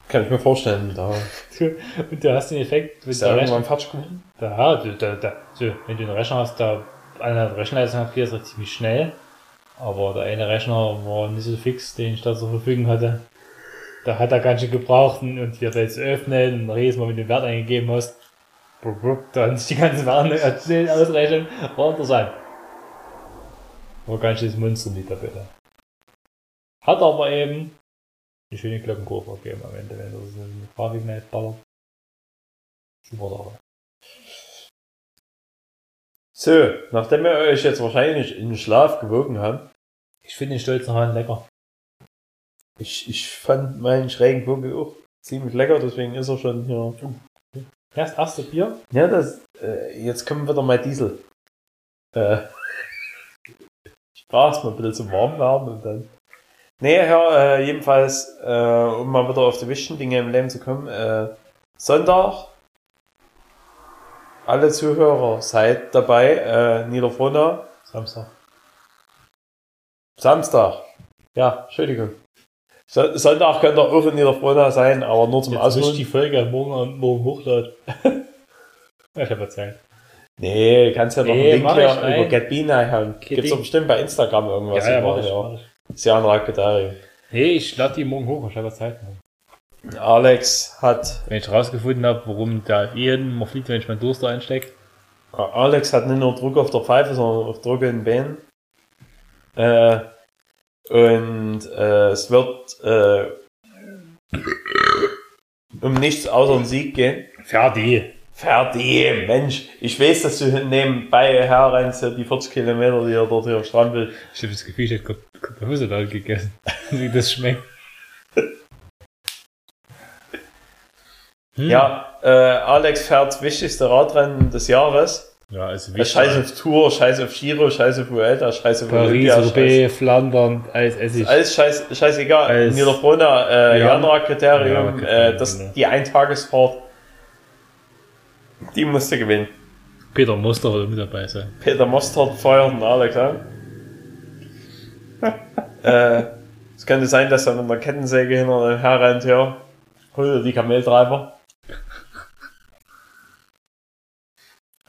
Kann 0.10 0.23
ich 0.23 0.30
mir 0.30 0.40
vorstellen. 0.40 0.91
Da 0.95 1.10
Und 2.11 2.23
du 2.23 2.35
hast 2.35 2.52
den 2.52 2.60
Effekt, 2.60 3.07
wenn 3.07 3.18
der 3.18 3.35
irgendwann 3.35 3.64
fertig 3.64 3.91
geworden. 3.91 4.23
da, 4.40 4.76
da, 4.76 4.91
da, 4.91 5.15
da, 5.15 5.34
so, 5.53 5.72
wenn 5.88 5.98
du 5.98 6.03
einen 6.03 6.11
Rechner 6.11 6.38
hast, 6.38 6.60
der 6.60 6.84
eine 7.19 7.56
Rechenleistung 7.56 8.02
hat, 8.02 8.14
geht 8.14 8.31
das 8.31 8.44
ziemlich 8.44 8.72
schnell. 8.72 9.14
Aber 9.80 10.14
der 10.14 10.23
eine 10.23 10.48
Rechner 10.48 10.76
war 11.06 11.30
nicht 11.30 11.45
so 11.45 11.56
fix, 11.56 11.95
den 11.95 12.14
ich 12.14 12.22
da 12.22 12.35
zur 12.35 12.49
Verfügung 12.49 12.88
hatte. 12.88 13.22
Da 14.05 14.19
hat 14.19 14.31
er 14.31 14.39
ganz 14.39 14.61
schön 14.61 14.71
gebraucht 14.71 15.21
und 15.21 15.39
und 15.39 15.61
wir 15.61 15.71
jetzt 15.71 15.97
öffnen 15.97 16.69
und 16.69 16.77
jedes 16.77 16.97
Mal, 16.97 17.07
wenn 17.07 17.15
du 17.15 17.23
den 17.23 17.30
Wert 17.30 17.43
eingegeben 17.43 17.89
hast, 17.91 18.19
brup, 18.81 19.01
brup, 19.01 19.34
da 19.34 19.47
haben 19.47 19.57
sich 19.57 19.75
die 19.75 19.81
ganzen 19.81 20.05
Werte 20.05 20.39
erzählen, 20.39 20.89
ausrechnen, 20.89 21.47
war 21.77 21.91
interessant. 21.91 22.34
War 24.05 24.17
ganz 24.17 24.39
schönes 24.39 24.57
Monster, 24.57 24.89
die 24.89 25.05
Tabelle. 25.05 25.47
Hat 26.81 27.01
aber 27.01 27.30
eben 27.30 27.71
eine 28.51 28.59
schöne 28.59 28.81
Glockenkurve 28.81 29.38
gegeben 29.38 29.61
am 29.63 29.75
Ende, 29.75 29.97
wenn 29.97 30.11
das 30.11 30.35
eine 30.35 30.67
Grafik 30.75 31.05
nicht 31.05 31.31
ballert. 31.31 31.55
Super 33.09 33.30
Sache. 33.30 33.57
So, 36.35 36.73
nachdem 36.91 37.23
wir 37.23 37.31
euch 37.31 37.63
jetzt 37.63 37.81
wahrscheinlich 37.81 38.38
in 38.38 38.49
den 38.49 38.57
Schlaf 38.57 38.99
gewogen 38.99 39.38
haben, 39.38 39.69
Ich 40.25 40.35
finde 40.35 40.55
den 40.55 40.59
stolzen 40.59 40.93
Hahn 40.93 41.13
lecker. 41.13 41.47
Ich, 42.79 43.09
ich 43.09 43.29
fand 43.29 43.79
meinen 43.79 44.09
schrägen 44.09 44.45
Vogel 44.45 44.73
auch 44.73 44.95
ziemlich 45.21 45.53
lecker, 45.53 45.79
deswegen 45.79 46.15
ist 46.15 46.29
er 46.29 46.37
schon 46.37 46.65
hier. 46.65 46.93
Ja, 47.95 48.05
das 48.05 48.17
erste 48.17 48.43
Bier. 48.43 48.79
Ja, 48.91 49.07
das, 49.07 49.41
äh, 49.61 50.03
jetzt 50.03 50.25
kommen 50.25 50.47
wieder 50.47 50.61
mal 50.61 50.79
Diesel. 50.79 51.19
Äh, 52.15 52.37
ich 54.15 54.27
brauche 54.27 54.57
es 54.57 54.63
mal 54.63 54.71
ein 54.71 54.77
bisschen 54.77 54.93
zum 54.93 55.11
Warmwerden 55.11 55.69
und 55.69 55.85
dann. 55.85 56.09
Nee, 56.81 56.97
ja, 56.97 57.55
äh, 57.55 57.65
jedenfalls, 57.65 58.37
äh, 58.41 58.45
um 58.47 59.09
mal 59.09 59.29
wieder 59.29 59.41
auf 59.41 59.59
die 59.59 59.67
wichtigen 59.67 59.99
Dinge 59.99 60.19
im 60.19 60.31
Leben 60.31 60.49
zu 60.49 60.59
kommen, 60.59 60.87
äh, 60.87 61.29
Sonntag, 61.77 62.47
alle 64.45 64.69
Zuhörer, 64.69 65.41
seid 65.41 65.95
dabei, 65.95 66.35
äh, 66.35 66.87
Niederfrohnau, 66.87 67.63
Samstag. 67.83 68.27
Samstag. 70.19 70.83
Ja, 71.35 71.63
Entschuldigung. 71.65 72.22
So, 72.93 73.17
Sonntag 73.17 73.59
könnt 73.59 73.75
ihr 73.75 73.81
auch 73.81 74.05
in 74.05 74.13
Niederfrohnau 74.13 74.69
sein, 74.69 75.01
aber 75.01 75.25
nur 75.27 75.41
zum 75.41 75.53
Jetzt 75.53 75.63
Ausruhen. 75.63 75.95
die 75.95 76.05
Folge 76.05 76.45
morgen, 76.45 76.99
morgen 76.99 77.23
hochladen. 77.23 77.71
ich 79.17 79.29
habe 79.31 79.47
Zeit. 79.49 79.79
Nee, 80.39 80.91
kannst 80.93 81.17
ja 81.17 81.23
noch 81.23 81.33
Nee, 81.33 81.53
einen 81.53 81.63
Link 81.63 81.73
hier 81.73 81.95
nein. 81.95 82.19
über 82.19 82.29
GetBean 82.29 82.91
hauen. 82.91 83.15
Okay, 83.17 83.33
Gibt's 83.33 83.49
doch 83.49 83.57
bestimmt 83.57 83.87
bei 83.87 83.99
Instagram 83.99 84.47
irgendwas. 84.47 84.85
ja, 84.85 84.91
ja, 84.93 84.99
über- 84.99 85.59
ich, 85.95 86.05
ja 86.05 86.17
ein 86.19 86.23
Raketari. 86.25 86.91
Nee, 87.31 87.53
ich 87.53 87.75
lade 87.77 87.95
die 87.95 88.05
morgen 88.05 88.27
hoch, 88.27 88.47
ich 88.47 88.55
habe 88.55 88.69
Zeit. 88.71 88.99
Alex 89.99 90.77
hat, 90.79 91.21
Wenn 91.27 91.37
ich 91.39 91.51
rausgefunden 91.51 92.05
habe, 92.05 92.21
warum 92.27 92.63
der 92.63 92.91
jeden 92.93 93.35
man 93.39 93.47
fliegt, 93.47 93.69
wenn 93.69 93.81
ich 93.81 93.87
meinen 93.87 94.01
Durst 94.01 94.21
da 94.21 94.27
einstecke. 94.27 94.67
Alex 95.31 95.93
hat 95.93 96.05
nicht 96.05 96.19
nur 96.19 96.35
Druck 96.35 96.57
auf 96.57 96.69
der 96.69 96.81
Pfeife, 96.81 97.15
sondern 97.15 97.49
auch 97.49 97.57
Druck 97.59 97.81
in 97.81 98.03
den 98.03 98.03
Beinen. 98.03 98.37
Äh, 99.55 100.12
und 100.89 101.61
äh, 101.76 102.10
es 102.10 102.30
wird 102.30 102.80
äh, 102.84 103.31
um 105.81 105.93
nichts 105.95 106.27
außer 106.27 106.55
einen 106.55 106.65
Sieg 106.65 106.95
gehen. 106.95 107.26
Fertig. 107.43 108.14
Fertig, 108.34 109.27
Mensch. 109.27 109.68
Ich 109.80 109.99
weiß, 109.99 110.23
dass 110.23 110.39
du 110.39 110.45
nebenbei 110.65 111.43
herrennst, 111.47 112.03
die 112.18 112.26
40 112.26 112.51
Kilometer, 112.51 113.05
die 113.05 113.14
er 113.14 113.27
dort 113.27 113.45
hier 113.45 113.64
strampelt. 113.64 114.14
Ich 114.34 114.41
habe 114.41 114.51
das 114.51 114.65
Gefühl, 114.65 114.85
ich 114.85 114.91
hätte 114.91 115.15
Kartoffelsalat 115.39 116.10
gegessen. 116.10 116.51
Wie 116.89 117.10
das 117.10 117.31
schmeckt. 117.31 117.61
Hm. 121.55 121.69
Ja, 121.69 122.18
äh, 122.23 122.27
Alex 122.27 123.07
fährt 123.07 123.27
das 123.27 123.41
wichtigste 123.43 123.88
Radrennen 123.88 124.49
des 124.49 124.68
Jahres. 124.68 125.32
Ja, 125.49 125.67
also 125.67 125.93
wie 125.93 126.03
Scheiß 126.03 126.37
auf 126.37 126.59
Tour, 126.59 126.89
Scheiß 126.89 127.19
auf 127.21 127.31
Giro, 127.33 127.69
Scheiß 127.69 127.99
auf 127.99 128.09
Vuelta, 128.09 128.51
Scheiß 128.51 128.83
auf 128.83 128.89
Paris, 128.89 129.09
Olympia, 129.09 129.35
Roubaix, 129.39 129.95
Flandern, 129.97 130.65
alles 130.73 130.95
Essig. 130.97 131.27
alles 131.27 131.53
scheiß, 131.53 131.85
scheißegal. 131.91 132.47
Alles- 132.49 132.73
Niederfrohna, 132.75 133.49
äh, 133.49 133.79
Ja. 133.79 133.87
Janra-Kriterium, 133.93 134.99
Ja, 135.03 135.07
äh, 135.07 135.37
das, 135.37 135.59
genau. 135.59 135.71
die 135.75 135.85
Eintagesfahrt, 135.85 136.77
die 138.75 138.85
musste 138.85 139.19
gewinnen. 139.19 139.47
Peter 140.15 140.35
Muster 140.35 140.73
wird 140.73 140.89
mit 140.89 140.99
dabei 140.99 141.27
sein. 141.27 141.51
Peter 141.59 141.85
Mostert 141.85 142.33
feuert 142.35 142.71
den 142.71 142.81
Alex 142.83 143.15
an. 143.17 143.35
äh, 145.83 146.23
es 146.75 146.85
könnte 146.85 147.05
sein, 147.07 147.29
dass 147.29 147.45
er 147.47 147.53
mit 147.55 147.65
einer 147.65 147.77
Kettensäge 147.79 148.37
hinter 148.37 148.69
dem 148.69 148.79
herrennt, 148.79 149.23
ja. 149.25 149.57
Hol 150.15 150.37
dir 150.37 150.43
die 150.43 150.53
Kameltreiber. 150.53 151.33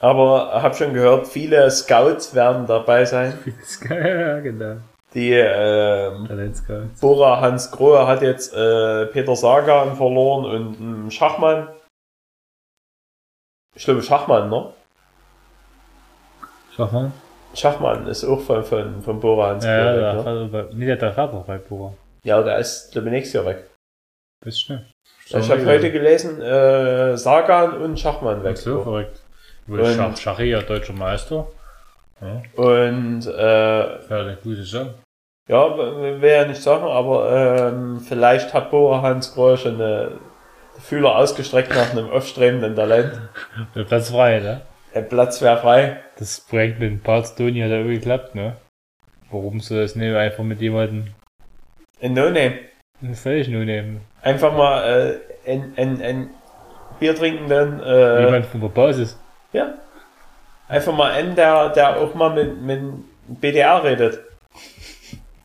Aber 0.05 0.61
habe 0.61 0.75
schon 0.75 0.93
gehört, 0.93 1.25
viele 1.25 1.71
Scouts 1.71 2.35
werden 2.35 2.67
dabei 2.67 3.05
sein. 3.05 3.39
ja, 3.89 4.39
genau. 4.39 4.75
Die 5.15 5.31
ähm, 5.31 6.27
Talentscout. 6.27 6.89
Bora 7.01 7.41
Hans 7.41 7.71
Grohe 7.71 8.05
hat 8.05 8.21
jetzt 8.21 8.53
äh, 8.53 9.07
Peter 9.07 9.35
Sagan 9.35 9.95
verloren 9.95 10.45
und 10.45 10.79
einen 10.79 11.09
Schachmann. 11.09 11.69
Ich 13.73 13.85
glaube 13.85 14.03
Schachmann, 14.03 14.47
ne? 14.51 14.73
Schau 16.75 16.85
mal. 16.85 17.11
Schachmann 17.55 18.05
ist 18.05 18.25
auch 18.25 18.41
von, 18.41 18.63
von, 18.63 19.01
von 19.01 19.19
Bora 19.19 19.53
Hans 19.53 19.65
Ja, 19.65 19.95
ja, 19.95 20.13
Grohe. 20.13 20.23
der 20.23 20.33
ne? 20.33 20.47
Bei, 20.49 20.65
nee, 20.71 20.95
der 20.95 21.13
Vater 21.13 21.33
noch 21.33 21.45
bei 21.45 21.57
Pura. 21.57 21.95
ja, 22.23 22.43
der 22.43 22.59
ist 22.59 22.91
glaube 22.91 23.07
ich 23.07 23.13
nächstes 23.13 23.33
Jahr 23.33 23.45
weg. 23.47 23.71
Bist 24.43 24.61
schnell. 24.61 24.85
ich 25.25 25.49
habe 25.49 25.65
heute 25.65 25.91
gelesen, 25.91 26.39
äh, 26.43 27.17
Sagan 27.17 27.81
und 27.81 27.99
Schachmann 27.99 28.43
weg. 28.43 28.55
so 28.57 28.83
verrückt. 28.83 29.24
Und- 29.67 29.95
Schach, 29.95 30.17
Schachri 30.17 30.51
ja 30.51 30.61
deutscher 30.61 30.93
Meister. 30.93 31.47
Ja, 32.21 32.41
Und 32.55 33.25
äh, 33.27 33.79
ja 34.09 34.19
eine 34.21 34.37
gute 34.41 34.63
Sache. 34.63 34.93
ja, 35.49 35.77
will 35.77 36.23
ja 36.29 36.45
nicht 36.45 36.61
sagen, 36.61 36.85
aber 36.85 37.69
ähm, 37.73 37.99
vielleicht 37.99 38.53
hat 38.53 38.71
Bora 38.71 39.01
Hans 39.01 39.33
äh, 39.79 40.07
die 40.77 40.81
Fühler 40.81 41.15
ausgestreckt 41.17 41.69
nach 41.75 41.91
einem 41.91 42.09
aufstrebenden 42.09 42.75
Talent. 42.75 43.19
Der 43.75 43.83
Platz 43.83 44.09
frei, 44.11 44.39
ne? 44.39 44.61
Der 44.93 45.01
Platz 45.01 45.41
wäre 45.41 45.57
frei. 45.57 45.97
Das 46.19 46.39
Projekt 46.39 46.79
mit 46.79 47.03
Stony 47.25 47.59
hat 47.59 47.69
ja 47.69 47.77
irgendwie 47.77 47.95
geklappt, 47.95 48.33
ne? 48.35 48.55
Warum 49.29 49.59
soll 49.59 49.81
das 49.81 49.95
nicht 49.95 50.15
einfach 50.15 50.43
mit 50.43 50.61
jemandem 50.61 51.07
In 51.99 52.13
No 52.13 52.25
Name. 52.29 52.59
völlig 53.13 53.47
nur 53.49 53.65
nehmen? 53.65 54.01
Einfach 54.21 54.53
mal 54.55 55.19
äh, 55.45 55.51
ein, 55.51 55.73
ein, 55.75 56.01
ein 56.01 56.29
Bier 56.99 57.13
trinkenden, 57.15 57.81
äh, 57.83 58.23
Jemand 58.25 58.45
von 58.45 58.61
der 58.61 58.69
Basis. 58.69 59.19
Ja. 59.55 59.77
Einfach 60.67 60.95
mal 60.95 61.11
einen, 61.11 61.35
der, 61.35 61.69
der 61.69 61.97
auch 61.97 62.13
mal 62.15 62.33
mit, 62.33 62.61
mit 62.61 62.81
BDR 63.41 63.83
redet. 63.83 64.19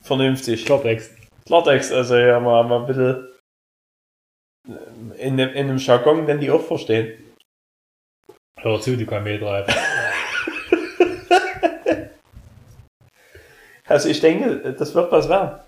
Vernünftig. 0.02 0.64
Klartext. 0.66 1.12
Klartext, 1.46 1.92
also 1.92 2.16
ja, 2.16 2.40
mal, 2.40 2.64
mal 2.64 2.80
ein 2.80 2.86
bisschen 2.86 3.28
in, 5.18 5.36
dem- 5.36 5.50
in 5.50 5.68
einem 5.68 5.78
Jargon, 5.78 6.26
den 6.26 6.40
die 6.40 6.50
auch 6.50 6.62
verstehen. 6.62 7.34
Hör 8.60 8.80
zu, 8.80 8.96
du 8.96 9.06
Kameltreiber. 9.06 9.72
Also 13.86 14.08
ich 14.08 14.20
denke, 14.20 14.72
das 14.74 14.94
wird 14.94 15.10
was 15.10 15.28
werden. 15.28 15.58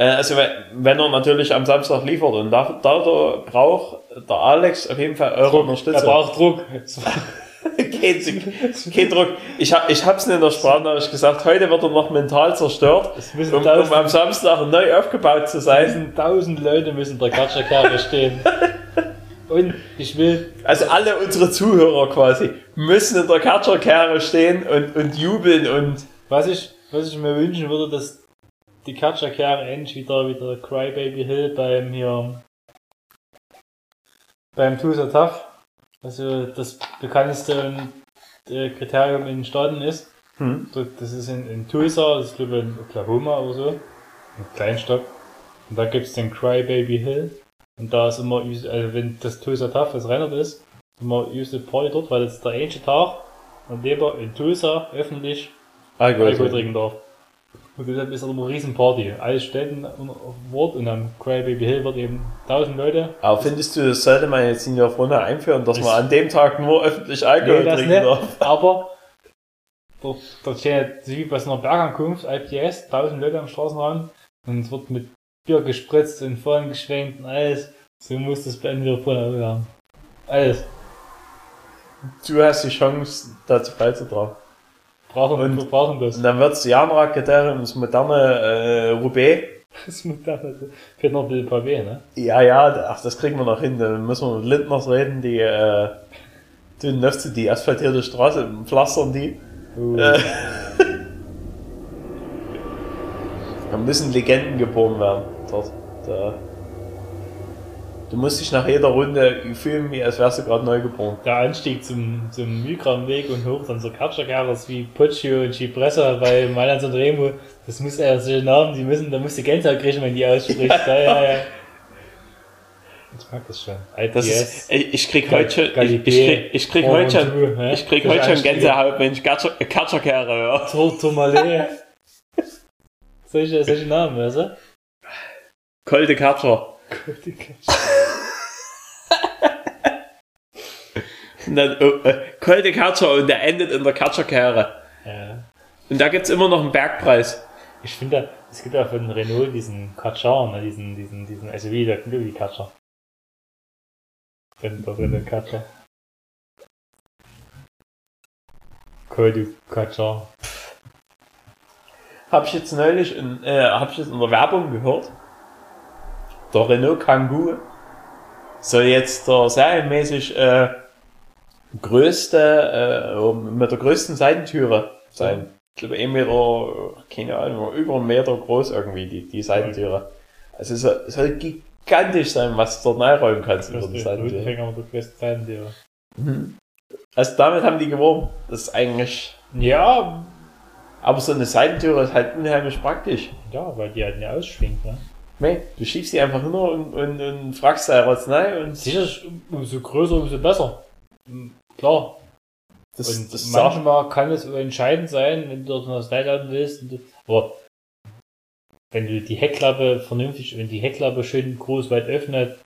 Äh, 0.00 0.08
also 0.08 0.34
wenn, 0.72 0.98
er 0.98 1.08
natürlich 1.10 1.54
am 1.54 1.66
Samstag 1.66 2.04
liefert 2.06 2.32
und 2.32 2.50
da, 2.50 2.80
da 2.82 2.98
braucht 3.44 3.98
der 4.28 4.36
Alex 4.36 4.88
auf 4.88 4.98
jeden 4.98 5.14
Fall 5.14 5.32
eure 5.34 5.58
Er 5.58 5.60
Unterstützung. 5.60 6.04
braucht 6.04 6.38
Druck. 6.38 6.60
kein, 7.76 8.92
kein 8.94 9.10
Druck. 9.10 9.28
Ich, 9.58 9.74
hab, 9.74 9.90
ich 9.90 10.02
hab's 10.06 10.26
in 10.26 10.40
der 10.40 10.50
Sprachnachricht 10.50 11.10
gesagt, 11.10 11.44
heute 11.44 11.68
wird 11.68 11.82
er 11.82 11.90
noch 11.90 12.10
mental 12.10 12.56
zerstört, 12.56 13.10
um, 13.52 13.62
um 13.62 13.92
am 13.92 14.08
Samstag 14.08 14.66
neu 14.70 14.94
aufgebaut 14.96 15.50
zu 15.50 15.60
sein. 15.60 16.14
tausend, 16.16 16.60
Leute 16.60 16.94
müssen 16.94 17.18
der 17.18 17.28
Katschakerne 17.28 17.98
stehen. 17.98 18.40
Und 19.50 19.74
ich 19.98 20.16
will, 20.16 20.54
Also 20.64 20.86
alle 20.88 21.16
unsere 21.16 21.50
Zuhörer 21.50 22.08
quasi 22.08 22.50
müssen 22.76 23.20
in 23.20 23.26
der 23.26 23.40
Catcher-Kehre 23.40 24.20
stehen 24.20 24.62
und, 24.62 24.94
und 24.94 25.16
jubeln 25.16 25.66
und 25.66 25.96
was 26.28 26.46
ich, 26.46 26.70
was 26.92 27.08
ich 27.08 27.18
mir 27.18 27.34
wünschen 27.34 27.68
würde, 27.68 27.90
dass 27.90 28.19
die 28.90 28.96
Katschakerne 28.96 29.70
endlich 29.70 29.94
wieder, 29.94 30.26
wieder 30.26 30.56
Crybaby 30.56 31.24
Hill 31.24 31.54
beim 31.54 31.92
hier, 31.92 32.42
beim 34.56 34.78
Tusa 34.78 35.06
Tough, 35.06 35.44
also 36.02 36.46
das 36.46 36.78
bekannteste 37.00 37.88
äh, 38.48 38.70
Kriterium 38.70 39.22
in 39.22 39.36
den 39.36 39.44
Staaten 39.44 39.80
ist. 39.80 40.10
Hm. 40.38 40.68
Das 40.72 41.12
ist 41.12 41.28
in, 41.28 41.48
in 41.48 41.68
Tulsa, 41.68 42.16
das 42.18 42.32
ist 42.32 42.36
glaube 42.36 42.58
ich 42.58 42.64
in 42.64 42.78
Oklahoma 42.80 43.38
oder 43.38 43.54
so, 43.54 43.68
ein 43.68 44.46
Kleinstadt. 44.56 45.02
Und 45.68 45.78
da 45.78 45.84
gibt's 45.84 46.14
den 46.14 46.32
Crybaby 46.32 46.98
Hill. 46.98 47.30
Und 47.78 47.92
da 47.92 48.08
ist 48.08 48.18
immer, 48.18 48.40
also 48.40 48.92
wenn 48.92 49.18
das 49.20 49.40
Tulsa 49.40 49.68
Tough 49.68 49.92
das 49.92 50.08
Rennert 50.08 50.32
ist, 50.32 50.64
immer 51.00 51.28
üste 51.32 51.60
Party 51.60 51.90
dort, 51.92 52.10
weil 52.10 52.24
das 52.24 52.34
ist 52.34 52.44
der 52.44 52.52
einzige 52.52 52.84
Tag, 52.84 53.18
an 53.68 53.82
dem 53.82 54.00
man 54.00 54.18
in 54.18 54.34
Tulsa 54.34 54.90
öffentlich 54.92 55.50
Alkohol 55.98 56.34
trinken 56.34 56.74
darf. 56.74 56.96
Und 57.76 57.88
deshalb 57.88 58.10
ist 58.12 58.22
immer 58.22 58.42
eine 58.44 58.48
riesen 58.48 58.74
Party. 58.74 59.12
Alle 59.18 59.40
Städten 59.40 59.86
auf 59.86 60.34
Wort 60.50 60.76
und 60.76 60.86
am 60.86 61.10
Crybaby 61.18 61.64
Hill 61.64 61.82
wird 61.84 61.96
eben 61.96 62.20
1000 62.46 62.76
Leute. 62.76 63.14
Aber 63.22 63.40
findest 63.40 63.74
du, 63.76 63.88
das 63.88 64.02
sollte 64.04 64.26
man 64.26 64.44
jetzt 64.46 64.66
in 64.66 64.76
der 64.76 64.86
Runde 64.86 65.18
einführen, 65.18 65.64
dass 65.64 65.78
Das- 65.78 65.86
man 65.86 66.04
an 66.04 66.10
dem 66.10 66.28
Tag 66.28 66.60
nur 66.60 66.84
öffentlich 66.84 67.26
Alkohol 67.26 67.64
Nee, 67.64 67.74
trinken 67.74 68.02
darf? 68.02 68.36
Aber 68.40 68.90
dort, 70.02 70.18
dort 70.44 70.58
so 70.58 70.68
wie 71.06 71.24
bei 71.24 71.38
so 71.38 71.52
einer 71.52 71.62
Bergankunft, 71.62 72.24
IPS, 72.24 72.88
1000 72.90 73.20
Leute 73.20 73.38
am 73.40 73.48
Straßenrand 73.48 74.10
und 74.46 74.60
es 74.60 74.70
wird 74.70 74.90
mit 74.90 75.08
Bier 75.46 75.62
gespritzt 75.62 76.20
und 76.22 76.36
Feuern 76.36 76.68
geschwenkt 76.68 77.20
und 77.20 77.26
alles. 77.26 77.72
So 78.02 78.18
muss 78.18 78.44
das 78.44 78.56
beenden 78.58 78.84
wir 78.84 78.98
vorher 78.98 79.46
haben. 79.46 79.66
Alles. 80.26 80.64
Du 82.26 82.42
hast 82.42 82.64
die 82.64 82.68
Chance, 82.70 83.36
dazu 83.46 83.72
beizutragen. 83.78 84.36
Brauchen 85.12 85.40
Und- 85.40 85.56
wir 85.56 85.64
brauchen 85.64 86.00
das. 86.00 86.16
Und 86.16 86.22
dann 86.22 86.38
wird 86.38 86.52
es 86.52 86.64
Janra-Kriterium, 86.64 87.60
das 87.60 87.74
moderne 87.74 88.14
äh, 88.16 88.90
Roubaix. 88.90 89.44
Das 89.86 90.02
da 90.26 90.36
fehlt 90.98 91.12
noch 91.12 91.22
ein 91.24 91.28
bisschen 91.28 91.48
Pavé, 91.48 91.84
ne? 91.84 92.00
Ja, 92.16 92.40
ja, 92.42 92.86
ach, 92.88 93.00
das 93.02 93.16
kriegen 93.18 93.38
wir 93.38 93.44
noch 93.44 93.60
hin. 93.60 93.78
Dann 93.78 94.04
müssen 94.04 94.28
wir 94.28 94.38
mit 94.38 94.46
Lindners 94.46 94.88
reden, 94.88 95.22
die, 95.22 95.38
äh, 95.38 95.88
die, 96.82 96.90
Nöfze, 96.92 97.32
die 97.32 97.48
asphaltierte 97.48 98.02
Straße, 98.02 98.48
pflastern 98.64 99.12
die. 99.12 99.38
Uh, 99.78 99.96
Äh. 99.96 100.18
Da 103.70 103.76
müssen 103.76 104.12
Legenden 104.12 104.58
geboren 104.58 104.98
werden. 104.98 105.22
Dort. 105.48 105.70
Da. 106.06 106.34
Du 108.10 108.16
musst 108.16 108.40
dich 108.40 108.50
nach 108.50 108.66
jeder 108.66 108.88
Runde 108.88 109.40
fühlen, 109.54 109.90
wie 109.92 110.02
als 110.02 110.18
wärst 110.18 110.40
du 110.40 110.42
gerade 110.44 110.64
neu 110.64 110.80
geboren. 110.80 111.18
der 111.24 111.36
Anstieg 111.36 111.84
zum, 111.84 112.28
zum 112.32 112.64
Migramweg 112.64 113.30
und 113.30 113.44
hoch 113.46 113.64
dann 113.64 113.78
zur 113.78 113.92
Katschakaras 113.92 114.68
wie 114.68 114.82
Poggio 114.82 115.42
und 115.42 115.54
Cipressa 115.54 116.14
bei 116.14 116.48
Mailand 116.48 116.82
und 116.82 116.92
Remo, 116.94 117.30
das 117.66 117.78
muss 117.78 117.98
ja 117.98 118.18
solche 118.18 118.44
Namen, 118.44 118.74
die 118.74 118.82
müssen, 118.82 119.12
da 119.12 119.18
muss 119.20 119.36
die 119.36 119.44
Gänsehaut 119.44 119.78
kriegen, 119.78 120.02
wenn 120.02 120.14
die 120.14 120.26
ausspricht. 120.26 120.68
ja, 120.68 120.98
ja, 120.98 121.22
ja. 121.22 121.38
Ich 123.16 123.30
mag 123.30 123.46
das 123.46 123.62
schon. 123.62 123.76
Das 124.12 124.26
IPS. 124.26 124.40
ist, 124.40 124.72
ich, 124.72 125.08
krieg 125.10 125.30
Gal- 125.30 125.40
heute 125.40 125.50
schon, 125.50 125.82
ich, 125.82 125.92
ich 125.92 126.04
krieg, 126.04 126.50
ich 126.52 126.68
krieg 126.68 126.86
heute 126.86 127.10
schon, 127.10 127.70
ich 127.70 127.88
krieg 127.88 128.04
heute 128.06 128.24
schon. 128.24 128.42
Gänsehaut, 128.42 128.98
wenn 128.98 129.12
ich 129.12 129.22
Katschakehre 129.22 130.32
höre. 130.34 130.66
Tor 130.66 130.98
Tourmalet. 130.98 131.68
solche, 133.26 133.62
solche 133.64 133.86
Namen, 133.86 134.16
weißt 134.16 134.36
du? 134.36 134.56
Kolte 135.88 136.16
Katscher. 136.16 136.76
Und 141.46 141.56
dann, 141.56 141.76
oh, 141.80 142.06
äh, 142.06 142.32
Kolte 142.40 142.72
Katscher 142.72 143.14
und 143.14 143.26
der 143.26 143.42
endet 143.42 143.70
in 143.70 143.82
der 143.82 143.92
Katscherkehre. 143.92 144.82
Ja. 145.04 145.44
Und 145.88 146.00
da 146.00 146.08
gibt's 146.08 146.30
immer 146.30 146.48
noch 146.48 146.60
einen 146.60 146.72
Bergpreis. 146.72 147.44
Ich 147.82 147.94
finde, 147.94 148.28
es 148.50 148.62
gibt 148.62 148.74
ja 148.74 148.84
von 148.84 149.10
Renault 149.10 149.54
diesen 149.54 149.96
Katschar, 149.96 150.50
ne, 150.52 150.60
diesen, 150.60 150.96
diesen, 150.96 151.26
diesen 151.26 151.48
SUV, 151.48 151.86
der 151.86 152.02
klingt 152.02 152.26
wie 152.26 152.32
Katschar. 152.32 152.72
Wenn 154.60 154.84
da 154.84 154.92
drin 154.92 155.14
ein 155.14 155.24
Katschar. 155.24 155.64
Cool, 159.16 159.32
du 159.32 159.54
Katschar. 159.68 160.28
Habe 162.30 162.46
ich 162.46 162.52
jetzt 162.52 162.72
neulich 162.72 163.16
in, 163.16 163.42
äh, 163.42 163.70
hab 163.70 163.90
ich 163.90 163.98
jetzt 163.98 164.10
in 164.10 164.20
der 164.20 164.30
Werbung 164.30 164.70
gehört. 164.70 165.10
Der 166.52 166.68
Renault 166.68 167.00
Kangoo 167.00 167.54
soll 168.60 168.82
jetzt 168.84 169.26
der 169.28 169.48
serienmäßig 169.48 170.36
äh, 170.36 170.68
größte, 171.80 173.12
äh, 173.16 173.32
mit 173.32 173.70
der 173.70 173.78
größten 173.78 174.16
Seitentüre 174.16 174.90
sein. 175.10 175.46
Ich 175.76 175.80
glaube, 175.80 175.96
1 175.96 176.12
Meter, 176.12 176.68
keine 177.14 177.36
Ahnung, 177.38 177.72
über 177.74 177.94
einen 177.96 178.06
Meter 178.06 178.36
groß 178.36 178.72
irgendwie, 178.72 179.06
die, 179.06 179.28
die 179.28 179.42
Seitentüre. 179.42 180.10
Also 180.58 180.74
es 180.74 180.80
soll, 180.82 181.04
soll 181.06 181.30
gigantisch 181.36 182.32
sein, 182.32 182.56
was 182.56 182.82
du 182.82 182.90
dort 182.92 183.00
reinräumen 183.00 183.42
kannst 183.42 183.70
über 183.70 183.86
die 183.86 184.00
Seitentüre. 184.00 184.58
Seitentüre. 185.18 185.72
Also 187.14 187.36
damit 187.36 187.62
haben 187.62 187.78
die 187.78 187.88
geworben. 187.88 188.28
Das 188.48 188.62
ist 188.62 188.74
eigentlich, 188.74 189.34
Ja, 189.54 190.24
aber 191.02 191.20
so 191.20 191.32
eine 191.32 191.46
Seitentüre 191.46 192.02
ist 192.02 192.12
halt 192.12 192.36
unheimlich 192.36 192.82
praktisch. 192.82 193.30
ja, 193.52 193.72
weil 193.76 193.90
die 193.90 194.04
halt 194.04 194.18
nicht 194.18 194.28
ausschwingt, 194.28 194.84
ne? 194.84 194.98
Nee, 195.40 195.62
du 195.78 195.84
schiebst 195.84 196.12
die 196.12 196.20
einfach 196.20 196.42
hin 196.42 196.52
und, 196.52 196.92
und, 196.94 197.20
und 197.20 197.54
fragst 197.54 197.88
da 197.88 198.06
Arznei 198.06 198.62
und 198.62 198.76
Sicher, 198.76 199.08
umso 199.50 199.80
größer, 199.80 200.14
umso 200.16 200.38
besser. 200.38 200.84
Mhm, 201.26 201.52
Klar. 201.78 202.20
das, 202.96 203.16
Und 203.16 203.32
das 203.32 203.46
manchmal 203.46 204.08
kann 204.10 204.30
es 204.30 204.44
entscheidend 204.44 205.08
sein, 205.08 205.48
wenn 205.48 205.64
du 205.64 205.72
dort 205.72 205.88
was 205.88 206.12
reinladen 206.12 206.50
willst. 206.50 206.84
Aber 207.26 207.54
wenn 208.92 209.06
du 209.06 209.20
die 209.22 209.36
Heckklappe 209.36 210.00
vernünftig, 210.00 210.56
wenn 210.58 210.68
die 210.68 210.80
Heckklappe 210.80 211.24
schön 211.24 211.58
groß 211.58 211.90
weit 211.90 212.06
öffnet, 212.06 212.58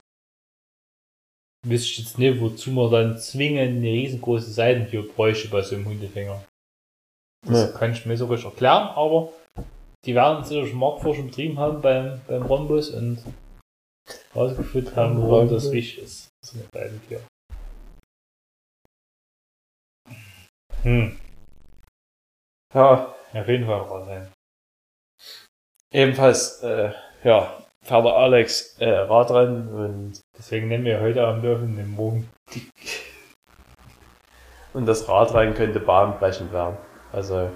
wüsste 1.67 1.89
ich 1.91 1.99
jetzt 1.99 2.19
nicht, 2.19 2.41
wozu 2.41 2.71
man 2.73 2.91
dann 2.91 3.19
zwingend 3.19 3.79
eine 3.79 3.87
riesengroße 3.89 4.51
Seitentür 4.51 5.03
bräuchte 5.05 5.49
bei 5.49 5.63
so 5.63 5.77
einem 5.77 5.87
Hundefänger. 5.87 6.43
Das 7.47 7.73
Nee. 7.73 7.79
kann 7.79 7.93
ich 7.93 8.05
mir 8.05 8.17
so 8.17 8.27
richtig 8.27 8.51
erklären, 8.51 8.89
aber 8.89 9.31
die 10.07 10.15
schon 10.67 10.79
Marktforschung 10.79 11.27
betrieben 11.27 11.59
haben 11.59 11.81
beim, 11.81 12.21
beim 12.27 12.43
Rhombus 12.43 12.91
und 12.91 13.25
rausgeführt 14.35 14.95
haben, 14.97 15.21
warum 15.23 15.49
das 15.49 15.73
wichtig 15.73 16.05
ist. 16.05 16.29
So 16.45 16.59
eine 16.59 16.69
Seitentür. 16.73 17.21
Hm. 20.83 21.19
ja, 22.75 23.15
Auf 23.33 23.49
jeden 23.49 23.65
Fall 23.67 23.81
raus 23.81 24.07
sein. 24.07 24.31
ebenfalls, 25.91 26.63
äh, 26.63 26.93
ja, 27.23 27.59
der 28.03 28.15
Alex 28.15 28.79
äh, 28.81 28.91
Radrennen 28.91 29.69
und, 29.69 30.21
Deswegen 30.37 30.69
nennen 30.69 30.85
wir 30.85 31.01
heute 31.01 31.27
am 31.27 31.41
Dürfen 31.41 31.77
den 31.77 31.91
Morgen. 31.95 32.29
und 34.75 34.85
das 34.87 35.09
Radrennen 35.09 35.55
könnte 35.55 35.81
bahnbrechend 35.81 36.53
werden. 36.53 36.77
Also, 37.13 37.51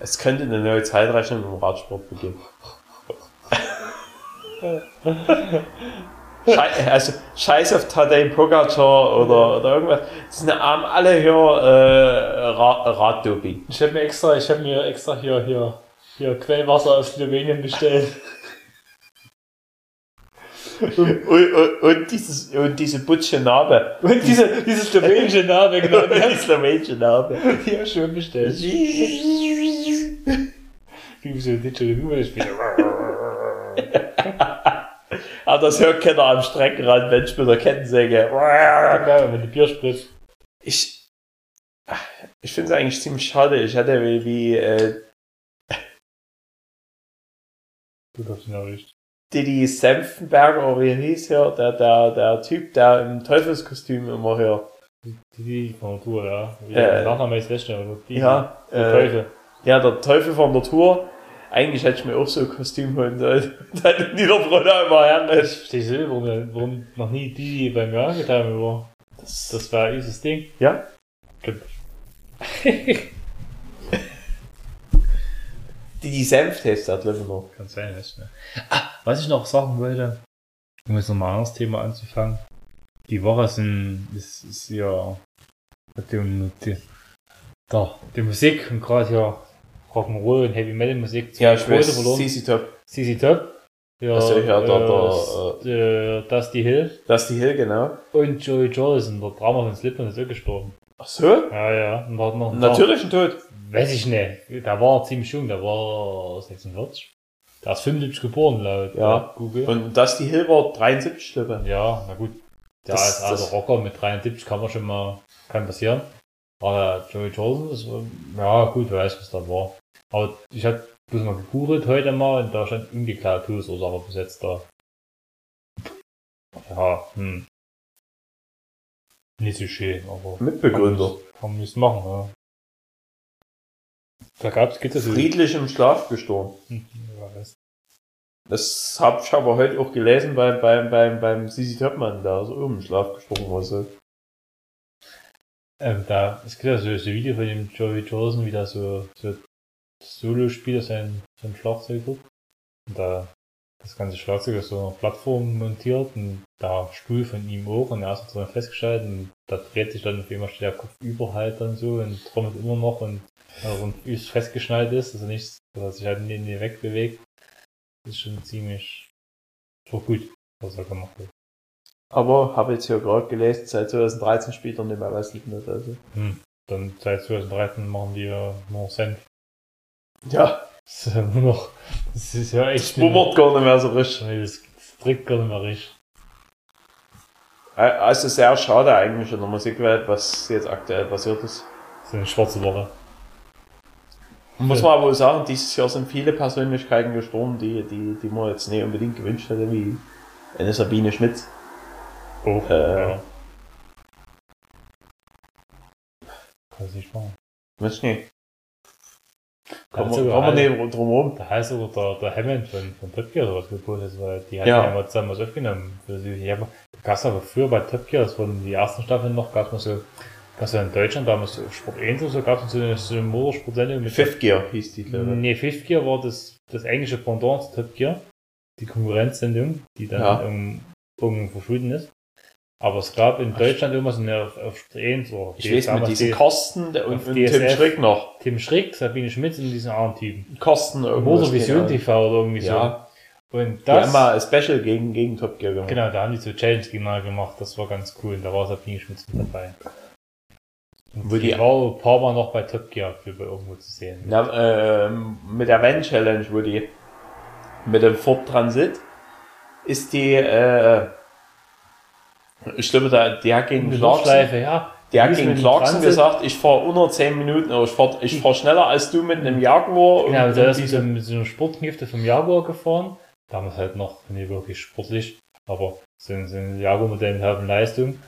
es 0.00 0.18
könnte 0.18 0.42
eine 0.44 0.58
neue 0.60 0.82
Zeitrechnung 0.82 1.44
im 1.44 1.54
Radsport 1.62 2.08
beginnen. 2.08 2.40
Schei 6.46 6.90
also, 6.90 7.12
scheiß 7.36 7.74
auf 7.74 7.88
Tadej 7.88 8.30
Pogacar 8.30 9.18
oder, 9.18 9.58
oder 9.58 9.74
irgendwas. 9.74 10.00
Das 10.26 10.38
sind 10.40 10.52
haben 10.52 10.84
alle 10.84 11.20
hier 11.20 11.32
äh, 11.32 12.46
Ra 12.48 12.90
Raddoping. 12.90 13.66
Ich 13.68 13.80
habe 13.82 13.92
mir 13.92 14.00
extra, 14.00 14.36
ich 14.36 14.48
habe 14.48 14.60
mir 14.60 14.84
extra 14.84 15.16
hier, 15.16 15.44
hier, 15.44 15.78
hier 16.16 16.38
Quellwasser 16.38 16.96
aus 16.98 17.14
Slowenien 17.14 17.60
bestellt. 17.60 18.08
Und, 20.80 21.26
und, 21.26 21.82
und, 21.82 22.10
dieses, 22.10 22.54
und 22.54 22.80
diese 22.80 23.00
Butsche 23.00 23.38
Narbe. 23.38 23.96
Und 24.00 24.26
diese, 24.26 24.62
diese 24.62 24.82
slowenische 24.86 25.44
Name, 25.44 25.78
genau, 25.82 26.00
die 26.06 26.14
die 26.14 26.22
habe 26.22 26.34
slowenische 26.36 26.94
Narbe. 26.94 27.36
ich 27.66 27.72
ja 27.72 27.84
schon 27.84 28.14
bestellt. 28.14 28.54
Wie 31.22 31.40
so 31.40 31.50
ein 31.50 31.62
Didgeridoo 31.62 32.16
das. 32.16 32.28
Aber 35.44 35.58
das 35.62 35.80
hört 35.80 36.02
keiner 36.02 36.22
am 36.24 36.42
Streckenrand, 36.42 37.10
Mensch 37.10 37.36
mit 37.36 37.48
der 37.48 37.58
Kettensäge. 37.58 38.28
Geil, 38.30 39.32
wenn 39.32 39.40
du 39.42 39.46
Bier 39.48 39.68
spritzt. 39.68 40.08
Ich, 40.62 41.08
ich 42.42 42.52
finde 42.52 42.72
es 42.72 42.78
eigentlich 42.78 43.00
ziemlich 43.00 43.28
schade. 43.28 43.56
Ich 43.62 43.76
hatte 43.76 44.00
wie, 44.02 44.24
wie 44.24 44.56
äh, 44.56 44.94
Du 48.16 48.24
darfst 48.24 48.46
ihn 48.48 48.54
erwischt. 48.54 48.90
Didi 49.32 49.66
Senftenberger, 49.66 50.66
oder 50.66 50.80
wie 50.80 50.90
er 50.90 50.96
hieß 50.96 51.28
hier, 51.28 51.54
der, 51.56 51.72
der, 51.72 52.10
der 52.12 52.42
Typ, 52.42 52.74
der 52.74 53.00
im 53.02 53.22
Teufelskostüm 53.22 54.08
immer 54.08 54.36
hier. 54.36 54.68
Die 55.38 55.74
von 55.78 55.94
der 55.96 56.04
Tour, 56.04 56.24
ja. 56.24 56.56
Äh, 56.68 56.72
der 56.74 57.04
Nachname 57.04 57.38
ist 57.38 57.46
feststellen, 57.46 57.88
aber 57.88 58.00
die. 58.08 58.16
Ja, 58.16 58.64
Der 58.72 58.88
äh, 58.88 58.92
Teufel. 58.92 59.26
ja, 59.64 59.78
der 59.80 60.00
Teufel 60.00 60.34
von 60.34 60.52
der 60.52 60.62
Tour. 60.62 61.08
Eigentlich 61.50 61.82
hätte 61.82 61.98
ich 61.98 62.04
mir 62.04 62.16
auch 62.16 62.28
so 62.28 62.40
ein 62.40 62.48
Kostüm 62.48 62.96
holen 62.96 63.18
sollen. 63.18 63.54
Dann 63.82 64.14
Niederbrunner 64.14 64.86
immer 64.86 65.04
her. 65.04 65.42
Ich 65.42 65.50
verstehe 65.50 65.82
so, 65.82 65.94
warum, 66.08 66.54
warum 66.54 66.86
noch 66.96 67.10
nie 67.10 67.34
die 67.34 67.70
bei 67.70 67.86
mir 67.86 68.06
angetan 68.06 68.44
haben. 68.44 68.84
Das, 69.18 69.48
Das 69.48 69.72
war 69.72 69.90
dieses 69.90 70.20
Ding. 70.20 70.46
ja, 70.58 70.86
Gut. 71.42 71.60
Didi 76.02 76.24
Senftest 76.24 76.88
hat 76.88 77.04
lieber 77.04 77.18
noch. 77.18 77.50
Kann 77.56 77.68
sein, 77.68 77.94
du. 77.94 78.20
ne? 78.22 78.30
Ah, 78.70 78.90
was 79.04 79.20
ich 79.20 79.28
noch 79.28 79.44
sagen 79.44 79.78
wollte, 79.78 80.18
um 80.88 80.96
jetzt 80.96 81.08
nochmal 81.08 81.30
ein 81.30 81.38
anderes 81.38 81.54
Thema 81.54 81.82
anzufangen. 81.82 82.38
Die 83.08 83.22
Woche 83.22 83.48
sind, 83.48 84.08
ist, 84.14 84.44
ist 84.44 84.70
ja, 84.70 85.16
mit 85.96 86.12
dem, 86.12 86.52
die, 86.64 86.76
da, 87.68 87.98
die 88.16 88.22
Musik 88.22 88.70
und 88.70 88.80
gerade 88.80 89.08
hier 89.08 89.38
Rock'n'Roll 89.94 90.46
und 90.46 90.52
Heavy 90.54 90.72
Metal 90.72 90.94
Musik 90.96 91.38
Ja, 91.40 91.54
ich 91.54 91.68
weiß, 91.68 91.96
CC 92.16 92.44
Top. 92.44 92.68
CC 92.86 93.16
Top. 93.16 93.48
Ja, 94.02 94.14
Also, 94.14 94.38
ja, 94.38 94.60
da- 94.62 94.78
da, 94.78 95.60
äh, 95.64 96.18
äh, 96.18 96.22
Dusty 96.28 96.62
Hill 96.62 97.00
Das 97.06 97.22
ist 97.22 97.28
die 97.30 97.38
Hill, 97.40 97.54
genau. 97.54 97.90
und 98.12 98.38
Joey 98.44 98.68
Jordison, 98.68 99.20
der 99.20 99.30
Drama 99.30 99.62
von 99.64 99.76
Slipknot 99.76 100.08
ist 100.08 100.18
auch 100.18 100.28
gestorben. 100.28 100.72
Ach 100.96 101.06
so? 101.06 101.26
Ja, 101.50 101.72
ja, 101.72 102.06
und 102.06 102.16
war 102.16 102.34
noch 102.34 102.52
Natürlich 102.54 103.04
ein 103.04 103.10
Tod. 103.10 103.36
Weiß 103.70 103.92
ich 103.92 104.06
nicht. 104.06 104.38
Der 104.48 104.80
war 104.80 105.04
ziemlich 105.04 105.30
jung, 105.32 105.48
der 105.48 105.62
war 105.62 106.40
46. 106.42 107.12
Der 107.64 107.72
ist 107.72 107.80
75 107.82 108.22
geboren, 108.22 108.62
laut 108.62 108.94
Ja. 108.94 109.32
Google. 109.36 109.66
Und 109.68 109.94
das 109.96 110.16
die 110.16 110.24
Hill 110.24 110.48
war 110.48 110.72
73 110.72 111.26
Schlippe. 111.26 111.60
ja, 111.66 112.02
na 112.08 112.14
gut. 112.14 112.30
Der 112.86 112.94
Das- 112.94 113.18
ist 113.18 113.24
also 113.24 113.44
das- 113.44 113.52
Rocker 113.52 113.78
mit 113.78 114.00
73 114.00 114.46
kann 114.46 114.60
man 114.60 114.70
schon 114.70 114.82
mal, 114.82 115.18
kann 115.50 115.66
passieren. 115.66 116.00
Aber 116.62 117.04
der 117.12 117.20
Joey 117.20 117.30
Jordan 117.30 117.70
ist, 117.70 117.86
ähm, 117.86 118.10
ja 118.36 118.64
gut, 118.66 118.86
wer 118.90 119.00
weiß, 119.00 119.18
was 119.20 119.30
da 119.30 119.38
war. 119.46 119.72
Aber 120.12 120.38
ich 120.52 120.64
hab 120.66 120.86
bloß 121.10 121.22
mal 121.22 121.36
gegoogelt 121.36 121.86
heute 121.86 122.12
mal 122.12 122.44
und 122.44 122.52
da 122.52 122.66
stand 122.66 122.92
ungeklärte 122.92 123.46
Todesursache 123.46 124.06
bis 124.06 124.14
jetzt 124.14 124.42
da. 124.42 124.62
Ja, 126.68 127.06
hm. 127.14 127.46
Nicht 129.40 129.58
so 129.58 129.66
schön, 129.66 130.04
aber. 130.08 130.36
Mitbegründer. 130.40 131.16
Kann 131.38 131.50
man 131.50 131.60
nichts 131.60 131.76
machen, 131.76 132.04
ja. 132.04 132.28
Da 134.40 134.50
gab's, 134.50 134.80
gibt 134.80 134.94
es 134.94 135.04
so. 135.04 135.12
Friedlich 135.12 135.54
im 135.54 135.68
Schlaf 135.68 136.08
gestorben. 136.08 136.58
Hm. 136.68 136.86
Das 138.48 138.98
habe 138.98 139.22
ich 139.22 139.32
aber 139.32 139.56
heute 139.56 139.78
auch 139.78 139.92
gelesen 139.92 140.34
beim, 140.34 140.60
beim, 140.60 140.90
beim, 140.90 141.20
beim 141.20 141.48
Sisi 141.48 141.78
Töpmann, 141.78 142.22
der 142.24 142.42
ist 142.42 142.48
auch 142.48 142.66
im 142.66 142.82
Schlaf 142.82 143.14
gesprungen 143.14 143.50
war. 143.50 143.62
So. 143.62 143.86
Ähm, 145.80 146.04
da, 146.08 146.42
es 146.44 146.58
gibt 146.58 146.64
ja 146.64 146.78
so, 146.78 146.96
so 146.98 147.10
ein 147.10 147.14
Video 147.14 147.36
von 147.36 147.46
dem 147.46 147.70
Joey 147.70 148.00
Jordison, 148.00 148.44
wie 148.44 148.50
der 148.50 148.66
so, 148.66 149.08
so 149.14 149.36
Solo 150.02 150.48
spielt, 150.48 150.84
sein, 150.84 151.22
sein 151.40 151.54
Schlagzeug 151.54 152.02
hat. 152.06 152.18
Und 152.88 152.98
da, 152.98 153.28
das 153.82 153.96
ganze 153.96 154.16
Schlagzeug 154.16 154.56
ist 154.56 154.68
so 154.68 154.78
einer 154.78 154.96
Plattform 154.96 155.58
montiert 155.58 156.14
und 156.14 156.42
da 156.58 156.90
Stuhl 156.92 157.24
von 157.24 157.48
ihm 157.48 157.66
auch 157.68 157.90
und 157.90 158.02
er 158.02 158.14
ist 158.14 158.26
drin 158.26 158.46
festgestellt 158.46 159.02
und 159.04 159.30
da 159.46 159.56
dreht 159.56 159.92
sich 159.92 160.02
dann 160.02 160.20
auf 160.20 160.30
einmal 160.30 160.48
steht 160.48 160.62
der 160.62 160.76
Kopf 160.76 160.94
über 161.00 161.32
halt 161.32 161.60
dann 161.60 161.76
so 161.76 162.00
und 162.00 162.22
trommelt 162.26 162.56
immer 162.56 162.76
noch 162.76 163.00
und, 163.00 163.20
und 163.80 164.06
ist 164.06 164.30
festgeschnallt 164.30 164.92
ist, 164.92 165.14
also 165.14 165.26
nicht, 165.26 165.58
dass 165.74 165.82
er 165.82 165.92
sich 165.92 166.06
halt 166.06 166.20
nie, 166.20 166.38
nie 166.38 166.60
wegbewegt. 166.60 167.20
Das 168.04 168.14
ist 168.14 168.20
schon 168.20 168.42
ziemlich, 168.44 169.10
so 169.88 170.00
gut, 170.00 170.30
was 170.62 170.76
er 170.76 170.84
gemacht 170.84 171.18
hat. 171.18 171.28
Aber 172.12 172.56
habe 172.56 172.72
jetzt 172.72 172.86
hier 172.86 172.98
gerade 172.98 173.28
gelesen, 173.28 173.66
seit 173.66 173.90
2013 173.90 174.52
spielt 174.52 174.78
er 174.78 174.84
nicht 174.84 174.98
mehr 174.98 175.10
bei 175.10 175.22
Slipknot. 175.22 175.68
Also. 175.68 175.96
Hm. 176.14 176.40
Dann 176.68 176.96
seit 177.00 177.22
2013 177.22 177.88
machen 177.88 178.14
die 178.14 178.24
ja 178.24 178.54
nur 178.68 178.88
Senf. 178.88 179.24
Ja, 180.28 180.60
Das 180.84 181.06
ist 181.06 181.14
ja 181.14 181.22
nur 181.22 181.42
noch. 181.54 181.68
Das 182.12 182.34
ist 182.34 182.52
ja 182.52 182.68
echt. 182.70 182.98
wummert 182.98 183.34
gar 183.36 183.52
nicht 183.54 183.64
mehr 183.64 183.78
so 183.80 183.88
richtig. 183.88 184.22
Nee, 184.26 184.40
das, 184.42 184.60
das 184.74 184.98
trägt 184.98 185.26
gar 185.26 185.38
nicht 185.38 185.48
mehr 185.48 185.62
richtig. 185.62 185.94
Also 187.76 188.28
sehr 188.28 188.54
schade 188.56 188.94
eigentlich 188.94 189.32
in 189.32 189.38
der 189.40 189.48
Musikwelt, 189.48 190.06
was 190.06 190.48
jetzt 190.50 190.68
aktuell 190.68 191.06
passiert 191.06 191.42
ist. 191.42 191.64
Das 192.02 192.08
ist 192.08 192.14
eine 192.14 192.26
schwarze 192.26 192.62
Woche. 192.62 192.88
Muss 194.58 194.82
man 194.82 194.92
aber 194.92 195.04
wohl 195.04 195.14
sagen, 195.14 195.46
dieses 195.46 195.74
Jahr 195.76 195.88
sind 195.88 196.06
viele 196.10 196.34
Persönlichkeiten 196.34 197.14
gestorben, 197.14 197.56
die, 197.56 197.82
die, 197.82 198.18
die 198.20 198.28
man 198.28 198.50
jetzt 198.50 198.68
nicht 198.68 198.82
unbedingt 198.82 199.16
gewünscht 199.16 199.48
hätte, 199.48 199.70
wie 199.72 199.96
eine 200.58 200.74
Sabine 200.74 201.10
Schmitz. 201.12 201.48
Oh, 202.44 202.60
Äh. 202.68 203.10
ja. 203.12 203.22
Kann 206.76 206.86
ich 206.88 206.94
nicht 206.94 207.14
machen. 207.14 207.34
Weiß 207.78 207.94
ich 207.94 208.02
nicht. 208.02 208.28
Da 209.92 210.02
Kommen 210.02 210.56
wir, 210.56 210.70
nicht 210.70 210.94
drum 210.94 211.08
rum. 211.08 211.34
Da 211.36 211.48
heißt 211.48 211.70
sogar 211.70 212.16
der, 212.20 212.30
der 212.30 212.36
Hammond 212.36 212.68
von, 212.68 212.94
von 213.00 213.12
Top 213.14 213.32
Gear 213.32 213.46
sowas 213.46 213.68
gepostet, 213.68 214.20
weil 214.20 214.42
die 214.50 214.60
hat 214.60 214.66
Ja. 214.66 214.84
ja 214.86 214.94
mal 214.94 215.06
zusammen 215.06 215.30
was 215.30 215.40
aufgenommen. 215.40 215.98
Ich 216.08 216.50
hab, 216.50 216.58
da 216.60 216.66
gab's 217.02 217.26
aber 217.26 217.40
früher 217.40 217.68
bei 217.68 217.80
Top 217.80 218.06
Gear, 218.08 218.24
das 218.24 218.38
wurden 218.38 218.62
die 218.64 218.72
ersten 218.72 219.02
Staffeln 219.02 219.34
noch, 219.34 219.52
gab's 219.52 219.72
mal 219.72 219.78
so, 219.78 220.00
gab's 220.58 220.72
ja 220.72 220.82
in 220.82 220.92
Deutschland 220.92 221.26
damals 221.28 221.54
so 221.54 221.62
Sport 221.70 221.98
1 221.98 222.22
oder 222.22 222.30
so, 222.30 222.42
gab's 222.42 222.70
so 222.72 222.78
eine, 222.78 222.96
so 222.96 223.14
eine 223.14 223.22
Motorsportsendung 223.22 224.02
mit 224.02 224.12
Fifth 224.12 224.40
Gear 224.40 224.62
hieß 224.70 224.94
die, 224.94 225.04
glaube 225.04 225.30
ich. 225.32 225.36
Nee, 225.36 225.54
Fifth 225.54 225.86
Gear 225.86 226.04
war 226.06 226.20
das, 226.20 226.56
das 226.70 226.84
englische 226.84 227.18
Pendant 227.18 227.62
zu 227.64 227.76
Top 227.82 227.94
Gear. 227.94 228.20
Die 228.80 228.86
Konkurrenzsendung, 228.86 229.82
die 229.98 230.06
dann 230.08 230.20
Ja. 230.22 230.42
irgend- 230.42 230.80
irgendwo 231.20 231.58
verschwunden 231.58 231.90
ist. 231.90 232.10
Aber 232.82 232.96
es 232.98 233.14
gab 233.14 233.40
in 233.40 233.54
Deutschland 233.54 233.94
immer 233.94 234.10
so 234.10 234.22
eine 234.22 234.44
auf, 234.44 234.78
Sport 234.78 235.26
so. 235.26 235.54
Ich 235.58 235.70
weiß 235.70 235.92
mit 236.00 236.08
diesem 236.08 236.30
Kosten 236.30 236.86
und, 236.86 236.98
auf 236.98 237.26
und 237.26 237.34
Tim. 237.34 237.68
Schrick 237.68 237.98
noch. 237.98 238.38
Tim 238.38 238.58
Schrick, 238.58 238.94
Sabine 238.96 239.28
Schmitz 239.28 239.58
und 239.58 239.64
diesen 239.70 239.90
anderen 239.90 240.14
Typen. 240.14 240.58
Kosten 240.58 241.04
irgendwas. 241.04 241.24
Motorvision 241.40 241.86
TV 241.86 242.26
oder 242.30 242.38
irgendwie 242.38 242.64
Ja. 242.66 243.06
so. 243.52 243.58
Und 243.58 243.86
Die 243.86 243.90
haben 243.90 244.00
das, 244.02 244.12
mal 244.12 244.40
Special 244.40 244.78
gegen, 244.80 245.12
gegen 245.12 245.36
Top 245.36 245.58
Gear 245.58 245.74
gemacht. 245.74 245.88
genau, 245.88 246.08
da 246.10 246.22
haben 246.22 246.32
die 246.32 246.38
so 246.38 246.52
Challenge 246.52 246.82
gegeneinander 246.82 247.24
gemacht, 247.28 247.56
das 247.58 247.76
war 247.76 247.88
ganz 247.88 248.16
cool. 248.22 248.34
Und 248.36 248.44
da 248.44 248.52
war 248.52 248.66
Sabine 248.66 248.98
Schmitz 249.00 249.26
mit 249.32 249.46
dabei. 249.46 249.74
Und 251.14 251.30
Wo 251.30 251.34
die 251.34 251.48
die- 251.52 251.58
war 251.58 251.88
ein 251.96 251.98
paar 251.98 252.20
Mal 252.20 252.32
noch 252.32 252.52
bei 252.52 252.62
Top 252.62 252.90
Gear 252.92 253.12
für 253.14 253.30
irgendwo 253.30 253.74
zu 253.74 253.90
sehen. 253.90 254.24
Ja, 254.30 255.06
ähm, 255.06 255.38
mit 255.50 255.68
der 255.68 255.82
Van 255.82 256.00
Challenge, 256.00 256.46
wo 256.50 256.60
die 256.60 256.88
mit 257.86 258.02
dem 258.02 258.14
Ford 258.14 258.46
Transit 258.48 259.00
ist 259.84 260.12
die, 260.12 260.34
äh, 260.34 261.08
ich 262.76 262.90
glaube, 262.90 263.08
der, 263.08 263.36
der 263.36 263.56
hat 263.56 263.68
gegen 263.68 263.90
Clarkson, 263.90 264.60
ja. 264.60 264.92
der 265.12 265.22
hat 265.22 265.36
gegen 265.36 265.54
Clarkson 265.54 266.02
gesagt, 266.02 266.44
ich 266.44 266.56
fahre 266.56 266.80
unter 266.80 267.10
10 267.10 267.38
Minuten, 267.38 267.72
ich 267.82 267.90
fahre 267.90 268.18
ich 268.20 268.40
fahr 268.40 268.54
schneller 268.54 268.86
als 268.86 269.10
du 269.10 269.22
mit 269.22 269.38
einem 269.38 269.60
Jaguar. 269.60 270.26
Genau, 270.26 270.46
und, 270.46 270.56
der 270.56 270.64
und 270.64 270.70
ist 270.70 270.80
mit 270.80 270.88
so, 270.88 270.98
mit 270.98 271.24
so 271.24 271.34
einer 271.34 271.44
Sportknifte 271.44 272.06
vom 272.06 272.24
Jaguar 272.24 272.64
gefahren. 272.64 273.16
Damals 273.50 273.76
halt 273.76 273.96
noch 273.96 274.18
nicht 274.28 274.48
wirklich 274.48 274.78
sportlich, 274.78 275.38
aber 275.66 275.94
so 276.18 276.34
ein, 276.34 276.46
so 276.46 276.56
ein 276.56 276.80
Jaguar-Modell 276.80 277.34
mit 277.34 277.42
halben 277.42 277.66
Leistung. 277.66 278.18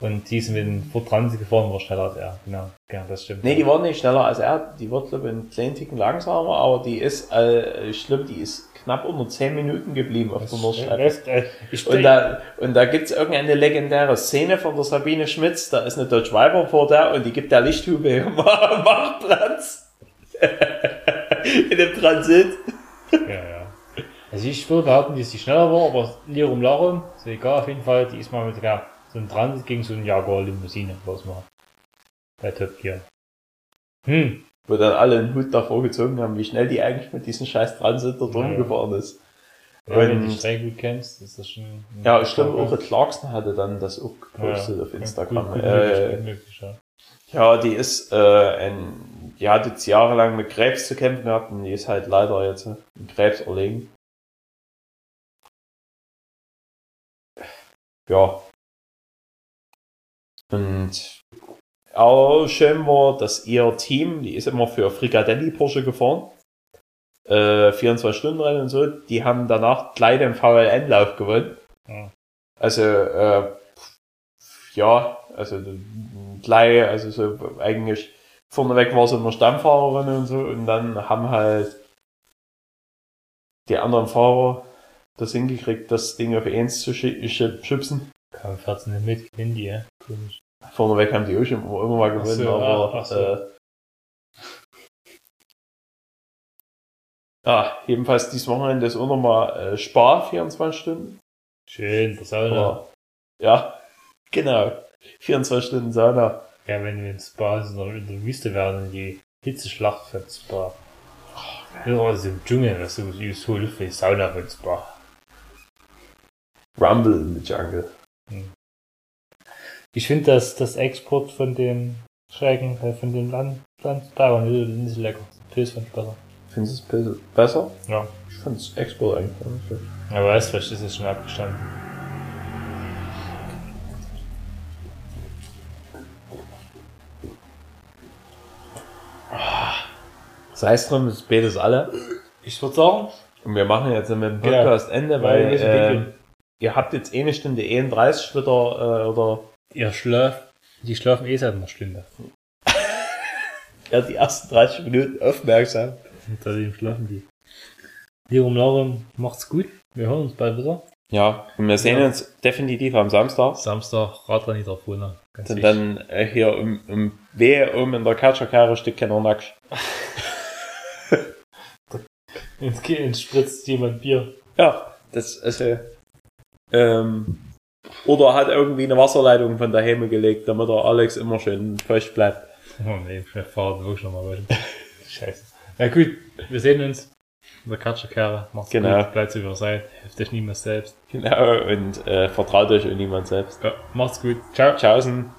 Und 0.00 0.28
die 0.30 0.38
ist 0.38 0.50
mit 0.50 0.66
dem 0.66 0.82
Ford 0.90 1.08
Transit 1.08 1.38
gefahren, 1.38 1.70
war 1.72 1.78
schneller 1.78 2.04
als 2.04 2.16
er. 2.16 2.38
Genau, 2.44 2.70
genau, 2.88 3.04
das 3.08 3.24
stimmt. 3.24 3.44
Nee, 3.44 3.54
die 3.54 3.66
war 3.66 3.80
nicht 3.80 4.00
schneller 4.00 4.24
als 4.24 4.40
er, 4.40 4.74
die 4.78 4.90
wird, 4.90 5.10
glaube 5.10 5.28
ich, 5.28 5.32
einen 5.32 5.50
kleinen 5.50 5.74
Ticken 5.76 5.96
langsamer, 5.96 6.56
aber 6.56 6.82
die 6.82 6.98
ist, 6.98 7.32
äh, 7.32 7.88
ich 7.88 8.06
glaube, 8.06 8.24
die 8.24 8.40
ist 8.40 8.71
knapp 8.84 9.04
unter 9.04 9.28
10 9.28 9.54
Minuten 9.54 9.94
geblieben 9.94 10.32
auf 10.32 10.48
der 10.48 10.58
Nordschleife. 10.58 11.46
Und 11.86 12.02
da, 12.02 12.40
und 12.58 12.74
da 12.74 12.84
gibt's 12.84 13.10
irgendeine 13.10 13.54
legendäre 13.54 14.16
Szene 14.16 14.58
von 14.58 14.74
der 14.74 14.84
Sabine 14.84 15.26
Schmitz, 15.26 15.70
da 15.70 15.80
ist 15.80 15.98
eine 15.98 16.08
Dodge 16.08 16.30
Viper 16.30 16.66
vor 16.66 16.88
der 16.88 17.12
und 17.12 17.24
die 17.24 17.32
gibt 17.32 17.52
der 17.52 17.60
Lichthube 17.60 18.08
im 18.08 18.34
Marktplatz. 18.36 19.92
In 21.70 21.76
dem 21.76 21.94
Transit. 21.94 22.52
ja, 23.12 23.28
ja. 23.28 23.66
Also 24.32 24.48
ich 24.48 24.68
würde 24.70 24.84
behaupten, 24.84 25.18
dass 25.18 25.30
die 25.30 25.38
schneller 25.38 25.70
war, 25.70 25.88
aber 25.88 26.14
Lirum 26.26 26.62
Larum, 26.62 27.02
ist 27.16 27.26
egal, 27.26 27.60
auf 27.60 27.68
jeden 27.68 27.82
Fall, 27.82 28.08
die 28.08 28.18
ist 28.18 28.32
mal 28.32 28.46
mit 28.46 28.62
ja, 28.62 28.86
so 29.12 29.18
einem 29.18 29.28
Transit 29.28 29.66
gegen 29.66 29.82
so 29.82 29.92
einen 29.92 30.06
Jaguar-Limousine, 30.06 30.96
was 31.04 31.24
mal. 31.26 31.42
Bei 32.40 32.50
Top 32.50 32.80
Gear. 32.80 33.00
Hm, 34.06 34.42
Wo 34.68 34.76
dann 34.76 34.92
alle 34.92 35.18
einen 35.18 35.34
Hut 35.34 35.52
davor 35.52 35.82
gezogen 35.82 36.20
haben, 36.20 36.38
wie 36.38 36.44
schnell 36.44 36.68
die 36.68 36.80
eigentlich 36.82 37.12
mit 37.12 37.26
diesem 37.26 37.46
scheiß 37.46 37.78
Transit 37.78 38.20
da 38.20 38.26
drum 38.26 38.52
Ja. 38.52 38.56
gefahren 38.58 38.92
ist. 38.92 39.20
ja, 39.88 39.96
wenn 39.96 40.20
du 40.20 40.28
die 40.28 40.36
Strecke 40.36 40.64
gut 40.70 40.78
kennst, 40.78 41.20
ist 41.20 41.38
das 41.38 41.48
schon... 41.48 41.84
Ja, 42.04 42.22
ich 42.22 42.32
glaube 42.34 42.56
auch 42.56 42.78
Clarkson 42.78 43.32
hatte 43.32 43.54
dann 43.54 43.80
das 43.80 44.00
auch 44.00 44.14
gepostet 44.20 44.80
auf 44.80 44.94
Instagram. 44.94 45.46
Gut, 45.46 45.54
gut 45.54 45.64
äh, 45.64 46.16
möglich, 46.18 46.60
ja. 46.60 46.76
Ja, 47.32 47.56
die 47.56 47.74
ist, 47.74 48.12
äh, 48.12 48.16
ein, 48.16 49.34
die 49.40 49.48
hat 49.48 49.66
jetzt 49.66 49.86
jahrelang 49.86 50.36
mit 50.36 50.50
Krebs 50.50 50.86
zu 50.86 50.94
kämpfen 50.94 51.24
gehabt 51.24 51.50
und 51.50 51.64
die 51.64 51.72
ist 51.72 51.88
halt 51.88 52.06
leider 52.06 52.46
jetzt 52.46 52.66
an 52.66 52.76
Krebs 53.14 53.40
erlegen. 53.40 53.90
ja. 58.08 58.42
Und 60.50 61.21
auch 61.94 62.46
schön 62.48 62.86
war, 62.86 63.16
dass 63.18 63.46
ihr 63.46 63.76
Team, 63.76 64.22
die 64.22 64.36
ist 64.36 64.46
immer 64.46 64.66
für 64.66 64.90
Frikadelli 64.90 65.50
Porsche 65.50 65.84
gefahren. 65.84 66.30
Äh, 67.24 67.72
24 67.72 68.18
Stunden 68.18 68.40
Rennen 68.40 68.62
und 68.62 68.68
so, 68.68 68.86
die 68.86 69.22
haben 69.22 69.46
danach 69.46 69.94
gleich 69.94 70.18
den 70.18 70.34
VLN-Lauf 70.34 71.16
gewonnen. 71.16 71.56
Ja. 71.88 72.10
Also, 72.58 72.82
äh, 72.82 73.52
ja, 74.74 75.18
also 75.36 75.62
gleich, 76.42 76.82
also 76.88 77.10
so 77.10 77.58
eigentlich 77.60 78.10
vorneweg 78.52 78.94
war 78.94 79.06
sie 79.06 79.16
immer 79.16 79.32
Stammfahrerin 79.32 80.14
und 80.16 80.26
so 80.26 80.38
und 80.38 80.66
dann 80.66 81.08
haben 81.08 81.30
halt 81.30 81.76
die 83.68 83.78
anderen 83.78 84.06
Fahrer 84.06 84.64
das 85.16 85.32
hingekriegt, 85.32 85.90
das 85.90 86.16
Ding 86.16 86.36
auf 86.36 86.46
1 86.46 86.82
zu 86.82 86.92
schubsen. 86.94 88.10
Kam 88.32 88.58
14 88.58 89.04
nicht 89.04 89.36
mit, 89.36 89.56
ja. 89.56 89.84
Komisch. 90.04 90.41
Vorneweg 90.72 91.12
haben 91.12 91.26
die 91.26 91.36
auch 91.36 91.44
schon 91.44 91.62
immer 91.62 91.96
mal 91.96 92.10
gewonnen, 92.10 92.44
so, 92.44 92.48
aber 92.48 92.94
ach 92.94 93.04
so. 93.04 93.16
Äh, 93.16 93.48
ah, 97.44 97.78
jedenfalls 97.86 98.30
dieses 98.30 98.48
Wochenende 98.48 98.86
ist 98.86 98.96
auch 98.96 99.06
nochmal 99.06 99.74
äh, 99.74 99.76
Spar 99.76 100.28
24 100.30 100.80
Stunden. 100.80 101.20
Schön, 101.68 102.16
der 102.16 102.24
Sauna. 102.24 102.56
Aber, 102.56 102.92
ja, 103.40 103.80
genau. 104.30 104.72
24 105.20 105.68
Stunden 105.68 105.92
Sauna. 105.92 106.42
Ja, 106.66 106.82
wenn 106.82 107.02
wir 107.02 107.10
in 107.10 107.18
Spa 107.18 107.60
in 107.60 107.76
der, 107.76 107.86
in 107.96 108.06
der 108.06 108.22
Wüste 108.22 108.54
werden, 108.54 108.92
die 108.92 109.20
Hitzeschlacht 109.44 110.10
von 110.10 110.22
Spa. 110.30 110.72
Ja, 111.86 112.00
also 112.00 112.28
im 112.28 112.44
Dschungel, 112.44 112.78
das 112.78 112.98
ist 112.98 113.06
so, 113.06 113.56
so 113.56 113.78
wie 113.78 113.90
Sauna 113.90 114.28
von 114.28 114.48
Spa. 114.48 114.94
Rumble 116.80 117.14
in 117.14 117.34
the 117.34 117.52
Jungle. 117.52 117.90
Ich 119.94 120.06
finde, 120.06 120.24
dass 120.24 120.56
das 120.56 120.76
Export 120.76 121.30
von 121.30 121.54
dem 121.54 121.96
Schrecken, 122.32 122.78
äh, 122.82 122.94
von 122.94 123.12
dem 123.12 123.30
Land, 123.30 123.60
Landbauern 123.82 124.50
nicht, 124.50 124.68
nicht 124.68 124.94
so 124.94 125.00
lecker. 125.02 125.20
Pilz 125.52 125.72
fand 125.72 125.86
ich 125.86 125.92
besser. 125.92 126.16
Findest 126.48 126.92
du 126.92 126.96
es 126.96 127.04
be- 127.04 127.18
besser? 127.34 127.70
Ja. 127.88 128.06
Ich 128.30 128.36
fand 128.38 128.56
es 128.56 128.74
Export 128.76 129.18
eigentlich. 129.18 129.38
gar 129.40 129.50
nicht 129.50 129.66
schlecht. 129.66 129.82
Aber 130.10 130.28
weißt 130.28 130.52
du, 130.54 130.58
das 130.58 130.70
ist 130.70 130.96
schon 130.96 131.06
abgestanden. 131.06 131.56
Sei 140.54 140.74
es 140.74 140.88
drum, 140.88 141.08
es 141.08 141.22
betet 141.22 141.56
alle. 141.56 141.90
Ich 142.42 142.60
würde 142.62 142.74
sagen, 142.74 143.08
Und 143.44 143.54
wir 143.54 143.64
machen 143.64 143.92
jetzt 143.92 144.10
mit 144.10 144.22
dem 144.22 144.42
Ja. 144.44 144.62
Podcast 144.62 144.90
Ende, 144.90 145.22
Weil 145.22 145.46
weil 145.60 145.96
äh, 145.96 146.02
ihr 146.60 146.76
habt 146.76 146.92
jetzt 146.92 147.14
eine 147.14 147.32
Stunde 147.34 147.62
31 147.62 148.34
wieder, 148.34 148.42
äh, 148.42 149.08
oder 149.08 149.40
ihr 149.74 149.92
schlaft, 149.92 150.48
die 150.82 150.96
schlafen 150.96 151.26
eh 151.26 151.36
seit 151.36 151.54
einer 151.54 151.68
Stunde. 151.68 152.04
ja, 153.90 154.00
die 154.00 154.14
ersten 154.14 154.48
30 154.54 154.84
Minuten 154.84 155.22
aufmerksam. 155.22 155.94
Und 156.28 156.42
seitdem 156.42 156.72
schlafen 156.74 157.08
die. 157.08 157.22
Lirum 158.28 158.56
Larum, 158.56 159.06
macht's 159.16 159.48
gut. 159.48 159.66
Wir 159.94 160.06
hören 160.06 160.22
uns 160.22 160.34
bald 160.34 160.56
wieder. 160.56 160.82
Ja, 161.10 161.46
und 161.58 161.68
wir 161.68 161.76
sehen 161.76 161.98
Ja. 161.98 162.06
uns 162.06 162.34
definitiv 162.42 162.94
am 162.94 163.10
Samstag. 163.10 163.56
Samstag, 163.56 164.14
Fona. 164.84 165.16
Ganz 165.34 165.50
Und 165.50 165.60
dann 165.60 165.98
äh, 166.08 166.26
hier 166.26 166.56
um, 166.56 166.80
um 166.88 167.18
Wehe 167.34 167.72
um 167.72 167.92
in 167.94 168.04
der 168.04 168.14
Katscherkarre 168.14 168.76
steht 168.76 168.96
keiner 168.96 169.20
nackt. 169.20 169.54
Ins 172.60 172.80
Kind 172.82 173.16
spritzt 173.18 173.66
jemand 173.66 174.00
Bier. 174.00 174.34
Ja, 174.56 174.94
das 175.10 175.36
ist 175.36 175.60
äh, 175.60 175.80
ähm, 176.72 177.38
oder 178.06 178.34
hat 178.34 178.48
irgendwie 178.48 178.84
eine 178.84 178.96
Wasserleitung 178.96 179.58
von 179.58 179.72
daheim 179.72 180.08
gelegt, 180.08 180.48
damit 180.48 180.68
der 180.68 180.76
Alex 180.84 181.16
immer 181.16 181.38
schön 181.38 181.78
feucht 181.78 182.14
bleibt. 182.14 182.46
Oh 182.86 182.96
nee, 183.06 183.24
wir 183.32 183.44
fahren 183.44 183.84
wirklich 183.84 184.04
nochmal 184.04 184.30
weiter. 184.30 184.56
Scheiße. 185.08 185.44
Na 185.78 185.88
gut, 185.88 186.08
wir 186.48 186.60
sehen 186.60 186.82
uns. 186.82 187.10
In 187.64 187.70
der 187.70 187.78
Katscherkarre. 187.78 188.48
Macht's 188.52 188.70
Genau. 188.70 189.02
gut. 189.02 189.12
Bleibt 189.12 189.32
so 189.32 189.40
wie 189.42 189.46
ihr 189.46 189.54
seid. 189.54 189.84
Helft 190.02 190.20
euch 190.20 190.32
niemals 190.32 190.62
selbst. 190.62 190.96
Genau, 191.10 191.62
und 191.66 192.06
äh, 192.06 192.28
vertraut 192.28 192.70
euch 192.70 192.84
und 192.86 192.96
niemand 192.96 193.26
selbst. 193.28 193.62
Ja, 193.62 193.72
macht's 193.94 194.20
gut. 194.22 194.36
Ciao. 194.54 194.76
Tschaußen. 194.76 195.30